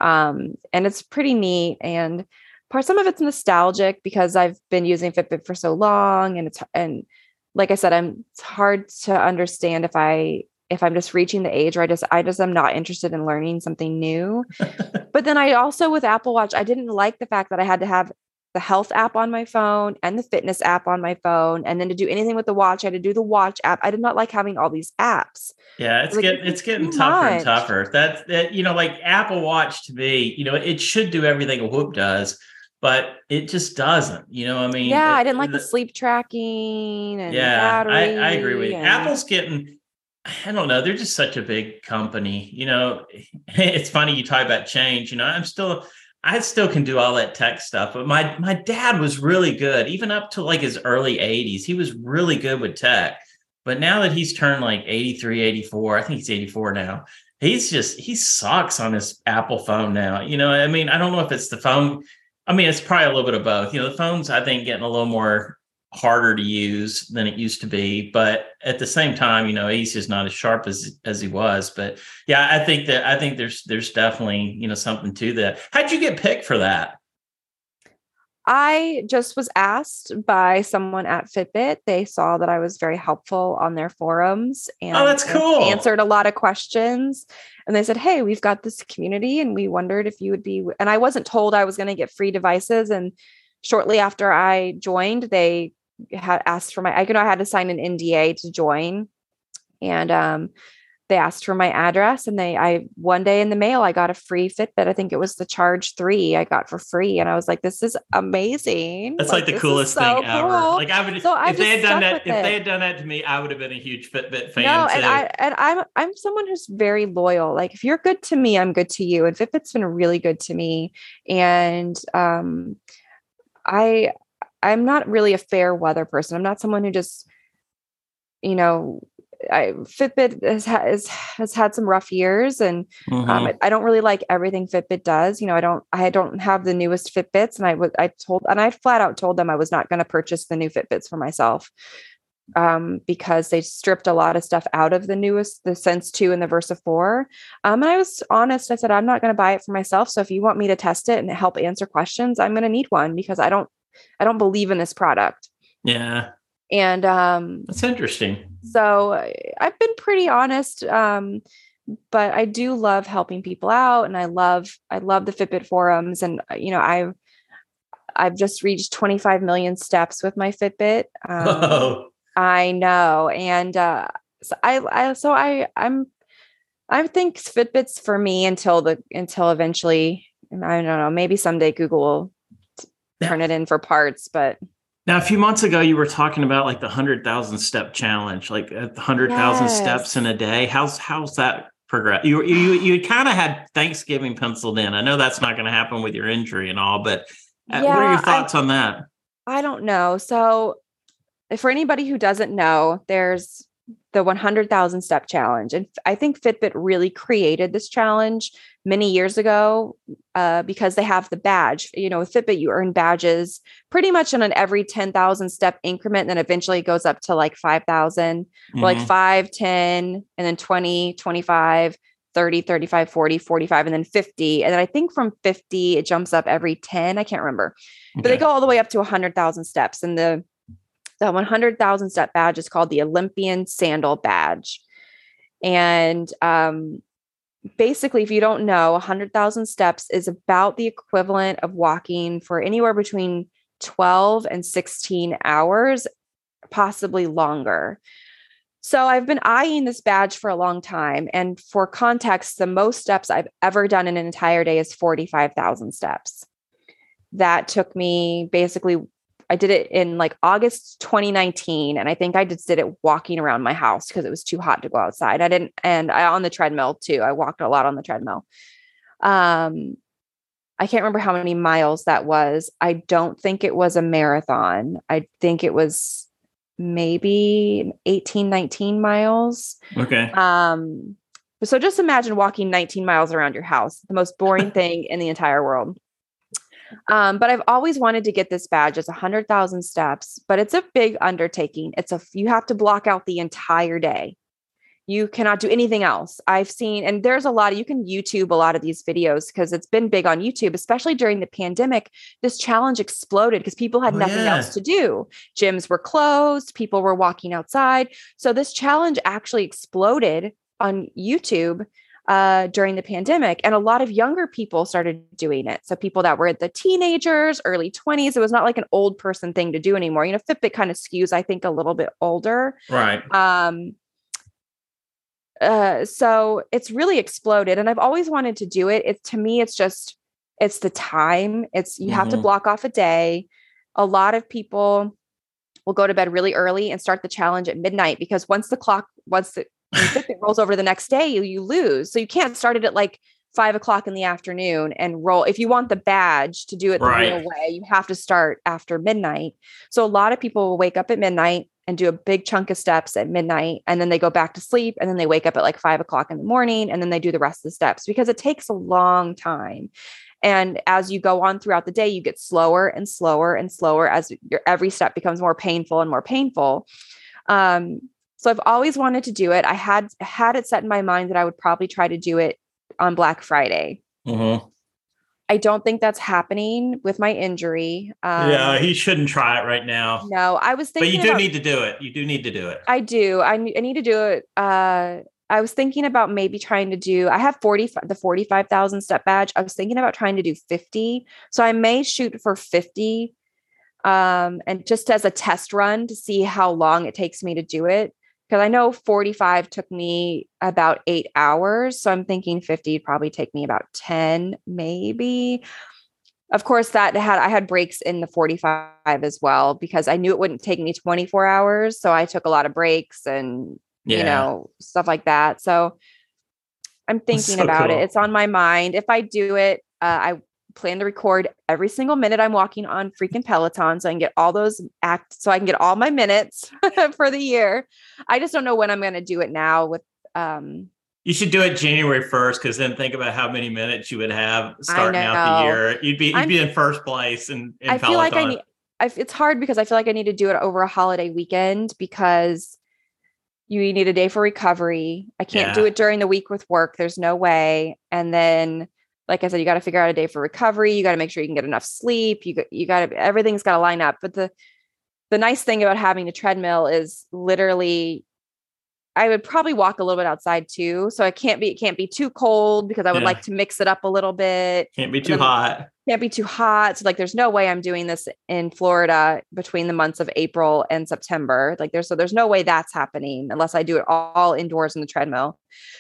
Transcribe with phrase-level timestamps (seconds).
[0.01, 1.77] um, and it's pretty neat.
[1.81, 2.26] And
[2.69, 6.64] part some of it's nostalgic because I've been using Fitbit for so long, and it's
[6.73, 7.05] and
[7.53, 11.55] like I said, I'm it's hard to understand if I if I'm just reaching the
[11.55, 14.45] age where I just I just am not interested in learning something new.
[15.11, 17.81] but then I also with Apple Watch, I didn't like the fact that I had
[17.81, 18.11] to have
[18.53, 21.65] the health app on my phone and the fitness app on my phone.
[21.65, 23.80] And then to do anything with the watch, I had to do the watch app.
[23.81, 25.51] I did not like having all these apps.
[25.80, 27.34] Yeah, it's like, getting it's getting tougher much.
[27.34, 27.89] and tougher.
[27.91, 31.59] That's that, you know, like Apple Watch to me, you know, it should do everything
[31.59, 32.38] a whoop does,
[32.80, 34.25] but it just doesn't.
[34.30, 37.84] You know, I mean, yeah, it, I didn't like the, the, sleep tracking and yeah,
[37.88, 38.75] I, I agree with you.
[38.75, 39.80] And, Apple's getting
[40.25, 40.81] I don't know.
[40.81, 42.49] They're just such a big company.
[42.53, 43.05] You know,
[43.47, 45.11] it's funny you talk about change.
[45.11, 45.85] You know, I'm still
[46.23, 49.87] I still can do all that tech stuff, but my my dad was really good,
[49.87, 51.63] even up to like his early 80s.
[51.63, 53.19] He was really good with tech.
[53.65, 57.05] But now that he's turned like 83, 84, I think he's 84 now.
[57.39, 60.21] He's just he sucks on his Apple phone now.
[60.21, 62.03] You know, I mean, I don't know if it's the phone.
[62.47, 63.73] I mean, it's probably a little bit of both.
[63.73, 65.57] You know, the phone's I think getting a little more
[65.95, 68.11] harder to use than it used to be.
[68.11, 71.28] But at the same time, you know, he's just not as sharp as as he
[71.28, 71.70] was.
[71.70, 75.60] But yeah, I think that I think there's there's definitely you know something to that.
[75.72, 76.98] How'd you get picked for that?
[78.45, 81.78] I just was asked by someone at Fitbit.
[81.86, 85.64] They saw that I was very helpful on their forums oh, and oh, that's cool.
[85.64, 87.26] answered a lot of questions.
[87.65, 90.65] And they said, Hey, we've got this community and we wondered if you would be.
[90.78, 92.90] And I wasn't told I was going to get free devices.
[92.90, 93.14] And
[93.61, 95.72] shortly after I joined, they
[96.11, 99.07] had asked for my I could I had to sign an NDA to join.
[99.82, 100.49] And um
[101.10, 104.10] they asked for my address and they I one day in the mail I got
[104.10, 104.88] a free Fitbit.
[104.88, 107.61] I think it was the Charge 3 I got for free and I was like
[107.61, 109.18] this is amazing.
[109.18, 110.26] That's like, like the coolest so thing cool.
[110.26, 110.48] ever.
[110.48, 112.41] Like I would so if they had done that if it.
[112.41, 114.88] they had done that to me I would have been a huge Fitbit fan no,
[114.88, 114.95] too.
[114.95, 117.53] and I and I'm I'm someone who's very loyal.
[117.53, 120.40] Like if you're good to me I'm good to you and Fitbit's been really good
[120.41, 120.94] to me
[121.28, 122.78] and um
[123.65, 124.14] I
[124.64, 126.35] I'm not really a fair weather person.
[126.35, 127.27] I'm not someone who just,
[128.41, 129.02] you know,
[129.52, 133.30] I Fitbit has has, has had some rough years, and um, mm-hmm.
[133.30, 135.41] um, I, I, don't really like everything Fitbit does.
[135.41, 138.44] You know, I don't I don't have the newest Fitbits, and I was I told
[138.48, 141.10] and I flat out told them I was not going to purchase the new Fitbits
[141.10, 141.69] for myself
[142.56, 146.31] um, because they stripped a lot of stuff out of the newest, the Sense 2
[146.31, 147.27] and the Versa 4.
[147.64, 148.72] Um, and I was honest.
[148.72, 150.10] I said, I'm not going to buy it for myself.
[150.10, 152.69] So if you want me to test it and help answer questions, I'm going to
[152.69, 153.69] need one because I don't
[154.20, 155.49] I don't believe in this product.
[155.84, 156.32] Yeah.
[156.72, 158.38] And um that's interesting.
[158.64, 159.14] So
[159.60, 160.84] I've been pretty honest.
[160.84, 161.41] Um,
[162.11, 166.24] but I do love helping people out and I love I love the Fitbit forums
[166.24, 167.14] and uh, you know I've
[168.15, 171.06] I've just reached 25 million steps with my Fitbit.
[171.28, 172.07] Um, oh.
[172.36, 173.30] I know.
[173.30, 174.07] And uh
[174.41, 176.07] so I, I so I I'm
[176.90, 181.99] I think Fitbits for me until the until eventually I don't know, maybe someday Google
[181.99, 182.32] will
[183.22, 184.57] turn it in for parts, but
[185.06, 188.72] now a few months ago you were talking about like the 100,000 step challenge, like
[188.72, 189.77] 100,000 yes.
[189.77, 190.65] steps in a day.
[190.65, 192.26] How's how's that progress?
[192.26, 194.94] You you you kind of had Thanksgiving penciled in.
[194.94, 197.26] I know that's not going to happen with your injury and all, but
[197.68, 199.06] yeah, uh, what are your thoughts I, on that?
[199.45, 200.18] I don't know.
[200.18, 200.76] So
[201.57, 203.68] for anybody who doesn't know, there's
[204.14, 205.73] the 100,000 step challenge.
[205.73, 208.52] And I think Fitbit really created this challenge
[208.85, 209.95] many years ago
[210.35, 211.89] uh, because they have the badge.
[211.93, 216.22] You know, with Fitbit, you earn badges pretty much on an every 10,000 step increment.
[216.22, 218.80] And then eventually it goes up to like 5,000, mm-hmm.
[218.80, 221.97] like 5, 10, and then 20, 25.
[222.35, 224.64] 30, 35, 40, 45, and then 50.
[224.64, 227.19] And then I think from 50, it jumps up every 10.
[227.19, 227.76] I can't remember,
[228.15, 228.23] okay.
[228.23, 230.01] but they go all the way up to 100,000 steps.
[230.01, 230.43] And the
[231.19, 234.81] the 100,000 step badge is called the Olympian Sandal Badge.
[235.64, 237.01] And um,
[237.77, 242.94] basically, if you don't know, 100,000 steps is about the equivalent of walking for anywhere
[242.94, 243.48] between
[243.81, 246.07] 12 and 16 hours,
[246.69, 247.99] possibly longer.
[248.81, 251.30] So I've been eyeing this badge for a long time.
[251.34, 255.94] And for context, the most steps I've ever done in an entire day is 45,000
[255.94, 256.45] steps.
[257.31, 258.98] That took me basically
[259.53, 261.95] I did it in like August 2019.
[261.95, 264.59] And I think I just did it walking around my house because it was too
[264.59, 265.41] hot to go outside.
[265.41, 267.21] I didn't, and I on the treadmill too.
[267.21, 268.47] I walked a lot on the treadmill.
[269.21, 269.95] Um,
[270.80, 272.71] I can't remember how many miles that was.
[272.81, 274.97] I don't think it was a marathon.
[275.07, 276.27] I think it was
[276.80, 279.75] maybe 18, 19 miles.
[279.95, 280.31] Okay.
[280.31, 281.15] Um,
[281.63, 285.30] so just imagine walking 19 miles around your house, the most boring thing in the
[285.30, 285.99] entire world.
[287.11, 288.98] Um, but I've always wanted to get this badge.
[288.98, 291.94] It's a hundred thousand steps, but it's a big undertaking.
[291.98, 294.38] It's a you have to block out the entire day.
[295.06, 296.40] You cannot do anything else.
[296.48, 299.48] I've seen, and there's a lot of you can YouTube a lot of these videos
[299.48, 302.10] because it's been big on YouTube, especially during the pandemic.
[302.41, 304.56] This challenge exploded because people had oh, nothing yeah.
[304.56, 305.28] else to do.
[305.57, 308.10] Gyms were closed, people were walking outside.
[308.38, 311.86] So this challenge actually exploded on YouTube
[312.27, 313.59] uh, during the pandemic.
[313.63, 315.81] And a lot of younger people started doing it.
[315.83, 319.53] So people that were the teenagers, early 20s, it was not like an old person
[319.53, 320.25] thing to do anymore.
[320.25, 322.77] You know, Fitbit kind of skews, I think, a little bit older.
[322.89, 323.23] Right.
[323.33, 323.95] Um,
[325.59, 327.77] uh, so it's really exploded.
[327.77, 329.03] And I've always wanted to do it.
[329.05, 330.17] It's to me, it's just,
[330.61, 331.65] it's the time.
[331.73, 332.15] It's you mm-hmm.
[332.15, 332.43] have to mm-hmm.
[332.43, 333.47] block off a day.
[333.95, 335.15] A lot of people
[335.85, 338.77] will go to bed really early and start the challenge at midnight because once the
[338.77, 342.11] clock, once the if it rolls over to the next day, you, you lose.
[342.11, 343.20] So you can't start it at like
[343.56, 345.44] five o'clock in the afternoon and roll.
[345.44, 347.32] If you want the badge to do it the right.
[347.32, 349.53] real way, you have to start after midnight.
[349.91, 352.70] So a lot of people will wake up at midnight and do a big chunk
[352.70, 355.45] of steps at midnight and then they go back to sleep and then they wake
[355.45, 357.64] up at like five o'clock in the morning and then they do the rest of
[357.64, 359.90] the steps because it takes a long time.
[360.41, 364.10] And as you go on throughout the day, you get slower and slower and slower
[364.10, 366.88] as your every step becomes more painful and more painful.
[367.48, 368.02] Um,
[368.44, 369.64] so I've always wanted to do it.
[369.64, 372.40] I had had it set in my mind that I would probably try to do
[372.40, 372.60] it
[372.99, 374.02] on Black Friday.
[374.28, 374.68] Mm-hmm.
[375.48, 378.11] I don't think that's happening with my injury.
[378.22, 380.28] Um, yeah, he shouldn't try it right now.
[380.30, 381.11] No, I was thinking.
[381.11, 382.02] But you do about, need to do it.
[382.02, 382.82] You do need to do it.
[382.86, 383.40] I do.
[383.40, 384.49] I, I need to do it.
[384.57, 387.30] Uh, I was thinking about maybe trying to do.
[387.30, 389.53] I have forty the forty five thousand step badge.
[389.56, 391.26] I was thinking about trying to do fifty.
[391.49, 393.36] So I may shoot for fifty,
[394.03, 397.61] um, and just as a test run to see how long it takes me to
[397.61, 398.14] do it
[398.48, 402.02] because I know 45 took me about eight hours.
[402.02, 405.63] So I'm thinking 50 would probably take me about 10, maybe.
[406.52, 410.31] Of course, that had I had breaks in the 45 as well because I knew
[410.31, 411.99] it wouldn't take me 24 hours.
[411.99, 414.18] So I took a lot of breaks and yeah.
[414.18, 415.62] you know, stuff like that.
[415.62, 415.97] So
[417.07, 417.97] I'm thinking so about cool.
[417.97, 418.04] it.
[418.04, 418.96] It's on my mind.
[418.96, 420.41] If I do it, uh, I
[420.76, 424.34] plan to record every single minute I'm walking on freaking Peloton so I can get
[424.37, 426.71] all those act so I can get all my minutes
[427.15, 427.87] for the year.
[428.27, 430.02] I just don't know when I'm going to do it now with
[430.35, 430.89] um
[431.23, 434.31] you should do it January 1st because then think about how many minutes you would
[434.31, 436.03] have starting out the year.
[436.03, 438.10] You'd be you'd I'm, be in first place in, in I Peloton.
[438.10, 438.60] feel like I need
[438.99, 441.29] I, it's hard because I feel like I need to do it over a holiday
[441.29, 442.77] weekend because
[443.68, 445.27] you need a day for recovery.
[445.39, 445.73] I can't yeah.
[445.73, 446.95] do it during the week with work.
[446.97, 447.97] There's no way.
[448.11, 448.87] And then
[449.27, 450.93] like I said, you got to figure out a day for recovery.
[450.93, 452.45] You got to make sure you can get enough sleep.
[452.45, 454.18] You you got to everything's got to line up.
[454.21, 454.52] But the
[455.31, 458.26] the nice thing about having a treadmill is literally
[459.15, 461.10] I would probably walk a little bit outside too.
[461.11, 463.27] So it can't be it can't be too cold because I would yeah.
[463.27, 464.89] like to mix it up a little bit.
[464.95, 465.87] Can't be too hot.
[466.07, 466.98] Can't be too hot.
[466.98, 470.86] So like there's no way I'm doing this in Florida between the months of April
[470.90, 471.78] and September.
[471.80, 475.02] Like there's so there's no way that's happening unless I do it all indoors in
[475.02, 475.57] the treadmill.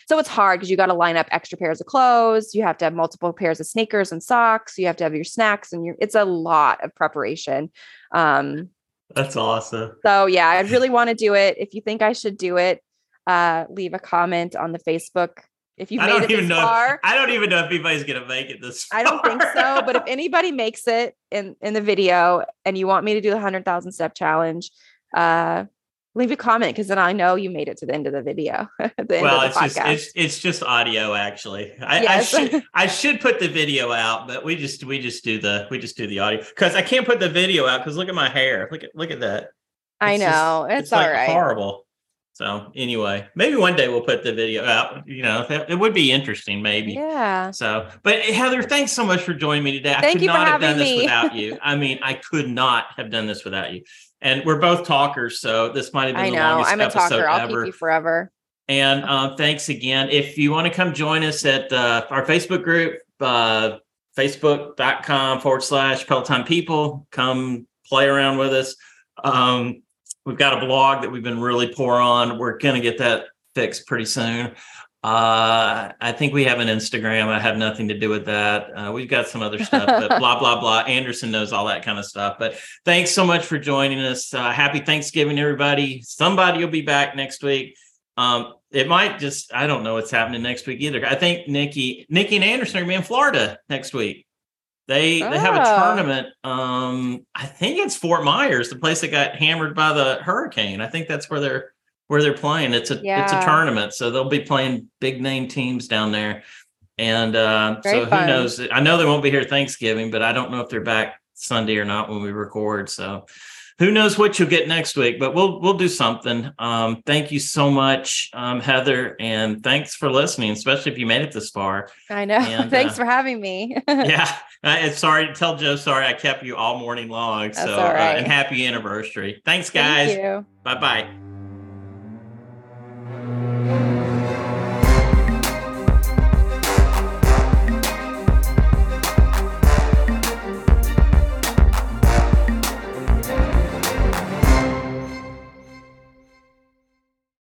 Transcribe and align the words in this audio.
So 0.09 0.19
it's 0.19 0.27
hard 0.27 0.59
because 0.59 0.69
you 0.69 0.75
got 0.75 0.87
to 0.87 0.93
line 0.93 1.15
up 1.15 1.27
extra 1.31 1.57
pairs 1.57 1.79
of 1.79 1.87
clothes. 1.87 2.53
You 2.53 2.63
have 2.63 2.77
to 2.79 2.85
have 2.85 2.93
multiple 2.93 3.31
pairs 3.31 3.61
of 3.61 3.67
sneakers 3.67 4.11
and 4.11 4.21
socks. 4.21 4.77
You 4.77 4.87
have 4.87 4.97
to 4.97 5.05
have 5.05 5.15
your 5.15 5.23
snacks 5.23 5.71
and 5.71 5.85
your 5.85 5.95
it's 5.99 6.15
a 6.15 6.25
lot 6.25 6.83
of 6.83 6.93
preparation. 6.95 7.71
Um 8.13 8.69
that's 9.15 9.35
awesome. 9.35 9.95
So 10.05 10.25
yeah, 10.25 10.49
I 10.49 10.61
really 10.61 10.89
want 10.89 11.09
to 11.09 11.15
do 11.15 11.33
it. 11.35 11.55
If 11.57 11.73
you 11.73 11.81
think 11.81 12.01
I 12.01 12.13
should 12.13 12.37
do 12.37 12.57
it, 12.57 12.81
uh, 13.27 13.65
leave 13.69 13.93
a 13.93 13.99
comment 13.99 14.55
on 14.55 14.71
the 14.71 14.79
Facebook 14.79 15.43
if 15.77 15.91
you've 15.91 16.01
I 16.01 16.19
made 16.19 16.23
it 16.23 16.29
this 16.29 16.47
know, 16.47 16.55
far. 16.55 16.99
I 17.03 17.15
don't 17.15 17.31
even 17.31 17.49
know 17.49 17.59
if 17.59 17.71
anybody's 17.71 18.03
gonna 18.03 18.27
make 18.27 18.49
it 18.49 18.61
this 18.61 18.85
far. 18.85 18.99
I 18.99 19.03
don't 19.03 19.23
think 19.23 19.41
so. 19.41 19.81
But 19.85 19.95
if 19.95 20.03
anybody 20.07 20.51
makes 20.51 20.87
it 20.87 21.15
in 21.31 21.55
in 21.61 21.73
the 21.73 21.81
video 21.81 22.43
and 22.65 22.77
you 22.77 22.87
want 22.87 23.05
me 23.05 23.15
to 23.15 23.21
do 23.21 23.31
the 23.31 23.39
hundred 23.39 23.65
thousand 23.65 23.91
step 23.93 24.13
challenge, 24.13 24.71
uh, 25.15 25.65
leave 26.15 26.31
a 26.31 26.35
comment 26.35 26.73
because 26.73 26.87
then 26.87 26.99
I 26.99 27.11
know 27.11 27.35
you 27.35 27.49
made 27.49 27.67
it 27.67 27.77
to 27.77 27.85
the 27.85 27.93
end 27.93 28.07
of 28.07 28.13
the 28.13 28.21
video. 28.21 28.67
the 28.79 29.19
well, 29.21 29.41
it's 29.41 29.57
podcast. 29.57 29.63
just 29.63 29.79
it's 29.79 30.11
it's 30.15 30.39
just 30.39 30.63
audio 30.63 31.13
actually. 31.13 31.73
I, 31.81 32.01
yes. 32.01 32.33
I, 32.33 32.47
should 32.47 32.63
I 32.73 32.87
should 32.87 33.21
put 33.21 33.39
the 33.39 33.47
video 33.47 33.91
out, 33.91 34.27
but 34.27 34.43
we 34.43 34.55
just 34.55 34.83
we 34.83 34.99
just 34.99 35.23
do 35.23 35.39
the 35.39 35.67
we 35.71 35.79
just 35.79 35.97
do 35.97 36.07
the 36.07 36.19
audio 36.19 36.39
because 36.43 36.75
I 36.75 36.81
can't 36.81 37.05
put 37.05 37.19
the 37.19 37.29
video 37.29 37.65
out 37.67 37.79
because 37.79 37.97
look 37.97 38.09
at 38.09 38.15
my 38.15 38.29
hair. 38.29 38.67
Look 38.71 38.83
at 38.83 38.91
look 38.95 39.11
at 39.11 39.21
that. 39.21 39.43
It's 39.43 39.51
I 40.01 40.17
know 40.17 40.67
just, 40.69 40.71
it's, 40.71 40.81
it's 40.81 40.93
all 40.93 41.01
like 41.01 41.13
right. 41.13 41.29
Horrible. 41.29 41.85
So 42.33 42.71
anyway, 42.75 43.27
maybe 43.35 43.55
one 43.55 43.75
day 43.75 43.87
we'll 43.87 44.01
put 44.01 44.23
the 44.23 44.33
video 44.33 44.65
out. 44.65 45.07
You 45.07 45.21
know, 45.21 45.45
it 45.49 45.77
would 45.77 45.93
be 45.93 46.11
interesting, 46.11 46.63
maybe. 46.63 46.93
Yeah. 46.93 47.51
So, 47.51 47.87
but 48.01 48.21
Heather, 48.21 48.63
thanks 48.63 48.91
so 48.91 49.05
much 49.05 49.21
for 49.21 49.35
joining 49.35 49.63
me 49.63 49.73
today. 49.73 49.95
Thank 50.01 50.17
I 50.17 50.19
could 50.19 50.25
not 50.25 50.47
have 50.47 50.61
done 50.61 50.79
me. 50.79 50.83
this 50.83 51.01
without 51.03 51.35
you. 51.35 51.59
I 51.63 51.75
mean, 51.75 51.99
I 52.01 52.15
could 52.15 52.49
not 52.49 52.85
have 52.97 53.11
done 53.11 53.27
this 53.27 53.45
without 53.45 53.71
you. 53.71 53.83
And 54.19 54.43
we're 54.45 54.59
both 54.59 54.87
talkers, 54.87 55.41
so 55.41 55.69
this 55.69 55.93
might 55.93 56.07
have 56.07 56.15
been 56.15 56.25
I 56.25 56.29
the 56.31 56.35
know. 56.37 56.41
longest 56.41 56.71
I'm 56.71 56.81
a 56.81 56.89
talker. 56.89 57.27
I'll 57.27 57.47
keep 57.47 57.67
you 57.67 57.71
forever. 57.71 58.31
And 58.67 59.03
uh, 59.03 59.35
thanks 59.35 59.69
again. 59.69 60.09
If 60.09 60.37
you 60.37 60.51
want 60.51 60.65
to 60.65 60.73
come 60.73 60.93
join 60.93 61.23
us 61.23 61.45
at 61.45 61.71
uh, 61.71 62.07
our 62.09 62.25
Facebook 62.25 62.63
group, 62.63 62.99
uh, 63.19 63.77
facebook.com 64.17 65.41
forward 65.41 65.61
slash 65.61 66.07
Peloton 66.07 66.45
people, 66.45 67.05
come 67.11 67.67
play 67.85 68.07
around 68.07 68.39
with 68.39 68.53
us. 68.53 68.75
Um, 69.23 69.82
We've 70.25 70.37
got 70.37 70.61
a 70.61 70.65
blog 70.65 71.01
that 71.01 71.11
we've 71.11 71.23
been 71.23 71.41
really 71.41 71.73
poor 71.73 71.95
on. 71.95 72.37
We're 72.37 72.57
going 72.57 72.75
to 72.75 72.81
get 72.81 72.99
that 72.99 73.25
fixed 73.55 73.87
pretty 73.87 74.05
soon. 74.05 74.55
Uh, 75.03 75.91
I 75.99 76.13
think 76.13 76.33
we 76.33 76.45
have 76.45 76.59
an 76.59 76.69
Instagram. 76.69 77.27
I 77.27 77.37
have 77.37 77.57
nothing 77.57 77.89
to 77.89 77.99
do 77.99 78.07
with 78.07 78.25
that. 78.25 78.69
Uh, 78.73 78.91
we've 78.93 79.09
got 79.09 79.27
some 79.27 79.41
other 79.41 79.61
stuff, 79.61 79.85
but 79.85 80.07
blah, 80.19 80.39
blah, 80.39 80.61
blah. 80.61 80.79
Anderson 80.81 81.29
knows 81.29 81.51
all 81.51 81.67
that 81.67 81.83
kind 81.83 81.99
of 81.99 82.05
stuff. 82.05 82.37
But 82.39 82.57
thanks 82.85 83.11
so 83.11 83.25
much 83.25 83.45
for 83.45 83.59
joining 83.59 83.99
us. 83.99 84.33
Uh, 84.33 84.51
happy 84.51 84.79
Thanksgiving, 84.79 85.37
everybody. 85.37 86.01
Somebody 86.03 86.59
will 86.63 86.71
be 86.71 86.83
back 86.83 87.17
next 87.17 87.43
week. 87.43 87.75
Um, 88.15 88.53
it 88.71 88.87
might 88.87 89.19
just, 89.19 89.53
I 89.53 89.67
don't 89.67 89.83
know 89.83 89.95
what's 89.95 90.11
happening 90.11 90.41
next 90.41 90.67
week 90.67 90.79
either. 90.79 91.05
I 91.05 91.15
think 91.15 91.49
Nikki, 91.49 92.05
Nikki 92.09 92.37
and 92.37 92.45
Anderson 92.45 92.77
are 92.77 92.79
going 92.81 92.87
to 92.87 92.93
be 92.93 92.95
in 92.95 93.03
Florida 93.03 93.59
next 93.67 93.93
week. 93.93 94.22
They 94.87 95.21
oh. 95.23 95.29
they 95.29 95.39
have 95.39 95.55
a 95.55 95.61
oh. 95.61 95.83
tournament. 95.83 96.27
Um, 96.43 97.25
I 97.33 97.45
think 97.45 97.79
it's 97.79 97.95
Fort 97.95 98.23
Myers, 98.23 98.69
the 98.69 98.75
place 98.77 99.01
that 99.01 99.11
got 99.11 99.35
hammered 99.35 99.75
by 99.75 99.93
the 99.93 100.15
hurricane. 100.21 100.81
I 100.81 100.87
think 100.87 101.07
that's 101.07 101.29
where 101.29 101.39
they're 101.39 101.73
where 102.07 102.21
they're 102.21 102.33
playing. 102.33 102.73
It's 102.73 102.91
a 102.91 102.99
yeah. 103.01 103.23
it's 103.23 103.33
a 103.33 103.43
tournament, 103.43 103.93
so 103.93 104.11
they'll 104.11 104.29
be 104.29 104.41
playing 104.41 104.89
big 104.99 105.21
name 105.21 105.47
teams 105.47 105.87
down 105.87 106.11
there. 106.11 106.43
And 106.97 107.35
uh, 107.35 107.81
so 107.81 108.05
fun. 108.05 108.21
who 108.21 108.27
knows? 108.27 108.59
I 108.71 108.79
know 108.79 108.97
they 108.97 109.05
won't 109.05 109.23
be 109.23 109.31
here 109.31 109.43
Thanksgiving, 109.43 110.11
but 110.11 110.21
I 110.21 110.31
don't 110.31 110.51
know 110.51 110.61
if 110.61 110.69
they're 110.69 110.81
back 110.81 111.19
Sunday 111.33 111.77
or 111.77 111.85
not 111.85 112.09
when 112.09 112.21
we 112.21 112.31
record. 112.31 112.89
So 112.89 113.25
who 113.79 113.91
knows 113.91 114.17
what 114.17 114.37
you'll 114.37 114.49
get 114.49 114.67
next 114.67 114.95
week, 114.95 115.19
but 115.19 115.33
we'll 115.33 115.59
we'll 115.59 115.73
do 115.73 115.87
something. 115.87 116.51
Um, 116.59 117.01
thank 117.05 117.31
you 117.31 117.39
so 117.39 117.71
much, 117.71 118.29
um, 118.33 118.59
Heather, 118.59 119.15
and 119.19 119.63
thanks 119.63 119.95
for 119.95 120.11
listening, 120.11 120.51
especially 120.51 120.91
if 120.91 120.97
you 120.97 121.05
made 121.05 121.21
it 121.21 121.31
this 121.31 121.49
far. 121.49 121.89
I 122.09 122.25
know. 122.25 122.37
And, 122.53 122.69
thanks 122.69 122.93
uh, 122.93 122.97
for 122.97 123.05
having 123.05 123.41
me. 123.41 123.75
yeah, 123.87 124.31
uh, 124.63 124.89
sorry, 124.91 125.33
tell 125.33 125.57
Joe 125.57 125.75
sorry 125.75 126.05
I 126.05 126.13
kept 126.13 126.43
you 126.43 126.55
all 126.55 126.79
morning 126.79 127.09
long. 127.09 127.47
That's 127.47 127.59
so 127.59 127.75
uh, 127.75 128.15
and 128.17 128.25
happy 128.25 128.65
anniversary. 128.65 129.41
Thanks, 129.43 129.69
guys. 129.69 130.15
Thank 130.15 130.45
bye 130.63 130.79
bye. 130.79 131.09